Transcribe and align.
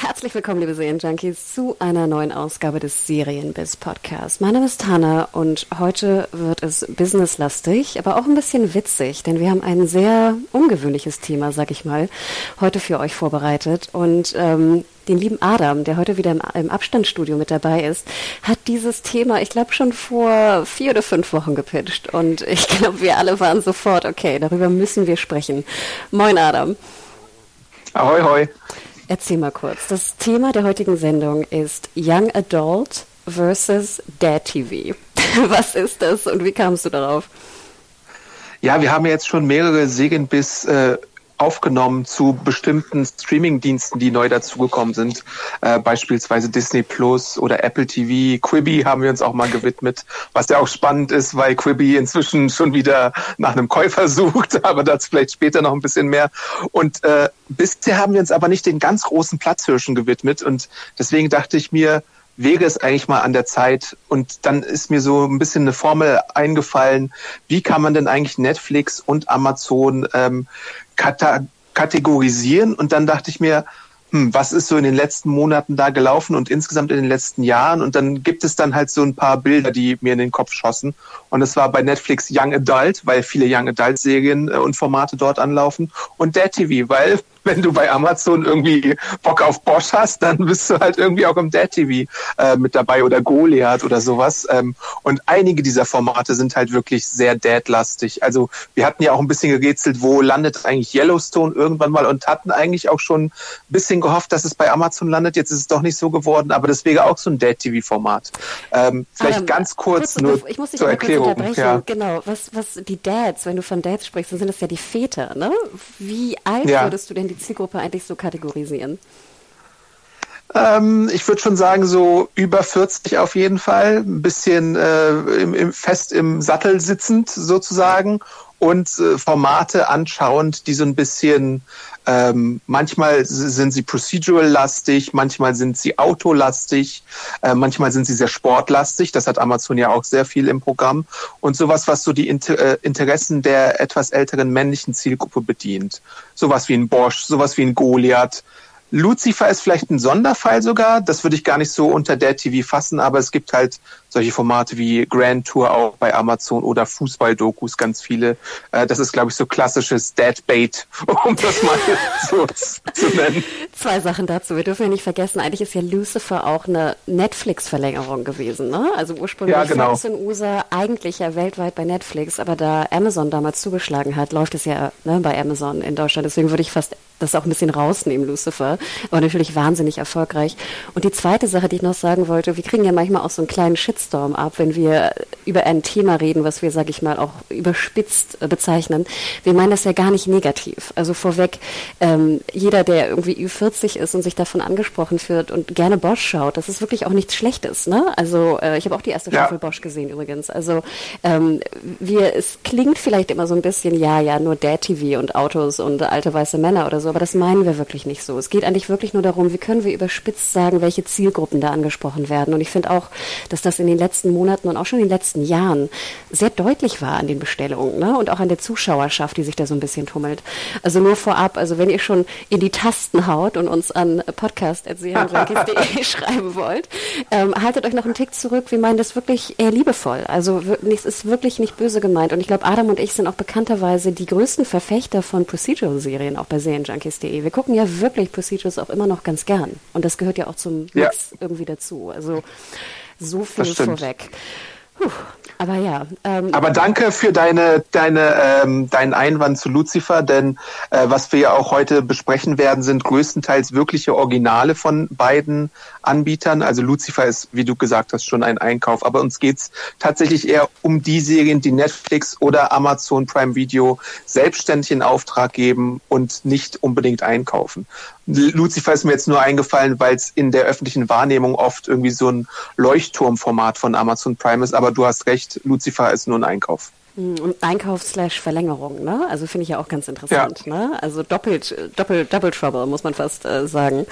Herzlich 0.00 0.32
willkommen, 0.32 0.60
liebe 0.60 0.76
Serienjunkies, 0.76 1.54
zu 1.54 1.74
einer 1.80 2.06
neuen 2.06 2.30
Ausgabe 2.30 2.78
des 2.78 3.08
Serienbiz 3.08 3.74
Podcasts. 3.74 4.38
Mein 4.38 4.52
Name 4.54 4.66
ist 4.66 4.86
Hanna 4.86 5.28
und 5.32 5.66
heute 5.76 6.28
wird 6.30 6.62
es 6.62 6.86
businesslastig, 6.88 7.98
aber 7.98 8.16
auch 8.16 8.24
ein 8.24 8.36
bisschen 8.36 8.74
witzig, 8.74 9.24
denn 9.24 9.40
wir 9.40 9.50
haben 9.50 9.60
ein 9.60 9.88
sehr 9.88 10.36
ungewöhnliches 10.52 11.18
Thema, 11.18 11.50
sag 11.50 11.72
ich 11.72 11.84
mal, 11.84 12.08
heute 12.60 12.78
für 12.78 13.00
euch 13.00 13.12
vorbereitet 13.12 13.88
und 13.90 14.34
ähm, 14.36 14.84
den 15.08 15.18
lieben 15.18 15.42
Adam, 15.42 15.82
der 15.82 15.96
heute 15.96 16.16
wieder 16.16 16.30
im, 16.30 16.42
im 16.54 16.70
Abstandsstudio 16.70 17.36
mit 17.36 17.50
dabei 17.50 17.82
ist, 17.82 18.06
hat 18.44 18.60
dieses 18.68 19.02
Thema, 19.02 19.42
ich 19.42 19.48
glaube, 19.50 19.72
schon 19.72 19.92
vor 19.92 20.64
vier 20.64 20.92
oder 20.92 21.02
fünf 21.02 21.32
Wochen 21.32 21.56
gepitcht. 21.56 22.14
Und 22.14 22.42
ich 22.42 22.68
glaube, 22.68 23.00
wir 23.00 23.16
alle 23.16 23.40
waren 23.40 23.62
sofort, 23.62 24.04
okay, 24.04 24.38
darüber 24.38 24.68
müssen 24.68 25.08
wir 25.08 25.16
sprechen. 25.16 25.64
Moin, 26.12 26.38
Adam. 26.38 26.76
Ahoi, 27.94 28.22
hoi. 28.22 28.48
Erzähl 29.10 29.38
mal 29.38 29.50
kurz. 29.50 29.88
Das 29.88 30.16
Thema 30.18 30.52
der 30.52 30.64
heutigen 30.64 30.98
Sendung 30.98 31.42
ist 31.44 31.88
Young 31.96 32.30
Adult 32.34 33.06
versus 33.26 34.02
Dad 34.18 34.44
TV. 34.44 34.94
Was 35.48 35.74
ist 35.74 36.02
das 36.02 36.26
und 36.26 36.44
wie 36.44 36.52
kamst 36.52 36.84
du 36.84 36.90
darauf? 36.90 37.28
Ja, 38.60 38.82
wir 38.82 38.92
haben 38.92 39.06
jetzt 39.06 39.26
schon 39.26 39.46
mehrere 39.46 39.86
Segen 39.86 40.26
bis 40.26 40.66
äh, 40.66 40.98
aufgenommen 41.38 42.04
zu 42.04 42.38
bestimmten 42.44 43.06
Streaming-Diensten, 43.06 43.98
die 43.98 44.10
neu 44.10 44.28
dazugekommen 44.28 44.92
sind. 44.92 45.24
Äh, 45.60 45.78
beispielsweise 45.78 46.48
Disney 46.48 46.82
Plus 46.82 47.38
oder 47.38 47.64
Apple 47.64 47.86
TV. 47.86 48.40
Quibi 48.40 48.82
haben 48.82 49.02
wir 49.02 49.10
uns 49.10 49.22
auch 49.22 49.32
mal 49.32 49.48
gewidmet, 49.48 50.04
was 50.32 50.48
ja 50.48 50.58
auch 50.58 50.68
spannend 50.68 51.12
ist, 51.12 51.36
weil 51.36 51.54
Quibi 51.54 51.96
inzwischen 51.96 52.50
schon 52.50 52.74
wieder 52.74 53.12
nach 53.38 53.52
einem 53.52 53.68
Käufer 53.68 54.08
sucht, 54.08 54.64
aber 54.64 54.84
dazu 54.84 55.08
vielleicht 55.10 55.32
später 55.32 55.62
noch 55.62 55.72
ein 55.72 55.80
bisschen 55.80 56.08
mehr. 56.08 56.30
Und 56.72 57.02
äh, 57.04 57.28
bisher 57.48 57.98
haben 57.98 58.12
wir 58.12 58.20
uns 58.20 58.32
aber 58.32 58.48
nicht 58.48 58.66
den 58.66 58.78
ganz 58.78 59.02
großen 59.04 59.38
Platzhirschen 59.38 59.94
gewidmet 59.94 60.42
und 60.42 60.68
deswegen 60.98 61.28
dachte 61.28 61.56
ich 61.56 61.72
mir, 61.72 62.02
wäre 62.38 62.64
es 62.64 62.78
eigentlich 62.78 63.08
mal 63.08 63.20
an 63.20 63.34
der 63.34 63.44
Zeit. 63.44 63.96
Und 64.08 64.46
dann 64.46 64.62
ist 64.62 64.90
mir 64.90 65.00
so 65.00 65.26
ein 65.26 65.38
bisschen 65.38 65.62
eine 65.62 65.72
Formel 65.74 66.20
eingefallen, 66.34 67.12
wie 67.48 67.62
kann 67.62 67.82
man 67.82 67.92
denn 67.92 68.08
eigentlich 68.08 68.38
Netflix 68.38 69.00
und 69.00 69.28
Amazon 69.28 70.08
ähm, 70.14 70.46
kategorisieren. 71.74 72.74
Und 72.74 72.92
dann 72.92 73.06
dachte 73.06 73.30
ich 73.30 73.40
mir, 73.40 73.64
hm, 74.10 74.32
was 74.32 74.52
ist 74.52 74.68
so 74.68 74.76
in 74.78 74.84
den 74.84 74.94
letzten 74.94 75.28
Monaten 75.28 75.76
da 75.76 75.90
gelaufen 75.90 76.34
und 76.34 76.50
insgesamt 76.50 76.90
in 76.90 76.96
den 76.96 77.08
letzten 77.08 77.42
Jahren? 77.42 77.82
Und 77.82 77.94
dann 77.94 78.22
gibt 78.22 78.42
es 78.42 78.56
dann 78.56 78.74
halt 78.74 78.90
so 78.90 79.02
ein 79.02 79.14
paar 79.14 79.36
Bilder, 79.36 79.70
die 79.70 79.98
mir 80.00 80.14
in 80.14 80.18
den 80.18 80.30
Kopf 80.30 80.52
schossen. 80.52 80.94
Und 81.28 81.42
es 81.42 81.56
war 81.56 81.70
bei 81.70 81.82
Netflix 81.82 82.28
Young 82.30 82.54
Adult, 82.54 83.04
weil 83.04 83.22
viele 83.22 83.46
Young 83.46 83.68
Adult 83.68 83.98
Serien 83.98 84.48
äh, 84.48 84.56
und 84.56 84.76
Formate 84.76 85.16
dort 85.16 85.38
anlaufen. 85.38 85.92
Und 86.16 86.36
Dad 86.36 86.52
TV, 86.52 86.88
weil 86.88 87.20
wenn 87.48 87.62
du 87.62 87.72
bei 87.72 87.90
Amazon 87.90 88.44
irgendwie 88.44 88.94
Bock 89.22 89.40
auf 89.40 89.62
Bosch 89.62 89.92
hast, 89.92 90.22
dann 90.22 90.36
bist 90.36 90.68
du 90.68 90.78
halt 90.78 90.98
irgendwie 90.98 91.24
auch 91.24 91.36
im 91.38 91.50
Dad 91.50 91.70
TV 91.70 92.10
äh, 92.36 92.56
mit 92.56 92.74
dabei 92.74 93.02
oder 93.02 93.22
Goliath 93.22 93.84
oder 93.84 94.02
sowas. 94.02 94.46
Ähm, 94.50 94.74
und 95.02 95.22
einige 95.24 95.62
dieser 95.62 95.86
Formate 95.86 96.34
sind 96.34 96.56
halt 96.56 96.72
wirklich 96.72 97.06
sehr 97.06 97.36
Dad-lastig. 97.36 98.22
Also 98.22 98.50
wir 98.74 98.84
hatten 98.84 99.02
ja 99.02 99.12
auch 99.12 99.18
ein 99.18 99.28
bisschen 99.28 99.58
gerätselt, 99.58 100.02
wo 100.02 100.20
landet 100.20 100.66
eigentlich 100.66 100.94
Yellowstone 100.94 101.54
irgendwann 101.54 101.90
mal 101.90 102.04
und 102.04 102.26
hatten 102.26 102.50
eigentlich 102.50 102.90
auch 102.90 103.00
schon 103.00 103.24
ein 103.24 103.32
bisschen 103.70 104.02
gehofft, 104.02 104.32
dass 104.32 104.44
es 104.44 104.54
bei 104.54 104.70
Amazon 104.70 105.08
landet. 105.08 105.36
Jetzt 105.36 105.50
ist 105.50 105.58
es 105.60 105.66
doch 105.68 105.80
nicht 105.80 105.96
so 105.96 106.10
geworden, 106.10 106.52
aber 106.52 106.68
das 106.68 106.84
wäre 106.84 107.04
auch 107.04 107.16
so 107.16 107.30
ein 107.30 107.38
Dad-TV-Format. 107.38 108.30
Ähm, 108.72 109.06
vielleicht 109.14 109.40
ähm, 109.40 109.46
ganz 109.46 109.74
kurz, 109.74 110.14
kurz 110.14 110.20
nur 110.20 110.48
ich 110.48 110.58
muss 110.58 110.72
dich 110.72 110.80
zur 110.80 110.90
Erklärung. 110.90 111.34
Ja. 111.54 111.82
Genau, 111.86 112.20
was, 112.26 112.50
was 112.52 112.78
die 112.86 113.02
Dads, 113.02 113.46
wenn 113.46 113.56
du 113.56 113.62
von 113.62 113.80
Dads 113.80 114.06
sprichst, 114.06 114.32
dann 114.32 114.38
sind 114.38 114.48
das 114.48 114.60
ja 114.60 114.66
die 114.66 114.76
Väter. 114.76 115.34
Ne? 115.34 115.50
Wie 115.98 116.36
alt 116.44 116.68
ja. 116.68 116.82
würdest 116.82 117.08
du 117.08 117.14
denn 117.14 117.28
die 117.28 117.37
Zielgruppe 117.38 117.78
eigentlich 117.78 118.04
so 118.04 118.16
kategorisieren? 118.16 118.98
Ähm, 120.54 121.10
ich 121.12 121.26
würde 121.28 121.40
schon 121.40 121.56
sagen, 121.56 121.84
so 121.86 122.28
über 122.34 122.62
40 122.62 123.18
auf 123.18 123.34
jeden 123.34 123.58
Fall. 123.58 123.98
Ein 123.98 124.22
bisschen 124.22 124.76
äh, 124.76 125.10
im, 125.10 125.54
im, 125.54 125.72
fest 125.72 126.12
im 126.12 126.40
Sattel 126.40 126.80
sitzend 126.80 127.28
sozusagen 127.28 128.20
und 128.58 128.98
äh, 128.98 129.18
Formate 129.18 129.88
anschauend, 129.88 130.66
die 130.66 130.74
so 130.74 130.84
ein 130.84 130.94
bisschen 130.94 131.62
ähm, 132.08 132.62
manchmal 132.66 133.26
sind 133.26 133.70
sie 133.70 133.82
procedural-lastig, 133.82 135.12
manchmal 135.12 135.54
sind 135.54 135.76
sie 135.76 135.98
autolastig, 135.98 137.02
äh, 137.42 137.54
manchmal 137.54 137.92
sind 137.92 138.06
sie 138.06 138.14
sehr 138.14 138.28
sportlastig. 138.28 139.12
Das 139.12 139.26
hat 139.26 139.38
Amazon 139.38 139.76
ja 139.76 139.90
auch 139.90 140.04
sehr 140.04 140.24
viel 140.24 140.48
im 140.48 140.62
Programm. 140.62 141.04
Und 141.40 141.54
sowas, 141.54 141.86
was 141.86 142.04
so 142.04 142.14
die 142.14 142.26
Inter 142.28 142.58
äh, 142.58 142.78
Interessen 142.80 143.42
der 143.42 143.78
etwas 143.82 144.08
älteren 144.08 144.50
männlichen 144.50 144.94
Zielgruppe 144.94 145.42
bedient. 145.42 146.00
Sowas 146.34 146.70
wie 146.70 146.74
ein 146.74 146.88
Bosch, 146.88 147.24
sowas 147.24 147.58
wie 147.58 147.62
ein 147.62 147.74
Goliath, 147.74 148.42
Lucifer 148.90 149.48
ist 149.48 149.60
vielleicht 149.60 149.90
ein 149.90 149.98
Sonderfall 149.98 150.62
sogar. 150.62 151.00
Das 151.00 151.22
würde 151.22 151.36
ich 151.36 151.44
gar 151.44 151.58
nicht 151.58 151.70
so 151.70 151.88
unter 151.88 152.16
der 152.16 152.36
TV 152.36 152.66
fassen, 152.66 153.00
aber 153.00 153.18
es 153.18 153.30
gibt 153.30 153.52
halt 153.52 153.80
solche 154.08 154.32
Formate 154.32 154.78
wie 154.78 155.06
Grand 155.06 155.46
Tour 155.46 155.70
auch 155.70 155.96
bei 155.96 156.14
Amazon 156.14 156.62
oder 156.62 156.86
Fußball-Dokus 156.86 157.76
ganz 157.76 158.00
viele. 158.00 158.36
Äh, 158.72 158.86
das 158.86 158.98
ist, 158.98 159.12
glaube 159.12 159.30
ich, 159.30 159.36
so 159.36 159.44
klassisches 159.46 160.14
Deadbait, 160.14 160.86
um 161.24 161.36
das 161.36 161.62
mal 161.62 161.78
so 162.30 162.46
zu 162.46 163.08
nennen. 163.14 163.44
Zwei 163.72 164.00
Sachen 164.00 164.26
dazu. 164.26 164.56
Wir 164.56 164.64
dürfen 164.64 164.84
ja 164.84 164.88
nicht 164.88 165.02
vergessen, 165.02 165.40
eigentlich 165.40 165.60
ist 165.60 165.74
ja 165.74 165.82
Lucifer 165.82 166.46
auch 166.46 166.66
eine 166.66 166.96
Netflix-Verlängerung 167.06 168.24
gewesen. 168.24 168.70
Ne? 168.70 168.90
Also 168.96 169.14
ursprünglich 169.14 169.56
ja, 169.56 169.64
genau. 169.64 169.98
in 170.02 170.14
USA, 170.26 170.64
eigentlich 170.70 171.18
ja 171.18 171.34
weltweit 171.34 171.74
bei 171.74 171.84
Netflix, 171.84 172.40
aber 172.40 172.56
da 172.56 172.86
Amazon 172.90 173.30
damals 173.30 173.60
zugeschlagen 173.60 174.16
hat, 174.16 174.32
läuft 174.32 174.54
es 174.54 174.64
ja 174.64 174.92
ne, 175.04 175.20
bei 175.20 175.38
Amazon 175.38 175.82
in 175.82 175.94
Deutschland. 175.94 176.24
Deswegen 176.24 176.50
würde 176.50 176.62
ich 176.62 176.70
fast 176.70 176.96
das 177.18 177.34
auch 177.34 177.44
ein 177.44 177.48
bisschen 177.48 177.70
rausnehmen, 177.70 178.26
Lucifer. 178.26 178.77
Aber 179.10 179.20
natürlich 179.20 179.54
wahnsinnig 179.54 179.98
erfolgreich. 179.98 180.56
Und 180.94 181.04
die 181.04 181.10
zweite 181.10 181.46
Sache, 181.46 181.68
die 181.68 181.76
ich 181.76 181.82
noch 181.82 181.94
sagen 181.94 182.28
wollte, 182.28 182.56
wir 182.56 182.64
kriegen 182.64 182.84
ja 182.84 182.92
manchmal 182.92 183.22
auch 183.22 183.30
so 183.30 183.42
einen 183.42 183.48
kleinen 183.48 183.76
Shitstorm 183.76 184.34
ab, 184.34 184.54
wenn 184.56 184.74
wir 184.74 185.12
über 185.44 185.64
ein 185.64 185.82
Thema 185.82 186.16
reden, 186.16 186.44
was 186.44 186.62
wir, 186.62 186.70
sag 186.70 186.88
ich 186.88 187.02
mal, 187.02 187.18
auch 187.18 187.32
überspitzt 187.48 188.38
bezeichnen. 188.48 189.06
Wir 189.44 189.52
meinen 189.52 189.70
das 189.70 189.84
ja 189.84 189.92
gar 189.92 190.10
nicht 190.10 190.26
negativ. 190.26 190.92
Also 190.94 191.14
vorweg, 191.14 191.58
ähm, 192.00 192.40
jeder, 192.52 192.84
der 192.84 193.08
irgendwie 193.08 193.34
Ü40 193.34 193.98
ist 193.98 194.14
und 194.14 194.22
sich 194.22 194.34
davon 194.34 194.60
angesprochen 194.60 195.18
fühlt 195.18 195.50
und 195.50 195.74
gerne 195.74 195.98
Bosch 195.98 196.20
schaut, 196.20 196.56
das 196.56 196.68
ist 196.68 196.80
wirklich 196.80 197.06
auch 197.06 197.12
nichts 197.12 197.34
Schlechtes. 197.34 197.86
Ne? 197.86 198.12
Also 198.16 198.58
äh, 198.60 198.78
ich 198.78 198.84
habe 198.84 198.94
auch 198.94 199.02
die 199.02 199.10
erste 199.10 199.30
Staffel 199.30 199.54
ja. 199.54 199.58
Bosch 199.58 199.80
gesehen 199.80 200.10
übrigens. 200.10 200.50
Also 200.50 200.82
ähm, 201.22 201.60
wir, 201.98 202.34
es 202.34 202.58
klingt 202.64 202.98
vielleicht 202.98 203.30
immer 203.30 203.46
so 203.46 203.54
ein 203.54 203.62
bisschen, 203.62 203.98
ja, 203.98 204.20
ja, 204.20 204.38
nur 204.38 204.56
Dad-TV 204.56 205.18
und 205.18 205.34
Autos 205.34 205.80
und 205.80 206.02
alte 206.02 206.32
weiße 206.32 206.58
Männer 206.58 206.86
oder 206.86 207.00
so 207.00 207.08
aber 207.08 207.18
das 207.18 207.34
meinen 207.34 207.64
wir 207.64 207.78
wirklich 207.78 208.06
nicht 208.06 208.22
so. 208.22 208.38
Es 208.38 208.50
geht 208.50 208.64
eigentlich 208.68 208.88
wirklich 208.88 209.14
nur 209.14 209.22
darum, 209.22 209.52
wie 209.52 209.58
können 209.58 209.82
wir 209.82 209.92
überspitzt 209.92 210.52
sagen, 210.52 210.80
welche 210.80 211.04
Zielgruppen 211.04 211.60
da 211.60 211.70
angesprochen 211.70 212.28
werden. 212.28 212.54
Und 212.54 212.60
ich 212.60 212.70
finde 212.70 212.90
auch, 212.90 213.06
dass 213.48 213.62
das 213.62 213.80
in 213.80 213.86
den 213.88 213.98
letzten 213.98 214.30
Monaten 214.30 214.68
und 214.68 214.76
auch 214.76 214.86
schon 214.86 215.00
in 215.00 215.06
den 215.06 215.10
letzten 215.10 215.44
Jahren 215.44 215.88
sehr 216.30 216.50
deutlich 216.50 217.02
war 217.02 217.18
an 217.18 217.26
den 217.26 217.40
Bestellungen 217.40 217.98
ne? 217.98 218.16
und 218.16 218.30
auch 218.30 218.40
an 218.40 218.48
der 218.48 218.58
Zuschauerschaft, 218.58 219.36
die 219.36 219.42
sich 219.42 219.56
da 219.56 219.66
so 219.66 219.74
ein 219.74 219.80
bisschen 219.80 220.06
tummelt. 220.06 220.42
Also 220.82 221.00
nur 221.00 221.16
vorab, 221.16 221.56
also 221.56 221.78
wenn 221.78 221.90
ihr 221.90 221.98
schon 221.98 222.26
in 222.48 222.60
die 222.60 222.70
Tasten 222.70 223.26
haut 223.26 223.56
und 223.56 223.66
uns 223.66 223.90
an 223.90 224.22
podcast.serienjunkies.de 224.36 226.02
schreiben 226.04 226.54
wollt, 226.54 226.88
ähm, 227.30 227.54
haltet 227.54 227.84
euch 227.86 227.94
noch 227.94 228.04
einen 228.04 228.14
Tick 228.14 228.34
zurück. 228.34 228.66
Wir 228.70 228.78
meinen 228.78 228.98
das 228.98 229.16
wirklich 229.16 229.58
eher 229.58 229.72
liebevoll. 229.72 230.24
Also 230.28 230.62
es 230.88 231.04
ist 231.04 231.24
wirklich 231.24 231.58
nicht 231.58 231.76
böse 231.76 232.00
gemeint. 232.00 232.32
Und 232.32 232.40
ich 232.40 232.46
glaube, 232.46 232.64
Adam 232.64 232.86
und 232.86 233.00
ich 233.00 233.12
sind 233.12 233.26
auch 233.26 233.34
bekannterweise 233.34 234.12
die 234.12 234.26
größten 234.26 234.64
Verfechter 234.64 235.22
von 235.22 235.46
Procedural-Serien, 235.46 236.36
auch 236.36 236.46
bei 236.46 236.58
Serienjunkies 236.58 237.08
junkies.de. 237.08 237.42
Wir 237.42 237.50
gucken 237.50 237.74
ja 237.74 238.00
wirklich 238.00 238.30
Procedures 238.58 238.78
auch 238.78 238.90
immer 238.90 239.06
noch 239.06 239.22
ganz 239.22 239.44
gern. 239.44 239.78
Und 239.92 240.04
das 240.04 240.18
gehört 240.18 240.38
ja 240.38 240.46
auch 240.46 240.56
zum 240.56 240.86
Mix 240.92 241.30
ja. 241.32 241.38
irgendwie 241.40 241.64
dazu. 241.64 242.10
Also 242.14 242.42
so 243.18 243.44
viel 243.44 243.64
vorweg. 243.64 244.30
Puh, 244.98 245.10
aber 245.58 245.76
ja. 245.76 246.06
Ähm, 246.24 246.52
aber 246.52 246.70
danke 246.70 247.12
für 247.12 247.32
deine, 247.32 247.84
deine, 247.92 248.34
ähm, 248.62 248.90
deinen 248.90 249.14
Einwand 249.14 249.58
zu 249.58 249.68
Lucifer, 249.68 250.22
denn 250.22 250.58
äh, 250.90 251.04
was 251.06 251.30
wir 251.30 251.38
ja 251.38 251.52
auch 251.52 251.70
heute 251.70 252.02
besprechen 252.02 252.58
werden, 252.58 252.82
sind 252.82 253.04
größtenteils 253.04 253.72
wirkliche 253.72 254.16
Originale 254.16 254.74
von 254.74 255.08
beiden 255.10 255.70
Anbietern. 256.02 256.62
Also 256.62 256.82
Lucifer 256.82 257.26
ist, 257.26 257.48
wie 257.52 257.64
du 257.64 257.76
gesagt 257.76 258.12
hast, 258.12 258.24
schon 258.24 258.42
ein 258.42 258.58
Einkauf. 258.58 259.06
Aber 259.06 259.20
uns 259.20 259.38
geht's 259.38 259.70
tatsächlich 260.00 260.48
eher 260.48 260.68
um 260.82 261.02
die 261.02 261.20
Serien, 261.20 261.60
die 261.60 261.72
Netflix 261.72 262.36
oder 262.40 262.72
Amazon 262.72 263.26
Prime 263.26 263.54
Video 263.54 263.98
selbstständig 264.26 264.90
in 264.90 265.02
Auftrag 265.02 265.52
geben 265.52 266.00
und 266.08 266.44
nicht 266.44 266.82
unbedingt 266.82 267.22
einkaufen. 267.22 267.86
Lucifer 268.28 268.92
ist 268.92 269.04
mir 269.04 269.12
jetzt 269.12 269.26
nur 269.26 269.40
eingefallen, 269.40 269.98
weil 269.98 270.14
es 270.14 270.30
in 270.34 270.50
der 270.50 270.64
öffentlichen 270.64 271.08
Wahrnehmung 271.08 271.54
oft 271.54 271.88
irgendwie 271.88 272.10
so 272.10 272.28
ein 272.30 272.46
Leuchtturmformat 272.76 273.78
von 273.78 273.94
Amazon 273.94 274.36
Prime 274.36 274.62
ist. 274.62 274.74
Aber 274.74 274.92
du 274.92 275.06
hast 275.06 275.26
recht, 275.26 275.60
Lucifer 275.64 276.12
ist 276.12 276.28
nur 276.28 276.38
ein 276.38 276.44
Einkauf. 276.44 276.92
Hm, 277.18 277.40
und 277.40 277.62
Einkauf 277.62 278.02
slash 278.02 278.40
Verlängerung, 278.40 279.02
ne? 279.02 279.26
Also 279.28 279.46
finde 279.46 279.62
ich 279.62 279.70
ja 279.70 279.78
auch 279.78 279.88
ganz 279.88 280.06
interessant, 280.08 280.62
ja. 280.66 280.74
ne? 280.74 281.02
Also 281.02 281.22
doppelt, 281.22 281.74
doppelt, 281.96 282.32
double 282.32 282.50
trouble, 282.50 282.86
muss 282.86 283.02
man 283.02 283.12
fast 283.14 283.44
äh, 283.44 283.66
sagen. 283.66 284.06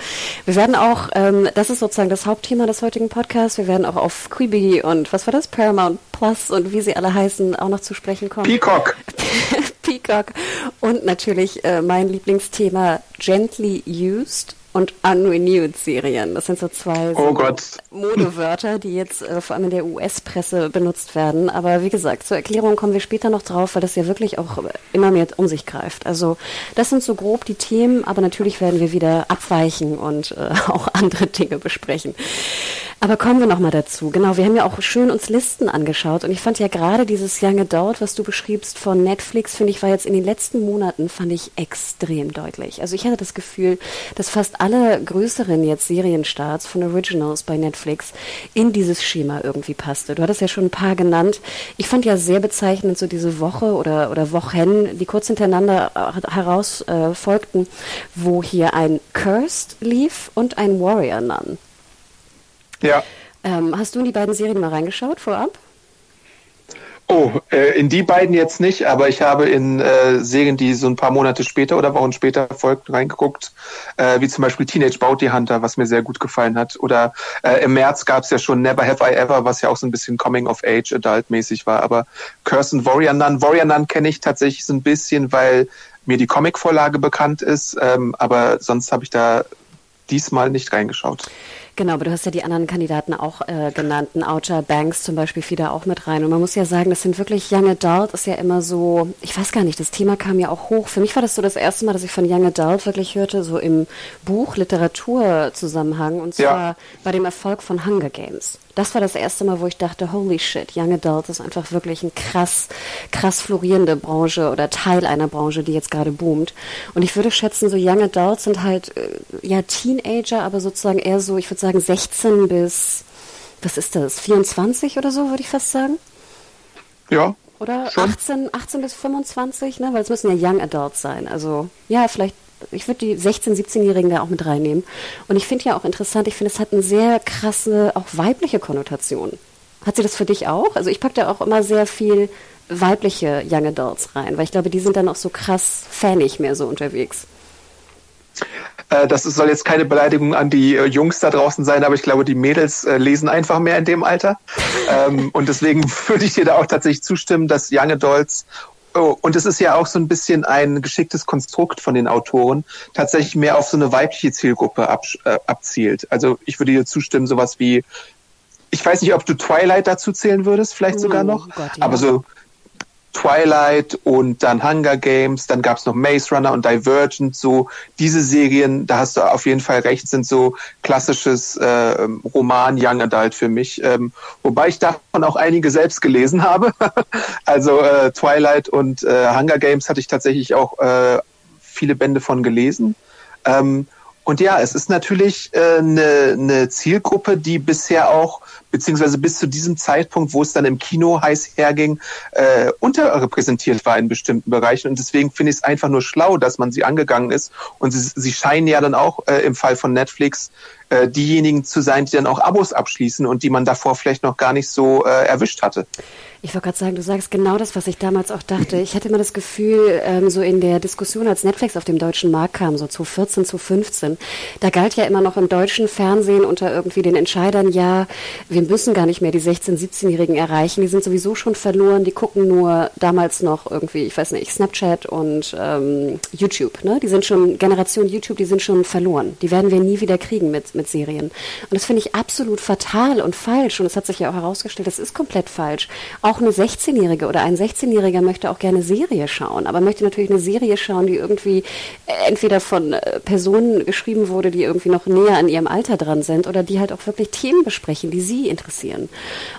Wir 0.44 0.56
werden 0.56 0.74
auch, 0.74 1.10
ähm, 1.14 1.48
das 1.54 1.70
ist 1.70 1.78
sozusagen 1.78 2.10
das 2.10 2.26
Hauptthema 2.26 2.66
des 2.66 2.82
heutigen 2.82 3.08
Podcasts, 3.08 3.58
wir 3.58 3.68
werden 3.68 3.84
auch 3.84 3.96
auf 3.96 4.28
Quibi 4.30 4.82
und 4.82 5.12
was 5.12 5.26
war 5.26 5.32
das? 5.32 5.46
Paramount 5.46 6.00
Plus 6.10 6.50
und 6.50 6.72
wie 6.72 6.80
sie 6.80 6.96
alle 6.96 7.14
heißen, 7.14 7.54
auch 7.54 7.68
noch 7.68 7.80
zu 7.80 7.94
sprechen 7.94 8.28
kommen. 8.28 8.46
Peacock. 8.46 8.96
Peacock. 9.86 10.32
Und 10.80 11.04
natürlich 11.04 11.64
äh, 11.64 11.80
mein 11.82 12.08
Lieblingsthema 12.08 13.00
Gently 13.18 13.82
Used 13.86 14.56
und 14.76 14.92
Unrenewed 15.02 15.74
Serien. 15.74 16.34
Das 16.34 16.44
sind 16.44 16.58
so 16.58 16.68
zwei 16.68 17.12
oh 17.14 17.34
so 17.34 17.96
Modewörter, 17.96 18.78
die 18.78 18.94
jetzt 18.94 19.22
äh, 19.22 19.40
vor 19.40 19.56
allem 19.56 19.64
in 19.64 19.70
der 19.70 19.86
US-Presse 19.86 20.68
benutzt 20.68 21.14
werden. 21.14 21.48
Aber 21.48 21.82
wie 21.82 21.88
gesagt, 21.88 22.26
zur 22.26 22.36
Erklärung 22.36 22.76
kommen 22.76 22.92
wir 22.92 23.00
später 23.00 23.30
noch 23.30 23.40
drauf, 23.40 23.74
weil 23.74 23.80
das 23.80 23.94
ja 23.94 24.06
wirklich 24.06 24.38
auch 24.38 24.58
immer 24.92 25.10
mehr 25.10 25.28
um 25.36 25.48
sich 25.48 25.64
greift. 25.64 26.04
Also 26.04 26.36
das 26.74 26.90
sind 26.90 27.02
so 27.02 27.14
grob 27.14 27.46
die 27.46 27.54
Themen, 27.54 28.04
aber 28.04 28.20
natürlich 28.20 28.60
werden 28.60 28.78
wir 28.78 28.92
wieder 28.92 29.24
abweichen 29.28 29.96
und 29.96 30.32
äh, 30.32 30.50
auch 30.68 30.88
andere 30.92 31.26
Dinge 31.26 31.58
besprechen. 31.58 32.14
Aber 32.98 33.18
kommen 33.18 33.40
wir 33.40 33.46
nochmal 33.46 33.70
dazu. 33.70 34.10
Genau, 34.10 34.38
wir 34.38 34.46
haben 34.46 34.56
ja 34.56 34.64
auch 34.64 34.80
schön 34.80 35.10
uns 35.10 35.28
Listen 35.28 35.68
angeschaut 35.68 36.24
und 36.24 36.30
ich 36.30 36.40
fand 36.40 36.58
ja 36.58 36.68
gerade 36.68 37.04
dieses 37.04 37.42
Young 37.42 37.60
Adult, 37.60 38.00
was 38.00 38.14
du 38.14 38.24
beschriebst 38.24 38.78
von 38.78 39.04
Netflix, 39.04 39.54
finde 39.54 39.70
ich, 39.70 39.82
war 39.82 39.90
jetzt 39.90 40.06
in 40.06 40.14
den 40.14 40.24
letzten 40.24 40.64
Monaten, 40.64 41.10
fand 41.10 41.30
ich 41.30 41.52
extrem 41.56 42.32
deutlich. 42.32 42.80
Also 42.80 42.94
ich 42.94 43.04
hatte 43.04 43.18
das 43.18 43.34
Gefühl, 43.34 43.78
dass 44.14 44.30
fast 44.30 44.62
alle 44.62 44.98
größeren 45.04 45.62
jetzt 45.62 45.88
Serienstarts 45.88 46.66
von 46.66 46.82
Originals 46.84 47.42
bei 47.42 47.58
Netflix 47.58 48.14
in 48.54 48.72
dieses 48.72 49.04
Schema 49.04 49.40
irgendwie 49.44 49.74
passte. 49.74 50.14
Du 50.14 50.22
hattest 50.22 50.40
ja 50.40 50.48
schon 50.48 50.64
ein 50.64 50.70
paar 50.70 50.96
genannt. 50.96 51.40
Ich 51.76 51.88
fand 51.88 52.06
ja 52.06 52.16
sehr 52.16 52.40
bezeichnend 52.40 52.96
so 52.96 53.06
diese 53.06 53.40
Woche 53.40 53.74
oder, 53.74 54.10
oder 54.10 54.32
Wochen, 54.32 54.98
die 54.98 55.06
kurz 55.06 55.26
hintereinander 55.26 55.92
äh, 55.94 56.30
heraus 56.30 56.80
äh, 56.88 57.12
folgten, 57.14 57.68
wo 58.14 58.42
hier 58.42 58.72
ein 58.72 59.00
Cursed 59.12 59.76
lief 59.80 60.30
und 60.34 60.56
ein 60.56 60.80
Warrior 60.80 61.20
Nun. 61.20 61.58
Ja. 62.86 63.02
Ähm, 63.44 63.76
hast 63.76 63.94
du 63.94 64.00
in 64.00 64.04
die 64.06 64.12
beiden 64.12 64.34
Serien 64.34 64.60
mal 64.60 64.70
reingeschaut 64.70 65.20
vorab? 65.20 65.58
Oh, 67.08 67.30
äh, 67.52 67.78
in 67.78 67.88
die 67.88 68.02
beiden 68.02 68.34
jetzt 68.34 68.58
nicht, 68.58 68.84
aber 68.86 69.08
ich 69.08 69.22
habe 69.22 69.48
in 69.48 69.78
äh, 69.78 70.18
Serien, 70.18 70.56
die 70.56 70.74
so 70.74 70.88
ein 70.88 70.96
paar 70.96 71.12
Monate 71.12 71.44
später 71.44 71.78
oder 71.78 71.94
Wochen 71.94 72.12
später 72.12 72.48
folgten, 72.48 72.92
reingeguckt, 72.92 73.52
äh, 73.96 74.20
wie 74.20 74.26
zum 74.26 74.42
Beispiel 74.42 74.66
Teenage 74.66 74.98
Bounty 74.98 75.28
Hunter, 75.28 75.62
was 75.62 75.76
mir 75.76 75.86
sehr 75.86 76.02
gut 76.02 76.18
gefallen 76.18 76.58
hat. 76.58 76.76
Oder 76.80 77.12
äh, 77.44 77.62
im 77.62 77.74
März 77.74 78.06
gab 78.06 78.24
es 78.24 78.30
ja 78.30 78.38
schon 78.38 78.60
Never 78.60 78.84
Have 78.84 79.04
I 79.08 79.14
Ever, 79.14 79.44
was 79.44 79.60
ja 79.60 79.68
auch 79.68 79.76
so 79.76 79.86
ein 79.86 79.92
bisschen 79.92 80.16
Coming 80.16 80.48
of 80.48 80.62
Age, 80.64 80.94
Adult-mäßig 80.94 81.64
war. 81.64 81.84
Aber 81.84 82.06
Curse 82.42 82.78
and 82.78 82.86
Warrior 82.86 83.12
Nun, 83.12 83.40
Warrior 83.40 83.66
Nun 83.66 83.86
kenne 83.86 84.08
ich 84.08 84.18
tatsächlich 84.18 84.66
so 84.66 84.72
ein 84.72 84.82
bisschen, 84.82 85.30
weil 85.30 85.68
mir 86.06 86.16
die 86.16 86.26
Comic-Vorlage 86.26 86.98
bekannt 86.98 87.40
ist, 87.40 87.76
ähm, 87.80 88.16
aber 88.18 88.58
sonst 88.60 88.90
habe 88.90 89.04
ich 89.04 89.10
da 89.10 89.44
diesmal 90.10 90.50
nicht 90.50 90.72
reingeschaut. 90.72 91.22
Genau, 91.76 91.92
aber 91.92 92.06
du 92.06 92.10
hast 92.10 92.24
ja 92.24 92.30
die 92.30 92.42
anderen 92.42 92.66
Kandidaten 92.66 93.12
auch 93.12 93.42
äh, 93.46 93.70
genannt. 93.70 94.08
Outer 94.14 94.62
Banks 94.62 95.02
zum 95.02 95.14
Beispiel 95.14 95.42
fiel 95.42 95.58
da 95.58 95.70
auch 95.70 95.84
mit 95.84 96.06
rein. 96.06 96.24
Und 96.24 96.30
man 96.30 96.40
muss 96.40 96.54
ja 96.54 96.64
sagen, 96.64 96.88
das 96.88 97.02
sind 97.02 97.18
wirklich 97.18 97.52
Young 97.52 97.68
Adult, 97.68 98.14
ist 98.14 98.26
ja 98.26 98.34
immer 98.36 98.62
so, 98.62 99.10
ich 99.20 99.36
weiß 99.38 99.52
gar 99.52 99.62
nicht, 99.62 99.78
das 99.78 99.90
Thema 99.90 100.16
kam 100.16 100.38
ja 100.38 100.48
auch 100.48 100.70
hoch. 100.70 100.88
Für 100.88 101.00
mich 101.00 101.14
war 101.14 101.22
das 101.22 101.34
so 101.34 101.42
das 101.42 101.54
erste 101.54 101.84
Mal, 101.84 101.92
dass 101.92 102.02
ich 102.02 102.10
von 102.10 102.24
Young 102.24 102.46
Adult 102.46 102.86
wirklich 102.86 103.14
hörte, 103.14 103.44
so 103.44 103.58
im 103.58 103.86
Buch, 104.24 104.56
Literaturzusammenhang. 104.56 106.18
Und 106.18 106.34
zwar 106.34 106.68
ja. 106.68 106.76
bei 107.04 107.12
dem 107.12 107.26
Erfolg 107.26 107.62
von 107.62 107.84
Hunger 107.84 108.08
Games 108.08 108.58
das 108.76 108.94
war 108.94 109.00
das 109.00 109.14
erste 109.14 109.44
Mal, 109.44 109.58
wo 109.60 109.66
ich 109.66 109.78
dachte, 109.78 110.12
holy 110.12 110.38
shit, 110.38 110.76
Young 110.76 110.92
Adult 110.92 111.30
ist 111.30 111.40
einfach 111.40 111.72
wirklich 111.72 112.02
ein 112.02 112.14
krass, 112.14 112.68
krass 113.10 113.40
florierende 113.40 113.96
Branche 113.96 114.50
oder 114.50 114.68
Teil 114.68 115.06
einer 115.06 115.28
Branche, 115.28 115.62
die 115.64 115.72
jetzt 115.72 115.90
gerade 115.90 116.12
boomt. 116.12 116.52
Und 116.94 117.02
ich 117.02 117.16
würde 117.16 117.30
schätzen, 117.30 117.70
so 117.70 117.76
Young 117.78 118.02
Adults 118.02 118.44
sind 118.44 118.62
halt, 118.62 118.94
äh, 118.98 119.18
ja, 119.40 119.62
Teenager, 119.62 120.42
aber 120.42 120.60
sozusagen 120.60 120.98
eher 120.98 121.20
so, 121.20 121.38
ich 121.38 121.50
würde 121.50 121.60
sagen 121.60 121.80
16 121.80 122.48
bis, 122.48 123.04
was 123.62 123.78
ist 123.78 123.96
das, 123.96 124.20
24 124.20 124.98
oder 124.98 125.10
so, 125.10 125.30
würde 125.30 125.40
ich 125.40 125.48
fast 125.48 125.72
sagen. 125.72 125.98
Ja. 127.08 127.34
Oder 127.58 127.90
schon. 127.90 128.10
18, 128.10 128.50
18 128.52 128.82
bis 128.82 128.92
25, 128.92 129.80
ne? 129.80 129.88
Weil 129.94 130.02
es 130.02 130.10
müssen 130.10 130.38
ja 130.38 130.50
Young 130.50 130.60
Adults 130.60 131.00
sein. 131.00 131.26
Also, 131.26 131.70
ja, 131.88 132.08
vielleicht 132.08 132.34
ich 132.70 132.88
würde 132.88 133.00
die 133.00 133.16
16-, 133.16 133.54
17-Jährigen 133.54 134.10
da 134.10 134.20
auch 134.20 134.28
mit 134.28 134.44
reinnehmen. 134.44 134.84
Und 135.28 135.36
ich 135.36 135.46
finde 135.46 135.64
ja 135.64 135.76
auch 135.76 135.84
interessant, 135.84 136.28
ich 136.28 136.34
finde, 136.34 136.52
es 136.52 136.60
hat 136.60 136.72
eine 136.72 136.82
sehr 136.82 137.20
krasse, 137.20 137.92
auch 137.94 138.06
weibliche 138.12 138.58
Konnotation. 138.58 139.32
Hat 139.84 139.96
sie 139.96 140.02
das 140.02 140.16
für 140.16 140.24
dich 140.24 140.48
auch? 140.48 140.74
Also 140.74 140.90
ich 140.90 141.00
packe 141.00 141.14
da 141.14 141.30
auch 141.30 141.40
immer 141.40 141.62
sehr 141.62 141.86
viel 141.86 142.28
weibliche 142.68 143.44
Young 143.48 143.66
Adults 143.66 144.16
rein, 144.16 144.36
weil 144.36 144.44
ich 144.44 144.50
glaube, 144.50 144.70
die 144.70 144.80
sind 144.80 144.96
dann 144.96 145.08
auch 145.08 145.16
so 145.16 145.28
krass 145.28 145.84
fanig 145.88 146.40
mehr 146.40 146.56
so 146.56 146.66
unterwegs. 146.66 147.26
Äh, 148.90 149.06
das 149.06 149.22
soll 149.22 149.48
jetzt 149.48 149.64
keine 149.64 149.84
Beleidigung 149.84 150.34
an 150.34 150.50
die 150.50 150.76
äh, 150.76 150.84
Jungs 150.84 151.20
da 151.20 151.30
draußen 151.30 151.64
sein, 151.64 151.84
aber 151.84 151.94
ich 151.94 152.02
glaube, 152.02 152.24
die 152.24 152.34
Mädels 152.34 152.84
äh, 152.84 152.98
lesen 152.98 153.28
einfach 153.28 153.58
mehr 153.58 153.78
in 153.78 153.84
dem 153.84 154.04
Alter. 154.04 154.38
Ähm, 154.88 155.30
und 155.32 155.48
deswegen 155.48 155.84
würde 156.08 156.24
ich 156.24 156.34
dir 156.34 156.44
da 156.44 156.56
auch 156.56 156.66
tatsächlich 156.66 157.02
zustimmen, 157.02 157.48
dass 157.48 157.70
Young 157.72 157.92
Adults 157.92 158.46
Oh, 158.96 159.18
und 159.20 159.36
es 159.36 159.44
ist 159.44 159.60
ja 159.60 159.74
auch 159.74 159.86
so 159.86 159.98
ein 159.98 160.08
bisschen 160.08 160.44
ein 160.44 160.80
geschicktes 160.80 161.26
Konstrukt 161.26 161.80
von 161.82 161.94
den 161.94 162.08
Autoren, 162.08 162.64
tatsächlich 162.94 163.36
mehr 163.36 163.58
auf 163.58 163.68
so 163.68 163.76
eine 163.76 163.92
weibliche 163.92 164.32
Zielgruppe 164.32 164.88
ab, 164.88 165.02
äh, 165.24 165.38
abzielt. 165.46 166.10
Also 166.10 166.38
ich 166.46 166.58
würde 166.58 166.72
dir 166.72 166.86
zustimmen, 166.86 167.26
sowas 167.26 167.58
wie, 167.58 167.84
ich 168.70 168.84
weiß 168.84 169.02
nicht, 169.02 169.12
ob 169.12 169.26
du 169.26 169.34
Twilight 169.34 169.86
dazu 169.86 170.12
zählen 170.12 170.46
würdest, 170.46 170.74
vielleicht 170.74 170.98
sogar 170.98 171.24
oh 171.24 171.26
noch, 171.26 171.48
Gott, 171.50 171.76
ja. 171.76 171.84
aber 171.84 171.98
so 171.98 172.24
Twilight 173.16 173.98
und 174.04 174.42
dann 174.42 174.62
Hunger 174.62 174.98
Games, 174.98 175.46
dann 175.46 175.62
gab 175.62 175.78
es 175.78 175.86
noch 175.86 175.94
Maze 175.94 176.34
Runner 176.34 176.52
und 176.52 176.66
Divergent, 176.66 177.34
so 177.34 177.70
diese 177.98 178.22
Serien, 178.22 178.86
da 178.86 178.98
hast 178.98 179.16
du 179.16 179.22
auf 179.22 179.46
jeden 179.46 179.60
Fall 179.60 179.80
recht, 179.80 180.06
sind 180.06 180.26
so 180.26 180.54
klassisches 180.82 181.56
äh, 181.56 182.08
Roman 182.34 182.76
Young 182.78 183.00
Adult 183.00 183.34
für 183.34 183.48
mich, 183.48 183.82
ähm, 183.82 184.12
wobei 184.42 184.68
ich 184.68 184.78
davon 184.78 185.24
auch 185.24 185.36
einige 185.36 185.70
selbst 185.70 186.02
gelesen 186.02 186.42
habe. 186.42 186.72
also 187.46 187.80
äh, 187.80 188.12
Twilight 188.12 188.68
und 188.68 189.02
äh, 189.02 189.30
Hunger 189.34 189.58
Games 189.58 189.88
hatte 189.88 190.00
ich 190.00 190.08
tatsächlich 190.08 190.52
auch 190.52 190.78
äh, 190.78 191.18
viele 191.58 191.94
Bände 191.94 192.20
von 192.20 192.42
gelesen. 192.42 192.96
Ähm, 193.46 193.86
und 194.24 194.40
ja, 194.40 194.60
es 194.60 194.74
ist 194.74 194.90
natürlich 194.90 195.52
eine 195.54 196.02
äh, 196.02 196.36
ne 196.36 196.68
Zielgruppe, 196.68 197.38
die 197.38 197.58
bisher 197.58 198.10
auch 198.10 198.42
beziehungsweise 198.76 199.16
bis 199.16 199.38
zu 199.38 199.46
diesem 199.46 199.78
Zeitpunkt, 199.78 200.34
wo 200.34 200.42
es 200.42 200.52
dann 200.52 200.66
im 200.66 200.78
Kino 200.78 201.22
heiß 201.22 201.52
herging, 201.56 201.98
äh, 202.32 202.70
unterrepräsentiert 202.78 203.86
war 203.86 203.98
in 203.98 204.08
bestimmten 204.08 204.50
Bereichen. 204.50 204.88
Und 204.88 204.98
deswegen 204.98 205.30
finde 205.30 205.48
ich 205.50 205.56
es 205.56 205.64
einfach 205.64 205.88
nur 205.88 206.02
schlau, 206.02 206.36
dass 206.36 206.58
man 206.58 206.72
sie 206.72 206.84
angegangen 206.84 207.30
ist. 207.30 207.52
Und 207.78 207.92
sie, 207.92 208.12
sie 208.14 208.32
scheinen 208.32 208.66
ja 208.66 208.82
dann 208.82 208.94
auch 208.94 209.26
äh, 209.28 209.38
im 209.46 209.54
Fall 209.54 209.76
von 209.76 209.94
Netflix 209.94 210.50
äh, 210.90 211.08
diejenigen 211.08 211.64
zu 211.64 211.80
sein, 211.80 212.04
die 212.04 212.16
dann 212.16 212.26
auch 212.26 212.38
Abos 212.38 212.74
abschließen 212.74 213.24
und 213.24 213.42
die 213.42 213.50
man 213.50 213.64
davor 213.64 213.96
vielleicht 213.96 214.22
noch 214.22 214.36
gar 214.36 214.52
nicht 214.52 214.68
so 214.68 215.06
äh, 215.06 215.26
erwischt 215.26 215.62
hatte. 215.62 215.86
Ich 216.46 216.54
wollte 216.54 216.66
gerade 216.66 216.78
sagen, 216.78 216.94
du 216.94 217.02
sagst 217.02 217.32
genau 217.32 217.58
das, 217.58 217.74
was 217.74 217.88
ich 217.88 217.98
damals 217.98 218.30
auch 218.30 218.40
dachte. 218.40 218.76
Ich 218.76 218.94
hatte 218.94 219.08
immer 219.08 219.18
das 219.18 219.32
Gefühl, 219.32 220.00
ähm, 220.04 220.30
so 220.30 220.42
in 220.42 220.60
der 220.60 220.78
Diskussion, 220.78 221.26
als 221.26 221.42
Netflix 221.42 221.76
auf 221.76 221.84
dem 221.84 221.98
deutschen 221.98 222.30
Markt 222.30 222.54
kam, 222.54 222.78
so 222.78 222.86
zu 222.86 223.02
14, 223.02 223.44
zu 223.44 223.58
15, 223.58 224.16
da 224.60 224.70
galt 224.70 224.94
ja 224.94 225.06
immer 225.06 225.20
noch 225.20 225.36
im 225.36 225.48
deutschen 225.48 225.88
Fernsehen 225.88 226.44
unter 226.44 226.72
irgendwie 226.72 227.02
den 227.02 227.16
Entscheidern, 227.16 227.72
ja, 227.72 228.06
wir 228.48 228.62
müssen 228.62 228.94
gar 228.94 229.06
nicht 229.06 229.20
mehr 229.20 229.32
die 229.32 229.40
16-, 229.40 229.76
17-Jährigen 229.76 230.36
erreichen, 230.36 230.82
die 230.82 230.86
sind 230.86 231.02
sowieso 231.02 231.34
schon 231.34 231.56
verloren, 231.56 232.04
die 232.04 232.12
gucken 232.12 232.46
nur 232.46 232.92
damals 232.94 233.42
noch 233.42 233.68
irgendwie, 233.68 234.04
ich 234.04 234.16
weiß 234.16 234.30
nicht, 234.30 234.52
Snapchat 234.52 235.06
und 235.06 235.56
ähm, 235.58 236.20
YouTube, 236.30 236.84
ne? 236.84 237.00
Die 237.02 237.08
sind 237.08 237.24
schon, 237.24 237.58
Generation 237.58 238.06
YouTube, 238.06 238.36
die 238.36 238.44
sind 238.44 238.62
schon 238.62 238.84
verloren. 238.84 239.36
Die 239.42 239.50
werden 239.50 239.72
wir 239.72 239.80
nie 239.80 240.00
wieder 240.00 240.16
kriegen 240.16 240.52
mit, 240.52 240.76
mit 240.76 240.86
Serien. 240.86 241.24
Und 241.24 241.72
das 241.72 241.86
finde 241.86 242.02
ich 242.02 242.14
absolut 242.14 242.60
fatal 242.60 243.20
und 243.20 243.34
falsch. 243.34 243.80
Und 243.80 243.86
es 243.86 243.96
hat 243.96 244.06
sich 244.06 244.20
ja 244.20 244.30
auch 244.30 244.34
herausgestellt, 244.34 244.86
das 244.86 245.00
ist 245.00 245.12
komplett 245.12 245.50
falsch. 245.50 245.88
Auch 246.22 246.35
auch 246.36 246.40
eine 246.40 246.50
16-Jährige 246.50 247.26
oder 247.26 247.40
ein 247.42 247.56
16-Jähriger 247.56 248.20
möchte 248.20 248.50
auch 248.50 248.58
gerne 248.58 248.82
Serie 248.82 249.26
schauen, 249.28 249.66
aber 249.66 249.80
möchte 249.80 250.04
natürlich 250.04 250.30
eine 250.30 250.38
Serie 250.38 250.76
schauen, 250.76 251.06
die 251.06 251.16
irgendwie 251.16 251.64
äh, 252.06 252.28
entweder 252.28 252.60
von 252.60 252.92
äh, 252.92 253.20
Personen 253.20 253.84
geschrieben 253.86 254.28
wurde, 254.28 254.50
die 254.50 254.62
irgendwie 254.62 254.90
noch 254.90 255.06
näher 255.06 255.38
an 255.38 255.48
ihrem 255.48 255.66
Alter 255.66 255.96
dran 255.96 256.22
sind 256.22 256.46
oder 256.46 256.62
die 256.62 256.78
halt 256.78 256.92
auch 256.92 257.06
wirklich 257.06 257.30
Themen 257.30 257.64
besprechen, 257.64 258.10
die 258.10 258.20
sie 258.20 258.48
interessieren. 258.48 259.08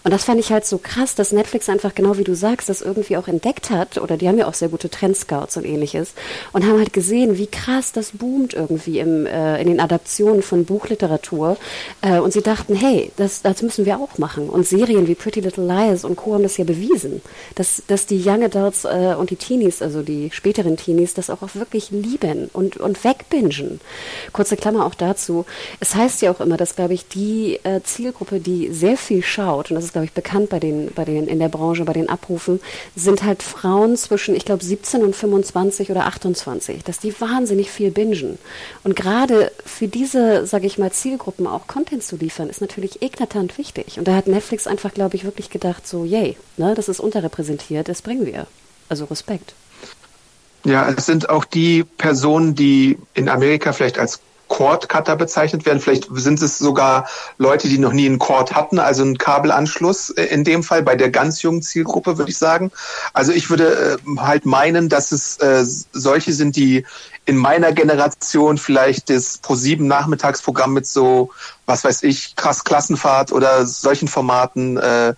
Und 0.03 0.13
das 0.13 0.25
fand 0.25 0.39
ich 0.39 0.51
halt 0.51 0.65
so 0.65 0.77
krass, 0.77 1.15
dass 1.15 1.31
Netflix 1.31 1.69
einfach 1.69 1.95
genau 1.95 2.17
wie 2.17 2.23
du 2.23 2.35
sagst, 2.35 2.69
das 2.69 2.81
irgendwie 2.81 3.17
auch 3.17 3.27
entdeckt 3.27 3.69
hat 3.69 3.97
oder 3.97 4.17
die 4.17 4.27
haben 4.27 4.37
ja 4.37 4.47
auch 4.47 4.53
sehr 4.53 4.69
gute 4.69 4.89
Trendscouts 4.89 5.57
und 5.57 5.65
ähnliches 5.65 6.13
und 6.53 6.63
haben 6.63 6.77
halt 6.77 6.93
gesehen, 6.93 7.37
wie 7.37 7.47
krass 7.47 7.91
das 7.91 8.11
boomt 8.11 8.53
irgendwie 8.53 8.99
im, 8.99 9.25
äh, 9.25 9.59
in 9.61 9.67
den 9.67 9.79
Adaptionen 9.79 10.43
von 10.43 10.65
Buchliteratur 10.65 11.57
äh, 12.01 12.19
und 12.19 12.33
sie 12.33 12.41
dachten, 12.41 12.75
hey, 12.75 13.11
das, 13.17 13.41
das 13.41 13.61
müssen 13.61 13.85
wir 13.85 13.99
auch 13.99 14.17
machen 14.17 14.49
und 14.49 14.67
Serien 14.67 15.07
wie 15.07 15.15
Pretty 15.15 15.39
Little 15.39 15.65
Lies 15.65 16.03
und 16.03 16.15
Co. 16.15 16.33
haben 16.33 16.43
das 16.43 16.56
ja 16.57 16.65
bewiesen, 16.65 17.21
dass, 17.55 17.83
dass 17.87 18.05
die 18.05 18.21
Young 18.23 18.43
Adults 18.43 18.85
äh, 18.85 19.15
und 19.17 19.29
die 19.29 19.35
Teenies, 19.35 19.81
also 19.81 20.01
die 20.01 20.29
späteren 20.31 20.77
Teenies, 20.77 21.13
das 21.13 21.29
auch, 21.29 21.41
auch 21.41 21.55
wirklich 21.55 21.91
lieben 21.91 22.49
und, 22.53 22.77
und 22.77 23.03
wegbingen. 23.03 23.79
Kurze 24.33 24.57
Klammer 24.57 24.85
auch 24.85 24.95
dazu. 24.95 25.45
Es 25.79 25.95
heißt 25.95 26.21
ja 26.21 26.31
auch 26.31 26.41
immer, 26.41 26.57
dass, 26.57 26.75
glaube 26.75 26.93
ich, 26.93 27.07
die 27.07 27.59
äh, 27.63 27.81
Zielgruppe, 27.83 28.39
die 28.39 28.71
sehr 28.71 28.97
viel 28.97 29.23
schaut, 29.23 29.71
und 29.71 29.75
das 29.75 29.85
ist, 29.85 29.93
glaube 29.93 30.05
ich, 30.05 30.13
bekannt 30.13 30.49
bei 30.49 30.59
den, 30.59 30.91
bei 30.93 31.05
den, 31.05 31.27
in 31.27 31.39
der 31.39 31.49
Branche, 31.49 31.85
bei 31.85 31.93
den 31.93 32.09
Abrufen, 32.09 32.59
sind 32.95 33.23
halt 33.23 33.43
Frauen 33.43 33.97
zwischen, 33.97 34.35
ich 34.35 34.45
glaube, 34.45 34.63
17 34.63 35.03
und 35.03 35.15
25 35.15 35.91
oder 35.91 36.05
28, 36.05 36.83
dass 36.83 36.99
die 36.99 37.19
wahnsinnig 37.19 37.71
viel 37.71 37.91
bingen. 37.91 38.37
Und 38.83 38.95
gerade 38.95 39.51
für 39.65 39.87
diese, 39.87 40.45
sage 40.45 40.67
ich 40.67 40.77
mal, 40.77 40.91
Zielgruppen 40.91 41.47
auch 41.47 41.67
Content 41.67 42.03
zu 42.03 42.15
liefern, 42.15 42.49
ist 42.49 42.61
natürlich 42.61 43.01
eklatant 43.01 43.57
wichtig. 43.57 43.97
Und 43.97 44.07
da 44.07 44.15
hat 44.15 44.27
Netflix 44.27 44.67
einfach, 44.67 44.93
glaube 44.93 45.15
ich, 45.15 45.23
wirklich 45.23 45.49
gedacht, 45.49 45.87
so, 45.87 46.05
yay, 46.05 46.37
ne, 46.57 46.73
das 46.75 46.89
ist 46.89 46.99
unterrepräsentiert, 46.99 47.87
das 47.87 48.01
bringen 48.01 48.25
wir. 48.25 48.47
Also 48.89 49.05
Respekt. 49.05 49.53
Ja, 50.63 50.89
es 50.89 51.05
sind 51.05 51.29
auch 51.29 51.45
die 51.45 51.83
Personen, 51.83 52.55
die 52.55 52.97
in 53.13 53.29
Amerika 53.29 53.73
vielleicht 53.73 53.99
als 53.99 54.19
Cord-Cutter 54.47 55.15
bezeichnet 55.15 55.65
werden. 55.65 55.79
Vielleicht 55.79 56.07
sind 56.11 56.41
es 56.41 56.57
sogar 56.57 57.07
Leute, 57.37 57.67
die 57.67 57.77
noch 57.77 57.93
nie 57.93 58.05
einen 58.05 58.19
Cord 58.19 58.55
hatten, 58.55 58.79
also 58.79 59.03
einen 59.03 59.17
Kabelanschluss 59.17 60.09
äh, 60.11 60.23
in 60.25 60.43
dem 60.43 60.63
Fall 60.63 60.83
bei 60.83 60.95
der 60.95 61.09
ganz 61.09 61.41
jungen 61.41 61.61
Zielgruppe, 61.61 62.17
würde 62.17 62.31
ich 62.31 62.37
sagen. 62.37 62.71
Also 63.13 63.31
ich 63.31 63.49
würde 63.49 63.97
äh, 64.05 64.19
halt 64.19 64.45
meinen, 64.45 64.89
dass 64.89 65.11
es 65.11 65.37
äh, 65.37 65.63
solche 65.65 66.33
sind, 66.33 66.55
die 66.55 66.85
in 67.27 67.35
meiner 67.35 67.73
Generation 67.73 68.57
vielleicht 68.57 69.09
das 69.09 69.43
Pro7 69.43 69.83
Nachmittagsprogramm 69.83 70.73
mit 70.73 70.87
so, 70.87 71.29
was 71.65 71.83
weiß 71.83 72.03
ich, 72.03 72.37
krass 72.37 72.63
Klassenfahrt 72.63 73.33
oder 73.33 73.65
solchen 73.65 74.07
Formaten 74.07 74.77
äh, 74.77 75.09
äh, 75.09 75.15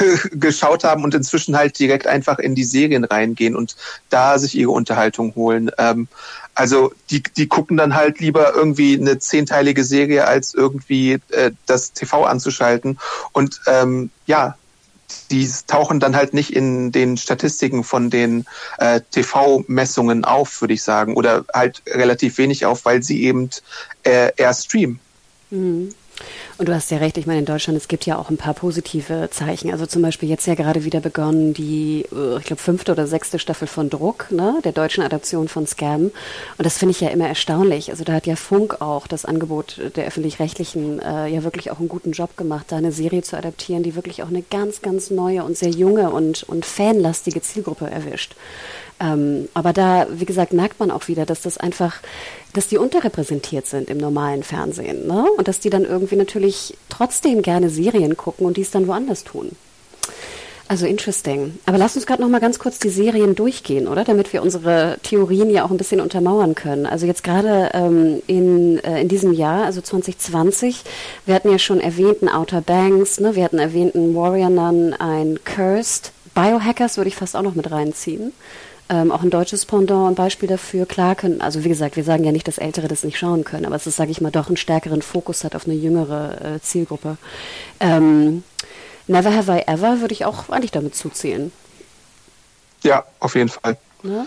geschaut 0.32 0.82
haben 0.82 1.04
und 1.04 1.14
inzwischen 1.14 1.56
halt 1.56 1.78
direkt 1.78 2.08
einfach 2.08 2.40
in 2.40 2.56
die 2.56 2.64
Serien 2.64 3.04
reingehen 3.04 3.54
und 3.54 3.76
da 4.08 4.40
sich 4.40 4.56
ihre 4.56 4.72
Unterhaltung 4.72 5.32
holen. 5.36 5.70
Ähm, 5.78 6.08
also 6.56 6.92
die, 7.10 7.22
die 7.22 7.46
gucken 7.46 7.76
dann 7.76 7.94
halt 7.94 8.18
lieber 8.18 8.52
irgendwie 8.52 9.00
eine 9.00 9.20
zehnteilige 9.20 9.84
Serie, 9.84 10.26
als 10.26 10.52
irgendwie 10.52 11.20
äh, 11.28 11.52
das 11.66 11.92
TV 11.92 12.24
anzuschalten. 12.24 12.98
Und 13.30 13.60
ähm, 13.68 14.10
ja, 14.26 14.56
die 15.30 15.48
tauchen 15.66 16.00
dann 16.00 16.16
halt 16.16 16.34
nicht 16.34 16.54
in 16.54 16.92
den 16.92 17.16
Statistiken 17.16 17.84
von 17.84 18.10
den 18.10 18.46
äh, 18.78 19.00
TV-Messungen 19.10 20.24
auf, 20.24 20.60
würde 20.60 20.74
ich 20.74 20.82
sagen, 20.82 21.16
oder 21.16 21.44
halt 21.52 21.82
relativ 21.86 22.38
wenig 22.38 22.66
auf, 22.66 22.84
weil 22.84 23.02
sie 23.02 23.22
eben 23.22 23.50
äh, 24.04 24.32
eher 24.36 24.54
streamen. 24.54 25.00
Mhm. 25.50 25.94
Und 26.58 26.68
du 26.68 26.74
hast 26.74 26.90
ja 26.90 26.98
recht, 26.98 27.16
ich 27.16 27.26
meine, 27.26 27.40
in 27.40 27.44
Deutschland, 27.44 27.76
es 27.76 27.88
gibt 27.88 28.06
ja 28.06 28.18
auch 28.18 28.30
ein 28.30 28.36
paar 28.36 28.54
positive 28.54 29.28
Zeichen. 29.30 29.70
Also 29.72 29.86
zum 29.86 30.02
Beispiel 30.02 30.28
jetzt 30.28 30.46
ja 30.46 30.54
gerade 30.54 30.84
wieder 30.84 31.00
begonnen 31.00 31.54
die, 31.54 32.06
äh, 32.12 32.38
ich 32.38 32.44
glaube, 32.44 32.62
fünfte 32.62 32.92
oder 32.92 33.06
sechste 33.06 33.38
Staffel 33.38 33.66
von 33.66 33.90
Druck, 33.90 34.30
ne, 34.30 34.58
der 34.64 34.72
deutschen 34.72 35.02
Adaption 35.02 35.48
von 35.48 35.66
Scam. 35.66 36.10
Und 36.58 36.64
das 36.64 36.78
finde 36.78 36.92
ich 36.92 37.00
ja 37.00 37.08
immer 37.08 37.28
erstaunlich. 37.28 37.90
Also 37.90 38.04
da 38.04 38.12
hat 38.14 38.26
ja 38.26 38.36
Funk 38.36 38.80
auch 38.80 39.06
das 39.06 39.24
Angebot 39.24 39.80
der 39.96 40.06
öffentlich-rechtlichen 40.06 41.00
äh, 41.00 41.28
ja 41.28 41.44
wirklich 41.44 41.70
auch 41.70 41.78
einen 41.78 41.88
guten 41.88 42.12
Job 42.12 42.36
gemacht, 42.36 42.66
da 42.68 42.76
eine 42.76 42.92
Serie 42.92 43.22
zu 43.22 43.36
adaptieren, 43.36 43.82
die 43.82 43.94
wirklich 43.94 44.22
auch 44.22 44.28
eine 44.28 44.42
ganz, 44.42 44.82
ganz 44.82 45.10
neue 45.10 45.44
und 45.44 45.56
sehr 45.56 45.70
junge 45.70 46.10
und, 46.10 46.42
und 46.44 46.64
fanlastige 46.64 47.42
Zielgruppe 47.42 47.90
erwischt. 47.90 48.34
Ähm, 49.00 49.48
aber 49.54 49.72
da, 49.72 50.06
wie 50.10 50.26
gesagt, 50.26 50.52
merkt 50.52 50.78
man 50.78 50.90
auch 50.90 51.08
wieder, 51.08 51.24
dass 51.24 51.40
das 51.40 51.56
einfach, 51.56 51.96
dass 52.52 52.68
die 52.68 52.78
unterrepräsentiert 52.78 53.66
sind 53.66 53.90
im 53.90 53.98
normalen 53.98 54.42
Fernsehen. 54.42 55.06
Ne? 55.06 55.26
Und 55.36 55.48
dass 55.48 55.60
die 55.60 55.70
dann 55.70 55.84
irgendwie 55.84 56.16
natürlich 56.16 56.76
trotzdem 56.88 57.42
gerne 57.42 57.70
Serien 57.70 58.16
gucken 58.16 58.46
und 58.46 58.56
dies 58.56 58.70
dann 58.70 58.86
woanders 58.86 59.24
tun. 59.24 59.52
Also 60.70 60.86
interesting. 60.86 61.58
Aber 61.66 61.78
lass 61.78 61.96
uns 61.96 62.06
gerade 62.06 62.22
noch 62.22 62.28
mal 62.28 62.38
ganz 62.38 62.60
kurz 62.60 62.78
die 62.78 62.90
Serien 62.90 63.34
durchgehen, 63.34 63.88
oder? 63.88 64.04
Damit 64.04 64.32
wir 64.32 64.40
unsere 64.40 64.98
Theorien 65.02 65.50
ja 65.50 65.64
auch 65.64 65.70
ein 65.72 65.76
bisschen 65.76 66.00
untermauern 66.00 66.54
können. 66.54 66.86
Also 66.86 67.06
jetzt 67.06 67.24
gerade 67.24 67.70
ähm, 67.74 68.22
in, 68.28 68.78
äh, 68.84 69.00
in 69.00 69.08
diesem 69.08 69.32
Jahr, 69.32 69.64
also 69.64 69.80
2020, 69.80 70.84
wir 71.26 71.34
hatten 71.34 71.50
ja 71.50 71.58
schon 71.58 71.80
erwähnten 71.80 72.28
Outer 72.28 72.60
Banks, 72.60 73.18
ne? 73.18 73.34
wir 73.34 73.42
hatten 73.42 73.58
erwähnten 73.58 74.14
Warrior 74.14 74.48
Nun, 74.48 74.94
ein 74.94 75.40
Cursed. 75.44 76.12
Biohackers 76.36 76.96
würde 76.98 77.08
ich 77.08 77.16
fast 77.16 77.34
auch 77.34 77.42
noch 77.42 77.56
mit 77.56 77.72
reinziehen 77.72 78.32
ähm, 78.90 79.12
auch 79.12 79.22
ein 79.22 79.30
deutsches 79.30 79.64
Pendant, 79.64 80.10
ein 80.10 80.14
Beispiel 80.16 80.48
dafür. 80.48 80.84
Klar 80.84 81.14
können, 81.14 81.40
also 81.40 81.64
wie 81.64 81.68
gesagt, 81.68 81.96
wir 81.96 82.04
sagen 82.04 82.24
ja 82.24 82.32
nicht, 82.32 82.48
dass 82.48 82.58
Ältere 82.58 82.88
das 82.88 83.04
nicht 83.04 83.18
schauen 83.18 83.44
können, 83.44 83.64
aber 83.64 83.76
es 83.76 83.86
ist, 83.86 83.96
sage 83.96 84.10
ich 84.10 84.20
mal, 84.20 84.32
doch 84.32 84.48
einen 84.48 84.56
stärkeren 84.56 85.00
Fokus 85.00 85.44
hat 85.44 85.54
auf 85.54 85.66
eine 85.66 85.74
jüngere 85.74 86.56
äh, 86.56 86.60
Zielgruppe. 86.60 87.16
Ähm, 87.78 88.42
Never 89.06 89.34
Have 89.34 89.52
I 89.52 89.62
Ever 89.66 90.00
würde 90.00 90.12
ich 90.12 90.24
auch 90.24 90.50
eigentlich 90.50 90.72
damit 90.72 90.94
zuzählen. 90.94 91.52
Ja, 92.82 93.04
auf 93.20 93.34
jeden 93.34 93.48
Fall. 93.48 93.76
Ja? 94.02 94.26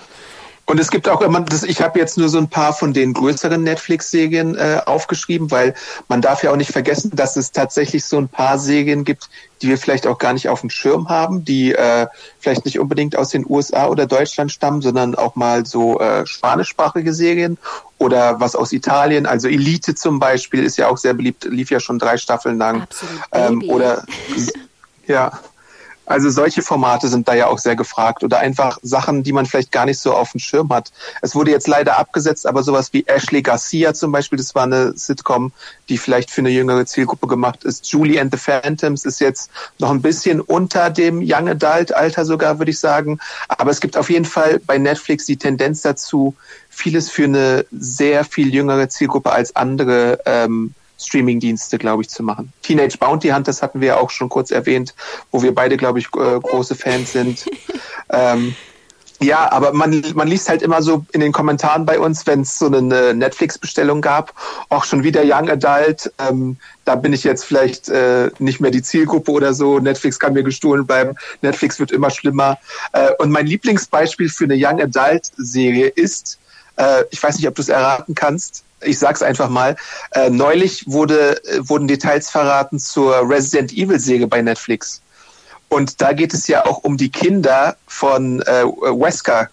Und 0.66 0.80
es 0.80 0.90
gibt 0.90 1.10
auch 1.10 1.22
immer, 1.22 1.42
das, 1.42 1.64
ich 1.64 1.82
habe 1.82 2.00
jetzt 2.00 2.18
nur 2.18 2.30
so 2.30 2.38
ein 2.38 2.48
paar 2.48 2.74
von 2.74 2.94
den 2.94 3.14
größeren 3.14 3.62
Netflix-Serien 3.62 4.56
äh, 4.56 4.82
aufgeschrieben, 4.86 5.52
weil 5.52 5.74
man 6.08 6.22
darf 6.22 6.42
ja 6.42 6.52
auch 6.52 6.56
nicht 6.56 6.72
vergessen, 6.72 7.12
dass 7.14 7.36
es 7.36 7.52
tatsächlich 7.52 8.06
so 8.06 8.18
ein 8.18 8.30
paar 8.30 8.58
Serien 8.58 9.04
gibt, 9.04 9.30
die 9.62 9.68
wir 9.68 9.78
vielleicht 9.78 10.08
auch 10.08 10.18
gar 10.18 10.32
nicht 10.32 10.48
auf 10.48 10.62
dem 10.62 10.70
Schirm 10.70 11.10
haben, 11.10 11.44
die 11.44 11.74
äh, 11.74 12.08
vielleicht 12.40 12.64
nicht 12.64 12.80
unbedingt 12.80 13.18
aus 13.18 13.30
den 13.30 13.46
USA 13.48 13.88
oder 13.88 14.06
Deutschland 14.06 14.54
stammen, 14.54 14.82
sondern 14.82 15.16
auch 15.16 15.36
mal 15.36 15.66
so 15.66 16.00
äh, 16.00 16.26
spanischsprachige 16.26 17.14
Serien 17.14 17.58
oder 17.98 18.40
was 18.40 18.56
aus 18.56 18.72
Italien. 18.72 19.26
Also 19.26 19.50
Elite 19.50 19.96
zum 19.96 20.20
Beispiel 20.20 20.64
ist 20.64 20.78
ja 20.78 20.88
auch 20.88 20.98
sehr 20.98 21.14
beliebt, 21.14 21.44
lief 21.44 21.72
ja 21.72 21.82
schon 21.82 22.00
drei 22.00 22.16
Staffeln 22.16 22.58
lang. 22.58 22.84
Absolut. 22.84 23.22
Ähm, 23.34 23.64
oder 23.70 24.06
ja. 25.08 25.40
Also 26.06 26.30
solche 26.30 26.62
Formate 26.62 27.08
sind 27.08 27.28
da 27.28 27.34
ja 27.34 27.48
auch 27.48 27.60
sehr 27.60 27.76
gefragt 27.76 28.24
oder 28.24 28.40
einfach 28.40 28.78
Sachen, 28.82 29.24
die 29.24 29.32
man 29.32 29.46
vielleicht 29.46 29.72
gar 29.72 29.86
nicht 29.86 30.00
so 30.00 30.14
auf 30.14 30.32
dem 30.32 30.40
Schirm 30.40 30.70
hat. 30.70 30.92
Es 31.22 31.34
wurde 31.34 31.52
jetzt 31.52 31.68
leider 31.68 31.98
abgesetzt, 31.98 32.46
aber 32.46 32.64
sowas 32.64 32.92
wie 32.92 33.06
Ashley 33.08 33.42
Garcia 33.42 33.94
zum 33.94 34.12
Beispiel, 34.12 34.38
das 34.38 34.54
war 34.54 34.64
eine 34.64 34.94
Sitcom, 34.98 35.54
die 35.88 35.98
vielleicht 35.98 36.30
für 36.30 36.42
eine 36.42 36.50
jüngere 36.50 36.86
Zielgruppe 36.86 37.28
gemacht 37.28 37.64
ist. 37.64 37.90
Julie 37.92 38.20
and 38.20 38.34
the 38.34 38.38
Phantoms 38.38 39.06
ist 39.06 39.20
jetzt 39.20 39.50
noch 39.80 39.92
ein 39.92 40.02
bisschen 40.02 40.42
unter 40.42 40.90
dem 40.90 41.22
Young 41.24 41.48
Adult 41.48 41.94
Alter 41.94 42.26
sogar, 42.26 42.60
würde 42.60 42.72
ich 42.72 42.80
sagen. 42.80 43.20
Aber 43.48 43.72
es 43.72 43.80
gibt 43.80 43.96
auf 43.96 44.10
jeden 44.10 44.26
Fall 44.26 44.60
bei 44.60 44.78
Netflix 44.78 45.26
die 45.26 45.38
Tendenz 45.38 45.82
dazu, 45.82 46.36
vieles 46.70 47.10
für 47.10 47.26
eine 47.26 47.66
sehr 47.72 48.26
viel 48.26 48.54
jüngere 48.54 48.90
Zielgruppe 48.90 49.32
als 49.32 49.56
andere 49.56 50.20
ähm, 50.26 50.74
Streaming-Dienste, 51.00 51.78
glaube 51.78 52.04
ich, 52.04 52.10
zu 52.10 52.24
machen. 52.24 52.52
Teenage 52.62 52.98
Bounty 52.98 53.30
Hunters 53.30 53.62
hatten 53.62 53.82
wir 53.82 53.90
ja 53.90 53.98
auch 53.98 54.10
schon 54.10 54.30
kurz 54.30 54.52
erwähnt, 54.52 54.94
wo 55.32 55.42
wir 55.42 55.54
beide, 55.54 55.78
glaube 55.78 56.00
ich, 56.00 56.08
äh, 56.16 56.40
große 56.40 56.76
Fans 56.76 57.14
sind. 57.14 57.46
ähm, 58.10 58.56
ja, 59.24 59.50
aber 59.52 59.72
man, 59.74 60.04
man 60.16 60.28
liest 60.28 60.50
halt 60.50 60.62
immer 60.62 60.82
so 60.82 61.06
in 61.14 61.22
den 61.22 61.32
Kommentaren 61.32 61.86
bei 61.86 61.98
uns, 61.98 62.28
wenn 62.28 62.42
es 62.42 62.60
so 62.60 62.68
eine 62.68 63.14
Netflix-Bestellung 63.14 64.02
gab, 64.02 64.34
auch 64.70 64.84
schon 64.84 65.04
wieder 65.04 65.22
Young 65.24 65.50
Adult, 65.50 66.12
ähm, 66.20 66.58
da 66.84 66.96
bin 66.96 67.14
ich 67.14 67.24
jetzt 67.24 67.46
vielleicht 67.46 67.88
äh, 67.90 68.32
nicht 68.40 68.60
mehr 68.60 68.72
die 68.72 68.82
Zielgruppe 68.82 69.32
oder 69.32 69.54
so, 69.54 69.80
Netflix 69.80 70.20
kann 70.20 70.34
mir 70.34 70.44
gestohlen 70.44 70.86
bleiben, 70.86 71.16
Netflix 71.42 71.80
wird 71.80 71.92
immer 71.92 72.10
schlimmer. 72.10 72.58
Äh, 72.92 73.12
und 73.20 73.32
mein 73.32 73.48
Lieblingsbeispiel 73.48 74.30
für 74.30 74.44
eine 74.44 74.56
Young 74.58 74.82
Adult-Serie 74.82 75.88
ist, 75.88 76.40
äh, 76.76 77.04
ich 77.12 77.22
weiß 77.22 77.38
nicht, 77.38 77.48
ob 77.48 77.56
du 77.56 77.62
es 77.62 77.70
erraten 77.70 78.16
kannst, 78.16 78.64
ich 78.86 79.00
sag's 79.00 79.22
einfach 79.22 79.50
mal, 79.50 79.76
äh, 80.12 80.30
neulich 80.30 80.84
wurde, 80.88 81.44
äh, 81.46 81.60
wurden 81.68 81.88
Details 81.88 82.30
verraten 82.30 82.80
zur 82.80 83.28
Resident 83.30 83.74
Evil 83.74 84.00
Serie 84.00 84.28
bei 84.28 84.42
Netflix. 84.42 85.02
Und 85.70 86.02
da 86.02 86.14
geht 86.14 86.34
es 86.34 86.48
ja 86.48 86.66
auch 86.66 86.84
um 86.84 86.98
die 86.98 87.10
Kinder 87.10 87.76
von 87.88 88.42
äh, 88.44 88.64
Wesker. 88.64 89.50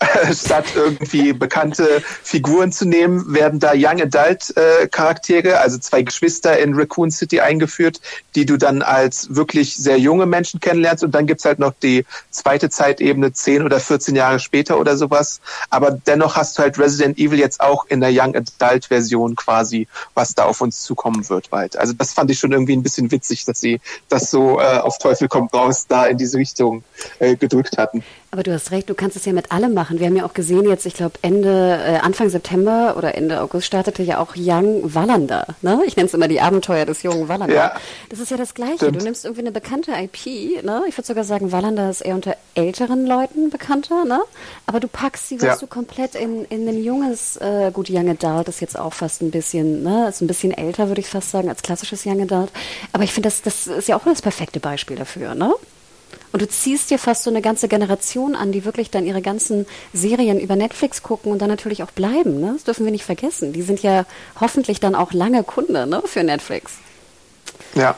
statt 0.32 0.66
irgendwie 0.74 1.32
bekannte 1.32 2.02
Figuren 2.22 2.72
zu 2.72 2.84
nehmen, 2.84 3.32
werden 3.32 3.60
da 3.60 3.72
Young 3.74 4.00
Adult 4.00 4.56
äh, 4.56 4.88
Charaktere, 4.88 5.60
also 5.60 5.78
zwei 5.78 6.02
Geschwister 6.02 6.58
in 6.58 6.74
Raccoon 6.74 7.10
City 7.10 7.40
eingeführt, 7.40 8.00
die 8.34 8.44
du 8.44 8.56
dann 8.56 8.82
als 8.82 9.34
wirklich 9.34 9.76
sehr 9.76 9.98
junge 9.98 10.26
Menschen 10.26 10.60
kennenlernst. 10.60 11.04
Und 11.04 11.14
dann 11.14 11.26
gibt's 11.26 11.44
halt 11.44 11.58
noch 11.58 11.72
die 11.82 12.04
zweite 12.30 12.70
Zeitebene, 12.70 13.32
10 13.32 13.62
oder 13.64 13.80
14 13.80 14.16
Jahre 14.16 14.40
später 14.40 14.78
oder 14.78 14.96
sowas. 14.96 15.40
Aber 15.70 15.92
dennoch 15.92 16.36
hast 16.36 16.58
du 16.58 16.62
halt 16.62 16.78
Resident 16.78 17.18
Evil 17.18 17.38
jetzt 17.38 17.60
auch 17.60 17.86
in 17.86 18.00
der 18.00 18.10
Young 18.10 18.34
Adult 18.34 18.86
Version 18.86 19.36
quasi, 19.36 19.86
was 20.14 20.34
da 20.34 20.44
auf 20.44 20.60
uns 20.60 20.82
zukommen 20.82 21.28
wird 21.28 21.50
bald. 21.50 21.76
Also 21.76 21.92
das 21.92 22.12
fand 22.12 22.30
ich 22.30 22.38
schon 22.38 22.52
irgendwie 22.52 22.76
ein 22.76 22.82
bisschen 22.82 23.10
witzig, 23.10 23.44
dass 23.44 23.60
sie 23.60 23.80
das 24.08 24.30
so 24.30 24.58
äh, 24.60 24.78
auf 24.78 24.98
Teufel 24.98 25.28
kommt 25.28 25.54
raus 25.54 25.86
da 25.88 26.06
in 26.06 26.18
diese 26.18 26.38
Richtung 26.38 26.82
äh, 27.18 27.36
gedrückt 27.36 27.78
hatten. 27.78 28.02
Aber 28.34 28.42
du 28.42 28.52
hast 28.52 28.72
recht, 28.72 28.90
du 28.90 28.94
kannst 28.94 29.16
es 29.16 29.24
ja 29.26 29.32
mit 29.32 29.52
allem 29.52 29.74
machen. 29.74 30.00
Wir 30.00 30.08
haben 30.08 30.16
ja 30.16 30.26
auch 30.26 30.34
gesehen 30.34 30.68
jetzt, 30.68 30.86
ich 30.86 30.94
glaube 30.94 31.20
Ende, 31.22 31.78
äh, 31.86 31.98
Anfang 31.98 32.30
September 32.30 32.96
oder 32.98 33.14
Ende 33.14 33.40
August 33.40 33.64
startete 33.64 34.02
ja 34.02 34.18
auch 34.18 34.34
Young 34.36 34.92
Wallander. 34.92 35.46
Ne? 35.62 35.80
Ich 35.86 35.94
nenne 35.94 36.08
es 36.08 36.14
immer 36.14 36.26
die 36.26 36.40
Abenteuer 36.40 36.84
des 36.84 37.04
jungen 37.04 37.28
Wallander. 37.28 37.54
Ja, 37.54 37.76
das 38.08 38.18
ist 38.18 38.32
ja 38.32 38.36
das 38.36 38.54
Gleiche. 38.54 38.78
Stimmt. 38.78 39.00
Du 39.00 39.04
nimmst 39.04 39.24
irgendwie 39.24 39.42
eine 39.42 39.52
bekannte 39.52 39.92
IP. 39.92 40.64
Ne? 40.64 40.82
Ich 40.88 40.98
würde 40.98 41.06
sogar 41.06 41.22
sagen, 41.22 41.52
Wallander 41.52 41.88
ist 41.88 42.00
eher 42.00 42.16
unter 42.16 42.36
älteren 42.56 43.06
Leuten 43.06 43.50
bekannter. 43.50 44.04
Ne? 44.04 44.20
Aber 44.66 44.80
du 44.80 44.88
packst 44.88 45.28
sie, 45.28 45.36
ja. 45.36 45.54
du 45.54 45.68
komplett 45.68 46.16
in, 46.16 46.44
in 46.46 46.68
ein 46.68 46.82
junges, 46.82 47.36
äh, 47.36 47.70
gut, 47.72 47.88
Young 47.88 48.08
Adult 48.08 48.48
ist 48.48 48.60
jetzt 48.60 48.76
auch 48.76 48.94
fast 48.94 49.22
ein 49.22 49.30
bisschen, 49.30 49.84
ne? 49.84 50.08
ist 50.08 50.22
ein 50.22 50.26
bisschen 50.26 50.50
älter, 50.50 50.88
würde 50.88 51.00
ich 51.00 51.08
fast 51.08 51.30
sagen, 51.30 51.48
als 51.48 51.62
klassisches 51.62 52.04
Young 52.04 52.20
Adult. 52.22 52.50
Aber 52.92 53.04
ich 53.04 53.12
finde, 53.12 53.28
das, 53.28 53.42
das 53.42 53.68
ist 53.68 53.86
ja 53.86 53.94
auch 53.94 54.04
das 54.04 54.22
perfekte 54.22 54.58
Beispiel 54.58 54.96
dafür. 54.96 55.36
Ne? 55.36 55.54
Und 56.32 56.42
du 56.42 56.48
ziehst 56.48 56.90
dir 56.90 56.98
fast 56.98 57.22
so 57.22 57.30
eine 57.30 57.42
ganze 57.42 57.68
Generation 57.68 58.34
an, 58.34 58.52
die 58.52 58.64
wirklich 58.64 58.90
dann 58.90 59.06
ihre 59.06 59.22
ganzen 59.22 59.66
Serien 59.92 60.40
über 60.40 60.56
Netflix 60.56 61.02
gucken 61.02 61.32
und 61.32 61.40
dann 61.40 61.48
natürlich 61.48 61.82
auch 61.82 61.90
bleiben. 61.90 62.40
Ne? 62.40 62.52
Das 62.54 62.64
dürfen 62.64 62.84
wir 62.84 62.92
nicht 62.92 63.04
vergessen. 63.04 63.52
Die 63.52 63.62
sind 63.62 63.82
ja 63.82 64.04
hoffentlich 64.40 64.80
dann 64.80 64.94
auch 64.94 65.12
lange 65.12 65.44
Kunde 65.44 65.86
ne, 65.86 66.02
für 66.04 66.24
Netflix. 66.24 66.74
Ja. 67.74 67.96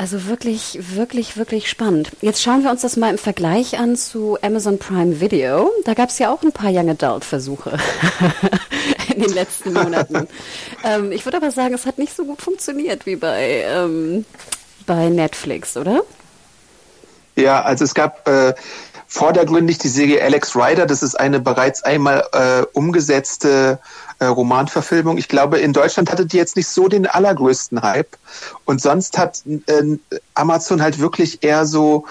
Also 0.00 0.26
wirklich, 0.26 0.78
wirklich, 0.94 1.36
wirklich 1.36 1.68
spannend. 1.68 2.12
Jetzt 2.20 2.40
schauen 2.40 2.62
wir 2.62 2.70
uns 2.70 2.82
das 2.82 2.96
mal 2.96 3.10
im 3.10 3.18
Vergleich 3.18 3.80
an 3.80 3.96
zu 3.96 4.38
Amazon 4.42 4.78
Prime 4.78 5.20
Video. 5.20 5.72
Da 5.84 5.94
gab 5.94 6.10
es 6.10 6.20
ja 6.20 6.32
auch 6.32 6.40
ein 6.44 6.52
paar 6.52 6.70
Young 6.70 6.90
Adult 6.90 7.24
Versuche 7.24 7.76
in 9.14 9.20
den 9.20 9.32
letzten 9.32 9.72
Monaten. 9.72 10.28
ähm, 10.84 11.10
ich 11.10 11.24
würde 11.24 11.38
aber 11.38 11.50
sagen, 11.50 11.74
es 11.74 11.84
hat 11.84 11.98
nicht 11.98 12.14
so 12.14 12.24
gut 12.24 12.40
funktioniert 12.40 13.06
wie 13.06 13.16
bei, 13.16 13.64
ähm, 13.66 14.24
bei 14.86 15.08
Netflix, 15.08 15.76
oder? 15.76 16.04
Ja, 17.38 17.62
also 17.62 17.84
es 17.84 17.94
gab 17.94 18.26
äh, 18.26 18.52
vordergründig 19.06 19.78
die 19.78 19.88
Serie 19.88 20.22
Alex 20.22 20.56
Rider. 20.56 20.86
Das 20.86 21.04
ist 21.04 21.14
eine 21.14 21.38
bereits 21.38 21.84
einmal 21.84 22.24
äh, 22.32 22.66
umgesetzte 22.72 23.78
äh, 24.18 24.24
Romanverfilmung. 24.24 25.18
Ich 25.18 25.28
glaube, 25.28 25.58
in 25.58 25.72
Deutschland 25.72 26.10
hatte 26.10 26.26
die 26.26 26.36
jetzt 26.36 26.56
nicht 26.56 26.66
so 26.66 26.88
den 26.88 27.06
allergrößten 27.06 27.80
Hype. 27.82 28.16
Und 28.64 28.82
sonst 28.82 29.18
hat 29.18 29.42
äh, 29.46 29.98
Amazon 30.34 30.82
halt 30.82 30.98
wirklich 30.98 31.44
eher 31.44 31.64
so, 31.64 32.06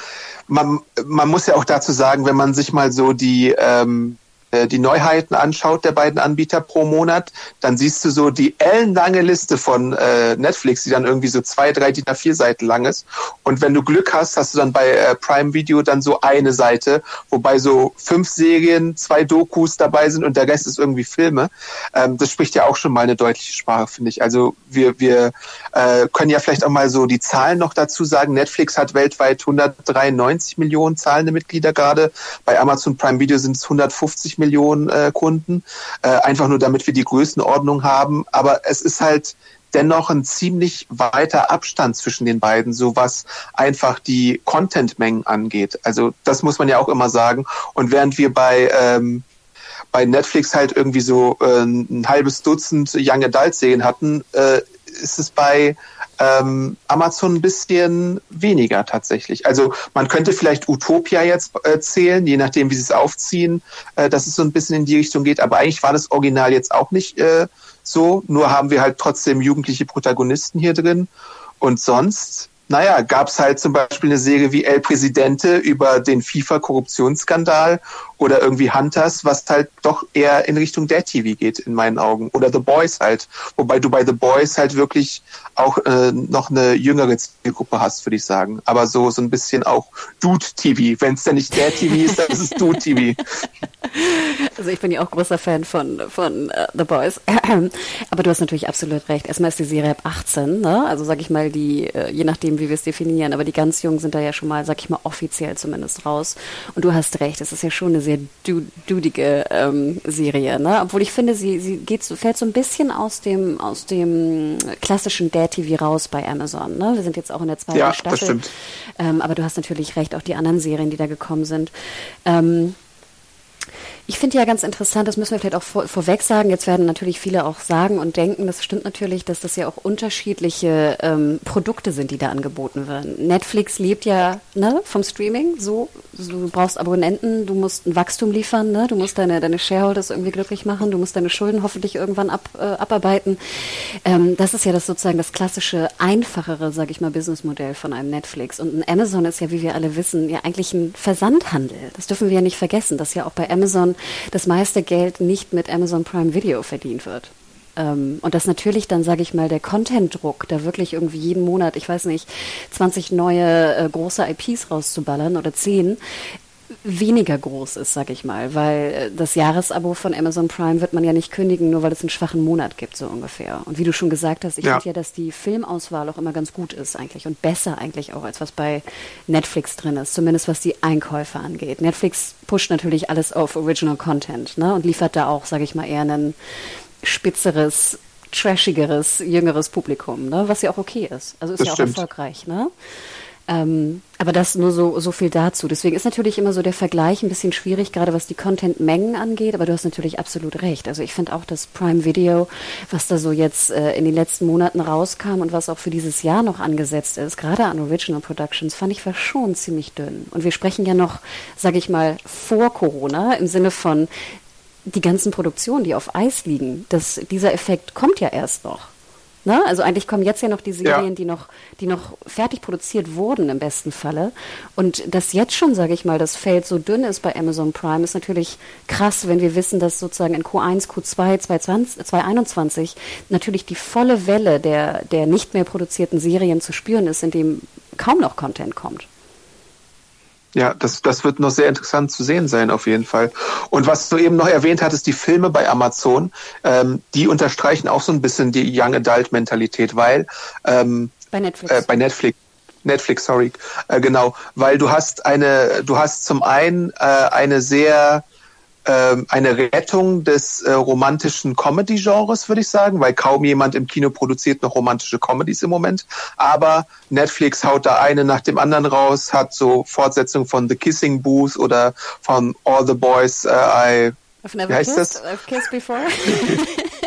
man, 0.48 0.80
man 1.06 1.28
muss 1.28 1.46
ja 1.46 1.56
auch 1.56 1.66
dazu 1.66 1.92
sagen, 1.92 2.26
wenn 2.26 2.38
man 2.38 2.54
sich 2.54 2.72
mal 2.72 2.94
so 2.94 3.12
die 3.12 3.54
ähm, 3.58 4.14
äh, 4.14 4.27
die 4.66 4.80
Neuheiten 4.80 5.36
anschaut 5.36 5.86
der 5.86 5.92
beiden 5.92 6.20
Anbieter 6.20 6.62
pro 6.62 6.86
Monat, 6.86 7.32
dann 7.60 7.78
siehst 7.78 8.04
du 8.06 8.10
so 8.10 8.32
die 8.32 8.56
ellenlange 8.58 9.22
Liste 9.22 9.58
von 9.58 9.94
äh, 9.94 10.36
Netflix, 10.38 10.84
die 10.84 10.90
dann 10.90 11.06
irgendwie 11.06 11.28
so 11.28 11.42
zwei, 11.42 11.72
drei 11.72 11.92
DIN 11.92 12.06
A4 12.06 12.34
Seiten 12.34 12.66
lang 12.66 12.86
ist. 12.86 13.06
Und 13.44 13.62
wenn 13.62 13.74
du 13.74 13.84
Glück 13.84 14.14
hast, 14.14 14.38
hast 14.38 14.54
du 14.54 14.58
dann 14.58 14.72
bei 14.72 14.90
äh, 14.90 15.16
Prime 15.16 15.54
Video 15.54 15.82
dann 15.82 16.02
so 16.02 16.22
eine 16.22 16.54
Seite, 16.54 17.04
wobei 17.30 17.60
so 17.60 17.94
fünf 17.98 18.30
Serien, 18.30 18.96
zwei 18.96 19.24
Dokus 19.24 19.78
dabei 19.78 20.10
sind 20.10 20.24
und 20.24 20.38
der 20.38 20.48
Rest 20.48 20.68
ist 20.68 20.80
irgendwie 20.80 21.04
Filme. 21.04 21.50
Ähm, 21.94 22.18
das 22.18 22.32
spricht 22.32 22.56
ja 22.56 22.66
auch 22.66 22.76
schon 22.76 22.94
mal 22.94 23.02
eine 23.02 23.16
deutliche 23.16 23.54
Sprache, 23.54 23.88
finde 23.88 24.10
ich. 24.10 24.22
Also 24.22 24.56
wir, 24.70 25.00
wir 25.00 25.32
äh, 25.74 26.08
können 26.14 26.30
ja 26.30 26.40
vielleicht 26.40 26.64
auch 26.64 26.70
mal 26.70 26.90
so 26.90 27.06
die 27.06 27.20
Zahlen 27.20 27.60
noch 27.60 27.74
dazu 27.74 28.06
sagen. 28.06 28.34
Netflix 28.34 28.78
hat 28.78 28.94
weltweit 28.94 29.42
193 29.42 30.58
Millionen 30.58 30.98
zahlende 30.98 31.32
Mitglieder 31.32 31.74
gerade. 31.74 32.12
Bei 32.46 32.60
Amazon 32.60 32.98
Prime 32.98 33.20
Video 33.20 33.38
sind 33.38 33.58
es 33.58 33.64
150 33.64 34.38
Millionen 34.38 34.47
äh, 34.54 35.12
Kunden, 35.14 35.64
äh, 36.02 36.10
einfach 36.10 36.48
nur 36.48 36.60
damit 36.60 36.86
wir 36.88 36.94
die 36.94 37.04
Größenordnung 37.04 37.84
haben. 37.84 38.26
Aber 38.32 38.62
es 38.66 38.82
ist 38.82 39.02
halt 39.02 39.36
dennoch 39.74 40.10
ein 40.10 40.24
ziemlich 40.24 40.88
weiter 40.90 41.52
Abstand 41.52 41.96
zwischen 41.96 42.26
den 42.26 42.40
beiden, 42.40 42.74
so 42.74 42.96
was 42.96 43.26
einfach 43.54 44.00
die 44.00 44.42
Contentmengen 44.46 45.26
angeht. 45.26 45.80
Also 45.84 46.14
das 46.24 46.44
muss 46.44 46.60
man 46.60 46.68
ja 46.68 46.80
auch 46.80 46.90
immer 46.90 47.10
sagen. 47.10 47.46
Und 47.74 47.92
während 47.92 48.18
wir 48.18 48.34
bei 48.34 48.70
ähm, 48.74 49.24
bei 49.92 50.06
Netflix 50.06 50.54
halt 50.54 50.74
irgendwie 50.76 51.02
so 51.02 51.38
äh, 51.42 51.64
ein 51.64 52.06
halbes 52.08 52.42
Dutzend 52.42 52.94
Young 52.96 53.24
Adult 53.24 53.56
Serien 53.56 53.84
hatten, 53.84 54.24
äh, 54.34 54.62
ist 55.02 55.20
es 55.20 55.30
bei 55.30 55.76
ähm, 56.20 56.78
Amazon 56.88 57.36
ein 57.36 57.42
bisschen 57.42 58.22
weniger 58.30 58.86
tatsächlich. 58.86 59.46
Also 59.46 59.74
man 59.94 60.08
könnte 60.08 60.34
vielleicht 60.34 60.68
Utopia 60.68 61.24
jetzt 61.24 61.52
äh, 61.64 61.80
zählen, 61.80 62.26
je 62.26 62.38
nachdem, 62.38 62.70
wie 62.70 62.76
sie 62.76 62.82
es 62.82 62.92
aufziehen, 62.92 63.62
äh, 63.96 64.10
dass 64.10 64.28
es 64.28 64.36
so 64.36 64.42
ein 64.42 64.52
bisschen 64.52 64.76
in 64.76 64.86
die 64.86 64.98
Richtung 64.98 65.24
geht. 65.24 65.40
Aber 65.40 65.58
eigentlich 65.58 65.84
war 65.84 65.94
das 65.94 66.12
Original 66.12 66.52
jetzt 66.52 66.72
auch 66.72 66.92
nicht 66.92 67.18
äh, 67.20 67.48
so. 67.84 68.24
Nur 68.28 68.52
haben 68.52 68.70
wir 68.70 68.82
halt 68.82 68.98
trotzdem 68.98 69.42
jugendliche 69.42 69.86
Protagonisten 69.86 70.60
hier 70.60 70.74
drin. 70.74 71.08
Und 71.60 71.80
sonst 71.80 72.50
naja, 72.70 73.02
gab 73.02 73.30
es 73.30 73.40
halt 73.40 73.60
zum 73.60 73.72
Beispiel 73.72 74.10
eine 74.10 74.20
Serie 74.20 74.52
wie 74.52 74.66
El 74.66 74.82
Presidente 74.82 75.58
über 75.58 76.00
den 76.02 76.22
FIFA-Korruptionsskandal 76.22 77.80
oder 78.18 78.42
irgendwie 78.42 78.72
Hunters, 78.72 79.24
was 79.26 79.46
halt 79.48 79.70
doch 79.82 80.06
eher 80.14 80.48
in 80.48 80.58
Richtung 80.58 80.88
der 80.88 81.04
TV 81.04 81.36
geht, 81.36 81.60
in 81.60 81.74
meinen 81.74 82.00
Augen. 82.00 82.30
Oder 82.34 82.52
The 82.52 82.60
Boys 82.60 83.00
halt. 83.00 83.28
Wobei 83.56 83.80
du 83.80 83.90
bei 83.90 84.06
The 84.06 84.14
Boys 84.14 84.58
halt 84.58 84.76
wirklich 84.76 85.22
auch 85.56 85.78
äh, 85.86 86.12
noch 86.12 86.50
eine 86.50 86.74
jüngere 86.74 87.18
Zielgruppe 87.18 87.80
hast, 87.80 88.06
würde 88.06 88.16
ich 88.16 88.26
sagen. 88.26 88.62
Aber 88.66 88.88
so, 88.88 89.12
so 89.12 89.22
ein 89.22 89.30
bisschen 89.30 89.64
auch 89.64 89.88
Dude-TV. 90.20 91.00
Wenn 91.00 91.16
es 91.16 91.24
denn 91.24 91.36
nicht 91.36 91.56
der 91.56 91.72
TV 91.72 91.96
ist, 91.96 92.20
dann 92.20 92.28
ist 92.28 92.40
es 92.40 92.50
Dude-TV. 92.52 93.16
Also 94.58 94.72
ich 94.72 94.80
bin 94.80 94.92
ja 94.92 95.02
auch 95.02 95.12
großer 95.12 95.38
Fan 95.38 95.64
von, 95.64 96.02
von 96.10 96.48
uh, 96.50 96.66
The 96.74 96.84
Boys. 96.84 97.22
Aber 98.10 98.24
du 98.24 98.30
hast 98.30 98.40
natürlich 98.40 98.68
absolut 98.68 99.08
recht. 99.08 99.28
Erstmal 99.28 99.50
ist 99.50 99.60
die 99.60 99.64
Serie 99.64 99.92
ab 99.92 100.02
18, 100.04 100.62
ne? 100.62 100.86
Also 100.88 101.04
sag 101.04 101.22
ich 101.22 101.30
mal, 101.30 101.52
die, 101.52 101.88
äh, 101.88 102.12
je 102.12 102.24
nachdem, 102.24 102.60
wie 102.60 102.68
wir 102.68 102.74
es 102.74 102.84
definieren, 102.84 103.34
aber 103.34 103.44
die 103.44 103.54
ganz 103.54 103.82
Jungen 103.84 104.00
sind 104.00 104.16
da 104.16 104.20
ja 104.20 104.34
schon 104.34 104.50
mal, 104.50 104.66
sag 104.66 104.80
ich 104.80 104.90
mal, 104.90 105.00
offiziell 105.04 105.58
zumindest 105.58 106.06
raus. 106.06 106.36
Und 106.76 106.86
du 106.86 106.94
hast 106.94 107.20
recht, 107.20 107.40
es 107.42 107.52
ist 107.52 107.64
ja 107.64 107.72
schon 107.72 107.90
eine 107.90 108.02
sehr 108.08 108.20
dudige 108.88 109.46
ähm, 109.50 110.00
Serie, 110.06 110.60
ne? 110.60 110.80
Obwohl 110.82 111.02
ich 111.02 111.12
finde, 111.12 111.36
sie, 111.36 111.60
sie 111.60 111.78
geht, 111.78 112.04
fällt 112.04 112.38
so 112.38 112.46
ein 112.46 112.54
bisschen 112.54 112.90
aus 112.90 113.20
dem, 113.20 113.60
aus 113.60 113.86
dem 113.86 114.58
klassischen 114.82 115.30
Dad-TV 115.30 115.84
raus 115.84 116.08
bei 116.08 116.26
Amazon, 116.26 116.78
ne? 116.78 116.94
Wir 116.96 117.04
sind 117.04 117.18
jetzt 117.18 117.32
auch 117.32 117.42
in 117.42 117.48
der 117.48 117.58
zweiten 117.58 117.80
ja, 117.80 117.94
Staffel. 117.94 118.12
Das 118.12 118.28
stimmt. 118.28 118.50
Ähm, 118.98 119.22
aber 119.22 119.36
du 119.36 119.44
hast 119.44 119.58
natürlich 119.58 119.98
recht, 119.98 120.16
auch 120.16 120.22
die 120.22 120.36
anderen 120.36 120.60
Serien, 120.60 120.90
die 120.90 120.98
da 120.98 121.08
gekommen 121.08 121.44
sind. 121.44 121.72
Ähm, 122.24 122.76
ich 124.10 124.20
finde 124.20 124.38
ja 124.38 124.46
ganz 124.46 124.64
interessant, 124.64 125.06
das 125.10 125.18
müssen 125.18 125.32
wir 125.32 125.40
vielleicht 125.40 125.56
auch 125.56 125.64
vor, 125.64 125.86
vorweg 125.86 126.22
sagen. 126.22 126.50
Jetzt 126.50 126.66
werden 126.66 126.86
natürlich 126.86 127.20
viele 127.20 127.46
auch 127.46 127.60
sagen 127.60 128.00
und 128.00 128.16
denken, 128.16 128.48
das 128.48 128.64
stimmt 128.64 128.86
natürlich, 128.86 129.26
dass 129.26 129.42
das 129.42 129.58
ja 129.58 129.68
auch 129.68 129.76
unterschiedliche 129.76 130.98
ähm, 131.02 131.42
Produkte 131.44 131.92
sind, 131.92 132.12
die 132.12 132.18
da 132.18 132.30
angeboten 132.30 132.88
werden. 132.88 133.28
Netflix 133.28 133.80
lebt 133.80 134.06
ja 134.06 134.40
ne, 134.56 134.80
vom 134.86 135.04
Streaming, 135.04 135.60
so, 135.60 135.90
so, 136.18 136.32
du 136.32 136.50
brauchst 136.50 136.80
Abonnenten, 136.80 137.46
du 137.46 137.54
musst 137.54 137.86
ein 137.86 137.98
Wachstum 137.98 138.32
liefern, 138.32 138.72
ne, 138.72 138.88
du 138.88 138.96
musst 138.96 139.18
deine, 139.18 139.42
deine 139.42 139.60
Shareholders 139.60 140.10
irgendwie 140.10 140.32
glücklich 140.32 140.66
machen, 140.66 140.90
du 140.90 140.98
musst 140.98 141.18
deine 141.18 141.30
Schulden 141.30 141.62
hoffentlich 141.62 141.96
irgendwann 141.96 142.30
ab, 142.30 142.50
äh, 142.58 142.64
abarbeiten. 142.64 143.38
Ähm, 144.06 144.38
das 144.38 144.54
ist 144.54 144.64
ja 144.64 144.72
das 144.72 144.86
sozusagen 144.86 145.18
das 145.18 145.34
klassische, 145.34 145.90
einfachere, 145.98 146.72
sage 146.72 146.92
ich 146.92 147.02
mal, 147.02 147.12
Businessmodell 147.12 147.74
von 147.74 147.92
einem 147.92 148.10
Netflix. 148.10 148.62
Und 148.62 148.74
ein 148.74 148.88
Amazon 148.88 149.26
ist 149.26 149.42
ja, 149.42 149.52
wie 149.52 149.62
wir 149.62 149.76
alle 149.76 149.98
wissen, 149.98 150.30
ja 150.30 150.46
eigentlich 150.46 150.74
ein 150.74 150.94
Versandhandel. 150.96 151.78
Das 151.98 152.08
dürfen 152.08 152.30
wir 152.30 152.36
ja 152.36 152.42
nicht 152.42 152.56
vergessen, 152.56 152.98
dass 152.98 153.14
ja 153.14 153.26
auch 153.26 153.34
bei 153.34 153.50
Amazon 153.50 153.97
das 154.32 154.48
meiste 154.48 154.84
Geld 154.84 155.20
nicht 155.22 155.54
mit 155.54 155.70
Amazon 155.70 156.04
Prime 156.04 156.34
Video 156.34 156.64
verdient 156.64 157.06
wird. 157.06 157.30
Ähm, 157.78 158.20
und 158.22 158.34
dass 158.34 158.48
natürlich 158.48 158.88
dann, 158.88 159.04
sage 159.04 159.22
ich 159.22 159.34
mal, 159.34 159.48
der 159.48 159.60
Content-Druck, 159.60 160.48
da 160.48 160.64
wirklich 160.64 160.94
irgendwie 160.94 161.20
jeden 161.20 161.44
Monat, 161.46 161.76
ich 161.76 161.88
weiß 161.88 162.06
nicht, 162.06 162.28
20 162.72 163.12
neue 163.12 163.76
äh, 163.76 163.90
große 163.90 164.28
IPs 164.28 164.72
rauszuballern 164.72 165.38
oder 165.38 165.54
10, 165.54 165.98
weniger 166.84 167.38
groß 167.38 167.78
ist, 167.78 167.94
sag 167.94 168.10
ich 168.10 168.24
mal, 168.24 168.54
weil 168.54 168.94
äh, 168.94 169.12
das 169.16 169.36
Jahresabo 169.36 169.94
von 169.94 170.14
Amazon 170.14 170.48
Prime 170.48 170.82
wird 170.82 170.94
man 170.94 171.04
ja 171.04 171.14
nicht 171.14 171.32
kündigen, 171.32 171.70
nur 171.70 171.82
weil 171.82 171.92
es 171.92 172.02
einen 172.02 172.10
schwachen 172.10 172.44
Monat 172.44 172.78
gibt, 172.78 172.98
so 172.98 173.08
ungefähr. 173.08 173.62
Und 173.66 173.78
wie 173.78 173.84
du 173.84 173.94
schon 173.94 174.10
gesagt 174.10 174.44
hast, 174.44 174.58
ich 174.58 174.66
ja. 174.66 174.74
finde 174.74 174.90
ja, 174.90 174.94
dass 174.94 175.14
die 175.14 175.32
Filmauswahl 175.32 176.10
auch 176.10 176.18
immer 176.18 176.34
ganz 176.34 176.54
gut 176.54 176.74
ist 176.74 176.96
eigentlich 176.96 177.26
und 177.26 177.42
besser 177.42 177.78
eigentlich 177.78 178.14
auch, 178.14 178.24
als 178.24 178.42
was 178.42 178.52
bei 178.52 178.82
Netflix 179.28 179.76
drin 179.76 179.98
ist, 179.98 180.14
zumindest 180.14 180.48
was 180.48 180.60
die 180.60 180.82
Einkäufe 180.84 181.40
angeht. 181.40 181.82
Netflix 181.82 182.36
pusht 182.48 182.70
natürlich 182.70 183.10
alles 183.10 183.32
auf 183.34 183.56
Original 183.56 183.96
Content 183.96 184.58
ne, 184.58 184.74
und 184.74 184.86
liefert 184.86 185.16
da 185.16 185.28
auch, 185.30 185.46
sage 185.46 185.64
ich 185.64 185.76
mal, 185.76 185.88
eher 185.88 186.02
ein 186.02 186.34
spitzeres, 187.04 188.00
trashigeres, 188.32 189.20
jüngeres 189.20 189.70
Publikum, 189.70 190.30
ne, 190.30 190.46
was 190.48 190.62
ja 190.62 190.72
auch 190.72 190.78
okay 190.78 191.10
ist. 191.10 191.36
Also 191.40 191.54
ist 191.54 191.62
das 191.62 191.68
ja 191.70 191.74
stimmt. 191.74 191.98
auch 191.98 192.02
erfolgreich. 192.02 192.48
Ne? 192.48 192.70
Ähm, 193.50 194.02
aber 194.18 194.34
das 194.34 194.56
nur 194.56 194.72
so, 194.72 195.00
so 195.00 195.12
viel 195.12 195.30
dazu. 195.30 195.68
Deswegen 195.68 195.96
ist 195.96 196.04
natürlich 196.04 196.38
immer 196.38 196.52
so 196.52 196.62
der 196.62 196.74
Vergleich 196.74 197.24
ein 197.24 197.30
bisschen 197.30 197.54
schwierig, 197.54 197.94
gerade 197.94 198.14
was 198.14 198.28
die 198.28 198.34
Content-Mengen 198.34 199.16
angeht. 199.16 199.56
Aber 199.56 199.66
du 199.66 199.72
hast 199.72 199.86
natürlich 199.86 200.20
absolut 200.20 200.62
recht. 200.62 200.88
Also 200.88 201.02
ich 201.02 201.14
finde 201.14 201.34
auch 201.34 201.46
das 201.46 201.68
Prime 201.68 202.04
Video, 202.04 202.48
was 202.92 203.08
da 203.08 203.18
so 203.18 203.32
jetzt 203.32 203.72
äh, 203.72 203.94
in 203.94 204.04
den 204.04 204.14
letzten 204.14 204.46
Monaten 204.48 204.82
rauskam 204.82 205.40
und 205.40 205.54
was 205.54 205.70
auch 205.70 205.78
für 205.78 205.92
dieses 205.92 206.24
Jahr 206.24 206.44
noch 206.44 206.60
angesetzt 206.60 207.18
ist, 207.18 207.38
gerade 207.38 207.66
an 207.66 207.80
Original 207.80 208.22
Productions, 208.22 208.76
fand 208.76 208.92
ich 208.92 209.06
war 209.06 209.14
schon 209.14 209.56
ziemlich 209.56 209.94
dünn. 209.94 210.26
Und 210.32 210.44
wir 210.44 210.52
sprechen 210.52 210.86
ja 210.86 210.94
noch, 210.94 211.20
sage 211.56 211.78
ich 211.78 211.88
mal, 211.88 212.18
vor 212.26 212.74
Corona 212.74 213.36
im 213.36 213.48
Sinne 213.48 213.72
von 213.72 214.10
die 214.84 215.02
ganzen 215.02 215.32
Produktionen, 215.32 215.84
die 215.84 215.96
auf 215.96 216.16
Eis 216.16 216.46
liegen. 216.46 216.86
Das, 216.90 217.22
dieser 217.30 217.54
Effekt 217.54 217.94
kommt 217.94 218.20
ja 218.20 218.30
erst 218.30 218.64
noch. 218.64 218.88
Ne? 219.48 219.64
Also 219.66 219.82
eigentlich 219.82 220.10
kommen 220.10 220.24
jetzt 220.24 220.42
ja 220.42 220.50
noch 220.50 220.60
die 220.60 220.74
Serien, 220.74 221.08
ja. 221.08 221.16
die 221.16 221.24
noch, 221.24 221.48
die 221.80 221.88
noch 221.88 222.18
fertig 222.28 222.60
produziert 222.60 223.16
wurden 223.16 223.48
im 223.48 223.60
besten 223.60 223.94
Falle. 223.94 224.34
Und 224.76 225.16
dass 225.16 225.32
jetzt 225.32 225.54
schon, 225.54 225.74
sage 225.74 225.94
ich 225.94 226.04
mal, 226.04 226.20
das 226.20 226.36
Feld 226.36 226.66
so 226.66 226.80
dünn 226.80 227.06
ist 227.06 227.22
bei 227.22 227.34
Amazon 227.34 227.72
Prime, 227.72 228.04
ist 228.04 228.14
natürlich 228.14 228.58
krass, 228.88 229.26
wenn 229.26 229.40
wir 229.40 229.56
wissen, 229.56 229.80
dass 229.80 230.00
sozusagen 230.00 230.34
in 230.34 230.44
Q1, 230.44 230.90
Q2, 230.90 231.40
2020, 231.40 232.06
2021 232.06 232.96
natürlich 233.30 233.66
die 233.66 233.76
volle 233.76 234.28
Welle 234.28 234.60
der, 234.60 235.06
der 235.06 235.28
nicht 235.28 235.54
mehr 235.54 235.64
produzierten 235.64 236.20
Serien 236.20 236.60
zu 236.60 236.74
spüren 236.74 237.08
ist, 237.08 237.24
in 237.24 237.32
dem 237.32 237.62
kaum 237.96 238.20
noch 238.20 238.36
Content 238.36 238.76
kommt. 238.76 239.08
Ja, 240.58 240.74
das, 240.74 241.04
das 241.04 241.24
wird 241.24 241.40
noch 241.40 241.52
sehr 241.52 241.70
interessant 241.70 242.12
zu 242.12 242.24
sehen 242.24 242.48
sein, 242.48 242.72
auf 242.72 242.88
jeden 242.88 243.06
Fall. 243.06 243.32
Und 243.70 243.86
was 243.86 244.10
du 244.10 244.18
eben 244.18 244.36
noch 244.36 244.48
erwähnt 244.48 244.82
hattest, 244.82 245.06
die 245.06 245.14
Filme 245.14 245.52
bei 245.52 245.70
Amazon, 245.70 246.32
ähm, 246.64 247.04
die 247.14 247.28
unterstreichen 247.28 247.88
auch 247.88 248.02
so 248.02 248.12
ein 248.12 248.24
bisschen 248.24 248.52
die 248.52 248.68
Young 248.74 248.96
Adult 248.96 249.32
Mentalität, 249.32 249.96
weil 249.96 250.26
ähm, 250.66 251.12
bei 251.30 251.42
Netflix. 251.42 251.72
Äh, 251.72 251.84
bei 251.88 251.96
Netflix 251.96 252.40
Netflix, 252.84 253.26
sorry, 253.26 253.52
äh, 253.88 254.02
genau, 254.02 254.34
weil 254.56 254.80
du 254.80 254.90
hast 254.90 255.28
eine, 255.28 255.84
du 255.84 256.00
hast 256.00 256.26
zum 256.26 256.42
einen 256.42 256.90
äh, 256.98 257.04
eine 257.04 257.62
sehr 257.62 258.24
eine 259.30 259.58
Rettung 259.58 260.24
des 260.24 260.62
äh, 260.62 260.74
romantischen 260.74 261.56
Comedy-Genres, 261.56 262.48
würde 262.50 262.62
ich 262.62 262.70
sagen, 262.70 263.00
weil 263.00 263.14
kaum 263.14 263.44
jemand 263.44 263.76
im 263.76 263.88
Kino 263.88 264.10
produziert 264.10 264.62
noch 264.62 264.76
romantische 264.76 265.20
Comedies 265.20 265.64
im 265.64 265.70
Moment. 265.70 266.06
Aber 266.38 266.88
Netflix 267.10 267.64
haut 267.64 267.86
da 267.86 267.96
eine 267.96 268.24
nach 268.24 268.42
dem 268.42 268.58
anderen 268.58 268.86
raus, 268.86 269.34
hat 269.34 269.54
so 269.54 269.84
Fortsetzungen 269.88 270.48
von 270.48 270.70
The 270.70 270.76
Kissing 270.76 271.22
Booth 271.22 271.58
oder 271.58 271.94
von 272.22 272.56
All 272.64 272.86
the 272.86 272.94
Boys 272.94 273.46
uh, 273.46 273.50
I 273.50 274.12
I've 274.48 274.56
never 274.56 274.70
Wie 274.70 274.76
heißt 274.76 274.96
kissed, 274.96 275.16
das? 275.16 275.24
I've 275.26 275.46
kissed 275.46 275.72
before. 275.72 276.00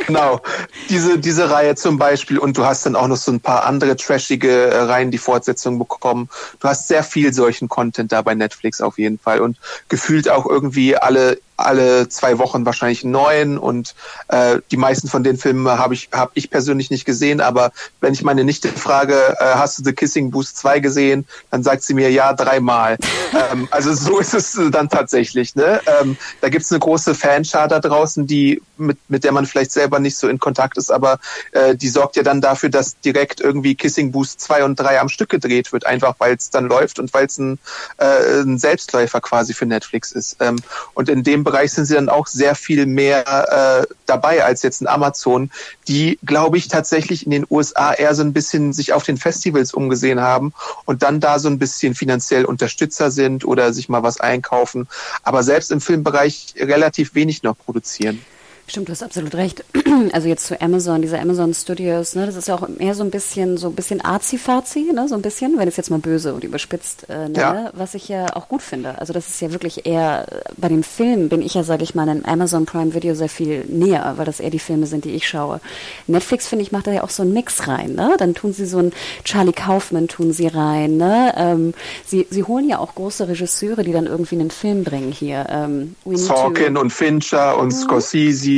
genau, 0.07 0.41
diese, 0.89 1.19
diese 1.19 1.51
Reihe 1.51 1.75
zum 1.75 1.99
Beispiel. 1.99 2.39
Und 2.39 2.57
du 2.57 2.65
hast 2.65 2.85
dann 2.87 2.97
auch 2.97 3.07
noch 3.07 3.17
so 3.17 3.33
ein 3.33 3.41
paar 3.41 3.65
andere 3.65 3.97
trashige 3.97 4.67
äh, 4.67 4.77
Reihen, 4.77 5.11
die 5.11 5.19
Fortsetzungen 5.19 5.79
bekommen. 5.79 6.29
Du 6.61 6.69
hast 6.69 6.89
sehr 6.89 7.03
viel 7.03 7.33
solchen 7.33 7.69
Content 7.69 8.13
da 8.13 8.23
bei 8.23 8.35
Netflix 8.35 8.81
auf 8.81 8.99
jeden 8.99 9.19
Fall. 9.19 9.41
Und 9.41 9.59
gefühlt 9.89 10.29
auch 10.29 10.47
irgendwie 10.47 10.97
alle 10.97 11.39
alle 11.67 12.09
zwei 12.09 12.39
Wochen 12.39 12.67
wahrscheinlich 12.67 13.05
einen 13.05 13.13
neuen 13.13 13.59
und 13.59 13.95
äh, 14.29 14.59
die 14.71 14.77
meisten 14.77 15.09
von 15.09 15.23
den 15.23 15.37
Filmen 15.37 15.67
habe 15.69 15.95
ich 15.95 16.09
habe 16.13 16.33
ich 16.35 16.51
persönlich 16.51 16.91
nicht 16.91 17.05
gesehen, 17.05 17.41
aber 17.41 17.73
wenn 18.01 18.13
ich 18.13 18.23
meine 18.23 18.45
Nichte 18.45 18.69
frage, 18.69 19.37
äh, 19.39 19.45
hast 19.55 19.79
du 19.79 19.85
The 19.85 19.93
Kissing 19.93 20.31
Booth 20.31 20.49
2 20.49 20.81
gesehen, 20.81 21.27
dann 21.51 21.63
sagt 21.63 21.83
sie 21.83 21.95
mir 21.95 22.11
ja 22.11 22.33
dreimal. 22.33 22.97
ähm, 23.53 23.69
also 23.71 23.93
so 23.93 24.19
ist 24.19 24.35
es 24.35 24.59
dann 24.71 24.89
tatsächlich. 24.89 25.55
Ne? 25.55 25.81
Ähm, 26.01 26.17
da 26.41 26.49
gibt 26.49 26.65
es 26.65 26.73
eine 26.73 26.81
große 26.81 27.15
Fanschar 27.15 27.69
da 27.69 27.81
draußen, 27.81 28.27
die 28.27 28.63
mit 28.77 28.99
mit 29.09 29.25
der 29.25 29.33
man 29.33 29.47
vielleicht 29.47 29.73
selber 29.73 29.99
nicht 29.99 30.17
so 30.17 30.29
in 30.29 30.39
Kontakt 30.39 30.79
ist, 30.79 30.91
aber 30.91 31.19
äh, 31.53 31.75
die 31.75 31.89
sorgt 31.89 32.17
ja 32.17 32.23
dann 32.23 32.41
dafür, 32.41 32.69
dass 32.69 32.99
direkt 33.01 33.41
irgendwie 33.41 33.75
Kissing 33.75 34.13
Booth 34.13 34.31
2 34.37 34.65
und 34.65 34.77
3 34.79 35.01
am 35.01 35.09
Stück 35.09 35.29
gedreht 35.29 35.73
wird, 35.73 35.87
einfach 35.87 36.15
weil 36.19 36.35
es 36.35 36.51
dann 36.51 36.67
läuft 36.67 36.99
und 36.99 37.13
weil 37.13 37.27
es 37.27 37.39
ein, 37.39 37.59
äh, 37.99 38.41
ein 38.41 38.59
Selbstläufer 38.59 39.21
quasi 39.21 39.55
für 39.55 39.67
Netflix 39.67 40.13
ist. 40.13 40.37
Ähm, 40.41 40.57
und 40.95 41.09
in 41.09 41.23
dem 41.23 41.45
Bereich 41.51 41.73
sind 41.73 41.87
sie 41.87 41.95
dann 41.95 42.09
auch 42.09 42.29
sehr 42.29 42.55
viel 42.55 42.87
mehr 42.87 43.27
äh, 43.27 43.95
dabei 44.07 44.45
als 44.45 44.63
jetzt 44.63 44.81
in 44.81 44.87
Amazon, 44.87 45.51
die, 45.89 46.17
glaube 46.25 46.59
ich, 46.59 46.69
tatsächlich 46.69 47.25
in 47.25 47.33
den 47.33 47.45
USA 47.51 47.93
eher 47.93 48.15
so 48.15 48.23
ein 48.23 48.33
bisschen 48.33 48.73
sich 48.73 48.93
auf 48.93 49.03
den 49.03 49.17
Festivals 49.17 49.75
umgesehen 49.75 50.21
haben 50.21 50.53
und 50.85 51.03
dann 51.03 51.19
da 51.19 51.41
so 51.41 51.49
ein 51.49 51.59
bisschen 51.59 51.97
finanziell 51.97 52.45
Unterstützer 52.45 53.11
sind 53.11 53.45
oder 53.45 53.73
sich 53.73 53.89
mal 53.89 54.05
was 54.05 54.21
einkaufen, 54.21 54.87
aber 55.25 55.43
selbst 55.43 55.73
im 55.73 55.81
Filmbereich 55.81 56.55
relativ 56.57 57.17
wenig 57.17 57.43
noch 57.43 57.59
produzieren. 57.59 58.23
Stimmt, 58.71 58.87
du 58.87 58.93
hast 58.93 59.03
absolut 59.03 59.35
recht. 59.35 59.65
Also 60.13 60.29
jetzt 60.29 60.47
zu 60.47 60.59
Amazon, 60.61 61.03
diese 61.03 61.19
Amazon 61.19 61.53
Studios, 61.53 62.15
ne, 62.15 62.25
das 62.25 62.35
ist 62.35 62.49
ja 62.49 62.55
auch 62.55 62.67
eher 62.79 62.95
so 62.95 63.05
ein 63.05 63.11
bisschen, 63.11 63.59
so 63.59 63.69
ein 63.69 63.75
bisschen 63.75 64.01
arzi-fazi, 64.01 64.93
ne, 64.95 65.09
so 65.09 65.15
ein 65.15 65.21
bisschen, 65.21 65.59
wenn 65.59 65.69
ich 65.69 65.73
es 65.73 65.77
jetzt 65.77 65.91
mal 65.91 65.99
böse 65.99 66.33
und 66.33 66.43
überspitzt 66.43 67.07
äh, 67.11 67.29
nenne, 67.29 67.37
ja. 67.37 67.71
was 67.75 67.95
ich 67.95 68.09
ja 68.09 68.35
auch 68.35 68.49
gut 68.49 68.63
finde. 68.63 68.99
Also 68.99 69.13
das 69.13 69.29
ist 69.29 69.41
ja 69.43 69.53
wirklich 69.53 69.87
eher, 69.87 70.27
bei 70.57 70.69
den 70.69 70.85
Filmen 70.85 71.29
bin 71.29 71.43
ich 71.43 71.55
ja, 71.55 71.65
sage 71.65 71.83
ich 71.85 71.95
mal, 71.95 72.09
in 72.09 72.25
Amazon 72.25 72.65
Prime 72.65 72.95
Video 72.95 73.15
sehr 73.15 73.29
viel 73.29 73.65
näher, 73.69 74.15
weil 74.17 74.25
das 74.25 74.41
eher 74.41 74.51
die 74.51 74.59
Filme 74.59 74.87
sind, 74.87 75.05
die 75.05 75.11
ich 75.11 75.29
schaue. 75.29 75.61
Netflix, 76.07 76.49
finde 76.49 76.63
ich, 76.63 76.73
macht 76.73 76.87
da 76.87 76.93
ja 76.93 77.03
auch 77.03 77.11
so 77.11 77.23
einen 77.23 77.35
Mix 77.35 77.69
rein, 77.69 77.95
ne? 77.95 78.15
Dann 78.19 78.35
tun 78.35 78.55
sie 78.55 78.65
so 78.67 78.79
einen 78.79 78.93
Charlie 79.25 79.53
Kaufman 79.53 80.09
tun 80.09 80.33
sie 80.33 80.47
rein, 80.47 80.97
ne? 80.97 81.35
Ähm, 81.37 81.75
sie, 82.07 82.27
sie 82.31 82.45
holen 82.45 82.69
ja 82.69 82.79
auch 82.79 82.95
große 82.95 83.29
Regisseure, 83.29 83.83
die 83.83 83.93
dann 83.93 84.07
irgendwie 84.07 84.37
einen 84.37 84.51
Film 84.51 84.83
bringen 84.83 85.13
hier. 85.13 85.47
Ähm, 85.51 85.95
Sorkin 86.07 86.77
und 86.77 86.91
Fincher 86.91 87.59
und 87.59 87.75
mhm. 87.75 87.81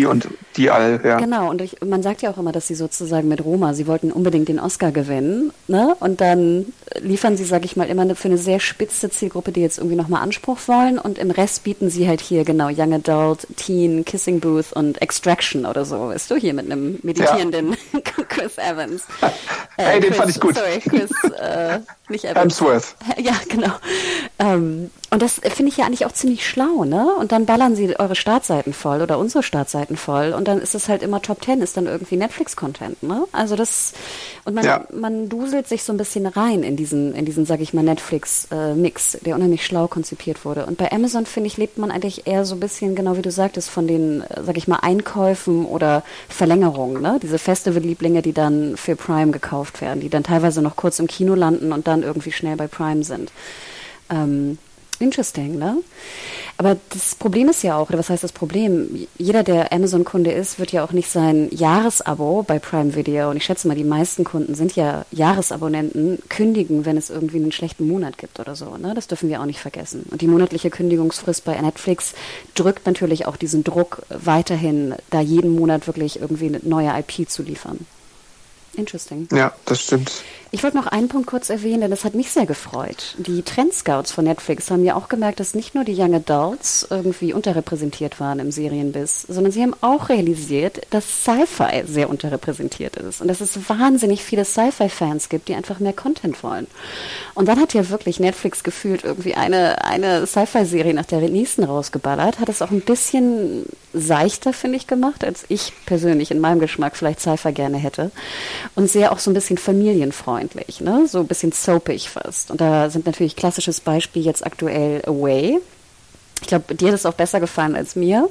Und 0.07 0.29
die 0.57 0.71
all, 0.71 1.01
ja. 1.05 1.19
Genau, 1.19 1.51
und 1.51 1.61
ich, 1.61 1.81
man 1.85 2.03
sagt 2.03 2.23
ja 2.23 2.31
auch 2.31 2.38
immer, 2.38 2.53
dass 2.53 2.67
sie 2.67 2.75
sozusagen 2.75 3.29
mit 3.29 3.45
Roma, 3.45 3.75
sie 3.75 3.87
wollten 3.87 4.12
unbedingt 4.12 4.49
den 4.49 4.61
Oscar 4.61 4.93
gewinnen, 4.93 5.53
ne? 5.69 5.97
Und 6.01 6.21
dann 6.21 6.73
liefern 7.01 7.37
sie, 7.37 7.45
sage 7.45 7.65
ich 7.65 7.77
mal, 7.77 7.88
immer 7.88 8.15
für 8.15 8.29
eine 8.29 8.38
sehr 8.38 8.61
spitze 8.61 9.11
Zielgruppe, 9.11 9.53
die 9.53 9.61
jetzt 9.61 9.79
irgendwie 9.79 9.97
nochmal 9.97 10.23
Anspruch 10.23 10.59
wollen 10.67 10.99
und 10.99 11.19
im 11.19 11.31
Rest 11.31 11.65
bieten 11.65 11.91
sie 11.91 12.09
halt 12.09 12.21
hier 12.21 12.45
genau 12.45 12.69
Young 12.69 12.93
Adult, 12.93 13.47
Teen, 13.57 14.05
Kissing 14.05 14.41
Booth 14.41 14.73
und 14.73 15.01
Extraction 15.01 15.67
oder 15.67 15.85
so. 15.85 16.09
Weißt 16.09 16.31
du, 16.31 16.37
hier 16.37 16.55
mit 16.55 16.71
einem 16.71 16.99
meditierenden 17.03 17.77
ja. 17.93 18.01
Chris 18.29 18.59
Evans. 18.59 19.05
Äh, 19.79 19.85
hey, 19.85 20.01
den 20.01 20.11
Chris, 20.11 20.19
fand 20.19 20.31
ich 20.31 20.41
gut. 20.41 20.55
Sorry, 20.55 20.81
Chris, 20.81 21.11
äh, 21.41 21.79
nicht 22.11 22.25
Evans. 22.27 22.61
Hemsworth. 22.61 22.95
Ja, 23.17 23.33
genau. 23.49 23.73
Ähm, 24.38 24.91
und 25.12 25.20
das 25.20 25.42
finde 25.44 25.70
ich 25.70 25.77
ja 25.77 25.85
eigentlich 25.85 26.07
auch 26.07 26.12
ziemlich 26.12 26.48
schlau, 26.48 26.85
ne? 26.85 27.07
Und 27.18 27.33
dann 27.33 27.44
ballern 27.44 27.77
sie 27.77 27.98
eure 28.01 28.14
Startseiten 28.14 28.72
voll 28.72 29.03
oder 29.03 29.18
unsere 29.18 29.42
Startseiten 29.42 29.98
voll 29.98 30.33
und 30.33 30.48
dann 30.48 30.59
ist 30.59 30.75
es 30.75 30.88
halt 30.88 31.03
immer 31.03 31.20
Top 31.20 31.42
Ten, 31.42 31.61
ist 31.61 31.77
dann 31.77 31.85
irgendwie 31.85 32.16
Netflix-Content, 32.16 33.03
ne? 33.03 33.25
Also 33.31 33.55
das 33.55 33.92
und 34.46 34.55
man, 34.55 34.64
ja. 34.64 34.87
man 34.90 35.29
duselt 35.29 35.68
sich 35.68 35.83
so 35.83 35.92
ein 35.92 35.98
bisschen 35.98 36.25
rein 36.25 36.62
in 36.62 36.77
diesen, 36.77 37.14
in 37.14 37.27
diesen, 37.27 37.44
sag 37.44 37.61
ich 37.61 37.75
mal, 37.75 37.83
Netflix-Mix, 37.83 39.18
der 39.20 39.37
unheimlich 39.37 39.66
schlau 39.66 39.87
konzipiert 39.87 40.46
wurde. 40.46 40.64
Und 40.64 40.79
bei 40.79 40.90
Amazon, 40.90 41.27
finde 41.27 41.48
ich, 41.48 41.59
lebt 41.59 41.77
man 41.77 41.90
eigentlich 41.90 42.27
eher 42.27 42.46
so 42.46 42.55
ein 42.55 42.61
bisschen, 42.61 42.94
genau 42.94 43.14
wie 43.18 43.22
du 43.22 43.31
sagtest, 43.31 43.68
von 43.68 43.87
den, 43.87 44.25
sag 44.42 44.57
ich 44.57 44.66
mal, 44.66 44.77
Einkäufen 44.77 45.66
oder 45.66 46.05
Verlängerungen, 46.31 47.03
ne? 47.03 47.18
Diese 47.22 47.38
Festival-Lieblinge, 47.38 48.22
die 48.22 48.33
dann 48.33 48.79
für 48.79 48.96
Prime 48.96 49.31
gekauft 49.31 49.83
werden, 49.83 50.01
die 50.01 50.09
dann 50.09 50.25
teilweise 50.25 50.62
noch 50.62 50.77
kurz 50.77 50.98
im 51.01 51.07
Kino 51.07 51.35
landen 51.35 51.70
und 51.70 51.87
dann 51.87 52.03
irgendwie 52.03 52.33
schnell 52.33 52.57
bei 52.57 52.66
Prime 52.66 53.05
sind. 53.05 53.31
Ähm, 54.09 54.57
Interesting, 55.03 55.59
ne? 55.59 55.79
Aber 56.59 56.77
das 56.91 57.15
Problem 57.17 57.49
ist 57.49 57.62
ja 57.65 57.77
auch, 57.77 57.88
oder 57.88 57.99
was 57.99 58.09
heißt 58.09 58.23
das 58.23 58.31
Problem? 58.31 59.09
Jeder, 59.19 59.43
der 59.43 59.73
Amazon-Kunde 59.73 60.31
ist, 60.31 60.59
wird 60.59 60.71
ja 60.71 60.85
auch 60.85 60.93
nicht 60.93 61.11
sein 61.11 61.49
Jahresabo 61.51 62.45
bei 62.47 62.59
Prime 62.59 62.95
Video, 62.95 63.31
und 63.31 63.37
ich 63.37 63.45
schätze 63.45 63.67
mal, 63.67 63.75
die 63.75 63.85
meisten 63.85 64.23
Kunden 64.23 64.55
sind 64.55 64.77
ja 64.77 65.05
Jahresabonnenten, 65.11 66.23
kündigen, 66.29 66.85
wenn 66.85 66.97
es 66.97 67.11
irgendwie 67.11 67.38
einen 67.38 67.53
schlechten 67.53 67.88
Monat 67.88 68.17
gibt 68.17 68.38
oder 68.38 68.55
so. 68.55 68.77
Ne? 68.77 68.95
Das 68.95 69.09
dürfen 69.09 69.29
wir 69.29 69.41
auch 69.41 69.47
nicht 69.47 69.61
vergessen. 69.61 70.05
Und 70.11 70.21
die 70.21 70.29
monatliche 70.29 70.71
Kündigungsfrist 70.71 71.45
bei 71.45 71.61
Netflix 71.61 72.12
drückt 72.55 72.87
natürlich 72.87 73.27
auch 73.27 73.37
diesen 73.37 73.65
Druck 73.65 74.03
weiterhin, 74.09 74.95
da 75.11 75.21
jeden 75.21 75.57
Monat 75.57 75.87
wirklich 75.87 76.21
irgendwie 76.21 76.47
eine 76.47 76.61
neue 76.62 76.93
IP 76.97 77.29
zu 77.29 77.43
liefern. 77.43 77.87
Interesting. 78.75 79.29
Ja, 79.33 79.53
das 79.65 79.83
stimmt. 79.83 80.12
Ich 80.55 80.62
wollte 80.62 80.77
noch 80.77 80.87
einen 80.87 81.09
Punkt 81.09 81.27
kurz 81.27 81.49
erwähnen, 81.49 81.81
denn 81.81 81.91
das 81.91 82.05
hat 82.05 82.15
mich 82.15 82.31
sehr 82.31 82.45
gefreut. 82.45 83.15
Die 83.17 83.41
Trendscouts 83.41 84.12
von 84.12 84.27
Netflix 84.27 84.71
haben 84.71 84.85
ja 84.85 84.95
auch 84.97 85.09
gemerkt, 85.09 85.41
dass 85.41 85.55
nicht 85.55 85.75
nur 85.75 85.83
die 85.83 85.99
Young 85.99 86.15
Adults 86.15 86.87
irgendwie 86.91 87.33
unterrepräsentiert 87.33 88.21
waren 88.21 88.38
im 88.38 88.53
Serienbiss, 88.53 89.23
sondern 89.23 89.51
sie 89.51 89.62
haben 89.62 89.75
auch 89.81 90.11
realisiert, 90.11 90.83
dass 90.91 91.25
Sci-Fi 91.25 91.85
sehr 91.87 92.11
unterrepräsentiert 92.11 92.97
ist 92.97 93.23
und 93.23 93.29
dass 93.29 93.41
es 93.41 93.67
wahnsinnig 93.67 94.23
viele 94.23 94.45
Sci-Fi-Fans 94.45 95.31
gibt, 95.31 95.49
die 95.49 95.55
einfach 95.55 95.81
mehr 95.81 95.95
Content 95.95 96.43
wollen. 96.43 96.67
Und 97.33 97.49
dann 97.49 97.59
hat 97.59 97.73
ja 97.73 97.88
wirklich 97.88 98.21
Netflix 98.21 98.62
gefühlt 98.62 99.05
irgendwie 99.05 99.35
eine, 99.35 99.83
eine 99.87 100.27
Sci-Fi-Serie 100.27 100.93
nach 100.93 101.07
der 101.07 101.21
nächsten 101.21 101.65
rausgeballert, 101.65 102.41
hat 102.41 102.51
es 102.51 102.61
auch 102.61 102.71
ein 102.71 102.83
bisschen 102.83 103.65
seichter, 103.95 104.53
finde 104.53 104.77
ich, 104.77 104.87
gemacht, 104.87 105.25
als 105.25 105.47
ich 105.49 105.73
persönlich 105.87 106.31
in 106.31 106.41
meinem 106.41 106.61
Geschmack 106.61 106.95
vielleicht 106.95 107.21
Sci-Fi 107.21 107.53
gerne 107.53 107.79
hätte 107.79 108.11
und 108.75 108.91
sehr 108.91 109.12
auch 109.12 109.19
so 109.19 109.31
ein 109.31 109.35
bisschen 109.35 109.57
familienfreundlich 109.57 110.42
freundlich, 110.43 110.81
ne? 110.81 111.07
so 111.07 111.21
ein 111.21 111.27
bisschen 111.27 111.53
soapig 111.53 112.09
fast. 112.11 112.51
Und 112.51 112.61
da 112.61 112.91
sind 112.91 113.07
natürlich 113.07 113.37
klassisches 113.37 113.81
Beispiel 113.81 114.23
jetzt 114.23 114.45
aktuell 114.45 115.03
Away. 115.07 115.61
Ich 116.43 116.49
glaube, 116.49 116.75
dir 116.75 116.89
hat 116.89 116.95
es 116.95 117.07
auch 117.07 117.15
besser 117.15 117.41
gefallen 117.41 117.77
als 117.77 117.97
mir. 117.97 118.29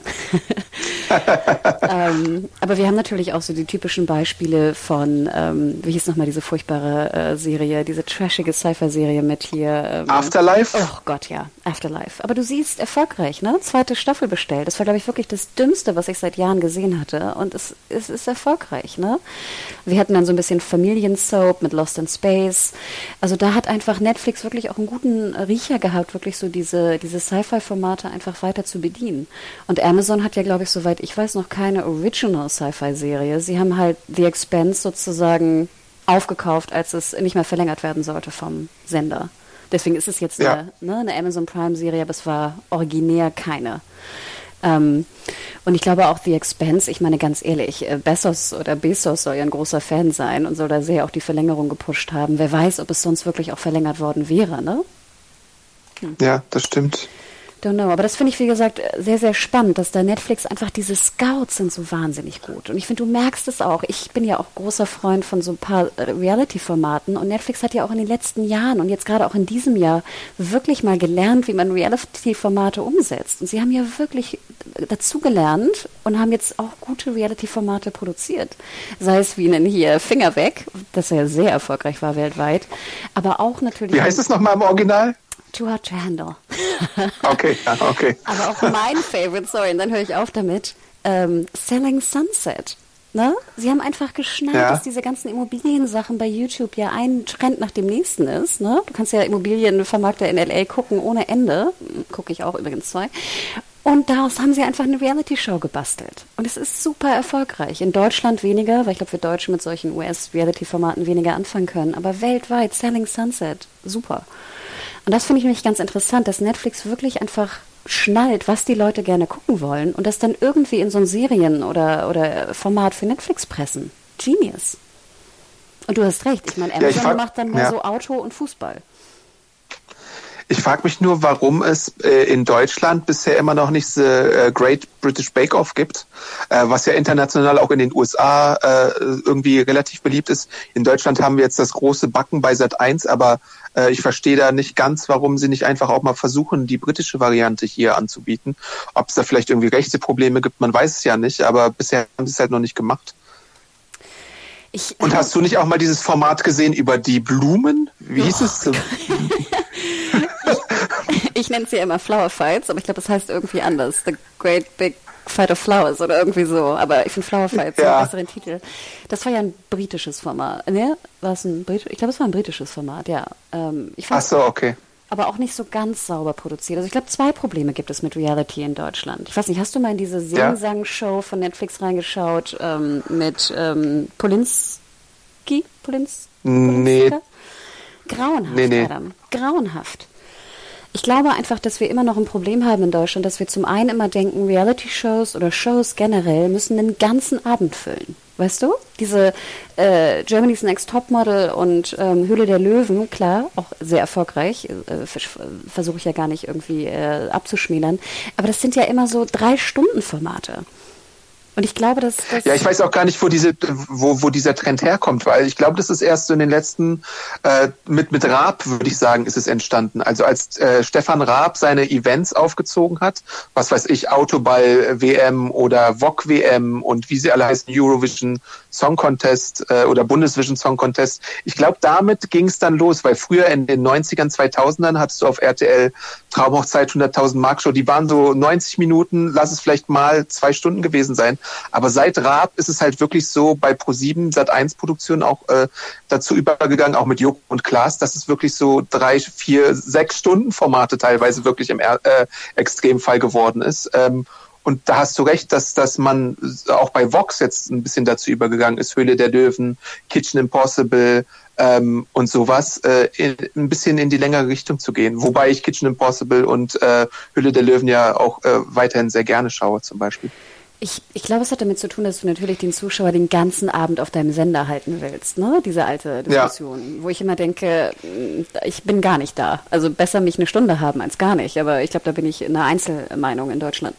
ähm, 1.90 2.50
aber 2.60 2.78
wir 2.78 2.88
haben 2.88 2.96
natürlich 2.96 3.34
auch 3.34 3.42
so 3.42 3.54
die 3.54 3.66
typischen 3.66 4.06
Beispiele 4.06 4.76
von, 4.76 5.30
ähm, 5.34 5.80
wie 5.84 5.92
hieß 5.92 6.08
nochmal 6.08 6.26
diese 6.26 6.42
furchtbare 6.42 7.14
äh, 7.14 7.38
Serie, 7.38 7.86
diese 7.86 8.06
trashige 8.06 8.54
Cypher-Serie 8.54 9.24
mit 9.24 9.44
hier. 9.44 9.84
Ähm, 9.92 10.10
Afterlife? 10.10 10.78
Oh 10.80 11.00
Gott, 11.06 11.30
ja, 11.30 11.50
Afterlife. 11.64 12.24
Aber 12.24 12.34
du 12.34 12.44
siehst, 12.44 12.80
erfolgreich, 12.80 13.42
ne? 13.42 13.58
Zweite 13.62 13.96
Staffel 13.96 14.28
bestellt. 14.28 14.68
Das 14.68 14.78
war, 14.80 14.84
glaube 14.84 14.98
ich, 14.98 15.08
wirklich 15.08 15.28
das 15.28 15.54
Dümmste, 15.54 15.96
was 15.96 16.08
ich 16.08 16.20
seit 16.20 16.36
Jahren 16.36 16.60
gesehen 16.60 17.00
hatte. 17.00 17.36
Und 17.36 17.56
es, 17.56 17.76
es 17.90 18.10
ist 18.10 18.28
erfolgreich, 18.28 18.98
ne? 18.98 19.20
Wir 19.86 20.00
hatten 20.00 20.14
dann 20.14 20.26
so 20.26 20.34
ein 20.34 20.36
bisschen 20.36 20.60
Familiensoap 20.60 21.62
mit 21.62 21.72
Lost 21.72 21.98
in 21.98 22.08
Space. 22.08 22.74
Also 23.22 23.36
da 23.36 23.54
hat 23.54 23.68
einfach 23.68 24.00
Netflix 24.00 24.44
wirklich 24.44 24.70
auch 24.70 24.78
einen 24.78 24.88
guten 24.88 25.36
Riecher 25.36 25.80
gehabt, 25.80 26.14
wirklich 26.14 26.38
so 26.38 26.50
diese, 26.50 26.98
diese 26.98 27.20
Sci-Fi-Formate 27.20 28.01
einfach 28.10 28.42
weiter 28.44 28.66
zu 28.66 28.80
bedienen. 28.80 29.28
Und 29.68 29.82
Amazon 29.82 30.24
hat 30.24 30.36
ja, 30.36 30.44
glaube 30.44 30.64
ich, 30.64 30.70
soweit 30.70 31.00
ich 31.00 31.16
weiß, 31.16 31.36
noch 31.36 31.50
keine 31.50 31.86
Original 31.86 32.50
Sci-Fi-Serie. 32.50 33.40
Sie 33.40 33.60
haben 33.60 33.78
halt 33.78 33.98
The 34.08 34.26
Expense 34.26 34.82
sozusagen 34.82 35.70
aufgekauft, 36.06 36.74
als 36.74 36.94
es 36.94 37.14
nicht 37.14 37.36
mehr 37.36 37.44
verlängert 37.44 37.84
werden 37.84 38.04
sollte 38.04 38.32
vom 38.32 38.70
Sender. 38.86 39.30
Deswegen 39.72 39.96
ist 39.96 40.08
es 40.08 40.20
jetzt 40.20 40.40
ja. 40.40 40.54
eine, 40.54 40.72
ne, 40.82 40.98
eine 40.98 41.16
Amazon 41.16 41.46
Prime-Serie, 41.46 42.02
aber 42.02 42.12
es 42.12 42.26
war 42.26 42.60
originär 42.70 43.32
keine. 43.32 43.82
Ähm, 44.64 45.06
und 45.66 45.76
ich 45.76 45.82
glaube 45.82 46.08
auch 46.08 46.20
The 46.20 46.34
Expense, 46.34 46.90
ich 46.92 47.02
meine 47.02 47.18
ganz 47.18 47.44
ehrlich, 47.44 47.90
äh, 47.90 47.98
Bezos 47.98 48.54
oder 48.54 48.76
Bezos 48.76 49.24
soll 49.24 49.36
ja 49.36 49.44
ein 49.44 49.50
großer 49.50 49.82
Fan 49.82 50.12
sein 50.12 50.46
und 50.46 50.56
soll 50.56 50.68
da 50.68 50.82
sehr 50.82 51.06
auch 51.06 51.10
die 51.10 51.22
Verlängerung 51.22 51.70
gepusht 51.70 52.12
haben. 52.12 52.38
Wer 52.38 52.52
weiß, 52.52 52.80
ob 52.80 52.90
es 52.92 53.02
sonst 53.02 53.26
wirklich 53.26 53.52
auch 53.54 53.60
verlängert 53.60 54.00
worden 54.00 54.30
wäre, 54.30 54.62
ne? 54.62 54.84
Hm. 56.02 56.18
Ja, 56.20 56.44
das 56.50 56.64
stimmt. 56.64 57.08
Don't 57.62 57.74
know. 57.74 57.92
Aber 57.92 58.02
das 58.02 58.16
finde 58.16 58.32
ich, 58.32 58.40
wie 58.40 58.48
gesagt, 58.48 58.82
sehr, 58.98 59.20
sehr 59.20 59.36
spannend, 59.36 59.78
dass 59.78 59.92
da 59.92 60.02
Netflix 60.02 60.48
einfach 60.48 60.72
diese 60.72 60.96
Scouts 60.96 61.58
sind 61.58 61.72
so 61.72 61.92
wahnsinnig 61.92 62.42
gut. 62.42 62.72
Und 62.72 62.78
ich 62.78 62.88
finde, 62.88 63.04
du 63.04 63.12
merkst 63.12 63.48
es 63.48 63.62
auch. 63.62 63.84
Ich 63.88 64.10
bin 64.12 64.24
ja 64.24 64.40
auch 64.40 64.48
großer 64.56 64.88
Freund 64.88 65.24
von 65.24 65.44
so 65.44 65.52
ein 65.52 65.58
paar 65.58 65.92
Reality-Formaten. 65.98 67.18
Und 67.18 67.28
Netflix 67.28 67.62
hat 67.62 67.76
ja 67.76 67.86
auch 67.86 67.92
in 67.92 68.00
den 68.00 68.08
letzten 68.08 68.44
Jahren 68.44 68.80
und 68.80 68.90
jetzt 68.90 69.06
gerade 69.06 69.28
auch 69.28 69.36
in 69.36 69.46
diesem 69.46 69.76
Jahr 69.76 70.02
wirklich 70.40 70.82
mal 70.84 70.98
gelernt, 70.98 71.48
wie 71.48 71.54
man 71.54 71.72
Reality-Formate 71.72 72.82
umsetzt. 72.82 73.42
Und 73.42 73.48
sie 73.48 73.62
haben 73.62 73.72
ja 73.72 73.84
wirklich 73.98 74.40
dazugelernt 74.88 75.88
und 76.04 76.20
haben 76.20 76.32
jetzt 76.32 76.58
auch 76.58 76.70
gute 76.80 77.16
Reality-Formate 77.16 77.92
produziert. 77.92 78.56
Sei 79.00 79.20
es 79.20 79.38
wie 79.38 79.46
in 79.46 79.66
hier 79.66 80.00
Finger 80.00 80.36
weg, 80.36 80.66
das 80.94 81.12
ja 81.12 81.28
sehr 81.28 81.52
erfolgreich 81.52 82.02
war 82.02 82.16
weltweit. 82.16 82.68
Aber 83.14 83.40
auch 83.40 83.62
natürlich. 83.62 83.96
Wie 83.96 84.02
heißt 84.02 84.18
es 84.18 84.30
nochmal 84.30 84.56
im 84.56 84.62
Original? 84.62 85.16
Too 85.52 85.68
Hard 85.68 85.86
to 85.88 85.96
Handle. 85.96 86.36
okay, 87.24 87.58
okay. 87.80 88.18
Aber 88.26 88.50
auch 88.50 88.62
mein 88.62 88.98
Favorite, 88.98 89.48
sorry, 89.48 89.72
und 89.72 89.78
dann 89.78 89.92
höre 89.92 90.02
ich 90.02 90.16
auf 90.16 90.32
damit, 90.32 90.76
ähm, 91.04 91.46
Selling 91.54 92.02
Sunset. 92.02 92.78
Ne? 93.14 93.36
Sie 93.58 93.70
haben 93.70 93.82
einfach 93.82 94.14
geschnallt, 94.14 94.56
ja. 94.56 94.70
dass 94.70 94.84
diese 94.84 95.02
ganzen 95.02 95.28
Immobiliensachen 95.28 96.18
bei 96.18 96.28
YouTube 96.28 96.78
ja 96.78 96.92
ein 96.96 97.26
Trend 97.26 97.60
nach 97.60 97.72
dem 97.72 97.86
nächsten 97.86 98.26
ist. 98.28 98.62
Ne? 98.62 98.82
Du 98.86 98.94
kannst 98.94 99.12
ja 99.12 99.22
Immobilienvermarkter 99.22 100.30
in 100.30 100.38
LA 100.38 100.64
gucken 100.64 100.98
ohne 101.00 101.28
Ende. 101.28 101.74
Gucke 102.10 102.32
ich 102.32 102.44
auch 102.44 102.56
übrigens 102.56 102.90
zwei. 102.90 103.10
Und 103.84 104.10
daraus 104.10 104.40
haben 104.40 104.54
sie 104.54 104.62
einfach 104.62 104.84
eine 104.84 105.02
Reality-Show 105.02 105.58
gebastelt. 105.58 106.24
Und 106.38 106.46
es 106.46 106.56
ist 106.56 106.84
super 106.84 107.10
erfolgreich. 107.10 107.82
In 107.82 107.92
Deutschland 107.92 108.44
weniger, 108.44 108.86
weil 108.86 108.94
ich 108.94 109.00
glaube, 109.00 109.12
wir 109.12 109.20
Deutsche 109.20 109.52
mit 109.52 109.62
solchen 109.62 109.98
US-Reality-Formaten 109.98 111.06
weniger 111.08 111.36
anfangen 111.36 111.66
können. 111.66 111.96
Aber 111.96 112.22
weltweit, 112.22 112.74
Selling 112.74 113.08
Sunset, 113.08 113.68
super. 113.84 114.26
Und 115.06 115.14
das 115.14 115.26
finde 115.26 115.40
ich 115.40 115.46
nämlich 115.46 115.64
ganz 115.64 115.80
interessant, 115.80 116.28
dass 116.28 116.42
Netflix 116.42 116.86
wirklich 116.86 117.22
einfach 117.22 117.60
schnallt, 117.86 118.48
was 118.48 118.66
die 118.66 118.76
Leute 118.76 119.02
gerne 119.04 119.26
gucken 119.26 119.60
wollen 119.60 119.94
und 119.94 120.06
das 120.06 120.20
dann 120.20 120.36
irgendwie 120.40 120.80
in 120.80 120.92
so 120.92 121.00
ein 121.00 121.08
Serien- 121.08 121.64
oder, 121.64 122.10
oder 122.10 122.54
Format 122.54 122.94
für 122.94 123.08
Netflix 123.08 123.46
pressen. 123.46 123.92
Genius. 124.18 124.78
Und 125.88 125.98
du 125.98 126.04
hast 126.04 126.26
recht, 126.26 126.44
ich 126.52 126.58
meine, 126.58 126.74
Amazon 126.74 127.04
ja, 127.04 127.12
ich 127.12 127.18
macht 127.18 127.38
dann 127.38 127.52
mehr 127.52 127.64
ja. 127.64 127.70
so 127.72 127.82
Auto 127.82 128.14
und 128.14 128.34
Fußball. 128.34 128.78
Ich 130.52 130.62
frage 130.62 130.82
mich 130.84 131.00
nur, 131.00 131.24
warum 131.24 131.64
es 131.64 131.94
äh, 132.04 132.26
in 132.26 132.44
Deutschland 132.44 133.06
bisher 133.06 133.38
immer 133.38 133.54
noch 133.54 133.70
nicht 133.70 133.88
the 133.88 134.02
äh, 134.02 134.52
Great 134.54 134.86
British 135.00 135.32
Bake 135.32 135.56
Off 135.56 135.76
gibt, 135.76 136.08
äh, 136.50 136.64
was 136.66 136.86
ja 136.86 136.92
international 136.92 137.58
auch 137.58 137.72
in 137.72 137.80
den 137.80 137.96
USA 137.96 138.56
äh, 138.56 138.92
irgendwie 139.26 139.62
relativ 139.62 140.02
beliebt 140.02 140.30
ist. 140.30 140.50
In 140.74 140.84
Deutschland 140.84 141.22
haben 141.22 141.38
wir 141.38 141.46
jetzt 141.46 141.58
das 141.58 141.72
große 141.72 142.10
Backen 142.10 142.42
bei 142.42 142.54
Sat 142.54 142.82
1, 142.82 143.06
aber 143.06 143.40
äh, 143.78 143.94
ich 143.94 144.02
verstehe 144.02 144.36
da 144.36 144.52
nicht 144.52 144.76
ganz, 144.76 145.08
warum 145.08 145.38
sie 145.38 145.48
nicht 145.48 145.64
einfach 145.64 145.90
auch 145.90 146.04
mal 146.04 146.16
versuchen, 146.16 146.68
die 146.68 146.78
britische 146.78 147.22
Variante 147.22 147.66
hier 147.66 147.98
anzubieten. 147.98 148.58
Ob 148.94 149.08
es 149.08 149.16
da 149.16 149.24
vielleicht 149.24 149.52
irgendwie 149.52 149.70
rechte 149.70 150.00
Probleme 150.00 150.42
gibt, 150.42 150.60
man 150.60 150.74
weiß 150.74 150.98
es 150.98 151.04
ja 151.06 151.16
nicht, 151.16 151.44
aber 151.44 151.70
bisher 151.70 152.08
haben 152.18 152.28
sie 152.28 152.34
es 152.34 152.40
halt 152.42 152.52
noch 152.52 152.60
nicht 152.60 152.76
gemacht. 152.76 153.16
Ich, 154.74 155.00
Und 155.00 155.16
hast 155.16 155.34
du 155.34 155.40
nicht 155.40 155.58
auch 155.58 155.66
mal 155.66 155.78
dieses 155.78 156.02
Format 156.02 156.44
gesehen 156.44 156.74
über 156.74 156.98
die 156.98 157.22
Blumen? 157.22 157.90
Wie 158.00 158.24
hieß 158.24 158.42
es? 158.42 158.70
ich 161.42 161.50
nenne 161.50 161.66
es 161.66 161.72
ja 161.72 161.84
immer 161.84 162.00
Flower 162.00 162.30
Fights, 162.30 162.70
aber 162.70 162.80
ich 162.80 162.86
glaube, 162.86 163.02
das 163.02 163.10
heißt 163.10 163.30
irgendwie 163.30 163.62
anders. 163.62 164.04
The 164.06 164.16
Great 164.40 164.78
Big 164.78 164.96
Fight 165.26 165.52
of 165.52 165.60
Flowers 165.60 166.02
oder 166.02 166.18
irgendwie 166.20 166.46
so. 166.46 166.64
Aber 166.66 167.06
ich 167.06 167.12
finde 167.12 167.28
Flower 167.28 167.50
Fights 167.50 167.78
ja. 167.80 167.98
einen 167.98 168.06
besseren 168.06 168.28
Titel. 168.28 168.60
Das 169.08 169.26
war 169.26 169.34
ja 169.34 169.40
ein 169.40 169.54
britisches 169.70 170.20
Format. 170.20 170.70
Ne? 170.70 170.98
War 171.22 171.34
es 171.34 171.46
ein 171.46 171.64
Brit 171.64 171.86
ich 171.90 171.98
glaube, 171.98 172.12
es 172.14 172.20
war 172.20 172.28
ein 172.28 172.32
britisches 172.32 172.72
Format, 172.72 173.08
ja. 173.08 173.26
Ähm, 173.52 173.92
ich 173.96 174.08
Ach 174.10 174.22
so, 174.22 174.44
okay. 174.44 174.76
Aber 175.10 175.28
auch 175.28 175.38
nicht 175.38 175.54
so 175.54 175.66
ganz 175.70 176.08
sauber 176.08 176.34
produziert. 176.34 176.78
Also 176.78 176.86
ich 176.86 176.92
glaube, 176.94 177.08
zwei 177.08 177.34
Probleme 177.34 177.74
gibt 177.74 177.90
es 177.90 178.02
mit 178.02 178.16
Reality 178.16 178.64
in 178.64 178.76
Deutschland. 178.76 179.28
Ich 179.28 179.36
weiß 179.36 179.48
nicht, 179.50 179.60
hast 179.60 179.76
du 179.76 179.80
mal 179.80 179.92
in 179.92 179.98
diese 179.98 180.22
Sing-Sang-Show 180.22 181.22
von 181.22 181.40
Netflix 181.40 181.82
reingeschaut 181.82 182.56
ähm, 182.62 183.04
mit 183.10 183.54
ähm, 183.58 184.08
Polinski? 184.18 185.66
Polins 185.84 186.30
nee. 186.44 187.12
Grauenhaft, 188.08 188.56
nee, 188.56 188.68
nee. 188.68 188.86
Adam. 188.86 189.12
Grauenhaft. 189.32 190.08
Ich 190.94 191.04
glaube 191.04 191.30
einfach, 191.30 191.60
dass 191.60 191.80
wir 191.80 191.90
immer 191.90 192.04
noch 192.04 192.18
ein 192.18 192.26
Problem 192.26 192.66
haben 192.66 192.84
in 192.84 192.92
Deutschland, 192.92 193.26
dass 193.26 193.40
wir 193.40 193.48
zum 193.48 193.64
einen 193.64 193.90
immer 193.90 194.10
denken, 194.10 194.46
Reality-Shows 194.46 195.36
oder 195.38 195.50
Shows 195.52 195.96
generell 195.96 196.50
müssen 196.50 196.76
den 196.76 196.98
ganzen 196.98 197.46
Abend 197.46 197.76
füllen. 197.76 198.16
Weißt 198.38 198.64
du? 198.64 198.74
Diese 199.00 199.34
äh, 199.78 200.24
Germany's 200.24 200.64
Next 200.64 200.90
Topmodel 200.90 201.52
und 201.52 201.96
ähm, 202.00 202.28
Höhle 202.28 202.46
der 202.46 202.60
Löwen, 202.60 203.10
klar, 203.10 203.52
auch 203.56 203.68
sehr 203.80 204.00
erfolgreich, 204.00 204.66
äh, 204.66 205.06
versuche 205.68 205.98
ich 205.98 206.06
ja 206.06 206.12
gar 206.12 206.28
nicht 206.28 206.48
irgendwie 206.48 206.88
äh, 206.88 207.30
abzuschmälern. 207.30 208.00
Aber 208.36 208.48
das 208.48 208.60
sind 208.60 208.76
ja 208.76 208.84
immer 208.84 209.08
so 209.08 209.26
drei 209.32 209.58
Stunden 209.58 210.02
Formate. 210.02 210.66
Und 211.56 211.64
ich 211.64 211.76
glaube, 211.76 212.00
dass, 212.00 212.18
dass 212.30 212.46
ja, 212.46 212.56
ich 212.56 212.64
weiß 212.64 212.80
auch 212.80 212.92
gar 212.92 213.04
nicht, 213.04 213.22
wo 213.22 213.28
diese, 213.28 213.54
wo, 213.90 214.22
wo 214.22 214.30
dieser 214.30 214.56
Trend 214.56 214.82
herkommt, 214.82 215.26
weil 215.26 215.46
ich 215.48 215.58
glaube, 215.58 215.76
das 215.76 215.90
ist 215.90 216.02
erst 216.02 216.28
so 216.28 216.34
in 216.34 216.40
den 216.40 216.50
letzten 216.50 217.04
äh, 217.44 217.70
mit 217.88 218.12
mit 218.14 218.24
Raab 218.24 218.66
würde 218.66 218.88
ich 218.88 218.98
sagen, 218.98 219.26
ist 219.26 219.36
es 219.36 219.48
entstanden. 219.48 220.02
Also 220.02 220.24
als 220.24 220.58
äh, 220.58 220.84
Stefan 220.84 221.22
Raab 221.22 221.58
seine 221.58 221.92
Events 221.92 222.32
aufgezogen 222.32 223.02
hat, 223.02 223.22
was 223.54 223.70
weiß 223.70 223.88
ich, 223.88 224.10
Autoball 224.10 225.02
WM 225.02 225.52
oder 225.52 226.00
VOG 226.00 226.30
WM 226.30 226.84
und 226.84 227.10
wie 227.10 227.18
sie 227.18 227.32
alle 227.32 227.46
heißen, 227.46 227.74
Eurovision 227.76 228.40
Song 228.72 228.96
Contest 228.96 229.66
äh, 229.70 229.84
oder 229.84 230.04
Bundesvision 230.04 230.56
Song 230.56 230.78
Contest. 230.78 231.22
Ich 231.46 231.56
glaube, 231.56 231.78
damit 231.82 232.32
ging 232.32 232.48
es 232.48 232.58
dann 232.58 232.78
los, 232.78 233.04
weil 233.04 233.16
früher 233.16 233.46
in 233.48 233.68
den 233.68 233.86
90ern, 233.86 234.34
2000ern 234.34 234.98
hattest 234.98 235.22
du 235.22 235.28
auf 235.28 235.42
RTL 235.42 235.92
Traumhochzeit 236.32 236.92
100.000 236.92 237.38
Mark 237.38 237.62
Show, 237.62 237.72
die 237.72 237.86
waren 237.86 238.08
so 238.08 238.34
90 238.34 238.78
Minuten, 238.78 239.28
lass 239.34 239.52
es 239.52 239.60
vielleicht 239.60 239.90
mal 239.90 240.26
zwei 240.28 240.54
Stunden 240.54 240.82
gewesen 240.82 241.14
sein. 241.14 241.38
Aber 241.72 241.90
seit 241.90 242.18
Raab 242.18 242.54
ist 242.56 242.70
es 242.70 242.82
halt 242.82 243.00
wirklich 243.02 243.28
so 243.28 243.56
bei 243.56 243.74
Pro7 243.74 244.34
Sat1 244.34 244.78
Produktion 244.78 245.24
auch 245.24 245.48
äh, 245.50 245.68
dazu 246.08 246.36
übergegangen, 246.36 246.96
auch 246.96 247.06
mit 247.06 247.20
Joko 247.20 247.42
und 247.50 247.64
Klaas, 247.64 247.98
dass 247.98 248.16
es 248.16 248.30
wirklich 248.30 248.56
so 248.56 248.82
drei, 248.90 249.20
vier, 249.20 249.76
sechs 249.76 250.18
Stunden 250.18 250.52
Formate 250.52 250.98
teilweise 250.98 251.44
wirklich 251.44 251.70
im 251.70 251.80
äh, 251.80 251.98
Extremfall 252.56 253.20
geworden 253.20 253.62
ist. 253.62 253.90
Ähm, 253.94 254.26
und 254.64 254.88
da 254.88 254.98
hast 254.98 255.18
du 255.18 255.24
recht, 255.24 255.52
dass, 255.52 255.74
dass 255.74 255.98
man 255.98 256.38
auch 256.68 256.92
bei 256.92 257.12
Vox 257.12 257.40
jetzt 257.40 257.72
ein 257.72 257.82
bisschen 257.82 258.06
dazu 258.06 258.30
übergegangen 258.30 258.78
ist, 258.78 258.96
Höhle 258.96 259.16
der 259.16 259.30
Löwen, 259.30 259.78
Kitchen 260.10 260.40
Impossible 260.40 261.26
ähm, 261.58 262.06
und 262.14 262.30
sowas, 262.30 262.78
äh, 262.80 263.10
in, 263.18 263.36
ein 263.56 263.70
bisschen 263.70 263.98
in 263.98 264.10
die 264.10 264.18
längere 264.18 264.48
Richtung 264.48 264.78
zu 264.78 264.94
gehen. 264.94 265.22
Wobei 265.22 265.50
ich 265.50 265.64
Kitchen 265.64 265.88
Impossible 265.88 266.46
und 266.46 266.82
äh, 266.82 267.08
Höhle 267.34 267.52
der 267.52 267.64
Löwen 267.64 267.88
ja 267.88 268.16
auch 268.16 268.44
äh, 268.44 268.60
weiterhin 268.66 269.10
sehr 269.10 269.24
gerne 269.24 269.50
schaue 269.50 269.82
zum 269.82 269.98
Beispiel. 269.98 270.30
Ich, 270.84 271.02
ich 271.14 271.22
glaube, 271.22 271.44
es 271.44 271.52
hat 271.52 271.62
damit 271.62 271.78
zu 271.78 271.88
tun, 271.88 272.04
dass 272.04 272.22
du 272.22 272.28
natürlich 272.28 272.58
den 272.58 272.74
Zuschauer 272.74 273.12
den 273.12 273.30
ganzen 273.30 273.70
Abend 273.70 274.00
auf 274.00 274.10
deinem 274.10 274.32
Sender 274.32 274.68
halten 274.68 274.98
willst, 275.00 275.38
ne? 275.38 275.62
Diese 275.64 275.86
alte 275.86 276.24
Diskussion, 276.24 276.98
ja. 276.98 277.04
wo 277.04 277.10
ich 277.10 277.22
immer 277.22 277.36
denke, 277.36 277.92
mm, 278.02 278.42
ich 278.64 278.82
bin 278.82 279.00
gar 279.00 279.20
nicht 279.20 279.38
da. 279.38 279.62
Also 279.70 279.92
besser 279.92 280.22
mich 280.22 280.40
eine 280.40 280.48
Stunde 280.48 280.80
haben 280.80 281.02
als 281.02 281.20
gar 281.20 281.36
nicht. 281.36 281.60
Aber 281.60 281.84
ich 281.84 281.92
glaube, 281.92 282.06
da 282.06 282.12
bin 282.12 282.26
ich 282.26 282.42
in 282.42 282.56
einer 282.56 282.66
Einzelmeinung 282.66 283.52
in 283.52 283.60
Deutschland. 283.60 283.96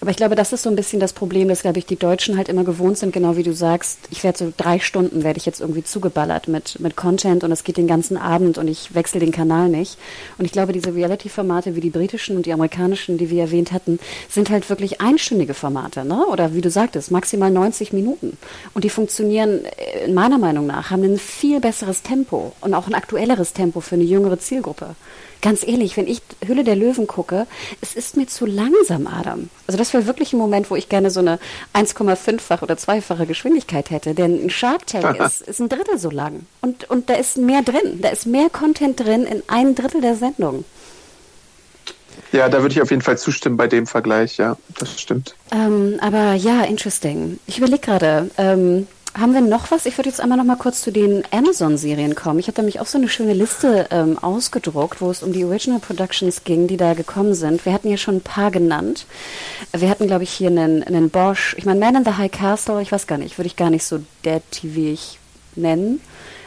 Aber 0.00 0.10
ich 0.10 0.16
glaube, 0.16 0.34
das 0.34 0.52
ist 0.52 0.62
so 0.62 0.68
ein 0.68 0.76
bisschen 0.76 1.00
das 1.00 1.12
Problem, 1.12 1.48
dass, 1.48 1.62
glaube 1.62 1.78
ich, 1.78 1.86
die 1.86 1.96
Deutschen 1.96 2.36
halt 2.36 2.48
immer 2.48 2.64
gewohnt 2.64 2.98
sind, 2.98 3.12
genau 3.12 3.36
wie 3.36 3.42
du 3.42 3.54
sagst, 3.54 3.98
ich 4.10 4.24
werde 4.24 4.38
so 4.38 4.52
drei 4.54 4.78
Stunden, 4.78 5.24
werde 5.24 5.38
ich 5.38 5.46
jetzt 5.46 5.60
irgendwie 5.60 5.84
zugeballert 5.84 6.48
mit, 6.48 6.78
mit 6.80 6.96
Content 6.96 7.44
und 7.44 7.52
es 7.52 7.64
geht 7.64 7.78
den 7.78 7.86
ganzen 7.86 8.16
Abend 8.16 8.58
und 8.58 8.68
ich 8.68 8.94
wechsle 8.94 9.20
den 9.20 9.32
Kanal 9.32 9.68
nicht. 9.68 9.96
Und 10.36 10.44
ich 10.44 10.52
glaube, 10.52 10.72
diese 10.72 10.94
Reality-Formate 10.94 11.76
wie 11.76 11.80
die 11.80 11.90
britischen 11.90 12.36
und 12.36 12.46
die 12.46 12.52
amerikanischen, 12.52 13.16
die 13.16 13.30
wir 13.30 13.42
erwähnt 13.42 13.72
hatten, 13.72 13.98
sind 14.28 14.50
halt 14.50 14.68
wirklich 14.68 15.00
einstündige 15.00 15.54
Formate, 15.54 16.04
ne? 16.04 16.26
Oder 16.26 16.54
wie 16.54 16.60
du 16.60 16.70
sagtest, 16.70 17.10
maximal 17.10 17.50
90 17.50 17.92
Minuten. 17.92 18.36
Und 18.74 18.84
die 18.84 18.90
funktionieren 18.90 19.64
äh, 19.64 20.08
meiner 20.08 20.38
Meinung 20.38 20.66
nach, 20.66 20.90
haben 20.90 21.04
ein 21.04 21.18
viel 21.18 21.60
besseres 21.60 22.02
Tempo 22.02 22.52
und 22.60 22.74
auch 22.74 22.86
ein 22.86 22.94
aktuelleres 22.94 23.54
Tempo 23.54 23.80
für 23.80 23.94
eine 23.94 24.04
jüngere 24.04 24.38
Zielgruppe. 24.38 24.94
Ganz 25.42 25.66
ehrlich, 25.66 25.96
wenn 25.96 26.08
ich 26.08 26.22
Hülle 26.44 26.64
der 26.64 26.76
Löwen 26.76 27.06
gucke, 27.06 27.46
es 27.80 27.94
ist 27.94 28.16
mir 28.16 28.26
zu 28.26 28.46
langsam, 28.46 29.06
Adam. 29.06 29.50
Also 29.66 29.78
das 29.78 29.85
wäre 29.92 30.06
wirklich 30.06 30.32
ein 30.32 30.38
Moment, 30.38 30.70
wo 30.70 30.76
ich 30.76 30.88
gerne 30.88 31.10
so 31.10 31.20
eine 31.20 31.38
1,5-fach 31.74 32.62
oder 32.62 32.76
zweifache 32.76 33.26
Geschwindigkeit 33.26 33.90
hätte. 33.90 34.14
Denn 34.14 34.46
ein 34.46 34.50
Shark 34.50 34.86
Tank 34.86 35.18
ist, 35.26 35.42
ist 35.42 35.60
ein 35.60 35.68
Drittel 35.68 35.98
so 35.98 36.10
lang. 36.10 36.46
Und, 36.60 36.88
und 36.90 37.10
da 37.10 37.14
ist 37.14 37.36
mehr 37.36 37.62
drin. 37.62 38.00
Da 38.00 38.08
ist 38.08 38.26
mehr 38.26 38.50
Content 38.50 39.00
drin 39.00 39.24
in 39.24 39.42
ein 39.48 39.74
Drittel 39.74 40.00
der 40.00 40.16
Sendung. 40.16 40.64
Ja, 42.32 42.48
da 42.48 42.60
würde 42.60 42.74
ich 42.74 42.82
auf 42.82 42.90
jeden 42.90 43.02
Fall 43.02 43.18
zustimmen 43.18 43.56
bei 43.56 43.66
dem 43.68 43.86
Vergleich, 43.86 44.36
ja, 44.36 44.56
das 44.78 45.00
stimmt. 45.00 45.36
Ähm, 45.52 45.98
aber 46.00 46.34
ja, 46.34 46.62
interesting. 46.64 47.38
Ich 47.46 47.58
überlege 47.58 47.80
gerade, 47.80 48.30
ähm, 48.36 48.86
haben 49.18 49.32
wir 49.32 49.40
noch 49.40 49.70
was? 49.70 49.86
Ich 49.86 49.96
würde 49.96 50.10
jetzt 50.10 50.20
einmal 50.20 50.36
noch 50.36 50.44
mal 50.44 50.56
kurz 50.56 50.82
zu 50.82 50.92
den 50.92 51.24
Amazon-Serien 51.30 52.14
kommen. 52.14 52.38
Ich 52.38 52.48
habe 52.48 52.60
nämlich 52.60 52.80
auch 52.80 52.86
so 52.86 52.98
eine 52.98 53.08
schöne 53.08 53.32
Liste 53.32 53.86
ähm, 53.90 54.18
ausgedruckt, 54.18 55.00
wo 55.00 55.10
es 55.10 55.22
um 55.22 55.32
die 55.32 55.44
Original 55.44 55.80
Productions 55.80 56.44
ging, 56.44 56.66
die 56.66 56.76
da 56.76 56.94
gekommen 56.94 57.34
sind. 57.34 57.64
Wir 57.64 57.72
hatten 57.72 57.88
hier 57.88 57.96
schon 57.96 58.16
ein 58.16 58.20
paar 58.20 58.50
genannt. 58.50 59.06
Wir 59.72 59.88
hatten, 59.88 60.06
glaube 60.06 60.24
ich, 60.24 60.30
hier 60.30 60.50
einen, 60.50 60.82
einen 60.82 61.08
Bosch. 61.08 61.54
Ich 61.58 61.64
meine, 61.64 61.80
Man 61.80 61.96
in 61.96 62.04
the 62.04 62.12
High 62.12 62.30
Castle, 62.30 62.82
ich 62.82 62.92
weiß 62.92 63.06
gar 63.06 63.18
nicht, 63.18 63.38
würde 63.38 63.46
ich 63.46 63.56
gar 63.56 63.70
nicht 63.70 63.84
so 63.84 64.00
Dead 64.24 64.42
TV 64.50 64.92
ich 64.92 65.18
nennen. 65.54 66.00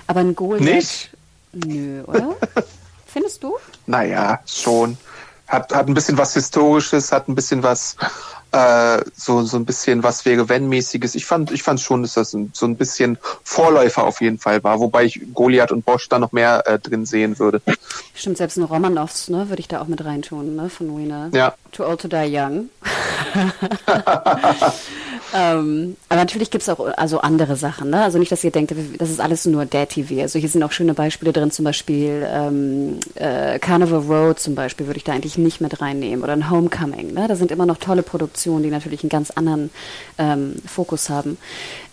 Aber 0.05 0.19
ein 0.19 0.35
Gold. 0.35 0.61
Nicht? 0.61 1.09
Nö, 1.53 2.03
oder? 2.03 2.35
Findest 3.07 3.43
du? 3.43 3.57
Naja, 3.87 4.39
schon. 4.45 4.97
Hat, 5.47 5.73
hat 5.73 5.87
ein 5.87 5.95
bisschen 5.95 6.17
was 6.17 6.35
Historisches, 6.35 7.11
hat 7.11 7.27
ein 7.27 7.33
bisschen 7.33 7.63
was 7.63 7.95
äh, 8.51 9.03
so, 9.15 9.43
so 9.43 9.57
ein 9.57 9.65
bisschen 9.65 10.03
was 10.03 10.25
wäre 10.25 10.49
wenn 10.49 10.67
mäßiges. 10.69 11.15
Ich 11.15 11.25
fand, 11.25 11.51
ich 11.51 11.63
fand 11.63 11.79
schon, 11.79 12.01
dass 12.01 12.13
das 12.15 12.33
ein, 12.33 12.51
so 12.53 12.65
ein 12.65 12.75
bisschen 12.75 13.17
Vorläufer 13.43 14.03
auf 14.03 14.21
jeden 14.21 14.39
Fall 14.39 14.63
war, 14.63 14.79
wobei 14.79 15.05
ich 15.05 15.21
Goliath 15.33 15.71
und 15.71 15.85
Bosch 15.85 16.09
da 16.09 16.19
noch 16.19 16.31
mehr 16.31 16.63
äh, 16.65 16.79
drin 16.79 17.05
sehen 17.05 17.37
würde. 17.39 17.61
Stimmt, 18.15 18.37
selbst 18.37 18.57
ein 18.57 18.63
Romanovs, 18.63 19.29
ne, 19.29 19.49
würde 19.49 19.59
ich 19.59 19.67
da 19.67 19.81
auch 19.81 19.87
mit 19.87 20.03
reintun, 20.03 20.55
ne, 20.55 20.69
von 20.69 20.97
Wiener. 20.97 21.29
Ja. 21.33 21.53
Too 21.71 21.85
Old 21.85 22.01
to 22.01 22.07
Die 22.07 22.35
Young. 22.35 22.69
ähm, 25.35 25.95
aber 26.07 26.19
natürlich 26.19 26.49
gibt 26.49 26.63
es 26.63 26.69
auch 26.69 26.79
also 26.97 27.19
andere 27.19 27.55
Sachen. 27.55 27.91
Ne? 27.91 28.01
Also 28.01 28.17
nicht, 28.17 28.31
dass 28.31 28.43
ihr 28.43 28.51
denkt, 28.51 28.73
das 28.97 29.09
ist 29.09 29.19
alles 29.19 29.45
nur 29.45 29.65
Dad 29.65 29.89
TV. 29.89 30.21
Also 30.21 30.39
hier 30.39 30.49
sind 30.49 30.63
auch 30.63 30.71
schöne 30.71 30.93
Beispiele 30.93 31.31
drin, 31.31 31.51
zum 31.51 31.65
Beispiel 31.65 32.27
ähm, 32.27 32.99
äh, 33.15 33.59
Carnival 33.59 33.99
Road 33.99 34.39
zum 34.39 34.55
Beispiel 34.55 34.87
würde 34.87 34.97
ich 34.97 35.03
da 35.03 35.13
eigentlich 35.13 35.37
nicht 35.37 35.61
mit 35.61 35.81
reinnehmen 35.81 36.23
oder 36.23 36.33
ein 36.33 36.49
Homecoming. 36.49 37.13
Ne? 37.13 37.27
Da 37.27 37.35
sind 37.35 37.51
immer 37.51 37.65
noch 37.65 37.77
tolle 37.77 38.03
Produktionen, 38.03 38.38
die 38.63 38.69
natürlich 38.69 39.03
einen 39.03 39.09
ganz 39.09 39.31
anderen 39.31 39.69
ähm, 40.17 40.55
Fokus 40.65 41.09
haben. 41.09 41.37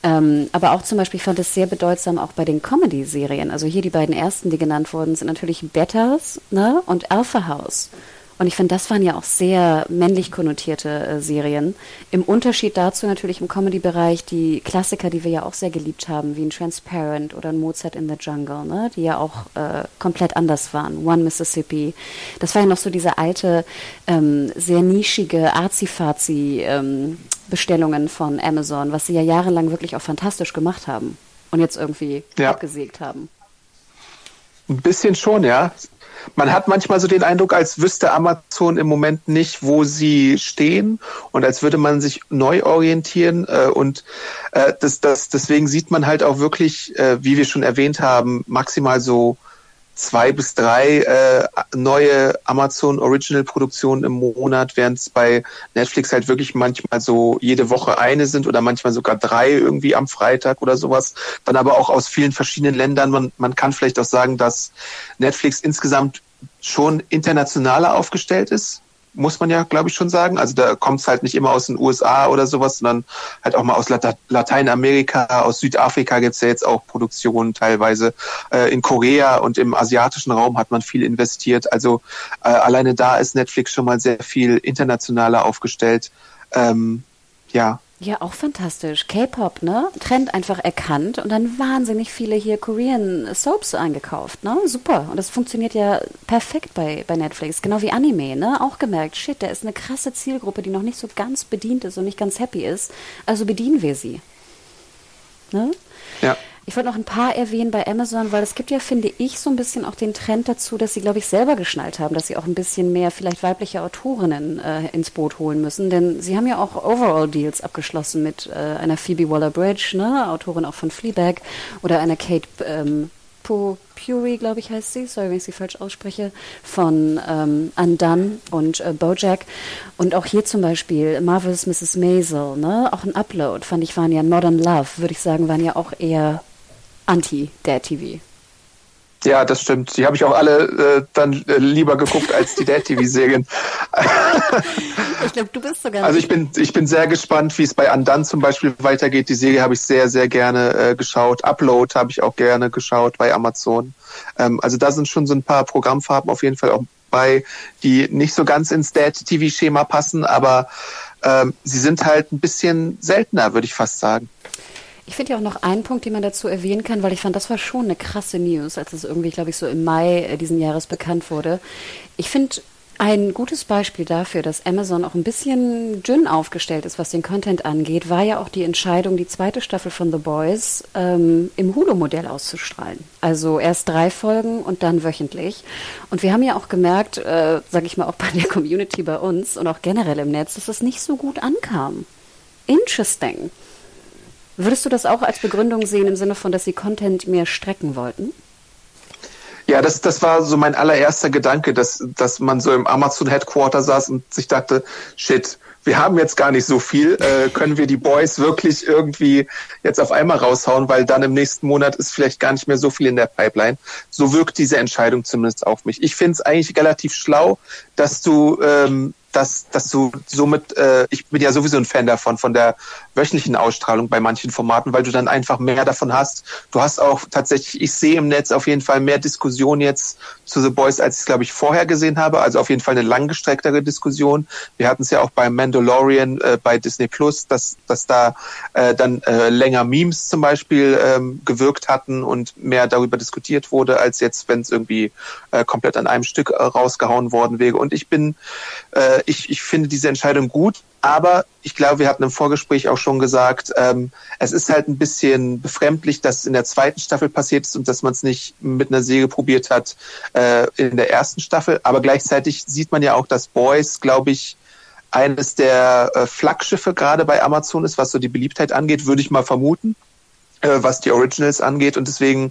Ähm, 0.03 0.49
aber 0.53 0.73
auch 0.73 0.83
zum 0.83 0.99
Beispiel, 0.99 1.19
ich 1.19 1.25
fand 1.25 1.39
es 1.39 1.55
sehr 1.55 1.67
bedeutsam 1.67 2.19
auch 2.19 2.33
bei 2.33 2.45
den 2.45 2.63
Comedy-Serien. 2.63 3.51
Also 3.51 3.67
hier 3.67 3.83
die 3.83 3.91
beiden 3.91 4.15
ersten, 4.15 4.51
die 4.51 4.59
genannt 4.59 4.93
wurden, 4.93 5.17
sind 5.17 5.27
natürlich 5.27 5.65
Betters 5.73 6.41
ne? 6.51 6.83
und 6.87 7.11
Alpha 7.11 7.49
House. 7.49 7.91
Und 8.39 8.47
ich 8.47 8.55
finde, 8.55 8.75
das 8.75 8.91
waren 8.91 9.03
ja 9.03 9.17
auch 9.17 9.23
sehr 9.23 9.87
männlich 9.89 10.31
konnotierte 10.31 10.89
äh, 10.89 11.21
Serien. 11.21 11.75
Im 12.11 12.23
Unterschied 12.23 12.77
dazu 12.77 13.07
natürlich 13.07 13.41
im 13.41 13.49
Comedy-Bereich 13.49 14.25
die 14.25 14.61
Klassiker, 14.61 15.09
die 15.09 15.25
wir 15.25 15.31
ja 15.31 15.43
auch 15.45 15.55
sehr 15.55 15.71
geliebt 15.71 16.09
haben, 16.09 16.37
wie 16.37 16.45
ein 16.45 16.51
Transparent 16.51 17.35
oder 17.35 17.49
ein 17.49 17.59
Mozart 17.59 17.97
in 17.97 18.09
the 18.09 18.17
Jungle, 18.21 18.65
ne? 18.65 18.91
die 18.95 19.05
ja 19.05 19.17
auch 19.17 19.47
äh, 19.55 19.85
komplett 19.99 20.37
anders 20.37 20.75
waren. 20.75 21.07
One 21.07 21.23
Mississippi. 21.23 21.95
Das 22.39 22.55
war 22.55 22.63
ja 22.63 22.69
noch 22.69 22.77
so 22.77 22.91
diese 22.91 23.17
alte, 23.17 23.65
ähm, 24.07 24.53
sehr 24.55 24.83
nischige 24.83 25.55
Arzi-Fazi 25.55 26.63
ähm, 26.63 27.19
Bestellungen 27.49 28.09
von 28.09 28.39
Amazon, 28.41 28.93
was 28.93 29.07
sie 29.07 29.15
ja 29.15 29.23
jahrelang 29.23 29.71
wirklich 29.71 29.97
auch 29.97 30.03
fantastisch 30.03 30.53
gemacht 30.53 30.89
haben 30.89 31.17
und 31.53 31.61
jetzt 31.61 31.77
irgendwie 31.77 32.23
ja. 32.37 32.51
abgesägt 32.51 33.01
haben. 33.01 33.29
Ein 34.69 34.79
bisschen 34.79 35.15
schon, 35.15 35.45
ja 35.45 35.73
man 36.35 36.53
hat 36.53 36.69
manchmal 36.69 37.01
so 37.01 37.09
den 37.09 37.23
Eindruck, 37.23 37.53
als 37.53 37.81
wüsste 37.81 38.13
Amazon 38.13 38.79
im 38.79 38.87
Moment 38.87 39.29
nicht, 39.29 39.63
wo 39.63 39.85
sie 39.85 40.39
stehen 40.39 40.99
und 41.33 41.45
als 41.45 41.63
würde 41.63 41.79
man 41.79 42.01
sich 42.01 42.21
neu 42.31 42.63
orientieren. 42.63 43.47
Äh, 43.49 43.69
und 43.69 44.05
äh, 44.53 44.73
das, 44.81 45.01
das, 45.01 45.29
deswegen 45.29 45.69
sieht 45.69 45.91
man 45.91 46.07
halt 46.07 46.23
auch 46.23 46.39
wirklich, 46.39 46.97
äh, 46.99 47.23
wie 47.23 47.37
wir 47.37 47.45
schon 47.45 47.63
erwähnt 47.63 48.01
haben, 48.01 48.45
maximal 48.47 49.01
so 49.01 49.37
zwei 49.97 50.31
bis 50.31 50.55
drei 50.55 50.99
äh, 50.99 51.49
neue 51.75 52.39
Amazon 52.45 52.99
Original 53.01 53.43
Produktionen 53.43 54.05
im 54.05 54.13
Monat, 54.13 54.77
während 54.77 54.99
es 54.99 55.11
bei 55.11 55.43
Netflix 55.75 56.13
halt 56.13 56.29
wirklich 56.29 56.55
manchmal 56.55 57.01
so 57.01 57.39
jede 57.41 57.71
Woche 57.71 57.99
eine 57.99 58.27
sind 58.27 58.47
oder 58.47 58.61
manchmal 58.61 58.93
sogar 58.93 59.17
drei 59.17 59.51
irgendwie 59.51 59.97
am 59.97 60.07
Freitag 60.07 60.63
oder 60.63 60.77
sowas. 60.77 61.15
Dann 61.45 61.57
aber 61.57 61.79
auch 61.79 61.91
aus 61.91 62.09
vielen 62.09 62.33
verschiedenen 62.33 62.75
Ländern. 62.75 63.11
Man, 63.11 63.33
man 63.39 63.57
kann 63.57 63.73
vielleicht 63.73 63.99
auch 63.99 64.05
sagen, 64.05 64.37
dass 64.37 64.71
Netflix 65.19 65.61
insgesamt 65.61 66.23
schon 66.61 67.03
internationaler 67.09 67.95
aufgestellt 67.95 68.51
ist 68.51 68.83
muss 69.17 69.41
man 69.41 69.51
ja, 69.51 69.65
glaube 69.65 69.89
ich, 69.89 69.95
schon 69.95 70.11
sagen. 70.11 70.39
Also 70.39 70.55
da 70.55 70.75
kommt 70.75 71.01
es 71.01 71.09
halt 71.09 71.23
nicht 71.23 71.35
immer 71.35 71.51
aus 71.51 71.67
den 71.67 71.79
USA 71.79 72.29
oder 72.29 72.47
sowas, 72.47 72.79
sondern 72.79 73.05
halt 73.43 73.57
auch 73.57 73.65
mal 73.65 73.75
aus 73.75 73.89
Lateinamerika, 74.29 75.41
aus 75.41 75.59
Südafrika 75.59 76.21
gibt 76.21 76.35
es 76.35 76.41
ja 76.43 76.49
jetzt 76.49 76.67
auch 76.67 76.87
Produktionen 76.87 77.55
teilweise. 77.55 78.15
Äh, 78.53 78.73
in 78.73 78.83
Korea 78.83 79.39
und 79.39 79.59
im 79.59 79.75
asiatischen 79.75 80.33
Raum 80.33 80.59
hat 80.59 80.71
man 80.71 80.83
viel 80.83 81.03
investiert. 81.03 81.73
Also 81.73 82.03
äh, 82.45 82.49
alleine 82.49 82.95
da 82.95 83.17
ist 83.17 83.35
Netflix 83.35 83.73
schon 83.73 83.87
mal 83.87 83.99
sehr 83.99 84.23
viel 84.23 84.59
internationaler 84.59 85.45
aufgestellt. 85.47 86.11
Ähm, 86.53 87.03
ja, 87.53 87.81
ja, 87.99 88.21
auch 88.21 88.35
fantastisch. 88.35 89.07
K-Pop, 89.07 89.63
ne? 89.63 89.89
Trend 90.01 90.35
einfach 90.35 90.59
erkannt 90.59 91.19
und 91.19 91.31
dann 91.31 91.59
wahnsinnig 91.59 92.13
viele 92.13 92.37
hier 92.37 92.59
Korean 92.59 93.35
Soaps 93.35 93.75
eingekauft, 93.75 94.45
ne? 94.45 94.59
Super. 94.67 95.07
Und 95.11 95.17
das 95.17 95.31
funktioniert 95.31 95.73
ja 95.73 96.03
perfekt 96.27 96.75
bei, 96.75 97.05
bei 97.07 97.17
Netflix. 97.17 97.63
Genau 97.63 97.81
wie 97.81 97.93
Anime, 97.93 98.37
ne? 98.37 98.61
Auch 98.61 98.79
gemerkt, 98.79 99.17
shit, 99.17 99.43
da 99.43 99.47
ist 99.47 99.63
eine 99.63 99.73
krasse 99.73 100.13
Zielgruppe, 100.13 100.61
die 100.61 100.69
noch 100.69 100.83
nicht 100.83 100.99
so 100.99 101.09
ganz 101.15 101.45
bedient 101.45 101.85
ist 101.85 101.97
und 101.97 102.05
nicht 102.05 102.19
ganz 102.19 102.39
happy 102.39 102.67
ist. 102.67 102.93
Also 103.25 103.47
bedienen 103.47 103.81
wir 103.81 103.95
sie. 103.95 104.21
Ne? 105.53 105.71
Ja. 106.21 106.37
Ich 106.69 106.75
wollte 106.75 106.89
noch 106.89 106.97
ein 106.97 107.05
paar 107.05 107.37
erwähnen 107.37 107.71
bei 107.71 107.87
Amazon, 107.87 108.33
weil 108.33 108.43
es 108.43 108.57
gibt 108.57 108.73
ja, 108.73 108.81
finde 108.81 109.13
ich, 109.19 109.39
so 109.39 109.51
ein 109.51 109.55
bisschen 109.55 109.85
auch 109.85 109.95
den 109.95 110.15
Trend 110.15 110.49
dazu, 110.49 110.77
dass 110.77 110.95
sie, 110.95 111.01
glaube 111.01 111.19
ich, 111.19 111.27
selber 111.27 111.55
geschnallt 111.55 112.01
haben, 112.01 112.17
dass 112.17 112.27
sie 112.27 112.37
auch 112.37 112.45
ein 112.45 112.55
bisschen 112.55 112.93
mehr 112.93 113.13
vielleicht 113.13 113.45
weibliche 113.45 113.83
Autorinnen 113.83 114.59
äh, 114.59 114.89
ins 114.89 115.11
Boot 115.11 115.39
holen 115.39 115.63
müssen. 115.63 115.91
Denn 115.91 116.21
sie 116.21 116.37
haben 116.37 116.49
ja 116.49 116.59
auch 116.59 116.75
Overall-Deals 116.75 117.61
abgeschlossen 117.61 118.25
mit 118.25 118.51
äh, 118.53 118.59
einer 118.59 118.97
Phoebe 118.97 119.31
Waller-Bridge, 119.31 119.93
ne, 119.97 120.29
Autorin 120.29 120.65
auch 120.65 120.75
von 120.75 120.91
Fleabag, 120.91 121.37
oder 121.83 122.01
einer 122.01 122.17
Kate 122.17 122.49
ähm, 122.65 123.11
Puri, 123.45 124.37
glaube 124.37 124.59
ich, 124.59 124.71
heißt 124.71 124.93
sie, 124.93 125.07
sorry, 125.07 125.29
wenn 125.29 125.37
ich 125.37 125.45
sie 125.45 125.53
falsch 125.53 125.77
ausspreche, 125.77 126.33
von 126.65 127.21
ähm, 127.29 127.71
Undone 127.77 128.39
und 128.51 128.81
äh, 128.81 128.93
Bojack. 128.93 129.47
Und 129.99 130.17
auch 130.17 130.27
hier 130.27 130.45
zum 130.45 130.63
Beispiel 130.63 131.21
Marvelous 131.21 131.69
Mrs. 131.69 131.97
Maisel, 131.97 132.57
ne? 132.57 132.89
Auch 132.93 133.05
ein 133.05 133.15
Upload, 133.15 133.65
fand 133.65 133.85
ich, 133.85 133.97
waren 133.97 134.11
ja 134.11 134.25
Modern 134.25 134.59
Love, 134.59 134.89
würde 134.97 135.13
ich 135.13 135.21
sagen, 135.21 135.47
waren 135.47 135.65
ja 135.65 135.77
auch 135.77 135.93
eher 135.97 136.43
Anti-Dad-TV. 137.07 138.21
Ja, 139.25 139.45
das 139.45 139.63
stimmt. 139.63 139.97
Die 139.97 140.07
habe 140.07 140.15
ich 140.15 140.25
auch 140.25 140.35
alle 140.35 140.99
äh, 140.99 141.03
dann 141.13 141.45
äh, 141.49 141.57
lieber 141.57 141.97
geguckt 141.97 142.33
als 142.33 142.55
die 142.55 142.65
Dad-TV-Serien. 142.65 143.47
ich 145.25 145.33
glaube, 145.33 145.49
du 145.53 145.61
bist 145.61 145.83
sogar. 145.83 146.05
Also 146.05 146.19
ich 146.19 146.29
bin, 146.29 146.51
ich 146.57 146.73
bin 146.73 146.87
sehr 146.87 147.07
gespannt, 147.07 147.57
wie 147.59 147.65
es 147.65 147.75
bei 147.75 147.91
Andan 147.91 148.25
zum 148.25 148.41
Beispiel 148.41 148.75
weitergeht. 148.79 149.29
Die 149.29 149.35
Serie 149.35 149.63
habe 149.63 149.75
ich 149.75 149.81
sehr, 149.81 150.09
sehr 150.09 150.29
gerne 150.29 150.75
äh, 150.75 150.95
geschaut. 150.95 151.45
Upload 151.45 151.95
habe 151.95 152.11
ich 152.11 152.23
auch 152.23 152.37
gerne 152.37 152.71
geschaut 152.71 153.19
bei 153.19 153.33
Amazon. 153.33 153.95
Ähm, 154.39 154.61
also 154.63 154.77
da 154.77 154.93
sind 154.93 155.09
schon 155.09 155.27
so 155.27 155.35
ein 155.35 155.43
paar 155.43 155.65
Programmfarben 155.65 156.31
auf 156.31 156.43
jeden 156.43 156.57
Fall 156.57 156.71
auch 156.71 156.85
bei, 157.11 157.45
die 157.83 158.09
nicht 158.11 158.35
so 158.35 158.45
ganz 158.45 158.71
ins 158.71 158.93
Dad-TV-Schema 158.93 159.85
passen, 159.85 160.25
aber 160.25 160.69
ähm, 161.23 161.55
sie 161.65 161.79
sind 161.79 162.05
halt 162.05 162.33
ein 162.33 162.41
bisschen 162.41 162.99
seltener, 163.01 163.55
würde 163.55 163.67
ich 163.67 163.75
fast 163.75 163.99
sagen. 164.01 164.29
Ich 165.07 165.15
finde 165.15 165.33
ja 165.33 165.39
auch 165.39 165.43
noch 165.43 165.63
einen 165.63 165.85
Punkt, 165.85 166.05
den 166.05 166.13
man 166.13 166.23
dazu 166.23 166.49
erwähnen 166.49 166.83
kann, 166.83 167.03
weil 167.03 167.13
ich 167.13 167.21
fand, 167.21 167.37
das 167.37 167.49
war 167.49 167.59
schon 167.59 167.85
eine 167.85 167.97
krasse 167.97 168.39
News, 168.39 168.77
als 168.77 168.93
es 168.93 169.05
irgendwie, 169.05 169.31
glaube 169.31 169.51
ich, 169.51 169.57
so 169.57 169.67
im 169.67 169.85
Mai 169.85 170.25
äh, 170.25 170.37
diesen 170.37 170.61
Jahres 170.61 170.87
bekannt 170.87 171.31
wurde. 171.31 171.61
Ich 172.17 172.29
finde, 172.29 172.57
Ein 172.99 173.35
gutes 173.35 173.65
Beispiel 173.65 174.07
dafür, 174.07 174.41
dass 174.41 174.65
Amazon 174.65 175.05
auch 175.05 175.13
ein 175.15 175.23
bisschen 175.23 176.03
dünn 176.03 176.27
aufgestellt 176.27 176.87
ist, 176.87 176.99
was 176.99 177.11
den 177.11 177.21
Content 177.23 177.67
angeht, 177.67 178.09
war 178.09 178.23
ja 178.23 178.41
auch 178.41 178.49
die 178.49 178.63
Entscheidung, 178.63 179.19
die 179.19 179.27
zweite 179.27 179.61
Staffel 179.61 179.91
von 179.91 180.11
The 180.11 180.17
Boys 180.17 180.83
ähm, 180.95 181.51
im 181.57 181.75
Hulu-Modell 181.75 182.27
auszustrahlen. 182.27 183.01
Also 183.21 183.61
erst 183.61 183.91
drei 183.91 184.09
Folgen 184.09 184.63
und 184.63 184.83
dann 184.83 185.05
wöchentlich. 185.05 185.63
Und 186.09 186.23
wir 186.23 186.33
haben 186.33 186.43
ja 186.43 186.57
auch 186.57 186.69
gemerkt, 186.69 187.19
äh, 187.19 187.61
sage 187.71 187.85
ich 187.85 187.99
mal 187.99 188.07
auch 188.07 188.15
bei 188.15 188.31
der 188.35 188.49
Community 188.49 189.03
bei 189.03 189.19
uns 189.19 189.59
und 189.59 189.67
auch 189.67 189.83
generell 189.83 190.19
im 190.19 190.31
Netz, 190.31 190.55
dass 190.55 190.69
es 190.69 190.81
nicht 190.81 191.03
so 191.03 191.17
gut 191.17 191.43
ankam. 191.43 192.07
Interesting. 192.67 193.51
Würdest 194.57 194.85
du 194.85 194.89
das 194.89 195.07
auch 195.07 195.23
als 195.23 195.39
Begründung 195.39 195.87
sehen 195.87 196.07
im 196.07 196.17
Sinne 196.17 196.35
von, 196.35 196.53
dass 196.53 196.65
sie 196.65 196.73
Content 196.73 197.27
mehr 197.27 197.47
strecken 197.47 197.97
wollten? 197.97 198.33
Ja, 199.67 199.83
das, 199.83 200.01
das 200.01 200.23
war 200.23 200.43
so 200.43 200.57
mein 200.57 200.75
allererster 200.75 201.29
Gedanke, 201.29 201.75
dass, 201.75 202.03
dass 202.17 202.39
man 202.39 202.61
so 202.61 202.73
im 202.73 202.87
Amazon 202.87 203.29
Headquarter 203.29 203.83
saß 203.83 204.11
und 204.11 204.33
sich 204.33 204.47
dachte, 204.47 204.85
shit, 205.17 205.59
wir 205.83 205.99
haben 205.99 206.19
jetzt 206.19 206.37
gar 206.37 206.51
nicht 206.51 206.67
so 206.67 206.79
viel, 206.79 207.15
äh, 207.15 207.49
können 207.49 207.77
wir 207.77 207.87
die 207.87 207.97
Boys 207.97 208.39
wirklich 208.39 208.87
irgendwie 208.87 209.47
jetzt 209.83 210.01
auf 210.01 210.11
einmal 210.13 210.39
raushauen, 210.39 210.89
weil 210.89 211.05
dann 211.05 211.23
im 211.23 211.33
nächsten 211.33 211.67
Monat 211.67 211.97
ist 211.97 212.13
vielleicht 212.13 212.41
gar 212.41 212.53
nicht 212.53 212.67
mehr 212.67 212.79
so 212.79 212.91
viel 212.91 213.07
in 213.07 213.17
der 213.17 213.27
Pipeline. 213.27 213.79
So 214.11 214.33
wirkt 214.33 214.59
diese 214.59 214.79
Entscheidung 214.79 215.25
zumindest 215.25 215.67
auf 215.67 215.85
mich. 215.85 216.03
Ich 216.03 216.17
finde 216.17 216.33
es 216.33 216.41
eigentlich 216.41 216.77
relativ 216.77 217.15
schlau, 217.15 217.59
dass 217.95 218.21
du 218.21 218.61
ähm, 218.63 219.15
dass, 219.37 219.69
dass 219.69 219.91
du 219.91 220.11
somit, 220.27 220.75
äh, 220.79 221.07
ich 221.11 221.27
bin 221.27 221.43
ja 221.43 221.53
sowieso 221.53 221.77
ein 221.77 221.85
Fan 221.85 222.07
davon, 222.07 222.39
von 222.39 222.55
der 222.55 222.75
wöchentlichen 223.15 223.55
Ausstrahlung 223.55 224.09
bei 224.09 224.19
manchen 224.19 224.51
Formaten, 224.51 224.95
weil 224.95 225.03
du 225.03 225.11
dann 225.11 225.29
einfach 225.29 225.59
mehr 225.59 225.85
davon 225.85 226.13
hast. 226.13 226.45
Du 226.71 226.81
hast 226.81 226.99
auch 226.99 227.27
tatsächlich, 227.31 227.83
ich 227.83 227.93
sehe 227.93 228.17
im 228.17 228.29
Netz 228.29 228.51
auf 228.51 228.67
jeden 228.67 228.81
Fall 228.81 229.01
mehr 229.01 229.19
Diskussion 229.19 229.83
jetzt 229.83 230.19
zu 230.47 230.63
The 230.63 230.71
Boys, 230.71 231.01
als 231.01 231.17
ich 231.17 231.21
es, 231.21 231.27
glaube 231.27 231.43
ich, 231.43 231.53
vorher 231.53 231.85
gesehen 231.85 232.19
habe. 232.19 232.41
Also 232.41 232.59
auf 232.59 232.71
jeden 232.71 232.81
Fall 232.81 232.97
eine 232.97 233.07
langgestrecktere 233.07 233.83
Diskussion. 233.83 234.47
Wir 234.79 234.89
hatten 234.89 235.03
es 235.03 235.11
ja 235.11 235.21
auch 235.21 235.31
bei 235.31 235.51
Mandalorian 235.51 236.41
äh, 236.41 236.59
bei 236.63 236.79
Disney 236.79 237.09
Plus, 237.09 237.47
dass, 237.47 237.77
dass 237.87 238.07
da 238.07 238.35
äh, 238.73 238.95
dann 238.95 239.21
äh, 239.23 239.51
länger 239.51 239.85
Memes 239.85 240.29
zum 240.29 240.41
Beispiel 240.41 240.99
ähm, 241.03 241.43
gewirkt 241.45 241.89
hatten 241.89 242.23
und 242.23 242.57
mehr 242.57 242.87
darüber 242.87 243.19
diskutiert 243.19 243.71
wurde, 243.71 244.01
als 244.01 244.21
jetzt, 244.21 244.49
wenn 244.49 244.61
es 244.61 244.71
irgendwie 244.71 245.13
äh, 245.51 245.65
komplett 245.65 245.99
an 245.99 246.07
einem 246.07 246.25
Stück 246.25 246.51
äh, 246.51 246.63
rausgehauen 246.63 247.33
worden 247.33 247.59
wäre. 247.59 247.77
Und 247.77 247.93
ich 247.93 248.09
bin 248.09 248.35
äh, 248.93 249.26
ich, 249.27 249.51
ich 249.51 249.63
finde 249.63 249.89
diese 249.89 250.09
Entscheidung 250.09 250.49
gut, 250.49 250.83
aber 251.01 251.45
ich 251.63 251.75
glaube, 251.75 252.01
wir 252.01 252.09
hatten 252.09 252.23
im 252.23 252.31
Vorgespräch 252.31 252.89
auch 252.89 252.97
schon 252.97 253.19
gesagt, 253.19 253.73
ähm, 253.77 254.11
es 254.39 254.53
ist 254.53 254.71
halt 254.71 254.89
ein 254.89 254.99
bisschen 254.99 255.61
befremdlich, 255.61 256.21
dass 256.21 256.47
in 256.47 256.53
der 256.53 256.65
zweiten 256.65 257.01
Staffel 257.01 257.29
passiert 257.29 257.67
ist 257.67 257.77
und 257.77 257.87
dass 257.87 258.03
man 258.03 258.13
es 258.13 258.23
nicht 258.23 258.55
mit 258.61 258.89
einer 258.89 259.03
Serie 259.03 259.29
probiert 259.29 259.71
hat 259.71 259.97
äh, 260.33 260.67
in 260.77 260.97
der 260.97 261.11
ersten 261.11 261.41
Staffel. 261.41 261.81
Aber 261.83 262.01
gleichzeitig 262.01 262.65
sieht 262.67 262.93
man 262.93 263.03
ja 263.03 263.15
auch, 263.15 263.27
dass 263.27 263.49
Boys, 263.49 264.01
glaube 264.01 264.31
ich, 264.31 264.57
eines 265.11 265.55
der 265.55 266.11
äh, 266.15 266.27
Flaggschiffe 266.27 266.95
gerade 266.95 267.25
bei 267.25 267.43
Amazon 267.43 267.85
ist, 267.85 267.99
was 267.99 268.11
so 268.11 268.19
die 268.19 268.29
Beliebtheit 268.29 268.73
angeht, 268.73 269.07
würde 269.07 269.23
ich 269.23 269.31
mal 269.31 269.45
vermuten 269.45 269.95
äh, 270.67 270.83
was 270.83 271.01
die 271.01 271.13
Originals 271.13 271.61
angeht. 271.61 271.97
Und 271.97 272.09
deswegen 272.09 272.51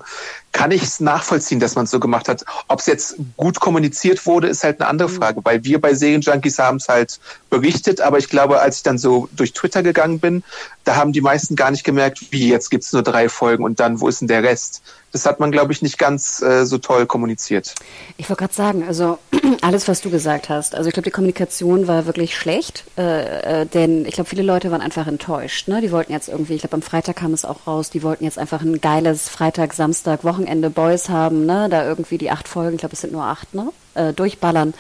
kann 0.52 0.72
ich 0.72 0.84
es 0.84 1.00
nachvollziehen, 1.00 1.60
dass 1.60 1.76
man 1.76 1.86
es 1.86 1.92
so 1.92 2.00
gemacht 2.00 2.30
hat. 2.30 2.46
Ob 2.68 2.80
es 2.80 2.86
jetzt 2.86 3.16
gut 3.36 3.60
kommuniziert 3.60 4.26
wurde, 4.26 4.48
ist 4.48 4.64
halt 4.64 4.80
eine 4.80 4.90
andere 4.90 5.10
mhm. 5.10 5.16
Frage, 5.16 5.42
weil 5.44 5.64
wir 5.64 5.82
bei 5.82 5.94
Serienjunkies 5.94 6.60
haben 6.60 6.78
es 6.78 6.88
halt 6.88 7.20
berichtet, 7.50 8.02
aber 8.02 8.18
ich 8.18 8.30
glaube, 8.30 8.60
als 8.60 8.78
ich 8.78 8.84
dann 8.84 8.98
so 8.98 9.28
durch 9.34 9.54
Twitter 9.54 9.84
gegangen 9.84 10.20
bin, 10.20 10.44
da 10.86 10.96
haben 10.96 11.12
die 11.12 11.22
meisten 11.22 11.56
gar 11.56 11.72
nicht 11.72 11.84
gemerkt, 11.84 12.32
wie 12.32 12.48
jetzt 12.48 12.70
gibt 12.70 12.84
es 12.84 12.94
nur 12.94 13.02
drei 13.02 13.28
Folgen 13.28 13.64
und 13.64 13.80
dann, 13.80 14.00
wo 14.00 14.08
ist 14.08 14.22
denn 14.22 14.28
der 14.28 14.44
Rest? 14.44 14.82
Das 15.12 15.26
hat 15.26 15.40
man, 15.40 15.52
glaube 15.52 15.72
ich, 15.72 15.82
nicht 15.82 15.98
ganz 15.98 16.42
äh, 16.42 16.66
so 16.66 16.78
toll 16.78 17.06
kommuniziert. 17.06 17.74
Ich 18.18 18.30
wollte 18.30 18.42
gerade 18.42 18.54
sagen, 18.54 18.84
also 18.88 19.18
alles, 19.62 19.88
was 19.88 20.02
du 20.02 20.10
gesagt 20.10 20.50
hast. 20.50 20.76
Also 20.76 20.88
ich 20.88 20.94
glaube, 20.94 21.06
die 21.06 21.12
Kommunikation 21.12 21.88
war 21.88 22.06
wirklich 22.06 22.38
schlecht, 22.38 22.84
äh, 22.98 23.62
äh, 23.62 23.66
denn 23.66 24.06
ich 24.06 24.14
glaube, 24.14 24.30
viele 24.30 24.44
Leute 24.44 24.72
waren 24.72 24.82
einfach 24.82 25.08
enttäuscht. 25.08 25.68
Ne? 25.68 25.82
Die 25.82 25.92
wollten 25.92 26.12
jetzt 26.12 26.30
irgendwie, 26.30 26.54
ich 26.54 26.62
glaube, 26.62 26.76
am 26.76 26.82
Freitag 26.82 27.16
kam 27.16 27.34
es 27.34 27.46
auch 27.46 27.66
raus, 27.66 27.90
die 27.90 28.04
wollten 28.04 28.24
jetzt 28.24 28.38
einfach 28.38 28.62
ein 28.62 28.80
geiles 28.80 29.28
Freitag, 29.28 29.74
Samstag, 29.74 30.24
Wochenende 30.24 30.70
Boys 30.70 31.10
haben, 31.10 31.46
ne? 31.46 31.68
da 31.70 31.86
irgendwie 31.86 32.18
die 32.18 32.30
acht 32.30 32.48
Folgen, 32.48 32.76
ich 32.76 32.82
glaube, 32.82 32.94
es 32.94 33.02
sind 33.02 33.14
nur 33.14 33.24
acht, 33.24 33.54
ne? 33.56 33.72
äh, 33.96 34.14
durchballern 34.14 34.74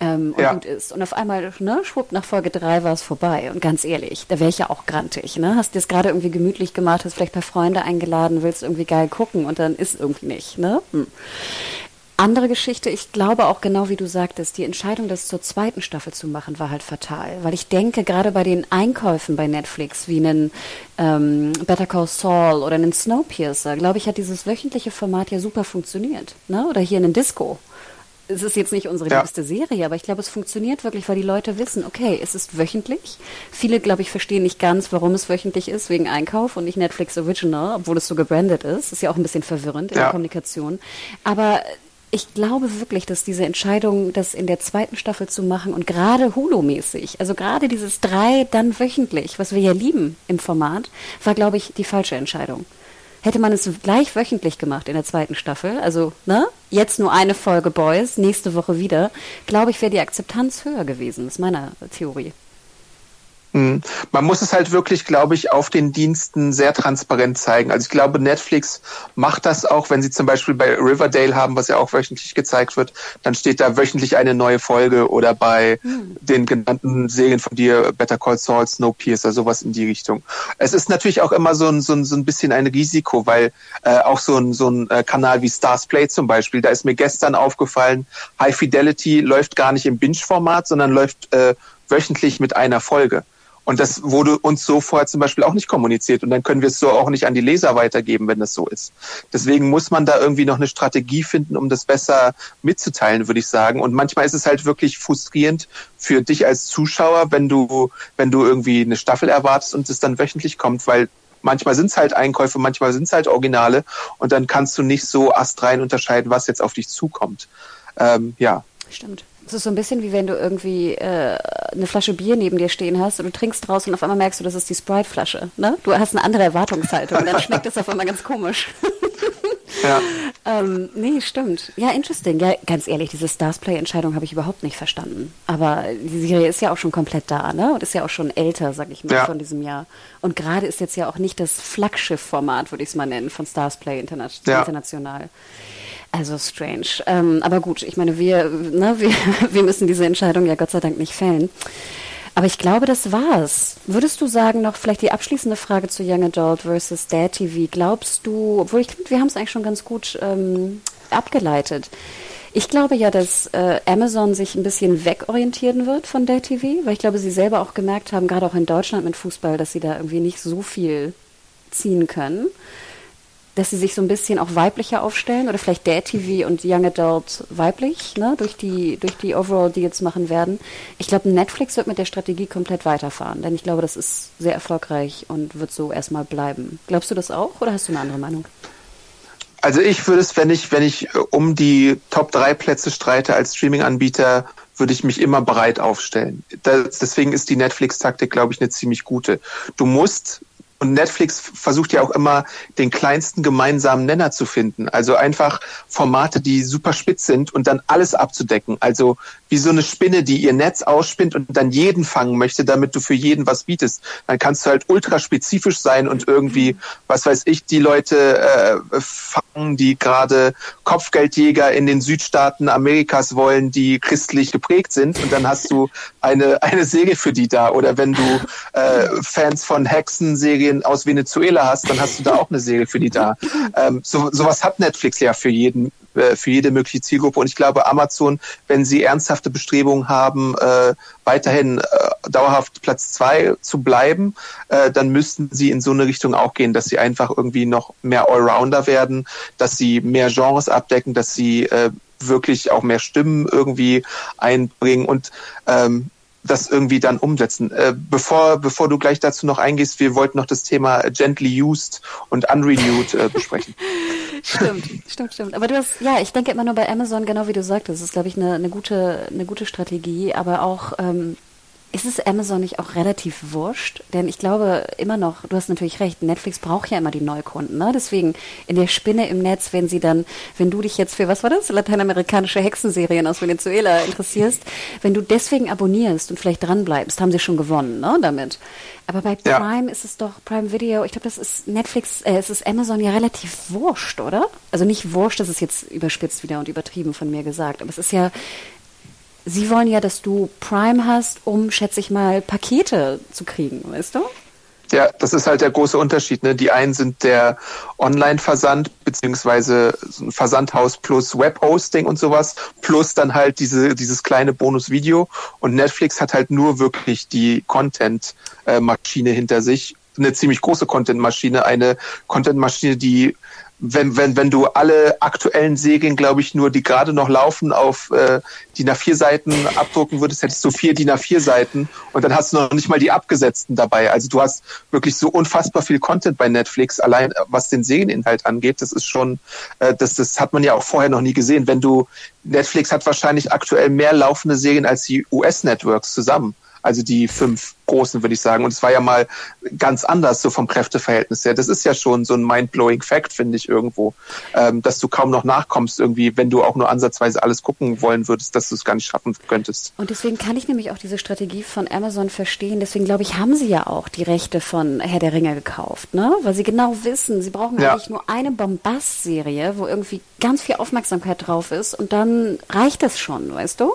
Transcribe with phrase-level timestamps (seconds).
[0.00, 0.52] ähm, und ja.
[0.54, 0.92] gut ist.
[0.92, 3.50] Und auf einmal, ne, schwupp, nach Folge drei war es vorbei.
[3.52, 5.36] Und ganz ehrlich, da wäre ich ja auch grantig.
[5.36, 5.56] Ne?
[5.56, 8.86] Hast dir es gerade irgendwie gemütlich gemacht, hast vielleicht ein paar Freunde eingeladen, willst irgendwie
[8.86, 10.58] geil gucken und dann ist irgendwie nicht.
[10.58, 10.82] Ne?
[10.92, 11.06] Hm.
[12.16, 16.12] Andere Geschichte, ich glaube auch genau wie du sagtest, die Entscheidung, das zur zweiten Staffel
[16.12, 17.38] zu machen, war halt fatal.
[17.40, 20.50] Weil ich denke, gerade bei den Einkäufen bei Netflix, wie einen
[20.98, 25.64] ähm, Better Call Saul oder einen Snowpiercer, glaube ich, hat dieses wöchentliche Format ja super
[25.64, 26.34] funktioniert.
[26.46, 26.66] Ne?
[26.68, 27.58] Oder hier einen Disco
[28.30, 29.20] es ist jetzt nicht unsere ja.
[29.20, 32.56] liebste Serie, aber ich glaube, es funktioniert wirklich, weil die Leute wissen, okay, es ist
[32.56, 33.18] wöchentlich.
[33.50, 37.18] Viele, glaube ich, verstehen nicht ganz, warum es wöchentlich ist, wegen Einkauf und nicht Netflix
[37.18, 38.92] Original, obwohl es so gebrandet ist.
[38.92, 40.04] Ist ja auch ein bisschen verwirrend in ja.
[40.04, 40.78] der Kommunikation.
[41.24, 41.60] Aber
[42.12, 46.34] ich glaube wirklich, dass diese Entscheidung, das in der zweiten Staffel zu machen und gerade
[46.34, 50.90] Hulu-mäßig, also gerade dieses drei dann wöchentlich, was wir ja lieben im Format,
[51.22, 52.64] war, glaube ich, die falsche Entscheidung.
[53.22, 57.34] Hätte man es gleich wöchentlich gemacht in der zweiten Staffel, also ne, jetzt nur eine
[57.34, 59.10] Folge Boys, nächste Woche wieder,
[59.46, 61.26] glaube ich, wäre die Akzeptanz höher gewesen.
[61.26, 62.32] Ist meine Theorie.
[63.52, 63.82] Mhm.
[64.12, 67.70] Man muss es halt wirklich, glaube ich, auf den Diensten sehr transparent zeigen.
[67.70, 68.80] Also ich glaube, Netflix
[69.14, 72.76] macht das auch, wenn sie zum Beispiel bei Riverdale haben, was ja auch wöchentlich gezeigt
[72.76, 72.92] wird,
[73.22, 76.16] dann steht da wöchentlich eine neue Folge oder bei mhm.
[76.20, 80.22] den genannten Serien von dir, Better Call Saul, Snowpiercer, sowas in die Richtung.
[80.58, 83.52] Es ist natürlich auch immer so ein, so ein, so ein bisschen ein Risiko, weil
[83.82, 86.84] äh, auch so ein, so ein äh, Kanal wie Stars Play zum Beispiel, da ist
[86.84, 88.06] mir gestern aufgefallen,
[88.38, 91.54] High Fidelity läuft gar nicht im Binge-Format, sondern läuft äh,
[91.88, 93.24] wöchentlich mit einer Folge.
[93.64, 96.22] Und das wurde uns so vorher zum Beispiel auch nicht kommuniziert.
[96.22, 98.66] Und dann können wir es so auch nicht an die Leser weitergeben, wenn das so
[98.66, 98.92] ist.
[99.32, 103.46] Deswegen muss man da irgendwie noch eine Strategie finden, um das besser mitzuteilen, würde ich
[103.46, 103.80] sagen.
[103.80, 108.44] Und manchmal ist es halt wirklich frustrierend für dich als Zuschauer, wenn du, wenn du
[108.44, 111.08] irgendwie eine Staffel erwartest und es dann wöchentlich kommt, weil
[111.42, 113.84] manchmal sind es halt Einkäufe, manchmal sind es halt Originale
[114.18, 117.48] und dann kannst du nicht so astrein unterscheiden, was jetzt auf dich zukommt.
[117.96, 118.64] Ähm, ja.
[118.90, 119.24] Stimmt.
[119.50, 121.36] Es ist so ein bisschen wie wenn du irgendwie äh,
[121.72, 124.38] eine Flasche Bier neben dir stehen hast und du trinkst draus und auf einmal merkst
[124.38, 125.50] du, das ist die Sprite-Flasche.
[125.56, 125.76] Ne?
[125.82, 128.68] Du hast eine andere Erwartungshaltung und dann schmeckt es auf einmal ganz komisch.
[129.82, 130.00] ja.
[130.44, 131.72] ähm, nee, stimmt.
[131.74, 132.38] Ja, interesting.
[132.38, 135.34] Ja, ganz ehrlich, diese Starsplay-Entscheidung habe ich überhaupt nicht verstanden.
[135.48, 137.74] Aber die Serie ist ja auch schon komplett da, ne?
[137.74, 139.24] Und ist ja auch schon älter, sag ich mal, ja.
[139.24, 139.86] von diesem Jahr.
[140.20, 143.46] Und gerade ist jetzt ja auch nicht das Flaggschiff-Format, würde ich es mal nennen, von
[143.46, 144.60] Starsplay interna ja.
[144.60, 145.28] international.
[146.12, 146.86] Also strange.
[147.06, 149.12] Ähm, aber gut, ich meine, wir, ne, wir,
[149.50, 151.50] wir müssen diese Entscheidung ja Gott sei Dank nicht fällen.
[152.34, 153.76] Aber ich glaube, das war's.
[153.86, 157.68] Würdest du sagen, noch vielleicht die abschließende Frage zu Young Adult versus Dad TV?
[157.70, 160.80] Glaubst du, obwohl ich wir haben es eigentlich schon ganz gut ähm,
[161.10, 161.90] abgeleitet.
[162.52, 166.94] Ich glaube ja, dass äh, Amazon sich ein bisschen wegorientieren wird von der TV, weil
[166.94, 169.80] ich glaube, sie selber auch gemerkt haben, gerade auch in Deutschland mit Fußball, dass sie
[169.80, 171.12] da irgendwie nicht so viel
[171.70, 172.48] ziehen können
[173.54, 176.86] dass sie sich so ein bisschen auch weiblicher aufstellen oder vielleicht der TV und Young
[176.86, 180.60] Adult weiblich, ne, durch die, durch die Overall Deals machen werden.
[180.98, 184.54] Ich glaube, Netflix wird mit der Strategie komplett weiterfahren, denn ich glaube, das ist sehr
[184.54, 186.78] erfolgreich und wird so erstmal bleiben.
[186.86, 188.44] Glaubst du das auch oder hast du eine andere Meinung?
[189.62, 193.34] Also ich würde es, wenn ich, wenn ich äh, um die Top 3 Plätze streite
[193.34, 194.46] als Streaming-Anbieter,
[194.76, 196.42] würde ich mich immer bereit aufstellen.
[196.62, 199.40] Das, deswegen ist die Netflix-Taktik, glaube ich, eine ziemlich gute.
[199.76, 200.40] Du musst
[200.80, 202.44] und Netflix versucht ja auch immer,
[202.78, 204.88] den kleinsten gemeinsamen Nenner zu finden.
[204.88, 208.78] Also einfach Formate, die super spitz sind und dann alles abzudecken.
[208.80, 209.18] Also
[209.50, 213.00] wie so eine Spinne, die ihr Netz ausspinnt und dann jeden fangen möchte, damit du
[213.00, 214.02] für jeden was bietest.
[214.26, 216.76] Dann kannst du halt ultra spezifisch sein und irgendwie,
[217.08, 220.54] was weiß ich, die Leute äh, fangen, die gerade
[220.84, 225.22] Kopfgeldjäger in den Südstaaten Amerikas wollen, die christlich geprägt sind.
[225.22, 225.88] Und dann hast du
[226.22, 227.70] eine, eine Serie für die da.
[227.70, 228.40] Oder wenn du
[228.72, 233.00] äh, Fans von Hexenserien Aus Venezuela hast, dann hast du da auch eine Serie für
[233.00, 233.36] die da.
[233.76, 237.38] Ähm, so, sowas hat Netflix ja für jeden äh, für jede mögliche Zielgruppe.
[237.38, 240.94] Und ich glaube, Amazon, wenn sie ernsthafte Bestrebungen haben, äh,
[241.24, 241.82] weiterhin äh,
[242.28, 244.34] dauerhaft Platz zwei zu bleiben,
[244.68, 247.94] äh, dann müssten sie in so eine Richtung auch gehen, dass sie einfach irgendwie noch
[248.02, 253.46] mehr Allrounder werden, dass sie mehr Genres abdecken, dass sie äh, wirklich auch mehr Stimmen
[253.50, 254.02] irgendwie
[254.36, 255.30] einbringen und
[255.66, 256.10] ähm,
[256.42, 257.70] das irgendwie dann umsetzen.
[257.70, 262.00] Äh, bevor, bevor du gleich dazu noch eingehst, wir wollten noch das Thema Gently Used
[262.28, 263.74] und Unrenewed äh, besprechen.
[264.42, 265.54] stimmt, stimmt, stimmt.
[265.54, 268.08] Aber du hast, ja, ich denke immer nur bei Amazon, genau wie du sagtest, das
[268.08, 271.36] ist, glaube ich, eine, eine, gute, eine gute Strategie, aber auch ähm,
[271.92, 274.02] ist es Amazon nicht auch relativ wurscht?
[274.12, 277.78] Denn ich glaube immer noch, du hast natürlich recht, Netflix braucht ja immer die Neukunden.
[277.78, 277.90] Ne?
[277.92, 278.34] Deswegen
[278.66, 280.24] in der Spinne im Netz, wenn sie dann,
[280.56, 284.62] wenn du dich jetzt für, was war das, lateinamerikanische Hexenserien aus Venezuela interessierst,
[285.02, 288.58] wenn du deswegen abonnierst und vielleicht dranbleibst, haben sie schon gewonnen ne, damit.
[289.06, 289.90] Aber bei Prime ja.
[289.90, 293.10] ist es doch, Prime Video, ich glaube, das ist Netflix, äh, es ist Amazon ja
[293.10, 294.48] relativ wurscht, oder?
[294.70, 297.98] Also nicht wurscht, das ist jetzt überspitzt wieder und übertrieben von mir gesagt, aber es
[297.98, 298.30] ist ja
[299.44, 304.14] Sie wollen ja, dass du Prime hast, um, schätze ich mal, Pakete zu kriegen, weißt
[304.14, 304.20] du?
[304.92, 306.42] Ja, das ist halt der große Unterschied.
[306.42, 306.54] Ne?
[306.54, 307.56] Die einen sind der
[307.98, 315.28] Online-Versand beziehungsweise ein Versandhaus plus Webhosting und sowas, plus dann halt diese, dieses kleine Bonus-Video.
[315.60, 319.94] Und Netflix hat halt nur wirklich die Content-Maschine hinter sich.
[320.18, 323.36] Eine ziemlich große Content-Maschine, eine Content-Maschine, die
[323.80, 328.10] wenn, wenn, wenn du alle aktuellen Serien, glaube ich, nur die gerade noch laufen, auf
[328.10, 328.40] äh,
[328.76, 332.88] DIN A4-Seiten abdrucken würdest, hättest du vier DIN A4-Seiten und dann hast du noch nicht
[332.88, 334.10] mal die abgesetzten dabei.
[334.10, 338.82] Also du hast wirklich so unfassbar viel Content bei Netflix, allein was den Serieninhalt angeht.
[338.82, 339.38] Das ist schon,
[339.78, 341.66] äh, das, das hat man ja auch vorher noch nie gesehen.
[341.66, 342.06] Wenn du,
[342.44, 348.22] Netflix hat wahrscheinlich aktuell mehr laufende Serien als die US-Networks zusammen also die fünf großen,
[348.22, 348.64] würde ich sagen.
[348.64, 349.26] Und es war ja mal
[349.76, 351.54] ganz anders, so vom Kräfteverhältnis her.
[351.54, 354.14] Das ist ja schon so ein mind-blowing Fact, finde ich irgendwo,
[354.54, 358.28] ähm, dass du kaum noch nachkommst irgendwie, wenn du auch nur ansatzweise alles gucken wollen
[358.28, 359.92] würdest, dass du es gar nicht schaffen könntest.
[359.96, 362.80] Und deswegen kann ich nämlich auch diese Strategie von Amazon verstehen.
[362.80, 366.32] Deswegen glaube ich, haben sie ja auch die Rechte von Herr der Ringe gekauft, ne?
[366.42, 367.92] Weil sie genau wissen, sie brauchen ja.
[367.92, 373.18] eigentlich nur eine Bombast-Serie, wo irgendwie ganz viel Aufmerksamkeit drauf ist und dann reicht das
[373.18, 373.92] schon, weißt du?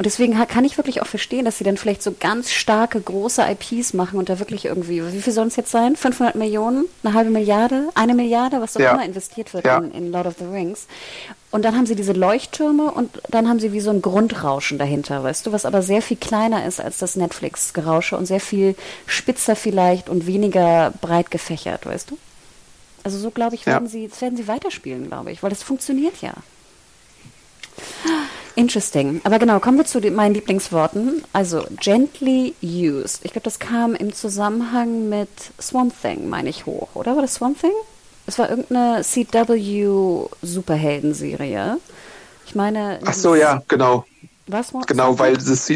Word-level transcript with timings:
Und 0.00 0.06
deswegen 0.06 0.32
kann 0.48 0.64
ich 0.64 0.78
wirklich 0.78 1.02
auch 1.02 1.06
verstehen, 1.06 1.44
dass 1.44 1.58
sie 1.58 1.64
dann 1.64 1.76
vielleicht 1.76 2.02
so 2.02 2.14
ganz 2.18 2.50
starke, 2.52 2.98
große 2.98 3.42
IPs 3.42 3.92
machen 3.92 4.18
und 4.18 4.30
da 4.30 4.38
wirklich 4.38 4.64
irgendwie, 4.64 5.02
wie 5.12 5.20
viel 5.20 5.34
sollen 5.34 5.48
es 5.48 5.56
jetzt 5.56 5.70
sein? 5.70 5.94
500 5.94 6.36
Millionen? 6.36 6.86
Eine 7.02 7.12
halbe 7.12 7.28
Milliarde? 7.28 7.90
Eine 7.94 8.14
Milliarde? 8.14 8.62
Was 8.62 8.78
auch 8.78 8.80
ja. 8.80 8.92
immer 8.92 9.04
investiert 9.04 9.52
wird 9.52 9.66
ja. 9.66 9.76
in, 9.76 9.92
in 9.92 10.10
Lord 10.10 10.26
of 10.26 10.36
the 10.38 10.46
Rings. 10.46 10.86
Und 11.50 11.66
dann 11.66 11.76
haben 11.76 11.84
sie 11.84 11.96
diese 11.96 12.14
Leuchttürme 12.14 12.90
und 12.90 13.20
dann 13.28 13.46
haben 13.46 13.60
sie 13.60 13.74
wie 13.74 13.80
so 13.80 13.90
ein 13.90 14.00
Grundrauschen 14.00 14.78
dahinter, 14.78 15.22
weißt 15.22 15.44
du, 15.44 15.52
was 15.52 15.66
aber 15.66 15.82
sehr 15.82 16.00
viel 16.00 16.16
kleiner 16.16 16.64
ist 16.64 16.80
als 16.80 16.96
das 16.96 17.16
Netflix-Gerausche 17.16 18.16
und 18.16 18.24
sehr 18.24 18.40
viel 18.40 18.76
spitzer 19.04 19.54
vielleicht 19.54 20.08
und 20.08 20.26
weniger 20.26 20.94
breit 21.02 21.30
gefächert, 21.30 21.84
weißt 21.84 22.10
du? 22.10 22.16
Also 23.04 23.18
so 23.18 23.30
glaube 23.30 23.54
ich, 23.54 23.66
werden 23.66 23.84
ja. 23.84 23.90
sie, 23.90 24.08
das 24.08 24.22
werden 24.22 24.38
sie 24.38 24.48
weiterspielen, 24.48 25.08
glaube 25.08 25.30
ich, 25.30 25.42
weil 25.42 25.50
das 25.50 25.62
funktioniert 25.62 26.22
ja. 26.22 26.32
Interesting. 28.56 29.20
Aber 29.24 29.38
genau, 29.38 29.60
kommen 29.60 29.78
wir 29.78 29.84
zu 29.84 30.00
den, 30.00 30.14
meinen 30.14 30.34
Lieblingsworten. 30.34 31.22
Also 31.32 31.64
gently 31.80 32.54
used. 32.62 33.20
Ich 33.24 33.32
glaube, 33.32 33.44
das 33.44 33.58
kam 33.58 33.94
im 33.94 34.12
Zusammenhang 34.12 35.08
mit 35.08 35.30
Swamp 35.60 35.94
Thing, 36.00 36.28
meine 36.28 36.50
ich, 36.50 36.66
hoch, 36.66 36.88
oder? 36.94 37.14
War 37.14 37.22
das 37.22 37.34
Swamp 37.34 37.60
Thing? 37.60 37.72
Es 38.26 38.38
war 38.38 38.50
irgendeine 38.50 39.02
CW-Superhelden-Serie. 39.02 41.78
Ich 42.46 42.54
meine. 42.54 43.00
Ach 43.04 43.14
so, 43.14 43.34
ja, 43.34 43.62
genau. 43.68 44.04
Was? 44.46 44.72
Genau, 44.86 45.18
weil 45.18 45.34
das 45.34 45.70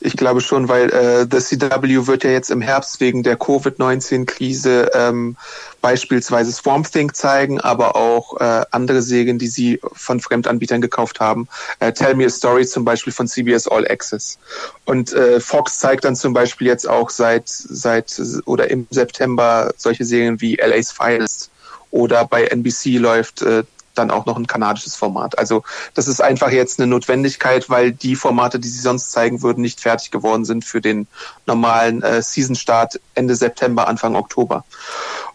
ich 0.00 0.16
glaube 0.16 0.40
schon, 0.40 0.68
weil 0.68 0.90
äh, 0.90 1.26
The 1.30 1.56
CW 1.56 2.06
wird 2.06 2.24
ja 2.24 2.30
jetzt 2.30 2.50
im 2.50 2.60
Herbst 2.60 3.00
wegen 3.00 3.22
der 3.22 3.36
Covid-19-Krise 3.36 4.90
ähm, 4.94 5.36
beispielsweise 5.80 6.52
Swamp 6.52 6.90
Thing 6.90 7.12
zeigen, 7.12 7.60
aber 7.60 7.96
auch 7.96 8.40
äh, 8.40 8.64
andere 8.70 9.02
Serien, 9.02 9.38
die 9.38 9.48
sie 9.48 9.80
von 9.92 10.20
Fremdanbietern 10.20 10.80
gekauft 10.80 11.20
haben. 11.20 11.48
Äh, 11.78 11.92
Tell 11.92 12.14
Me 12.14 12.26
a 12.26 12.30
Story 12.30 12.66
zum 12.66 12.84
Beispiel 12.84 13.12
von 13.12 13.28
CBS 13.28 13.68
All 13.68 13.86
Access. 13.86 14.38
Und 14.84 15.12
äh, 15.12 15.40
Fox 15.40 15.78
zeigt 15.78 16.04
dann 16.04 16.16
zum 16.16 16.32
Beispiel 16.32 16.66
jetzt 16.66 16.88
auch 16.88 17.10
seit 17.10 17.48
seit 17.48 18.20
oder 18.46 18.70
im 18.70 18.86
September 18.90 19.72
solche 19.76 20.04
Serien 20.04 20.40
wie 20.40 20.56
LA's 20.56 20.92
Files 20.92 21.50
oder 21.90 22.24
bei 22.24 22.44
NBC 22.44 22.98
läuft 22.98 23.42
äh, 23.42 23.64
dann 24.00 24.10
auch 24.10 24.26
noch 24.26 24.36
ein 24.36 24.46
kanadisches 24.46 24.96
Format. 24.96 25.38
Also 25.38 25.62
das 25.94 26.08
ist 26.08 26.20
einfach 26.20 26.50
jetzt 26.50 26.80
eine 26.80 26.86
Notwendigkeit, 26.88 27.70
weil 27.70 27.92
die 27.92 28.16
Formate, 28.16 28.58
die 28.58 28.68
sie 28.68 28.80
sonst 28.80 29.12
zeigen 29.12 29.42
würden, 29.42 29.60
nicht 29.60 29.80
fertig 29.80 30.10
geworden 30.10 30.44
sind 30.44 30.64
für 30.64 30.80
den 30.80 31.06
normalen 31.46 32.02
äh, 32.02 32.22
Season-Start 32.22 33.00
Ende 33.14 33.36
September, 33.36 33.86
Anfang 33.86 34.16
Oktober. 34.16 34.64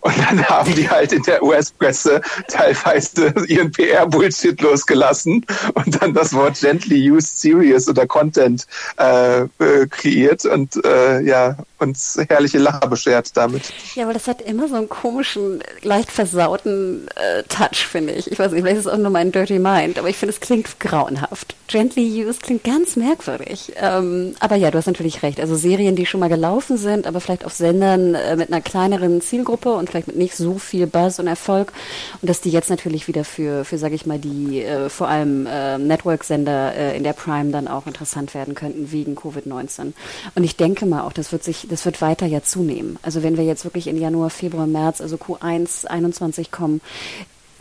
Und 0.05 0.19
dann 0.19 0.47
haben 0.47 0.75
die 0.75 0.87
halt 0.87 1.13
in 1.13 1.23
der 1.23 1.41
US-Presse 1.41 2.21
teilweise 2.47 3.33
ihren 3.47 3.71
PR-Bullshit 3.71 4.61
losgelassen 4.61 5.43
und 5.73 5.99
dann 5.99 6.13
das 6.13 6.31
Wort 6.33 6.59
gently 6.59 7.09
used 7.09 7.39
serious 7.39 7.89
oder 7.89 8.05
Content 8.05 8.67
äh, 8.99 9.41
äh, 9.41 9.87
kreiert 9.89 10.45
und 10.45 10.79
äh, 10.85 11.21
ja, 11.21 11.57
uns 11.79 12.19
herrliche 12.29 12.59
Lacher 12.59 12.87
beschert 12.87 13.35
damit. 13.35 13.73
Ja, 13.95 14.03
aber 14.03 14.13
das 14.13 14.27
hat 14.27 14.41
immer 14.41 14.67
so 14.67 14.75
einen 14.75 14.89
komischen, 14.89 15.63
leicht 15.81 16.11
versauten 16.11 17.07
äh, 17.15 17.41
Touch, 17.43 17.87
finde 17.87 18.13
ich. 18.13 18.31
Ich 18.31 18.37
weiß 18.37 18.51
nicht, 18.51 18.61
vielleicht 18.61 18.77
ist 18.77 18.85
es 18.85 18.91
auch 18.91 18.97
nur 18.97 19.09
mein 19.09 19.31
Dirty 19.31 19.57
Mind, 19.57 19.97
aber 19.97 20.09
ich 20.09 20.17
finde, 20.17 20.33
es 20.33 20.39
klingt 20.39 20.79
grauenhaft. 20.79 21.55
Gently 21.67 22.25
used 22.25 22.43
klingt 22.43 22.63
ganz 22.63 22.95
merkwürdig. 22.95 23.73
Ähm, 23.77 24.35
aber 24.39 24.55
ja, 24.55 24.69
du 24.69 24.77
hast 24.77 24.85
natürlich 24.85 25.23
recht. 25.23 25.39
Also 25.39 25.55
Serien, 25.55 25.95
die 25.95 26.05
schon 26.05 26.19
mal 26.19 26.29
gelaufen 26.29 26.77
sind, 26.77 27.07
aber 27.07 27.19
vielleicht 27.19 27.43
auf 27.43 27.53
Sendern 27.53 28.13
äh, 28.13 28.35
mit 28.35 28.51
einer 28.51 28.61
kleineren 28.61 29.19
Zielgruppe 29.21 29.73
und 29.73 29.89
vielleicht 29.95 30.07
mit 30.07 30.17
nicht 30.17 30.35
so 30.35 30.57
viel 30.57 30.87
Buzz 30.87 31.19
und 31.19 31.27
Erfolg. 31.27 31.71
Und 32.21 32.29
dass 32.29 32.41
die 32.41 32.49
jetzt 32.49 32.69
natürlich 32.69 33.07
wieder 33.07 33.23
für, 33.23 33.63
für 33.63 33.77
sage 33.77 33.95
ich 33.95 34.05
mal, 34.05 34.19
die 34.19 34.61
äh, 34.61 34.89
vor 34.89 35.07
allem 35.07 35.47
äh, 35.47 35.77
Network-Sender 35.77 36.75
äh, 36.75 36.97
in 36.97 37.03
der 37.03 37.13
Prime 37.13 37.51
dann 37.51 37.69
auch 37.69 37.87
interessant 37.87 38.33
werden 38.33 38.55
könnten 38.55 38.91
wegen 38.91 39.15
Covid-19. 39.15 39.93
Und 40.35 40.43
ich 40.43 40.57
denke 40.57 40.85
mal 40.85 41.03
auch, 41.03 41.13
das 41.13 41.31
wird 41.31 41.43
sich 41.43 41.67
das 41.69 41.85
wird 41.85 42.01
weiter 42.01 42.25
ja 42.25 42.43
zunehmen. 42.43 42.99
Also 43.03 43.23
wenn 43.23 43.37
wir 43.37 43.45
jetzt 43.45 43.63
wirklich 43.63 43.87
in 43.87 43.97
Januar, 43.97 44.29
Februar, 44.29 44.67
März, 44.67 44.99
also 44.99 45.15
Q1 45.15 45.85
21 45.85 46.51
kommen, 46.51 46.81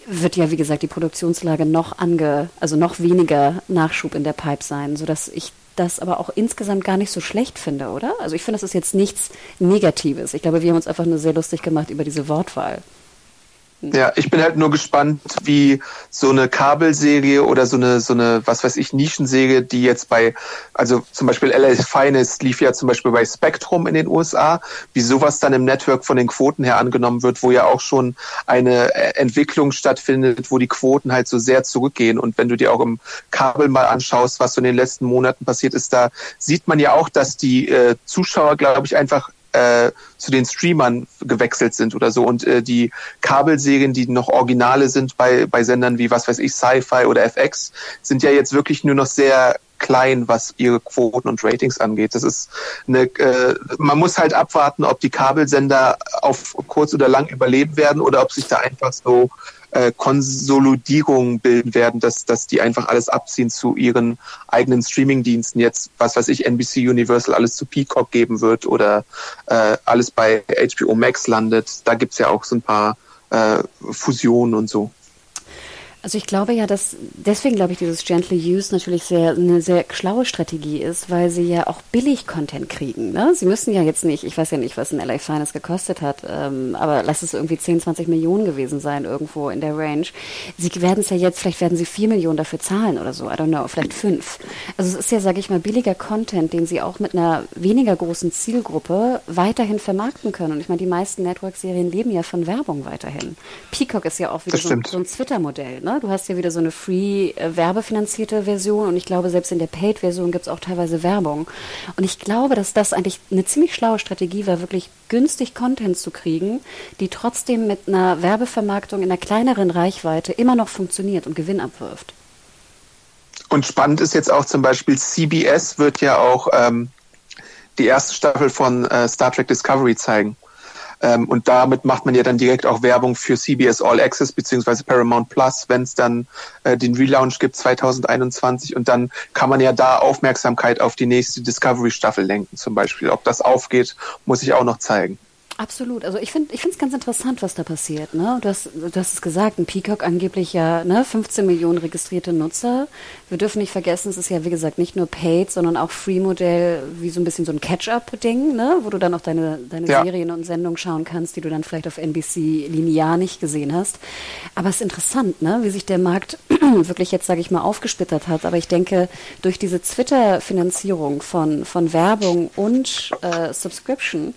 wird 0.07 0.37
ja, 0.37 0.51
wie 0.51 0.57
gesagt, 0.57 0.82
die 0.82 0.89
Produktionslage 0.89 1.64
noch 1.64 1.99
ange, 1.99 2.51
also 2.61 2.76
noch 2.76 2.99
weniger 2.99 3.62
Nachschub 3.68 4.14
in 4.14 4.24
der 4.24 4.35
Pipe 4.35 4.62
sein, 4.62 4.97
sodass 4.97 5.28
ich 5.28 5.53
das 5.77 6.01
aber 6.01 6.20
auch 6.20 6.31
insgesamt 6.35 6.85
gar 6.85 6.97
nicht 6.97 7.11
so 7.11 7.20
schlecht 7.20 7.59
finde, 7.59 7.89
oder? 7.89 8.14
Also 8.20 8.37
ich 8.37 8.43
finde, 8.43 8.57
das 8.57 8.62
ist 8.62 8.75
jetzt 8.75 8.95
nichts 8.95 9.31
Negatives. 9.59 10.35
Ich 10.35 10.43
glaube, 10.43 10.62
wir 10.62 10.70
haben 10.70 10.77
uns 10.77 10.87
einfach 10.87 11.07
nur 11.07 11.18
sehr 11.18 11.33
lustig 11.33 11.62
gemacht 11.62 11.91
über 11.91 12.05
diese 12.05 12.29
Wortwahl. 12.29 12.79
Ja, 13.93 14.12
ich 14.16 14.30
bin 14.30 14.41
halt 14.41 14.57
nur 14.57 14.70
gespannt, 14.70 15.20
wie 15.43 15.82
so 16.11 16.30
eine 16.30 16.49
Kabelserie 16.49 17.43
oder 17.43 17.66
so 17.66 17.76
eine, 17.76 18.01
so 18.01 18.12
eine, 18.12 18.43
was 18.45 18.64
weiß 18.64 18.76
ich, 18.76 18.93
Nischenserie, 18.93 19.62
die 19.62 19.82
jetzt 19.82 20.09
bei, 20.09 20.35
also 20.72 21.05
zum 21.12 21.26
Beispiel 21.26 21.51
LA 21.51 21.74
Finest 21.74 22.43
lief 22.43 22.61
ja 22.61 22.72
zum 22.72 22.89
Beispiel 22.89 23.11
bei 23.12 23.24
Spectrum 23.24 23.87
in 23.87 23.95
den 23.95 24.07
USA, 24.07 24.61
wie 24.93 25.01
sowas 25.01 25.41
dann 25.41 25.53
im 25.53 25.64
Network 25.64 26.05
von 26.05 26.16
den 26.16 26.28
Quoten 26.28 26.64
her 26.64 26.78
angenommen 26.78 27.22
wird, 27.22 27.43
wo 27.43 27.51
ja 27.51 27.64
auch 27.64 27.80
schon 27.80 28.16
eine 28.47 28.95
äh, 28.95 29.14
Entwicklung 29.16 29.72
stattfindet, 29.72 30.51
wo 30.51 30.59
die 30.59 30.68
Quoten 30.68 31.12
halt 31.12 31.28
so 31.28 31.39
sehr 31.39 31.64
zurückgehen. 31.64 32.18
Und 32.18 32.39
wenn 32.39 32.49
du 32.49 32.57
dir 32.57 32.72
auch 32.72 32.80
im 32.80 33.01
Kabel 33.30 33.68
mal 33.68 33.87
anschaust, 33.87 34.41
was 34.41 34.55
so 34.55 34.61
in 34.61 34.64
den 34.64 34.76
letzten 34.76 35.05
Monaten 35.05 35.45
passiert 35.45 35.74
ist, 35.74 35.93
da 35.93 36.11
sieht 36.39 36.68
man 36.68 36.78
ja 36.78 36.93
auch, 36.93 37.09
dass 37.09 37.37
die 37.37 37.68
äh, 37.68 37.97
Zuschauer, 38.05 38.57
glaube 38.57 38.87
ich, 38.87 38.97
einfach 38.97 39.30
äh, 39.55 39.93
zu 40.19 40.31
den 40.31 40.45
Streamern 40.45 41.07
gewechselt 41.21 41.75
sind 41.75 41.95
oder 41.95 42.11
so. 42.11 42.27
Und 42.27 42.45
äh, 42.45 42.63
die 42.63 42.91
Kabelserien, 43.21 43.93
die 43.93 44.07
noch 44.09 44.29
Originale 44.29 44.89
sind 44.89 45.17
bei, 45.17 45.47
bei 45.47 45.63
Sendern 45.63 45.99
wie, 45.99 46.11
was 46.11 46.29
weiß 46.29 46.39
ich, 46.41 46.53
Sci-Fi 46.53 47.07
oder 47.07 47.25
FX, 47.25 47.73
sind 48.03 48.23
ja 48.23 48.31
jetzt 48.31 48.53
wirklich 48.53 48.85
nur 48.85 48.95
noch 48.95 49.07
sehr 49.07 49.57
klein, 49.85 50.26
was 50.28 50.55
ihre 50.57 50.80
Quoten 50.80 51.28
und 51.28 51.45
Ratings 51.45 51.78
angeht. 51.78 52.14
Das 52.14 52.22
ist 52.22 52.49
eine, 52.89 53.03
äh, 53.03 53.55
man 53.76 53.99
muss 53.99 54.16
halt 54.16 54.32
abwarten, 54.32 54.82
ob 54.82 54.99
die 54.99 55.11
Kabelsender 55.11 55.99
auf 56.22 56.57
kurz 56.68 56.95
oder 56.95 57.07
lang 57.07 57.28
überleben 57.28 57.76
werden 57.76 58.01
oder 58.01 58.22
ob 58.22 58.32
sich 58.32 58.47
da 58.47 58.57
einfach 58.57 58.95
so 58.95 59.28
äh, 59.72 59.93
Konsolidierungen 59.95 61.39
bilden 61.39 61.74
werden, 61.74 62.01
dass, 62.01 62.24
dass 62.24 62.47
die 62.47 62.62
einfach 62.62 62.89
alles 62.89 63.11
abziehen 63.11 63.51
zu 63.51 63.76
ihren 63.76 64.16
eigenen 64.49 64.82
Streaming-Diensten. 64.82 65.61
Jetzt, 65.61 65.91
was 65.99 66.16
weiß 66.16 66.28
ich, 66.28 66.47
NBC 66.47 66.89
Universal 66.89 67.35
alles 67.35 67.55
zu 67.55 67.66
Peacock 67.66 68.11
geben 68.11 68.41
wird 68.41 68.64
oder 68.64 69.05
äh, 69.49 69.76
alles 69.85 70.11
bei 70.11 70.45
HBO 70.49 70.95
Max 70.95 71.26
landet. 71.26 71.82
Da 71.85 71.95
gibt's 71.95 72.16
ja 72.16 72.28
auch 72.28 72.45
so 72.45 72.57
ein 72.57 72.62
paar 72.62 72.97
äh, 73.28 73.59
Fusionen 73.91 74.55
und 74.55 74.70
so. 74.70 74.91
Also 76.05 76.19
ich 76.19 76.27
glaube 76.27 76.53
ja, 76.53 76.67
dass 76.67 76.97
deswegen 77.15 77.57
glaube 77.57 77.73
ich, 77.73 77.79
dieses 77.79 78.05
Gently 78.05 78.37
Use 78.37 78.75
natürlich 78.75 79.05
sehr 79.05 79.31
eine 79.31 79.63
sehr 79.63 79.87
schlaue 79.91 80.27
Strategie 80.27 80.83
ist, 80.83 81.09
weil 81.09 81.31
sie 81.31 81.45
ja 81.45 81.67
auch 81.67 81.81
billig 81.93 82.27
Content 82.27 82.69
kriegen. 82.69 83.13
Ne? 83.13 83.33
Sie 83.35 83.47
müssen 83.47 83.73
ja 83.73 83.81
jetzt 83.81 84.05
nicht, 84.05 84.23
ich 84.23 84.37
weiß 84.37 84.51
ja 84.51 84.59
nicht, 84.59 84.77
was 84.77 84.93
ein 84.93 84.99
LA 84.99 85.17
Finest 85.17 85.55
gekostet 85.55 86.03
hat, 86.03 86.19
ähm, 86.29 86.77
aber 86.79 87.03
lass 87.03 87.23
es 87.23 87.33
irgendwie 87.33 87.57
10, 87.57 87.81
20 87.81 88.07
Millionen 88.07 88.45
gewesen 88.45 88.81
sein 88.81 89.07
irgendwo 89.07 89.49
in 89.49 89.63
der 89.63 89.79
Range. 89.79 90.07
Sie 90.59 90.71
werden 90.83 91.01
es 91.01 91.09
ja 91.09 91.17
jetzt, 91.17 91.41
vielleicht 91.41 91.63
werden 91.63 91.79
sie 91.79 91.87
4 91.87 92.09
Millionen 92.09 92.37
dafür 92.37 92.59
zahlen 92.59 92.99
oder 92.99 93.15
so, 93.15 93.31
I 93.31 93.33
don't 93.33 93.49
know, 93.49 93.67
vielleicht 93.67 93.95
5. 93.95 94.41
Also 94.77 94.91
es 94.91 95.07
ist 95.07 95.11
ja, 95.11 95.21
sage 95.21 95.41
ich 95.41 95.49
mal, 95.49 95.59
billiger 95.59 95.95
Content, 95.95 96.53
den 96.53 96.67
sie 96.67 96.83
auch 96.83 96.99
mit 96.99 97.15
einer 97.15 97.45
weniger 97.55 97.97
großen 97.97 98.31
Zielgruppe 98.31 99.23
weiterhin 99.27 99.79
vermarkten 99.79 100.33
können. 100.33 100.53
Und 100.53 100.61
ich 100.61 100.69
meine, 100.69 100.81
die 100.81 100.87
meisten 100.87 101.23
Network-Serien 101.23 101.91
leben 101.91 102.11
ja 102.11 102.23
von 102.23 102.47
Werbung 102.47 102.85
weiterhin. 102.85 103.39
Peacock 103.71 104.05
ist 104.05 104.19
ja 104.19 104.31
auch 104.33 104.45
wieder 104.45 104.59
so, 104.59 104.69
so, 104.87 104.99
ein 104.99 105.05
Twitter-Modell. 105.05 105.81
Ne? 105.81 105.93
Du 106.01 106.09
hast 106.11 106.28
ja 106.28 106.36
wieder 106.36 106.51
so 106.51 106.59
eine 106.59 106.70
free-werbefinanzierte 106.70 108.36
äh, 108.36 108.42
Version 108.42 108.88
und 108.88 108.97
ich 108.97 109.05
glaube, 109.05 109.30
selbst 109.30 109.53
in 109.53 109.59
der 109.59 109.66
Paid-Version 109.66 110.32
gibt 110.32 110.47
es 110.47 110.49
auch 110.49 110.61
teilweise 110.61 111.03
Werbung. 111.03 111.47
Und 111.97 112.05
ich 112.05 112.18
glaube, 112.18 112.55
dass 112.55 112.72
das 112.72 112.92
eigentlich 112.92 113.20
eine 113.30 113.45
ziemlich 113.45 113.74
schlaue 113.74 113.99
Strategie 113.99 114.47
war, 114.47 114.61
wirklich 114.61 114.90
günstig 115.09 115.55
Content 115.55 115.97
zu 115.97 116.11
kriegen, 116.11 116.61
die 117.01 117.09
trotzdem 117.09 117.66
mit 117.66 117.88
einer 117.88 118.22
Werbevermarktung 118.22 119.03
in 119.03 119.11
einer 119.11 119.18
kleineren 119.18 119.70
Reichweite 119.70 120.32
immer 120.32 120.57
noch 120.57 120.68
funktioniert 120.68 121.26
und 121.26 121.34
Gewinn 121.34 121.61
abwirft. 121.61 122.14
Und 123.49 123.66
spannend 123.66 124.01
ist 124.01 124.14
jetzt 124.14 124.32
auch 124.32 124.45
zum 124.45 124.62
Beispiel, 124.62 124.99
CBS 124.99 125.78
wird 125.78 126.01
ja 126.01 126.18
auch 126.18 126.49
ähm, 126.53 126.88
die 127.78 127.86
erste 127.86 128.14
Staffel 128.14 128.51
von 128.51 128.84
äh, 128.86 129.09
Star 129.09 129.30
Trek 129.32 129.49
Discovery 129.49 129.97
zeigen. 129.97 130.36
Ähm, 131.01 131.28
und 131.28 131.49
damit 131.49 131.84
macht 131.84 132.07
man 132.07 132.14
ja 132.14 132.22
dann 132.22 132.38
direkt 132.38 132.66
auch 132.66 132.82
Werbung 132.82 133.14
für 133.14 133.36
CBS 133.36 133.82
All 133.82 134.01
Access 134.01 134.32
beziehungsweise 134.32 134.84
Paramount 134.84 135.28
Plus, 135.28 135.64
wenn 135.68 135.82
es 135.82 135.95
dann 135.95 136.26
äh, 136.64 136.76
den 136.76 136.95
Relaunch 136.95 137.38
gibt 137.38 137.57
2021. 137.57 138.76
Und 138.76 138.88
dann 138.88 139.11
kann 139.32 139.51
man 139.51 139.61
ja 139.61 139.72
da 139.72 139.99
Aufmerksamkeit 139.99 140.80
auf 140.80 140.97
die 140.97 141.07
nächste 141.07 141.42
Discovery-Staffel 141.42 142.24
lenken 142.24 142.57
zum 142.57 142.74
Beispiel. 142.74 143.11
Ob 143.11 143.24
das 143.24 143.40
aufgeht, 143.40 143.97
muss 144.26 144.42
ich 144.42 144.53
auch 144.53 144.64
noch 144.64 144.78
zeigen. 144.78 145.18
Absolut. 145.57 146.05
Also 146.05 146.19
ich 146.19 146.33
finde 146.33 146.53
ich 146.53 146.61
finde 146.61 146.75
es 146.75 146.79
ganz 146.79 146.95
interessant, 146.95 147.41
was 147.41 147.55
da 147.55 147.63
passiert. 147.63 148.13
Ne? 148.13 148.39
Du, 148.41 148.49
hast, 148.49 148.71
du 148.75 148.91
hast 148.97 149.15
es 149.15 149.23
gesagt, 149.23 149.59
ein 149.59 149.67
Peacock 149.67 150.03
angeblich 150.03 150.53
ja 150.53 150.83
ne, 150.83 151.05
15 151.05 151.47
Millionen 151.47 151.79
registrierte 151.79 152.33
Nutzer. 152.33 152.89
Wir 153.29 153.39
dürfen 153.39 153.61
nicht 153.61 153.71
vergessen, 153.71 154.09
es 154.09 154.17
ist 154.17 154.31
ja 154.31 154.45
wie 154.45 154.51
gesagt 154.51 154.79
nicht 154.79 154.97
nur 154.97 155.07
Paid, 155.07 155.53
sondern 155.53 155.77
auch 155.77 155.93
Free-Modell, 155.93 156.83
wie 156.99 157.09
so 157.11 157.21
ein 157.21 157.25
bisschen 157.25 157.45
so 157.45 157.53
ein 157.53 157.61
Catch-up-Ding, 157.61 158.57
ne? 158.57 158.79
wo 158.83 158.91
du 158.91 158.99
dann 158.99 159.15
auch 159.15 159.21
deine, 159.21 159.59
deine 159.71 159.87
ja. 159.87 160.03
Serien 160.03 160.33
und 160.33 160.45
Sendungen 160.45 160.77
schauen 160.77 161.05
kannst, 161.05 161.37
die 161.37 161.41
du 161.41 161.51
dann 161.51 161.63
vielleicht 161.63 161.87
auf 161.87 161.99
NBC 161.99 162.67
linear 162.69 163.17
nicht 163.17 163.41
gesehen 163.41 163.73
hast. 163.73 164.01
Aber 164.57 164.71
es 164.71 164.77
ist 164.77 164.83
interessant, 164.83 165.41
ne? 165.41 165.61
wie 165.63 165.71
sich 165.71 165.87
der 165.87 165.99
Markt 165.99 166.37
wirklich 166.49 167.13
jetzt, 167.13 167.27
sage 167.27 167.41
ich 167.41 167.53
mal, 167.53 167.63
aufgesplittert 167.63 168.27
hat. 168.27 168.45
Aber 168.45 168.57
ich 168.57 168.67
denke, 168.67 169.09
durch 169.43 169.61
diese 169.61 169.81
Twitter-Finanzierung 169.81 171.23
von, 171.23 171.65
von 171.65 171.93
Werbung 171.93 172.51
und 172.57 173.13
äh, 173.23 173.55
Subscription 173.55 174.35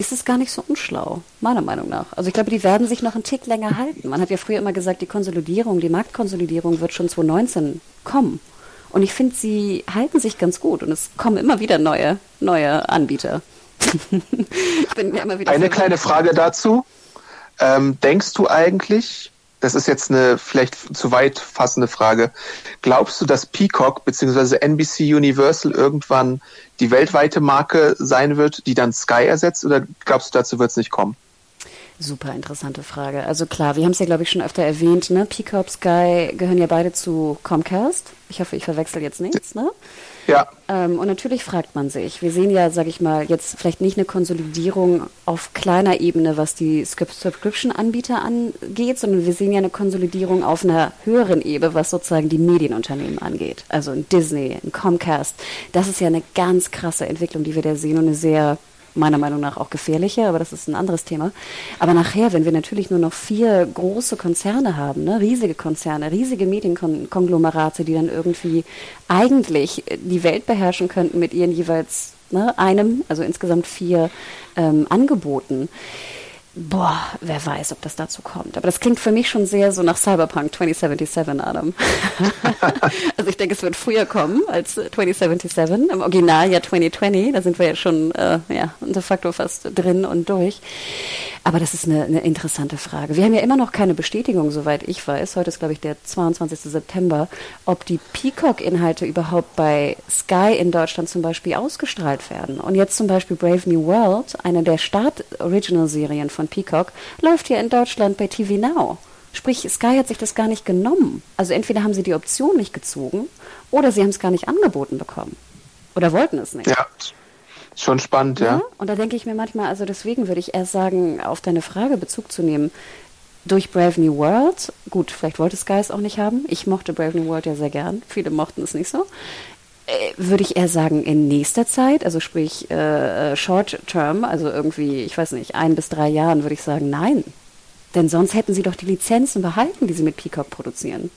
ist 0.00 0.12
es 0.12 0.24
gar 0.24 0.38
nicht 0.38 0.50
so 0.50 0.64
unschlau, 0.66 1.20
meiner 1.42 1.60
Meinung 1.60 1.90
nach. 1.90 2.06
Also 2.16 2.28
ich 2.28 2.34
glaube, 2.34 2.50
die 2.50 2.64
werden 2.64 2.88
sich 2.88 3.02
noch 3.02 3.14
einen 3.14 3.22
Tick 3.22 3.46
länger 3.46 3.76
halten. 3.76 4.08
Man 4.08 4.20
hat 4.22 4.30
ja 4.30 4.38
früher 4.38 4.58
immer 4.58 4.72
gesagt, 4.72 5.02
die 5.02 5.06
Konsolidierung, 5.06 5.78
die 5.78 5.90
Marktkonsolidierung 5.90 6.80
wird 6.80 6.94
schon 6.94 7.10
2019 7.10 7.82
kommen. 8.02 8.40
Und 8.88 9.02
ich 9.02 9.12
finde, 9.12 9.36
sie 9.36 9.84
halten 9.92 10.18
sich 10.18 10.38
ganz 10.38 10.58
gut 10.58 10.82
und 10.82 10.90
es 10.90 11.10
kommen 11.18 11.36
immer 11.36 11.60
wieder 11.60 11.78
neue, 11.78 12.16
neue 12.40 12.88
Anbieter. 12.88 13.42
Eine 15.46 15.68
kleine 15.68 15.98
Frage 15.98 16.32
dazu. 16.32 16.84
Ähm, 17.60 17.98
denkst 18.02 18.32
du 18.32 18.48
eigentlich, 18.48 19.30
das 19.60 19.74
ist 19.74 19.86
jetzt 19.86 20.10
eine 20.10 20.38
vielleicht 20.38 20.96
zu 20.96 21.12
weit 21.12 21.38
fassende 21.38 21.86
Frage. 21.86 22.30
Glaubst 22.82 23.20
du, 23.20 23.26
dass 23.26 23.46
Peacock 23.46 24.04
bzw. 24.04 24.56
NBC 24.56 25.14
Universal 25.14 25.72
irgendwann 25.72 26.40
die 26.80 26.90
weltweite 26.90 27.40
Marke 27.40 27.94
sein 27.98 28.36
wird, 28.36 28.66
die 28.66 28.74
dann 28.74 28.92
Sky 28.92 29.26
ersetzt, 29.26 29.64
oder 29.64 29.86
glaubst 30.04 30.34
du, 30.34 30.38
dazu 30.38 30.58
wird 30.58 30.70
es 30.70 30.76
nicht 30.76 30.90
kommen? 30.90 31.16
Super 31.98 32.34
interessante 32.34 32.82
Frage. 32.82 33.24
Also 33.24 33.44
klar, 33.44 33.76
wir 33.76 33.84
haben 33.84 33.92
es 33.92 33.98
ja, 33.98 34.06
glaube 34.06 34.22
ich, 34.22 34.30
schon 34.30 34.40
öfter 34.40 34.62
erwähnt, 34.62 35.10
ne? 35.10 35.26
Peacock, 35.26 35.68
Sky 35.68 36.32
gehören 36.34 36.56
ja 36.56 36.66
beide 36.66 36.94
zu 36.94 37.38
Comcast. 37.42 38.12
Ich 38.30 38.40
hoffe, 38.40 38.56
ich 38.56 38.64
verwechsel 38.64 39.02
jetzt 39.02 39.20
nichts, 39.20 39.54
ne? 39.54 39.70
Ja. 40.26 40.48
Ähm, 40.68 40.98
und 40.98 41.06
natürlich 41.06 41.44
fragt 41.44 41.74
man 41.74 41.90
sich, 41.90 42.22
wir 42.22 42.30
sehen 42.30 42.50
ja, 42.50 42.70
sage 42.70 42.88
ich 42.88 43.00
mal, 43.00 43.24
jetzt 43.24 43.58
vielleicht 43.58 43.80
nicht 43.80 43.96
eine 43.96 44.04
Konsolidierung 44.04 45.08
auf 45.26 45.52
kleiner 45.54 46.00
Ebene, 46.00 46.36
was 46.36 46.54
die 46.54 46.84
Subscription-Anbieter 46.84 48.22
angeht, 48.22 48.98
sondern 48.98 49.26
wir 49.26 49.32
sehen 49.32 49.52
ja 49.52 49.58
eine 49.58 49.70
Konsolidierung 49.70 50.44
auf 50.44 50.64
einer 50.64 50.92
höheren 51.04 51.42
Ebene, 51.42 51.74
was 51.74 51.90
sozusagen 51.90 52.28
die 52.28 52.38
Medienunternehmen 52.38 53.18
angeht. 53.18 53.64
Also 53.68 53.90
ein 53.90 54.06
Disney, 54.10 54.58
ein 54.62 54.72
Comcast. 54.72 55.34
Das 55.72 55.88
ist 55.88 56.00
ja 56.00 56.06
eine 56.06 56.22
ganz 56.34 56.70
krasse 56.70 57.06
Entwicklung, 57.06 57.44
die 57.44 57.54
wir 57.54 57.62
da 57.62 57.74
sehen 57.74 57.98
und 57.98 58.06
eine 58.06 58.14
sehr 58.14 58.58
meiner 58.94 59.18
Meinung 59.18 59.40
nach 59.40 59.56
auch 59.56 59.70
gefährlicher, 59.70 60.28
aber 60.28 60.38
das 60.38 60.52
ist 60.52 60.68
ein 60.68 60.74
anderes 60.74 61.04
Thema. 61.04 61.32
Aber 61.78 61.94
nachher, 61.94 62.32
wenn 62.32 62.44
wir 62.44 62.52
natürlich 62.52 62.90
nur 62.90 62.98
noch 62.98 63.12
vier 63.12 63.66
große 63.66 64.16
Konzerne 64.16 64.76
haben, 64.76 65.04
ne, 65.04 65.20
riesige 65.20 65.54
Konzerne, 65.54 66.10
riesige 66.10 66.46
Medienkonglomerate, 66.46 67.84
die 67.84 67.94
dann 67.94 68.08
irgendwie 68.08 68.64
eigentlich 69.08 69.84
die 69.96 70.22
Welt 70.22 70.46
beherrschen 70.46 70.88
könnten 70.88 71.18
mit 71.18 71.34
ihren 71.34 71.52
jeweils 71.52 72.12
ne, 72.30 72.58
einem, 72.58 73.04
also 73.08 73.22
insgesamt 73.22 73.66
vier 73.66 74.10
ähm, 74.56 74.86
Angeboten, 74.88 75.68
Boah, 76.54 76.98
wer 77.20 77.46
weiß, 77.46 77.70
ob 77.70 77.80
das 77.80 77.94
dazu 77.94 78.22
kommt. 78.22 78.56
Aber 78.56 78.66
das 78.66 78.80
klingt 78.80 78.98
für 78.98 79.12
mich 79.12 79.28
schon 79.28 79.46
sehr 79.46 79.70
so 79.70 79.84
nach 79.84 79.96
Cyberpunk 79.96 80.52
2077, 80.52 81.40
Adam. 81.40 81.74
also 83.16 83.30
ich 83.30 83.36
denke, 83.36 83.54
es 83.54 83.62
wird 83.62 83.76
früher 83.76 84.04
kommen 84.04 84.42
als 84.48 84.74
2077. 84.74 85.90
Im 85.90 86.00
Original 86.00 86.50
ja 86.50 86.60
2020. 86.60 87.32
Da 87.34 87.42
sind 87.42 87.60
wir 87.60 87.68
ja 87.68 87.76
schon 87.76 88.10
äh, 88.16 88.40
ja, 88.48 88.74
de 88.80 89.00
facto 89.00 89.30
fast 89.30 89.68
drin 89.76 90.04
und 90.04 90.28
durch. 90.28 90.60
Aber 91.44 91.58
das 91.58 91.72
ist 91.72 91.86
eine, 91.86 92.04
eine 92.04 92.20
interessante 92.20 92.76
Frage. 92.76 93.16
Wir 93.16 93.24
haben 93.24 93.32
ja 93.32 93.40
immer 93.40 93.56
noch 93.56 93.72
keine 93.72 93.94
Bestätigung, 93.94 94.50
soweit 94.50 94.86
ich 94.86 95.06
weiß. 95.06 95.36
Heute 95.36 95.48
ist, 95.48 95.60
glaube 95.60 95.72
ich, 95.72 95.80
der 95.80 95.96
22. 96.04 96.60
September, 96.60 97.28
ob 97.64 97.86
die 97.86 97.98
Peacock-Inhalte 98.12 99.06
überhaupt 99.06 99.56
bei 99.56 99.96
Sky 100.10 100.56
in 100.58 100.70
Deutschland 100.70 101.08
zum 101.08 101.22
Beispiel 101.22 101.54
ausgestrahlt 101.54 102.28
werden. 102.28 102.60
Und 102.60 102.74
jetzt 102.74 102.96
zum 102.96 103.06
Beispiel 103.06 103.36
Brave 103.36 103.62
New 103.66 103.86
World, 103.86 104.36
eine 104.44 104.62
der 104.62 104.76
Start-Original-Serien 104.76 106.28
von 106.28 106.39
von 106.40 106.48
Peacock 106.48 106.92
läuft 107.20 107.50
ja 107.50 107.58
in 107.58 107.68
Deutschland 107.68 108.16
bei 108.16 108.26
TV 108.26 108.54
Now. 108.54 108.96
Sprich, 109.32 109.68
Sky 109.68 109.98
hat 109.98 110.08
sich 110.08 110.18
das 110.18 110.34
gar 110.34 110.48
nicht 110.48 110.64
genommen. 110.64 111.22
Also 111.36 111.52
entweder 111.52 111.82
haben 111.82 111.94
sie 111.94 112.02
die 112.02 112.14
Option 112.14 112.56
nicht 112.56 112.72
gezogen 112.72 113.28
oder 113.70 113.92
sie 113.92 114.00
haben 114.00 114.08
es 114.08 114.18
gar 114.18 114.30
nicht 114.30 114.48
angeboten 114.48 114.96
bekommen. 114.98 115.36
Oder 115.94 116.12
wollten 116.12 116.38
es 116.38 116.54
nicht. 116.54 116.68
Ja, 116.68 116.86
schon 117.76 117.98
spannend, 117.98 118.40
ja. 118.40 118.46
ja. 118.46 118.62
Und 118.78 118.88
da 118.88 118.96
denke 118.96 119.16
ich 119.16 119.26
mir 119.26 119.34
manchmal, 119.34 119.66
also 119.66 119.84
deswegen 119.84 120.28
würde 120.28 120.40
ich 120.40 120.54
erst 120.54 120.72
sagen, 120.72 121.20
auf 121.20 121.40
deine 121.40 121.62
Frage 121.62 121.96
Bezug 121.96 122.32
zu 122.32 122.42
nehmen, 122.42 122.70
durch 123.44 123.70
Brave 123.70 124.00
New 124.00 124.16
World, 124.16 124.72
gut, 124.90 125.10
vielleicht 125.10 125.38
wollte 125.38 125.56
Sky 125.56 125.74
es 125.74 125.90
auch 125.90 125.98
nicht 125.98 126.18
haben. 126.18 126.44
Ich 126.48 126.66
mochte 126.66 126.92
Brave 126.92 127.18
New 127.18 127.26
World 127.28 127.46
ja 127.46 127.54
sehr 127.54 127.70
gern. 127.70 128.02
Viele 128.08 128.30
mochten 128.30 128.62
es 128.62 128.74
nicht 128.74 128.88
so. 128.88 129.06
Äh, 129.90 130.12
würde 130.16 130.42
ich 130.42 130.56
eher 130.56 130.68
sagen, 130.68 131.02
in 131.02 131.26
nächster 131.26 131.66
Zeit, 131.66 132.04
also 132.04 132.20
sprich 132.20 132.70
äh, 132.70 133.34
Short 133.34 133.78
Term, 133.86 134.24
also 134.24 134.48
irgendwie, 134.48 135.02
ich 135.02 135.18
weiß 135.18 135.32
nicht, 135.32 135.54
ein 135.54 135.74
bis 135.74 135.88
drei 135.88 136.08
Jahren, 136.08 136.42
würde 136.42 136.54
ich 136.54 136.62
sagen, 136.62 136.90
nein. 136.90 137.24
Denn 137.96 138.08
sonst 138.08 138.34
hätten 138.34 138.54
sie 138.54 138.62
doch 138.62 138.76
die 138.76 138.86
Lizenzen 138.86 139.42
behalten, 139.42 139.88
die 139.88 139.92
sie 139.92 140.04
mit 140.04 140.16
Peacock 140.16 140.48
produzieren. 140.48 141.10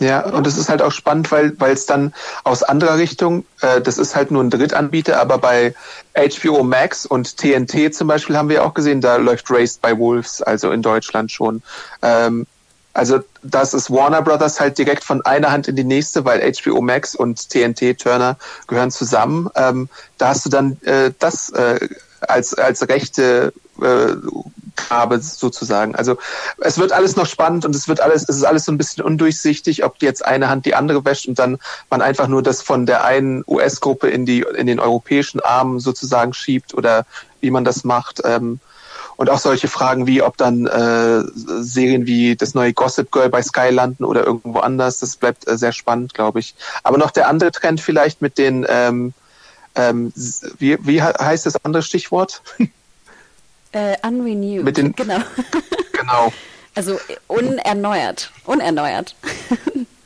Ja, 0.00 0.24
und 0.26 0.46
es 0.46 0.56
ist 0.56 0.68
halt 0.68 0.80
auch 0.80 0.92
spannend, 0.92 1.32
weil 1.32 1.58
weil 1.58 1.72
es 1.72 1.86
dann 1.86 2.14
aus 2.44 2.62
anderer 2.62 2.98
Richtung, 2.98 3.44
äh, 3.62 3.80
das 3.80 3.98
ist 3.98 4.14
halt 4.14 4.30
nur 4.30 4.44
ein 4.44 4.50
Drittanbieter, 4.50 5.20
aber 5.20 5.38
bei 5.38 5.74
HBO 6.14 6.62
Max 6.62 7.04
und 7.04 7.36
TNT 7.36 7.92
zum 7.92 8.06
Beispiel 8.06 8.36
haben 8.36 8.48
wir 8.48 8.64
auch 8.64 8.74
gesehen, 8.74 9.00
da 9.00 9.16
läuft 9.16 9.50
Raised 9.50 9.82
by 9.82 9.98
Wolves, 9.98 10.40
also 10.40 10.70
in 10.70 10.82
Deutschland 10.82 11.32
schon. 11.32 11.62
Ähm, 12.02 12.46
also 12.98 13.20
das 13.44 13.74
ist 13.74 13.92
Warner 13.92 14.22
Brothers 14.22 14.58
halt 14.58 14.76
direkt 14.76 15.04
von 15.04 15.24
einer 15.24 15.52
Hand 15.52 15.68
in 15.68 15.76
die 15.76 15.84
nächste, 15.84 16.24
weil 16.24 16.40
HBO 16.52 16.80
Max 16.80 17.14
und 17.14 17.48
TNT 17.48 17.96
Turner 17.96 18.36
gehören 18.66 18.90
zusammen. 18.90 19.48
Ähm, 19.54 19.88
da 20.18 20.30
hast 20.30 20.44
du 20.44 20.50
dann 20.50 20.82
äh, 20.82 21.12
das 21.20 21.50
äh, 21.50 21.78
als 22.20 22.54
als 22.54 22.88
rechte 22.88 23.52
äh, 23.80 24.16
sozusagen. 25.20 25.94
Also 25.94 26.16
es 26.58 26.78
wird 26.78 26.90
alles 26.90 27.14
noch 27.14 27.26
spannend 27.26 27.64
und 27.64 27.74
es 27.76 27.86
wird 27.86 28.00
alles, 28.00 28.28
es 28.28 28.36
ist 28.36 28.44
alles 28.44 28.64
so 28.64 28.72
ein 28.72 28.78
bisschen 28.78 29.04
undurchsichtig, 29.04 29.84
ob 29.84 30.02
jetzt 30.02 30.24
eine 30.24 30.48
Hand 30.48 30.66
die 30.66 30.74
andere 30.74 31.04
wäscht 31.04 31.28
und 31.28 31.38
dann 31.38 31.58
man 31.90 32.02
einfach 32.02 32.26
nur 32.26 32.42
das 32.42 32.62
von 32.62 32.84
der 32.84 33.04
einen 33.04 33.44
US-Gruppe 33.46 34.08
in 34.08 34.26
die 34.26 34.44
in 34.56 34.66
den 34.66 34.80
europäischen 34.80 35.38
Arm 35.40 35.78
sozusagen 35.78 36.32
schiebt 36.32 36.74
oder 36.74 37.06
wie 37.40 37.50
man 37.50 37.64
das 37.64 37.84
macht. 37.84 38.22
Ähm, 38.24 38.58
und 39.18 39.30
auch 39.30 39.40
solche 39.40 39.66
Fragen 39.66 40.06
wie, 40.06 40.22
ob 40.22 40.36
dann 40.36 40.66
äh, 40.68 41.24
Serien 41.34 42.06
wie 42.06 42.36
das 42.36 42.54
neue 42.54 42.72
Gossip 42.72 43.10
Girl 43.10 43.28
bei 43.28 43.42
Sky 43.42 43.70
landen 43.70 44.04
oder 44.04 44.24
irgendwo 44.24 44.60
anders, 44.60 45.00
das 45.00 45.16
bleibt 45.16 45.46
äh, 45.48 45.58
sehr 45.58 45.72
spannend, 45.72 46.14
glaube 46.14 46.38
ich. 46.38 46.54
Aber 46.84 46.98
noch 46.98 47.10
der 47.10 47.28
andere 47.28 47.50
Trend 47.50 47.80
vielleicht 47.80 48.22
mit 48.22 48.38
den, 48.38 48.64
ähm, 48.68 49.12
ähm, 49.74 50.12
wie, 50.58 50.78
wie 50.86 51.02
heißt 51.02 51.46
das 51.46 51.62
andere 51.64 51.82
Stichwort? 51.82 52.42
Äh, 53.72 53.98
unrenewed. 54.02 54.64
Mit 54.64 54.78
den, 54.78 54.94
genau. 54.94 55.18
genau. 55.92 56.32
Also 56.74 56.98
unerneuert. 57.26 58.32
Unerneuert. 58.46 59.14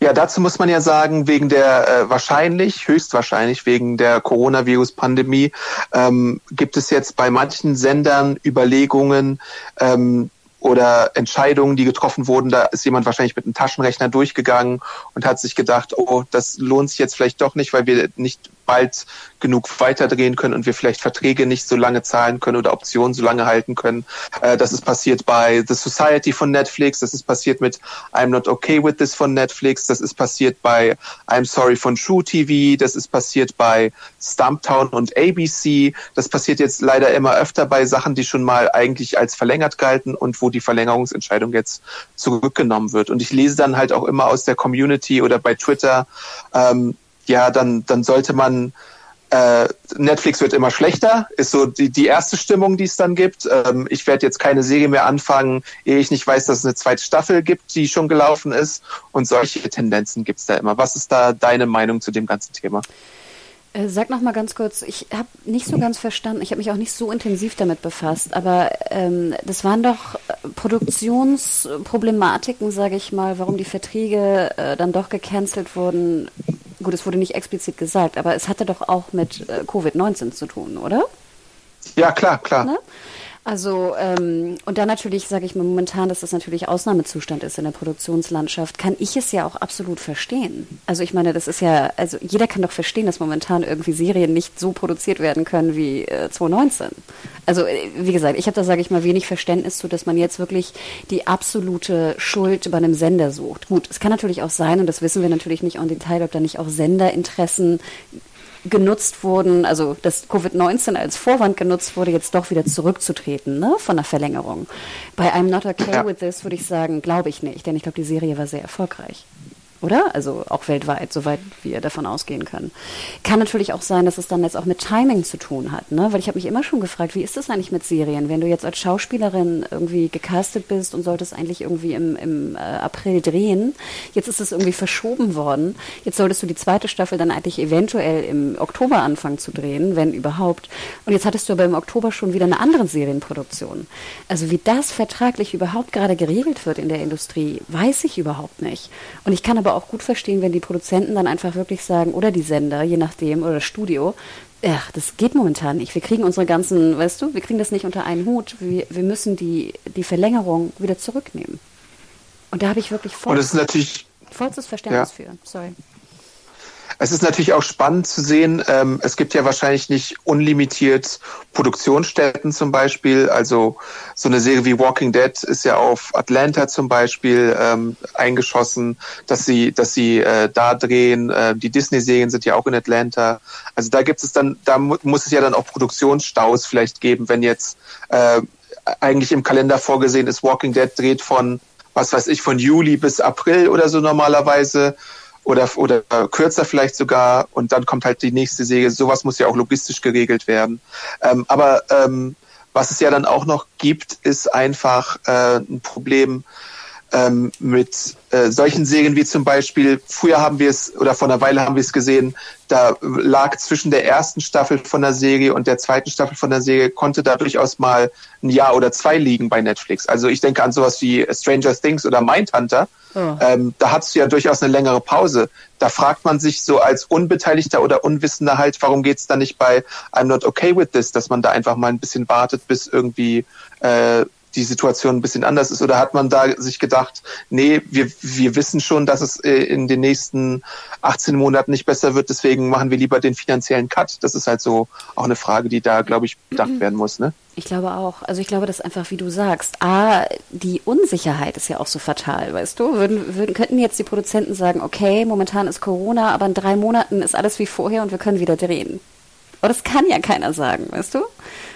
Ja, 0.00 0.12
dazu 0.12 0.40
muss 0.40 0.60
man 0.60 0.68
ja 0.68 0.80
sagen, 0.80 1.26
wegen 1.26 1.48
der 1.48 1.88
äh, 1.88 2.10
wahrscheinlich, 2.10 2.86
höchstwahrscheinlich 2.86 3.66
wegen 3.66 3.96
der 3.96 4.20
Coronavirus-Pandemie 4.20 5.50
ähm, 5.92 6.40
gibt 6.52 6.76
es 6.76 6.90
jetzt 6.90 7.16
bei 7.16 7.30
manchen 7.30 7.74
Sendern 7.74 8.38
Überlegungen, 8.44 9.40
ähm, 9.80 10.30
oder 10.60 11.12
Entscheidungen, 11.14 11.76
die 11.76 11.84
getroffen 11.84 12.26
wurden. 12.26 12.50
Da 12.50 12.64
ist 12.64 12.84
jemand 12.84 13.06
wahrscheinlich 13.06 13.36
mit 13.36 13.44
einem 13.44 13.54
Taschenrechner 13.54 14.08
durchgegangen 14.08 14.80
und 15.14 15.24
hat 15.24 15.38
sich 15.40 15.54
gedacht, 15.54 15.96
oh, 15.96 16.24
das 16.30 16.58
lohnt 16.58 16.90
sich 16.90 16.98
jetzt 16.98 17.14
vielleicht 17.14 17.40
doch 17.40 17.54
nicht, 17.54 17.72
weil 17.72 17.86
wir 17.86 18.08
nicht 18.16 18.50
bald 18.68 19.06
genug 19.40 19.68
weiterdrehen 19.80 20.36
können 20.36 20.52
und 20.52 20.66
wir 20.66 20.74
vielleicht 20.74 21.00
Verträge 21.00 21.46
nicht 21.46 21.66
so 21.66 21.74
lange 21.74 22.02
zahlen 22.02 22.38
können 22.38 22.58
oder 22.58 22.72
Optionen 22.72 23.14
so 23.14 23.24
lange 23.24 23.46
halten 23.46 23.74
können. 23.74 24.04
Äh, 24.42 24.56
das 24.56 24.72
ist 24.72 24.84
passiert 24.84 25.24
bei 25.24 25.64
The 25.66 25.74
Society 25.74 26.32
von 26.32 26.50
Netflix, 26.50 27.00
das 27.00 27.14
ist 27.14 27.22
passiert 27.22 27.60
mit 27.60 27.80
I'm 28.12 28.26
Not 28.26 28.46
Okay 28.46 28.82
With 28.84 28.96
This 28.98 29.14
von 29.14 29.32
Netflix, 29.32 29.86
das 29.86 30.00
ist 30.00 30.14
passiert 30.14 30.60
bei 30.60 30.96
I'm 31.28 31.46
Sorry 31.46 31.76
von 31.76 31.94
True 31.94 32.22
TV, 32.22 32.76
das 32.78 32.94
ist 32.94 33.08
passiert 33.08 33.56
bei 33.56 33.90
Stumptown 34.20 34.88
und 34.88 35.16
ABC, 35.16 35.94
das 36.14 36.28
passiert 36.28 36.60
jetzt 36.60 36.82
leider 36.82 37.12
immer 37.14 37.36
öfter 37.36 37.64
bei 37.64 37.86
Sachen, 37.86 38.14
die 38.14 38.24
schon 38.24 38.42
mal 38.42 38.70
eigentlich 38.72 39.18
als 39.18 39.34
verlängert 39.34 39.78
galten 39.78 40.14
und 40.14 40.42
wo 40.42 40.50
die 40.50 40.60
Verlängerungsentscheidung 40.60 41.52
jetzt 41.54 41.82
zurückgenommen 42.16 42.92
wird. 42.92 43.08
Und 43.08 43.22
ich 43.22 43.32
lese 43.32 43.56
dann 43.56 43.76
halt 43.76 43.92
auch 43.92 44.04
immer 44.04 44.26
aus 44.26 44.44
der 44.44 44.56
Community 44.56 45.22
oder 45.22 45.38
bei 45.38 45.54
Twitter, 45.54 46.06
ähm, 46.52 46.96
ja, 47.28 47.50
dann, 47.50 47.84
dann 47.86 48.04
sollte 48.04 48.32
man 48.32 48.72
äh, 49.30 49.68
Netflix 49.96 50.40
wird 50.40 50.54
immer 50.54 50.70
schlechter, 50.70 51.28
ist 51.36 51.50
so 51.50 51.66
die, 51.66 51.90
die 51.90 52.06
erste 52.06 52.36
Stimmung, 52.36 52.76
die 52.76 52.84
es 52.84 52.96
dann 52.96 53.14
gibt. 53.14 53.48
Ähm, 53.50 53.86
ich 53.90 54.06
werde 54.06 54.24
jetzt 54.24 54.38
keine 54.38 54.62
Serie 54.62 54.88
mehr 54.88 55.06
anfangen, 55.06 55.62
ehe 55.84 55.98
ich 55.98 56.10
nicht 56.10 56.26
weiß, 56.26 56.46
dass 56.46 56.58
es 56.58 56.64
eine 56.64 56.74
zweite 56.74 57.04
Staffel 57.04 57.42
gibt, 57.42 57.74
die 57.74 57.88
schon 57.88 58.08
gelaufen 58.08 58.52
ist. 58.52 58.82
Und 59.12 59.28
solche 59.28 59.68
Tendenzen 59.68 60.24
gibt 60.24 60.38
es 60.38 60.46
da 60.46 60.56
immer. 60.56 60.78
Was 60.78 60.96
ist 60.96 61.12
da 61.12 61.34
deine 61.34 61.66
Meinung 61.66 62.00
zu 62.00 62.10
dem 62.10 62.24
ganzen 62.24 62.54
Thema? 62.54 62.80
Äh, 63.74 63.88
sag 63.88 64.08
noch 64.08 64.22
mal 64.22 64.32
ganz 64.32 64.54
kurz, 64.54 64.80
ich 64.82 65.08
habe 65.12 65.28
nicht 65.44 65.66
so 65.66 65.78
ganz 65.78 65.98
verstanden, 65.98 66.40
ich 66.40 66.52
habe 66.52 66.58
mich 66.58 66.70
auch 66.70 66.76
nicht 66.76 66.92
so 66.92 67.12
intensiv 67.12 67.54
damit 67.54 67.82
befasst, 67.82 68.34
aber 68.34 68.70
ähm, 68.90 69.34
das 69.44 69.62
waren 69.62 69.82
doch 69.82 70.18
Produktionsproblematiken, 70.56 72.70
sage 72.70 72.96
ich 72.96 73.12
mal, 73.12 73.38
warum 73.38 73.58
die 73.58 73.64
Verträge 73.64 74.56
äh, 74.56 74.78
dann 74.78 74.92
doch 74.92 75.10
gecancelt 75.10 75.76
wurden. 75.76 76.30
Gut, 76.88 76.94
es 76.94 77.04
wurde 77.04 77.18
nicht 77.18 77.34
explizit 77.34 77.76
gesagt, 77.76 78.16
aber 78.16 78.34
es 78.34 78.48
hatte 78.48 78.64
doch 78.64 78.80
auch 78.80 79.12
mit 79.12 79.46
äh, 79.50 79.60
Covid-19 79.66 80.32
zu 80.32 80.46
tun, 80.46 80.78
oder? 80.78 81.04
Ja, 81.96 82.12
klar, 82.12 82.38
klar. 82.38 82.64
Ne? 82.64 82.78
Also, 83.48 83.94
ähm, 83.98 84.56
und 84.66 84.76
dann 84.76 84.88
natürlich, 84.88 85.26
sage 85.26 85.46
ich 85.46 85.54
mal 85.54 85.64
momentan, 85.64 86.10
dass 86.10 86.20
das 86.20 86.32
natürlich 86.32 86.68
Ausnahmezustand 86.68 87.42
ist 87.42 87.56
in 87.56 87.64
der 87.64 87.70
Produktionslandschaft, 87.70 88.76
kann 88.76 88.94
ich 88.98 89.16
es 89.16 89.32
ja 89.32 89.46
auch 89.46 89.56
absolut 89.56 90.00
verstehen. 90.00 90.66
Also 90.84 91.02
ich 91.02 91.14
meine, 91.14 91.32
das 91.32 91.48
ist 91.48 91.62
ja, 91.62 91.90
also 91.96 92.18
jeder 92.20 92.46
kann 92.46 92.60
doch 92.60 92.70
verstehen, 92.70 93.06
dass 93.06 93.20
momentan 93.20 93.62
irgendwie 93.62 93.92
Serien 93.92 94.34
nicht 94.34 94.60
so 94.60 94.72
produziert 94.72 95.18
werden 95.18 95.46
können 95.46 95.74
wie 95.74 96.04
äh, 96.04 96.28
2019. 96.28 96.88
Also 97.46 97.62
äh, 97.64 97.88
wie 97.96 98.12
gesagt, 98.12 98.38
ich 98.38 98.44
habe 98.48 98.54
da, 98.54 98.64
sage 98.64 98.82
ich 98.82 98.90
mal, 98.90 99.02
wenig 99.02 99.26
Verständnis 99.26 99.78
zu, 99.78 99.88
dass 99.88 100.04
man 100.04 100.18
jetzt 100.18 100.38
wirklich 100.38 100.74
die 101.10 101.26
absolute 101.26 102.16
Schuld 102.18 102.70
bei 102.70 102.76
einem 102.76 102.92
Sender 102.92 103.30
sucht. 103.30 103.68
Gut, 103.68 103.88
es 103.88 103.98
kann 103.98 104.10
natürlich 104.10 104.42
auch 104.42 104.50
sein, 104.50 104.78
und 104.78 104.86
das 104.86 105.00
wissen 105.00 105.22
wir 105.22 105.30
natürlich 105.30 105.62
nicht 105.62 105.76
en 105.76 105.88
Detail, 105.88 106.20
ob 106.20 106.32
da 106.32 106.40
nicht 106.40 106.58
auch 106.58 106.68
Senderinteressen 106.68 107.80
genutzt 108.68 109.24
wurden, 109.24 109.64
also 109.64 109.96
dass 110.02 110.28
Covid-19 110.28 110.94
als 110.94 111.16
Vorwand 111.16 111.56
genutzt 111.56 111.96
wurde, 111.96 112.10
jetzt 112.10 112.34
doch 112.34 112.50
wieder 112.50 112.64
zurückzutreten 112.64 113.58
ne, 113.58 113.76
von 113.78 113.96
der 113.96 114.04
Verlängerung. 114.04 114.66
Bei 115.16 115.32
I'm 115.32 115.44
Not 115.44 115.66
Okay 115.66 115.90
ja. 115.92 116.06
With 116.06 116.18
This 116.18 116.44
würde 116.44 116.56
ich 116.56 116.66
sagen, 116.66 117.02
glaube 117.02 117.28
ich 117.28 117.42
nicht, 117.42 117.66
denn 117.66 117.76
ich 117.76 117.82
glaube, 117.82 117.96
die 117.96 118.04
Serie 118.04 118.38
war 118.38 118.46
sehr 118.46 118.62
erfolgreich 118.62 119.24
oder? 119.80 120.14
Also 120.14 120.44
auch 120.48 120.66
weltweit, 120.68 121.12
soweit 121.12 121.40
wir 121.62 121.80
davon 121.80 122.06
ausgehen 122.06 122.44
können. 122.44 122.70
Kann 123.22 123.38
natürlich 123.38 123.72
auch 123.72 123.82
sein, 123.82 124.04
dass 124.04 124.18
es 124.18 124.28
dann 124.28 124.42
jetzt 124.42 124.56
auch 124.56 124.64
mit 124.64 124.78
Timing 124.78 125.24
zu 125.24 125.36
tun 125.36 125.72
hat, 125.72 125.92
ne? 125.92 126.12
Weil 126.12 126.20
ich 126.20 126.28
habe 126.28 126.38
mich 126.38 126.46
immer 126.46 126.62
schon 126.62 126.80
gefragt, 126.80 127.14
wie 127.14 127.22
ist 127.22 127.36
das 127.36 127.50
eigentlich 127.50 127.72
mit 127.72 127.84
Serien? 127.84 128.28
Wenn 128.28 128.40
du 128.40 128.46
jetzt 128.46 128.64
als 128.64 128.78
Schauspielerin 128.78 129.66
irgendwie 129.70 130.08
gecastet 130.08 130.68
bist 130.68 130.94
und 130.94 131.02
solltest 131.02 131.32
eigentlich 131.32 131.60
irgendwie 131.60 131.94
im, 131.94 132.16
im 132.16 132.56
äh, 132.56 132.58
April 132.58 133.20
drehen, 133.20 133.74
jetzt 134.14 134.28
ist 134.28 134.40
es 134.40 134.52
irgendwie 134.52 134.72
verschoben 134.72 135.34
worden. 135.34 135.76
Jetzt 136.04 136.16
solltest 136.16 136.42
du 136.42 136.46
die 136.46 136.54
zweite 136.54 136.88
Staffel 136.88 137.18
dann 137.18 137.30
eigentlich 137.30 137.58
eventuell 137.58 138.24
im 138.24 138.56
Oktober 138.58 138.98
anfangen 138.98 139.38
zu 139.38 139.52
drehen, 139.52 139.96
wenn 139.96 140.12
überhaupt. 140.12 140.68
Und 141.06 141.12
jetzt 141.12 141.24
hattest 141.24 141.48
du 141.48 141.52
aber 141.52 141.64
im 141.64 141.74
Oktober 141.74 142.12
schon 142.12 142.32
wieder 142.32 142.46
eine 142.46 142.60
andere 142.60 142.86
Serienproduktion. 142.86 143.86
Also 144.28 144.50
wie 144.50 144.60
das 144.62 144.92
vertraglich 144.92 145.54
überhaupt 145.54 145.92
gerade 145.92 146.16
geregelt 146.16 146.66
wird 146.66 146.78
in 146.78 146.88
der 146.88 147.02
Industrie, 147.02 147.60
weiß 147.68 148.04
ich 148.04 148.18
überhaupt 148.18 148.62
nicht. 148.62 148.90
Und 149.24 149.32
ich 149.32 149.42
kann 149.42 149.58
aber 149.58 149.67
aber 149.68 149.76
auch 149.76 149.88
gut 149.88 150.02
verstehen, 150.02 150.42
wenn 150.42 150.52
die 150.52 150.60
Produzenten 150.60 151.14
dann 151.14 151.26
einfach 151.26 151.54
wirklich 151.54 151.84
sagen, 151.84 152.12
oder 152.12 152.30
die 152.30 152.42
Sender, 152.42 152.82
je 152.82 152.96
nachdem, 152.96 153.42
oder 153.42 153.54
das 153.54 153.64
Studio, 153.64 154.14
ja, 154.62 154.82
das 154.94 155.16
geht 155.16 155.34
momentan 155.34 155.76
nicht. 155.76 155.94
Wir 155.94 156.02
kriegen 156.02 156.24
unsere 156.24 156.46
ganzen, 156.46 156.98
weißt 156.98 157.22
du, 157.22 157.34
wir 157.34 157.40
kriegen 157.40 157.58
das 157.58 157.70
nicht 157.70 157.84
unter 157.84 158.04
einen 158.04 158.26
Hut. 158.26 158.56
Wir, 158.58 158.86
wir 158.90 159.02
müssen 159.04 159.36
die, 159.36 159.74
die 159.96 160.02
Verlängerung 160.02 160.72
wieder 160.78 160.98
zurücknehmen. 160.98 161.60
Und 162.50 162.62
da 162.62 162.68
habe 162.70 162.80
ich 162.80 162.90
wirklich 162.90 163.14
voll, 163.14 163.36
vollstes 164.30 164.66
Verständnis 164.66 165.12
ja. 165.16 165.26
für. 165.26 165.38
Sorry. 165.44 165.74
Es 167.00 167.12
ist 167.12 167.22
natürlich 167.22 167.52
auch 167.52 167.62
spannend 167.62 168.08
zu 168.08 168.20
sehen, 168.20 168.62
ähm, 168.66 168.98
es 169.02 169.16
gibt 169.16 169.32
ja 169.32 169.44
wahrscheinlich 169.44 169.88
nicht 169.88 170.16
unlimitiert 170.24 171.20
Produktionsstätten 171.52 172.50
zum 172.50 172.72
Beispiel. 172.72 173.30
Also 173.30 173.76
so 174.16 174.28
eine 174.28 174.40
Serie 174.40 174.64
wie 174.64 174.78
Walking 174.80 175.12
Dead 175.12 175.32
ist 175.44 175.64
ja 175.64 175.76
auf 175.76 176.10
Atlanta 176.14 176.66
zum 176.66 176.88
Beispiel 176.88 177.56
ähm, 177.58 177.96
eingeschossen, 178.14 178.98
dass 179.28 179.44
sie, 179.44 179.70
dass 179.70 179.94
sie 179.94 180.18
äh, 180.18 180.50
da 180.52 180.74
drehen. 180.74 181.30
Äh, 181.30 181.54
die 181.54 181.70
Disney-Serien 181.70 182.30
sind 182.30 182.44
ja 182.44 182.56
auch 182.56 182.66
in 182.66 182.74
Atlanta. 182.74 183.40
Also 183.76 183.90
da 183.90 184.02
gibt 184.02 184.22
es 184.24 184.32
dann, 184.32 184.58
da 184.64 184.78
mu 184.78 184.96
muss 185.02 185.26
es 185.26 185.32
ja 185.32 185.40
dann 185.40 185.54
auch 185.54 185.66
Produktionsstaus 185.66 186.66
vielleicht 186.66 187.00
geben, 187.00 187.28
wenn 187.28 187.44
jetzt 187.44 187.78
äh, 188.08 188.42
eigentlich 188.98 189.30
im 189.30 189.44
Kalender 189.44 189.78
vorgesehen 189.78 190.26
ist, 190.26 190.42
Walking 190.42 190.72
Dead 190.72 190.90
dreht 190.96 191.22
von 191.22 191.60
was 191.94 192.12
weiß 192.12 192.28
ich, 192.28 192.42
von 192.42 192.60
Juli 192.60 192.96
bis 192.96 193.20
April 193.20 193.68
oder 193.68 193.88
so 193.88 193.98
normalerweise 193.98 194.96
oder, 195.48 195.66
oder 195.76 196.02
kürzer 196.28 196.66
vielleicht 196.66 196.94
sogar 196.94 197.48
und 197.52 197.72
dann 197.72 197.86
kommt 197.86 198.04
halt 198.04 198.20
die 198.20 198.32
nächste 198.32 198.66
Säge. 198.66 198.90
Sowas 198.90 199.24
muss 199.24 199.38
ja 199.38 199.46
auch 199.46 199.56
logistisch 199.56 200.02
geregelt 200.02 200.46
werden. 200.46 200.78
Ähm, 201.22 201.46
aber 201.48 201.84
ähm, 201.88 202.36
was 202.74 202.90
es 202.90 203.00
ja 203.00 203.10
dann 203.10 203.24
auch 203.24 203.46
noch 203.46 203.66
gibt, 203.78 204.18
ist 204.24 204.52
einfach 204.52 205.16
äh, 205.24 205.56
ein 205.56 205.80
Problem 205.82 206.44
ähm, 207.12 207.50
mit 207.60 208.17
äh, 208.30 208.50
solchen 208.50 208.84
Serien 208.84 209.16
wie 209.16 209.24
zum 209.24 209.44
Beispiel, 209.44 210.00
früher 210.06 210.40
haben 210.40 210.58
wir 210.58 210.68
es, 210.68 210.94
oder 210.96 211.14
vor 211.14 211.28
einer 211.28 211.40
Weile 211.40 211.62
haben 211.62 211.76
wir 211.76 211.80
es 211.80 211.92
gesehen, 211.92 212.36
da 212.68 212.94
lag 213.00 213.56
zwischen 213.56 213.90
der 213.90 214.04
ersten 214.04 214.40
Staffel 214.40 214.78
von 214.78 215.00
der 215.00 215.14
Serie 215.14 215.54
und 215.54 215.66
der 215.66 215.78
zweiten 215.78 216.10
Staffel 216.10 216.36
von 216.36 216.50
der 216.50 216.60
Serie, 216.60 216.90
konnte 216.90 217.22
da 217.22 217.36
durchaus 217.36 217.78
mal 217.78 218.10
ein 218.42 218.50
Jahr 218.50 218.76
oder 218.76 218.92
zwei 218.92 219.16
liegen 219.16 219.48
bei 219.48 219.62
Netflix. 219.62 220.06
Also 220.06 220.28
ich 220.28 220.40
denke 220.40 220.62
an 220.62 220.72
sowas 220.72 221.00
wie 221.00 221.26
Stranger 221.30 221.74
Things 221.74 222.04
oder 222.04 222.20
Mindhunter. 222.20 222.88
Oh. 223.14 223.36
Ähm, 223.40 223.74
da 223.78 223.92
hast 223.92 224.14
du 224.14 224.18
ja 224.18 224.26
durchaus 224.26 224.62
eine 224.62 224.70
längere 224.70 225.00
Pause. 225.00 225.48
Da 225.78 225.88
fragt 225.88 226.26
man 226.26 226.38
sich 226.38 226.62
so 226.62 226.80
als 226.80 227.04
Unbeteiligter 227.04 227.82
oder 227.82 228.04
Unwissender 228.04 228.58
halt, 228.58 228.80
warum 228.82 229.02
geht's 229.02 229.26
da 229.26 229.36
nicht 229.36 229.58
bei 229.58 229.82
I'm 230.12 230.24
not 230.24 230.44
okay 230.44 230.76
with 230.76 230.90
this, 230.92 231.12
dass 231.12 231.30
man 231.30 231.40
da 231.40 231.50
einfach 231.50 231.76
mal 231.76 231.88
ein 231.88 231.98
bisschen 231.98 232.28
wartet, 232.28 232.68
bis 232.68 232.86
irgendwie 232.86 233.46
äh, 233.80 234.26
die 234.54 234.64
Situation 234.64 235.16
ein 235.16 235.20
bisschen 235.20 235.44
anders 235.44 235.70
ist? 235.70 235.82
Oder 235.82 235.98
hat 235.98 236.14
man 236.14 236.28
da 236.28 236.60
sich 236.60 236.78
gedacht, 236.78 237.22
nee, 237.50 237.82
wir, 237.90 238.10
wir 238.20 238.56
wissen 238.56 238.80
schon, 238.80 239.06
dass 239.06 239.20
es 239.20 239.38
äh, 239.40 239.50
in 239.50 239.88
den 239.88 240.00
nächsten 240.00 240.62
18 241.02 241.36
Monaten 241.36 241.70
nicht 241.70 241.86
besser 241.86 242.14
wird, 242.14 242.28
deswegen 242.28 242.68
machen 242.68 242.90
wir 242.90 242.98
lieber 242.98 243.20
den 243.20 243.34
finanziellen 243.34 243.88
Cut? 243.88 244.18
Das 244.22 244.34
ist 244.34 244.46
halt 244.46 244.60
so 244.60 244.88
auch 245.14 245.24
eine 245.24 245.36
Frage, 245.36 245.68
die 245.68 245.80
da, 245.80 246.02
glaube 246.02 246.26
ich, 246.26 246.36
bedacht 246.50 246.80
werden 246.80 246.96
muss, 246.96 247.18
ne? 247.18 247.32
Ich 247.58 247.64
glaube 247.64 247.90
auch. 247.90 248.22
Also 248.22 248.40
ich 248.40 248.46
glaube, 248.46 248.66
dass 248.66 248.80
einfach, 248.80 249.10
wie 249.10 249.16
du 249.16 249.30
sagst, 249.30 249.82
A, 249.82 250.26
die 250.50 250.80
Unsicherheit 250.84 251.56
ist 251.56 251.68
ja 251.68 251.80
auch 251.80 251.88
so 251.88 251.98
fatal, 251.98 252.52
weißt 252.52 252.78
du? 252.78 252.94
Würden, 252.94 253.34
würden, 253.34 253.52
könnten 253.52 253.80
jetzt 253.80 253.98
die 253.98 254.04
Produzenten 254.04 254.54
sagen, 254.54 254.80
okay, 254.80 255.24
momentan 255.24 255.66
ist 255.66 255.80
Corona, 255.80 256.32
aber 256.32 256.46
in 256.46 256.54
drei 256.54 256.76
Monaten 256.76 257.20
ist 257.20 257.34
alles 257.34 257.58
wie 257.58 257.66
vorher 257.66 258.02
und 258.02 258.12
wir 258.12 258.18
können 258.18 258.38
wieder 258.38 258.56
drehen. 258.56 259.00
Aber 259.60 259.68
das 259.68 259.82
kann 259.82 260.06
ja 260.08 260.20
keiner 260.20 260.52
sagen, 260.52 260.86
weißt 260.90 261.16
du? 261.16 261.24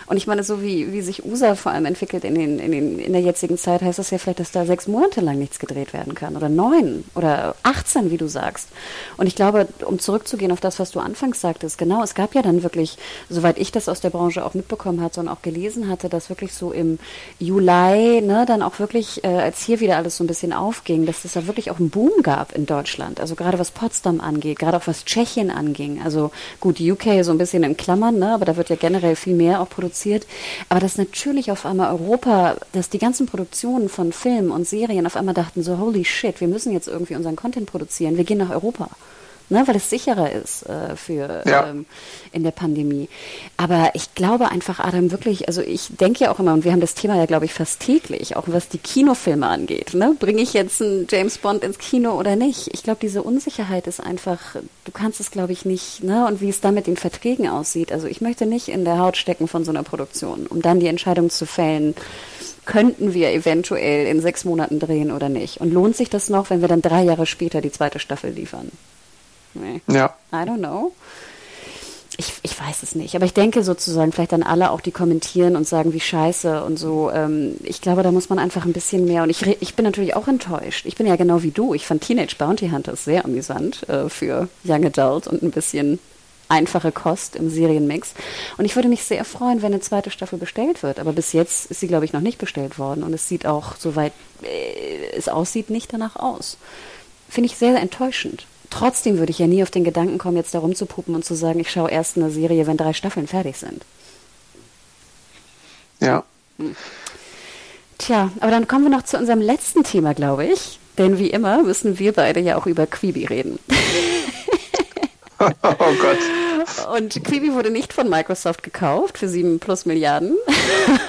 Und 0.06 0.16
ich 0.16 0.26
meine, 0.26 0.42
so 0.42 0.62
wie, 0.62 0.92
wie 0.92 1.02
sich 1.02 1.24
USA 1.24 1.54
vor 1.54 1.72
allem 1.72 1.86
entwickelt 1.86 2.24
in, 2.24 2.34
den, 2.34 2.58
in, 2.58 2.72
den, 2.72 2.98
in 2.98 3.12
der 3.12 3.22
jetzigen 3.22 3.56
Zeit, 3.56 3.82
heißt 3.82 3.98
das 3.98 4.10
ja 4.10 4.18
vielleicht, 4.18 4.40
dass 4.40 4.50
da 4.50 4.66
sechs 4.66 4.88
Monate 4.88 5.20
lang 5.20 5.38
nichts 5.38 5.58
gedreht 5.58 5.92
werden 5.92 6.14
kann 6.14 6.36
oder 6.36 6.48
neun 6.48 7.04
oder 7.14 7.54
18, 7.62 8.10
wie 8.10 8.16
du 8.16 8.26
sagst. 8.26 8.68
Und 9.16 9.26
ich 9.26 9.34
glaube, 9.34 9.68
um 9.86 9.98
zurückzugehen 9.98 10.52
auf 10.52 10.60
das, 10.60 10.78
was 10.78 10.90
du 10.90 11.00
anfangs 11.00 11.40
sagtest, 11.40 11.78
genau, 11.78 12.02
es 12.02 12.14
gab 12.14 12.34
ja 12.34 12.42
dann 12.42 12.62
wirklich, 12.62 12.98
soweit 13.28 13.58
ich 13.58 13.72
das 13.72 13.88
aus 13.88 14.00
der 14.00 14.10
Branche 14.10 14.44
auch 14.44 14.54
mitbekommen 14.54 15.00
hatte 15.00 15.20
und 15.20 15.28
auch 15.28 15.42
gelesen 15.42 15.88
hatte, 15.88 16.08
dass 16.08 16.28
wirklich 16.28 16.52
so 16.52 16.72
im 16.72 16.98
Juli, 17.38 18.20
ne, 18.22 18.44
dann 18.46 18.62
auch 18.62 18.78
wirklich, 18.78 19.24
äh, 19.24 19.28
als 19.28 19.62
hier 19.62 19.80
wieder 19.80 19.96
alles 19.96 20.16
so 20.16 20.24
ein 20.24 20.26
bisschen 20.26 20.52
aufging, 20.52 21.06
dass 21.06 21.24
es 21.24 21.32
da 21.32 21.46
wirklich 21.46 21.70
auch 21.70 21.78
einen 21.78 21.90
Boom 21.90 22.22
gab 22.22 22.52
in 22.52 22.66
Deutschland. 22.66 23.20
Also 23.20 23.34
gerade 23.34 23.58
was 23.58 23.70
Potsdam 23.70 24.20
angeht, 24.20 24.58
gerade 24.58 24.76
auch 24.76 24.86
was 24.86 25.04
Tschechien 25.04 25.50
anging. 25.50 26.02
Also 26.02 26.30
gut, 26.60 26.80
UK 26.80 27.22
so 27.22 27.30
ein 27.32 27.38
bisschen 27.38 27.62
in 27.62 27.76
Klammern, 27.76 28.18
ne, 28.18 28.34
aber 28.34 28.44
da 28.44 28.56
wird 28.56 28.70
ja 28.70 28.76
generell 28.76 29.16
viel 29.16 29.34
mehr 29.34 29.60
auch 29.60 29.68
produziert 29.68 29.91
produziert, 29.92 30.26
aber 30.68 30.80
dass 30.80 30.96
natürlich 30.96 31.50
auf 31.50 31.66
einmal 31.66 31.92
Europa, 31.92 32.56
dass 32.72 32.88
die 32.88 32.98
ganzen 32.98 33.26
Produktionen 33.26 33.88
von 33.88 34.12
Filmen 34.12 34.50
und 34.50 34.66
Serien 34.66 35.06
auf 35.06 35.16
einmal 35.16 35.34
dachten 35.34 35.62
so, 35.62 35.78
holy 35.78 36.04
shit, 36.04 36.40
wir 36.40 36.48
müssen 36.48 36.72
jetzt 36.72 36.88
irgendwie 36.88 37.14
unseren 37.14 37.36
Content 37.36 37.70
produzieren, 37.70 38.16
wir 38.16 38.24
gehen 38.24 38.38
nach 38.38 38.50
Europa 38.50 38.88
ne, 39.52 39.62
weil 39.66 39.76
es 39.76 39.88
sicherer 39.88 40.32
ist 40.32 40.68
äh, 40.68 40.96
für 40.96 41.42
ja. 41.46 41.68
ähm, 41.68 41.86
in 42.32 42.42
der 42.42 42.50
Pandemie. 42.50 43.08
Aber 43.56 43.90
ich 43.94 44.14
glaube 44.14 44.50
einfach, 44.50 44.80
Adam, 44.80 45.12
wirklich, 45.12 45.46
also 45.46 45.60
ich 45.62 45.90
denke 46.00 46.24
ja 46.24 46.32
auch 46.32 46.40
immer, 46.40 46.54
und 46.54 46.64
wir 46.64 46.72
haben 46.72 46.80
das 46.80 46.94
Thema 46.94 47.16
ja, 47.16 47.26
glaube 47.26 47.44
ich, 47.44 47.54
fast 47.54 47.80
täglich, 47.80 48.36
auch 48.36 48.44
was 48.46 48.68
die 48.68 48.78
Kinofilme 48.78 49.46
angeht. 49.46 49.94
Ne? 49.94 50.16
Bringe 50.18 50.42
ich 50.42 50.54
jetzt 50.54 50.82
einen 50.82 51.06
James 51.08 51.38
Bond 51.38 51.62
ins 51.62 51.78
Kino 51.78 52.18
oder 52.18 52.34
nicht? 52.34 52.68
Ich 52.72 52.82
glaube, 52.82 52.98
diese 53.00 53.22
Unsicherheit 53.22 53.86
ist 53.86 54.00
einfach, 54.00 54.56
du 54.84 54.92
kannst 54.92 55.20
es, 55.20 55.30
glaube 55.30 55.52
ich, 55.52 55.64
nicht, 55.64 56.02
ne? 56.02 56.26
Und 56.26 56.40
wie 56.40 56.48
es 56.48 56.60
da 56.60 56.72
mit 56.72 56.86
den 56.86 56.96
Verträgen 56.96 57.48
aussieht. 57.48 57.92
Also 57.92 58.06
ich 58.08 58.20
möchte 58.20 58.46
nicht 58.46 58.68
in 58.68 58.84
der 58.84 58.98
Haut 58.98 59.16
stecken 59.16 59.46
von 59.46 59.64
so 59.64 59.70
einer 59.70 59.82
Produktion, 59.82 60.46
um 60.46 60.62
dann 60.62 60.80
die 60.80 60.86
Entscheidung 60.86 61.30
zu 61.30 61.46
fällen, 61.46 61.94
könnten 62.64 63.12
wir 63.12 63.32
eventuell 63.32 64.06
in 64.06 64.20
sechs 64.20 64.44
Monaten 64.44 64.78
drehen 64.78 65.10
oder 65.10 65.28
nicht? 65.28 65.60
Und 65.60 65.72
lohnt 65.72 65.96
sich 65.96 66.10
das 66.10 66.28
noch, 66.28 66.50
wenn 66.50 66.60
wir 66.60 66.68
dann 66.68 66.82
drei 66.82 67.02
Jahre 67.02 67.26
später 67.26 67.60
die 67.60 67.72
zweite 67.72 67.98
Staffel 67.98 68.30
liefern? 68.30 68.70
Nee. 69.54 69.80
Ja. 69.88 70.14
I 70.32 70.36
don't 70.36 70.58
know. 70.58 70.92
Ich, 72.18 72.34
ich 72.42 72.60
weiß 72.60 72.82
es 72.82 72.94
nicht, 72.94 73.16
aber 73.16 73.24
ich 73.24 73.32
denke 73.32 73.64
sozusagen 73.64 74.12
vielleicht 74.12 74.32
dann 74.32 74.42
alle 74.42 74.70
auch, 74.70 74.82
die 74.82 74.92
kommentieren 74.92 75.56
und 75.56 75.66
sagen, 75.66 75.94
wie 75.94 76.00
scheiße 76.00 76.62
und 76.62 76.78
so. 76.78 77.10
Ähm, 77.10 77.56
ich 77.62 77.80
glaube, 77.80 78.02
da 78.02 78.12
muss 78.12 78.28
man 78.28 78.38
einfach 78.38 78.66
ein 78.66 78.74
bisschen 78.74 79.06
mehr. 79.06 79.22
Und 79.22 79.30
ich, 79.30 79.42
ich 79.62 79.74
bin 79.74 79.84
natürlich 79.84 80.14
auch 80.14 80.28
enttäuscht. 80.28 80.84
Ich 80.86 80.96
bin 80.96 81.06
ja 81.06 81.16
genau 81.16 81.42
wie 81.42 81.50
du. 81.50 81.72
Ich 81.74 81.86
fand 81.86 82.02
Teenage 82.02 82.36
Bounty 82.36 82.68
Hunters 82.68 83.04
sehr 83.04 83.24
amüsant 83.24 83.88
äh, 83.88 84.08
für 84.08 84.48
Young 84.64 84.84
Adult 84.84 85.26
und 85.26 85.42
ein 85.42 85.50
bisschen 85.50 85.98
einfache 86.48 86.92
Kost 86.92 87.34
im 87.34 87.48
Serienmix. 87.48 88.12
Und 88.58 88.66
ich 88.66 88.76
würde 88.76 88.88
mich 88.88 89.04
sehr 89.04 89.24
freuen, 89.24 89.62
wenn 89.62 89.72
eine 89.72 89.80
zweite 89.80 90.10
Staffel 90.10 90.38
bestellt 90.38 90.82
wird. 90.82 91.00
Aber 91.00 91.12
bis 91.12 91.32
jetzt 91.32 91.70
ist 91.70 91.80
sie, 91.80 91.88
glaube 91.88 92.04
ich, 92.04 92.12
noch 92.12 92.20
nicht 92.20 92.38
bestellt 92.38 92.78
worden. 92.78 93.04
Und 93.04 93.14
es 93.14 93.26
sieht 93.26 93.46
auch, 93.46 93.76
soweit 93.76 94.12
äh, 94.42 95.16
es 95.16 95.28
aussieht, 95.28 95.70
nicht 95.70 95.92
danach 95.92 96.16
aus. 96.16 96.58
Finde 97.28 97.46
ich 97.46 97.56
sehr, 97.56 97.72
sehr 97.72 97.80
enttäuschend. 97.80 98.44
Trotzdem 98.72 99.18
würde 99.18 99.30
ich 99.30 99.38
ja 99.38 99.46
nie 99.46 99.62
auf 99.62 99.70
den 99.70 99.84
Gedanken 99.84 100.16
kommen, 100.16 100.38
jetzt 100.38 100.54
da 100.54 100.58
rumzupuppen 100.58 101.14
und 101.14 101.26
zu 101.26 101.34
sagen, 101.34 101.60
ich 101.60 101.70
schaue 101.70 101.90
erst 101.90 102.16
eine 102.16 102.30
Serie, 102.30 102.66
wenn 102.66 102.78
drei 102.78 102.94
Staffeln 102.94 103.26
fertig 103.26 103.58
sind. 103.58 103.84
Ja. 106.00 106.24
Tja, 107.98 108.30
aber 108.40 108.50
dann 108.50 108.66
kommen 108.66 108.84
wir 108.84 108.90
noch 108.90 109.02
zu 109.02 109.18
unserem 109.18 109.42
letzten 109.42 109.84
Thema, 109.84 110.14
glaube 110.14 110.46
ich. 110.46 110.78
Denn 110.96 111.18
wie 111.18 111.28
immer 111.28 111.62
müssen 111.62 111.98
wir 111.98 112.12
beide 112.12 112.40
ja 112.40 112.56
auch 112.56 112.66
über 112.66 112.86
Quibi 112.86 113.26
reden. 113.26 113.58
oh 115.38 115.50
Gott. 115.60 116.18
Und 116.94 117.24
Quibi 117.24 117.54
wurde 117.54 117.70
nicht 117.70 117.92
von 117.92 118.08
Microsoft 118.08 118.62
gekauft 118.62 119.18
für 119.18 119.28
sieben 119.28 119.58
plus 119.58 119.86
Milliarden. 119.86 120.36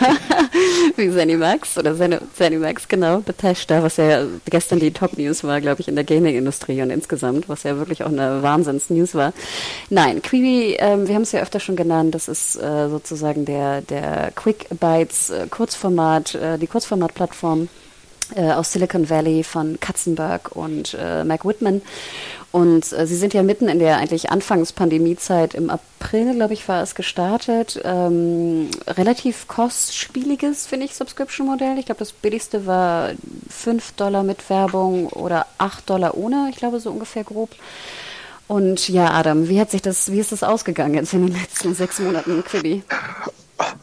Wie 0.95 1.11
Zenimax 1.11 1.77
oder 1.77 1.95
Zenimax, 2.33 2.87
genau, 2.87 3.19
Bethesda, 3.19 3.83
was 3.83 3.97
ja 3.97 4.25
gestern 4.49 4.79
die 4.79 4.91
Top-News 4.91 5.43
war, 5.43 5.61
glaube 5.61 5.81
ich, 5.81 5.87
in 5.87 5.95
der 5.95 6.03
Gaming-Industrie 6.03 6.81
und 6.81 6.89
insgesamt, 6.89 7.49
was 7.49 7.63
ja 7.63 7.77
wirklich 7.77 8.03
auch 8.03 8.09
eine 8.09 8.43
Wahnsinns-News 8.43 9.15
war. 9.15 9.33
Nein, 9.89 10.21
Quibi, 10.21 10.75
ähm, 10.79 11.07
wir 11.07 11.15
haben 11.15 11.23
es 11.23 11.31
ja 11.31 11.41
öfter 11.41 11.59
schon 11.59 11.75
genannt, 11.75 12.15
das 12.15 12.27
ist 12.27 12.55
äh, 12.55 12.89
sozusagen 12.89 13.45
der, 13.45 13.81
der 13.81 14.31
Quick 14.35 14.67
Bytes 14.79 15.29
äh, 15.29 15.47
Kurzformat, 15.49 16.35
äh, 16.35 16.57
die 16.57 16.67
Kurzformat-Plattform 16.67 17.69
äh, 18.35 18.51
aus 18.51 18.71
Silicon 18.71 19.09
Valley 19.09 19.43
von 19.43 19.79
Katzenberg 19.79 20.55
und 20.55 20.95
äh, 20.99 21.23
Mac 21.23 21.45
Whitman. 21.45 21.81
Und 22.53 22.93
äh, 22.93 23.07
Sie 23.07 23.15
sind 23.15 23.33
ja 23.33 23.41
mitten 23.41 23.67
in 23.67 23.79
der 23.79 23.97
eigentlich 23.97 24.29
Anfangspandemiezeit 24.29 25.55
im 25.55 25.71
April, 25.71 26.35
glaube 26.35 26.53
ich, 26.53 26.67
war 26.67 26.83
es 26.83 26.93
gestartet. 26.93 27.81
Ähm, 27.83 28.69
relativ 28.85 29.47
kostspieliges, 29.47 30.67
finde 30.67 30.85
ich, 30.85 30.93
Subscription-Modell. 30.93 31.79
Ich 31.79 31.87
glaube, 31.87 31.97
das 31.97 32.11
billigste 32.11 32.67
war 32.67 33.09
5 33.49 33.93
Dollar 33.93 34.21
mit 34.21 34.51
Werbung 34.51 35.07
oder 35.07 35.47
8 35.57 35.89
Dollar 35.89 36.15
ohne, 36.15 36.49
ich 36.51 36.57
glaube, 36.57 36.79
so 36.79 36.91
ungefähr 36.91 37.23
grob. 37.23 37.49
Und 38.47 38.87
ja, 38.87 39.11
Adam, 39.11 39.49
wie 39.49 39.59
hat 39.59 39.71
sich 39.71 39.81
das, 39.81 40.11
wie 40.11 40.19
ist 40.19 40.31
das 40.31 40.43
ausgegangen 40.43 40.93
jetzt 40.93 41.11
in 41.15 41.25
den 41.25 41.35
letzten 41.35 41.73
sechs 41.73 41.97
Monaten, 41.97 42.43
Quibi? 42.43 42.83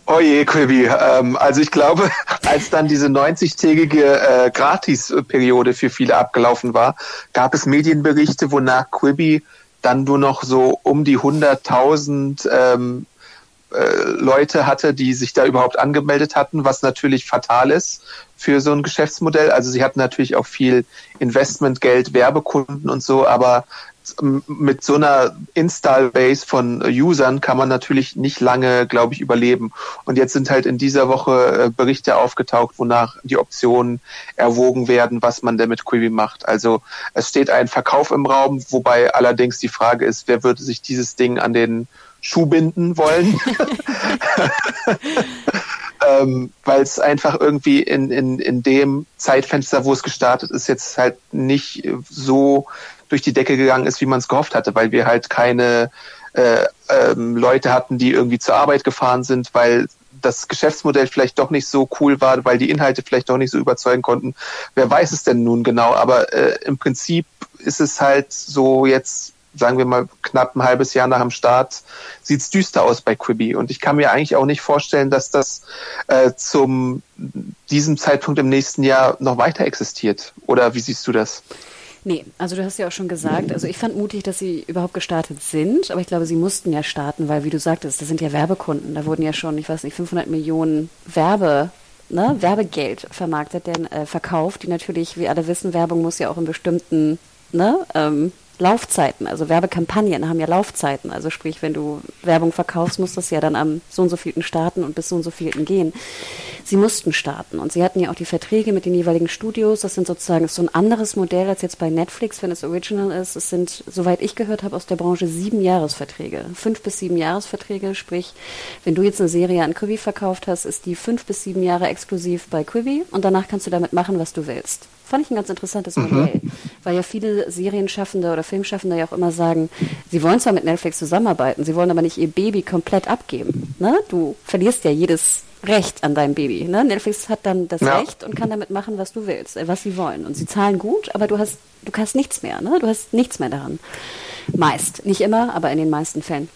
Oje, 0.06 0.44
Quibi. 0.44 0.84
Ähm, 0.86 1.36
also 1.36 1.60
ich 1.60 1.70
glaube, 1.70 2.10
als 2.46 2.70
dann 2.70 2.88
diese 2.88 3.06
90-tägige 3.06 4.46
äh, 4.46 4.50
Gratisperiode 4.50 5.74
für 5.74 5.90
viele 5.90 6.16
abgelaufen 6.16 6.74
war, 6.74 6.96
gab 7.32 7.54
es 7.54 7.66
Medienberichte, 7.66 8.50
wonach 8.50 8.90
Quibi 8.90 9.42
dann 9.82 10.04
nur 10.04 10.18
noch 10.18 10.42
so 10.42 10.78
um 10.82 11.04
die 11.04 11.18
100.000 11.18 12.48
ähm, 12.50 13.06
äh, 13.06 13.19
Leute 13.70 14.66
hatte, 14.66 14.94
die 14.94 15.14
sich 15.14 15.32
da 15.32 15.46
überhaupt 15.46 15.78
angemeldet 15.78 16.36
hatten, 16.36 16.64
was 16.64 16.82
natürlich 16.82 17.26
fatal 17.26 17.70
ist 17.70 18.02
für 18.36 18.60
so 18.60 18.72
ein 18.72 18.82
Geschäftsmodell. 18.82 19.50
Also 19.50 19.70
sie 19.70 19.84
hatten 19.84 19.98
natürlich 19.98 20.34
auch 20.34 20.46
viel 20.46 20.84
Investmentgeld, 21.18 22.14
Werbekunden 22.14 22.90
und 22.90 23.02
so, 23.02 23.26
aber 23.26 23.64
mit 24.48 24.82
so 24.82 24.94
einer 24.94 25.36
Install-Base 25.54 26.46
von 26.46 26.82
Usern 26.82 27.40
kann 27.40 27.56
man 27.56 27.68
natürlich 27.68 28.16
nicht 28.16 28.40
lange, 28.40 28.86
glaube 28.86 29.14
ich, 29.14 29.20
überleben. 29.20 29.72
Und 30.04 30.16
jetzt 30.16 30.32
sind 30.32 30.50
halt 30.50 30.66
in 30.66 30.78
dieser 30.78 31.08
Woche 31.08 31.66
äh, 31.66 31.70
Berichte 31.70 32.16
aufgetaucht, 32.16 32.74
wonach 32.78 33.18
die 33.22 33.36
Optionen 33.36 34.00
erwogen 34.36 34.88
werden, 34.88 35.22
was 35.22 35.42
man 35.42 35.58
denn 35.58 35.68
mit 35.68 35.84
Quibi 35.84 36.10
macht. 36.10 36.48
Also 36.48 36.82
es 37.14 37.28
steht 37.28 37.50
ein 37.50 37.68
Verkauf 37.68 38.10
im 38.10 38.26
Raum, 38.26 38.64
wobei 38.70 39.14
allerdings 39.14 39.58
die 39.58 39.68
Frage 39.68 40.06
ist, 40.06 40.28
wer 40.28 40.42
würde 40.42 40.62
sich 40.62 40.82
dieses 40.82 41.14
Ding 41.14 41.38
an 41.38 41.52
den 41.52 41.86
Schuh 42.20 42.46
binden 42.46 42.96
wollen? 42.96 43.38
ähm, 46.06 46.52
weil 46.64 46.82
es 46.82 46.98
einfach 46.98 47.38
irgendwie 47.40 47.82
in, 47.82 48.10
in, 48.10 48.38
in 48.38 48.62
dem 48.62 49.06
Zeitfenster, 49.16 49.84
wo 49.84 49.92
es 49.92 50.02
gestartet 50.02 50.50
ist, 50.50 50.66
jetzt 50.68 50.98
halt 50.98 51.16
nicht 51.32 51.88
so 52.08 52.66
durch 53.08 53.22
die 53.22 53.32
Decke 53.32 53.56
gegangen 53.56 53.86
ist, 53.86 54.00
wie 54.00 54.06
man 54.06 54.18
es 54.18 54.28
gehofft 54.28 54.54
hatte, 54.54 54.74
weil 54.74 54.92
wir 54.92 55.06
halt 55.06 55.30
keine 55.30 55.90
äh, 56.32 56.64
ähm, 56.88 57.36
Leute 57.36 57.72
hatten, 57.72 57.98
die 57.98 58.12
irgendwie 58.12 58.38
zur 58.38 58.54
Arbeit 58.54 58.84
gefahren 58.84 59.24
sind, 59.24 59.50
weil 59.52 59.88
das 60.20 60.48
Geschäftsmodell 60.48 61.06
vielleicht 61.06 61.38
doch 61.38 61.50
nicht 61.50 61.66
so 61.66 61.88
cool 61.98 62.20
war, 62.20 62.44
weil 62.44 62.58
die 62.58 62.70
Inhalte 62.70 63.02
vielleicht 63.02 63.28
doch 63.28 63.36
nicht 63.36 63.50
so 63.50 63.58
überzeugen 63.58 64.02
konnten. 64.02 64.34
Wer 64.74 64.90
weiß 64.90 65.12
es 65.12 65.24
denn 65.24 65.44
nun 65.44 65.64
genau? 65.64 65.94
Aber 65.94 66.32
äh, 66.32 66.58
im 66.64 66.78
Prinzip 66.78 67.26
ist 67.58 67.80
es 67.80 68.00
halt 68.00 68.32
so 68.32 68.86
jetzt, 68.86 69.32
sagen 69.54 69.78
wir 69.78 69.84
mal, 69.84 70.08
knapp 70.22 70.56
ein 70.56 70.62
halbes 70.62 70.94
Jahr 70.94 71.06
nach 71.06 71.20
dem 71.20 71.30
Start, 71.30 71.82
sieht 72.22 72.40
es 72.40 72.50
düster 72.50 72.82
aus 72.82 73.00
bei 73.00 73.14
Quibi. 73.14 73.54
Und 73.54 73.70
ich 73.70 73.80
kann 73.80 73.96
mir 73.96 74.12
eigentlich 74.12 74.36
auch 74.36 74.46
nicht 74.46 74.60
vorstellen, 74.60 75.10
dass 75.10 75.30
das 75.30 75.62
äh, 76.06 76.32
zum 76.36 77.02
diesem 77.70 77.96
Zeitpunkt 77.98 78.38
im 78.38 78.48
nächsten 78.48 78.82
Jahr 78.82 79.16
noch 79.20 79.38
weiter 79.38 79.64
existiert. 79.64 80.32
Oder 80.46 80.74
wie 80.74 80.80
siehst 80.80 81.06
du 81.06 81.12
das? 81.12 81.42
Nee, 82.02 82.24
also 82.38 82.56
du 82.56 82.64
hast 82.64 82.78
ja 82.78 82.86
auch 82.86 82.92
schon 82.92 83.08
gesagt, 83.08 83.52
also 83.52 83.66
ich 83.66 83.76
fand 83.76 83.94
mutig, 83.94 84.22
dass 84.22 84.38
sie 84.38 84.64
überhaupt 84.66 84.94
gestartet 84.94 85.42
sind, 85.42 85.90
aber 85.90 86.00
ich 86.00 86.06
glaube, 86.06 86.24
sie 86.24 86.36
mussten 86.36 86.72
ja 86.72 86.82
starten, 86.82 87.28
weil, 87.28 87.44
wie 87.44 87.50
du 87.50 87.58
sagtest, 87.58 88.00
das 88.00 88.08
sind 88.08 88.22
ja 88.22 88.32
Werbekunden. 88.32 88.94
Da 88.94 89.04
wurden 89.04 89.22
ja 89.22 89.34
schon, 89.34 89.58
ich 89.58 89.68
weiß 89.68 89.84
nicht, 89.84 89.94
500 89.94 90.26
Millionen 90.26 90.88
Werbe, 91.04 91.70
ne, 92.08 92.36
Werbegeld 92.40 93.06
vermarktet, 93.10 93.66
denn 93.66 93.86
äh, 93.86 94.06
verkauft, 94.06 94.62
die 94.62 94.68
natürlich, 94.68 95.18
wie 95.18 95.28
alle 95.28 95.46
wissen, 95.46 95.74
Werbung 95.74 96.00
muss 96.00 96.18
ja 96.18 96.30
auch 96.30 96.38
in 96.38 96.46
bestimmten 96.46 97.18
ne, 97.52 97.78
ähm, 97.94 98.32
Laufzeiten, 98.60 99.26
also 99.26 99.48
Werbekampagnen 99.48 100.28
haben 100.28 100.38
ja 100.38 100.46
Laufzeiten. 100.46 101.10
Also 101.10 101.30
sprich, 101.30 101.62
wenn 101.62 101.72
du 101.72 102.00
Werbung 102.22 102.52
verkaufst, 102.52 102.98
muss 102.98 103.14
das 103.14 103.30
ja 103.30 103.40
dann 103.40 103.56
am 103.56 103.80
so 103.88 104.02
und 104.02 104.10
so 104.10 104.16
vielten 104.16 104.42
starten 104.42 104.84
und 104.84 104.94
bis 104.94 105.08
so 105.08 105.16
und 105.16 105.22
so 105.22 105.30
vielten 105.30 105.64
gehen. 105.64 105.92
Sie 106.70 106.76
mussten 106.76 107.12
starten 107.12 107.58
und 107.58 107.72
sie 107.72 107.82
hatten 107.82 107.98
ja 107.98 108.12
auch 108.12 108.14
die 108.14 108.24
Verträge 108.24 108.72
mit 108.72 108.84
den 108.84 108.94
jeweiligen 108.94 109.26
Studios. 109.26 109.80
Das 109.80 109.96
sind 109.96 110.06
sozusagen 110.06 110.46
so 110.46 110.62
ein 110.62 110.72
anderes 110.72 111.16
Modell 111.16 111.48
als 111.48 111.62
jetzt 111.62 111.80
bei 111.80 111.90
Netflix, 111.90 112.44
wenn 112.44 112.52
es 112.52 112.62
Original 112.62 113.10
ist. 113.10 113.34
Es 113.34 113.50
sind, 113.50 113.82
soweit 113.90 114.22
ich 114.22 114.36
gehört 114.36 114.62
habe, 114.62 114.76
aus 114.76 114.86
der 114.86 114.94
Branche 114.94 115.26
sieben 115.26 115.62
Jahresverträge. 115.62 116.44
Fünf 116.54 116.82
bis 116.82 117.00
sieben 117.00 117.16
Jahresverträge, 117.16 117.96
sprich, 117.96 118.34
wenn 118.84 118.94
du 118.94 119.02
jetzt 119.02 119.20
eine 119.20 119.28
Serie 119.28 119.64
an 119.64 119.74
Quibi 119.74 119.96
verkauft 119.96 120.46
hast, 120.46 120.64
ist 120.64 120.86
die 120.86 120.94
fünf 120.94 121.24
bis 121.24 121.42
sieben 121.42 121.64
Jahre 121.64 121.88
exklusiv 121.88 122.46
bei 122.50 122.62
Quibi 122.62 123.02
und 123.10 123.24
danach 123.24 123.48
kannst 123.48 123.66
du 123.66 123.72
damit 123.72 123.92
machen, 123.92 124.20
was 124.20 124.32
du 124.32 124.46
willst. 124.46 124.86
Fand 125.04 125.24
ich 125.24 125.32
ein 125.32 125.34
ganz 125.34 125.50
interessantes 125.50 125.96
mhm. 125.96 126.04
Modell, 126.04 126.40
weil 126.84 126.94
ja 126.94 127.02
viele 127.02 127.50
Serienschaffende 127.50 128.32
oder 128.32 128.44
Filmschaffende 128.44 128.96
ja 128.96 129.06
auch 129.06 129.12
immer 129.12 129.32
sagen, 129.32 129.70
sie 130.08 130.22
wollen 130.22 130.38
zwar 130.38 130.52
mit 130.52 130.62
Netflix 130.62 131.00
zusammenarbeiten, 131.00 131.64
sie 131.64 131.74
wollen 131.74 131.90
aber 131.90 132.02
nicht 132.02 132.16
ihr 132.16 132.28
Baby 132.28 132.62
komplett 132.62 133.08
abgeben. 133.08 133.74
Ne? 133.80 133.98
Du 134.08 134.36
verlierst 134.44 134.84
ja 134.84 134.92
jedes 134.92 135.42
Recht 135.64 136.02
an 136.04 136.14
deinem 136.14 136.34
Baby. 136.34 136.64
Ne? 136.64 136.84
Netflix 136.84 137.28
hat 137.28 137.40
dann 137.42 137.68
das 137.68 137.80
ja. 137.80 137.98
Recht 137.98 138.24
und 138.24 138.34
kann 138.34 138.50
damit 138.50 138.70
machen, 138.70 138.98
was 138.98 139.12
du 139.12 139.26
willst, 139.26 139.56
äh, 139.56 139.68
was 139.68 139.82
sie 139.82 139.96
wollen. 139.96 140.26
Und 140.26 140.36
sie 140.36 140.46
zahlen 140.46 140.78
gut, 140.78 141.14
aber 141.14 141.26
du 141.26 141.38
hast, 141.38 141.58
du 141.82 141.92
hast 141.96 142.14
nichts 142.14 142.42
mehr. 142.42 142.60
Ne? 142.60 142.78
Du 142.80 142.86
hast 142.86 143.12
nichts 143.12 143.38
mehr 143.38 143.50
daran. 143.50 143.78
Meist. 144.54 145.04
Nicht 145.04 145.20
immer, 145.20 145.54
aber 145.54 145.70
in 145.70 145.78
den 145.78 145.90
meisten 145.90 146.22
Fällen. 146.22 146.48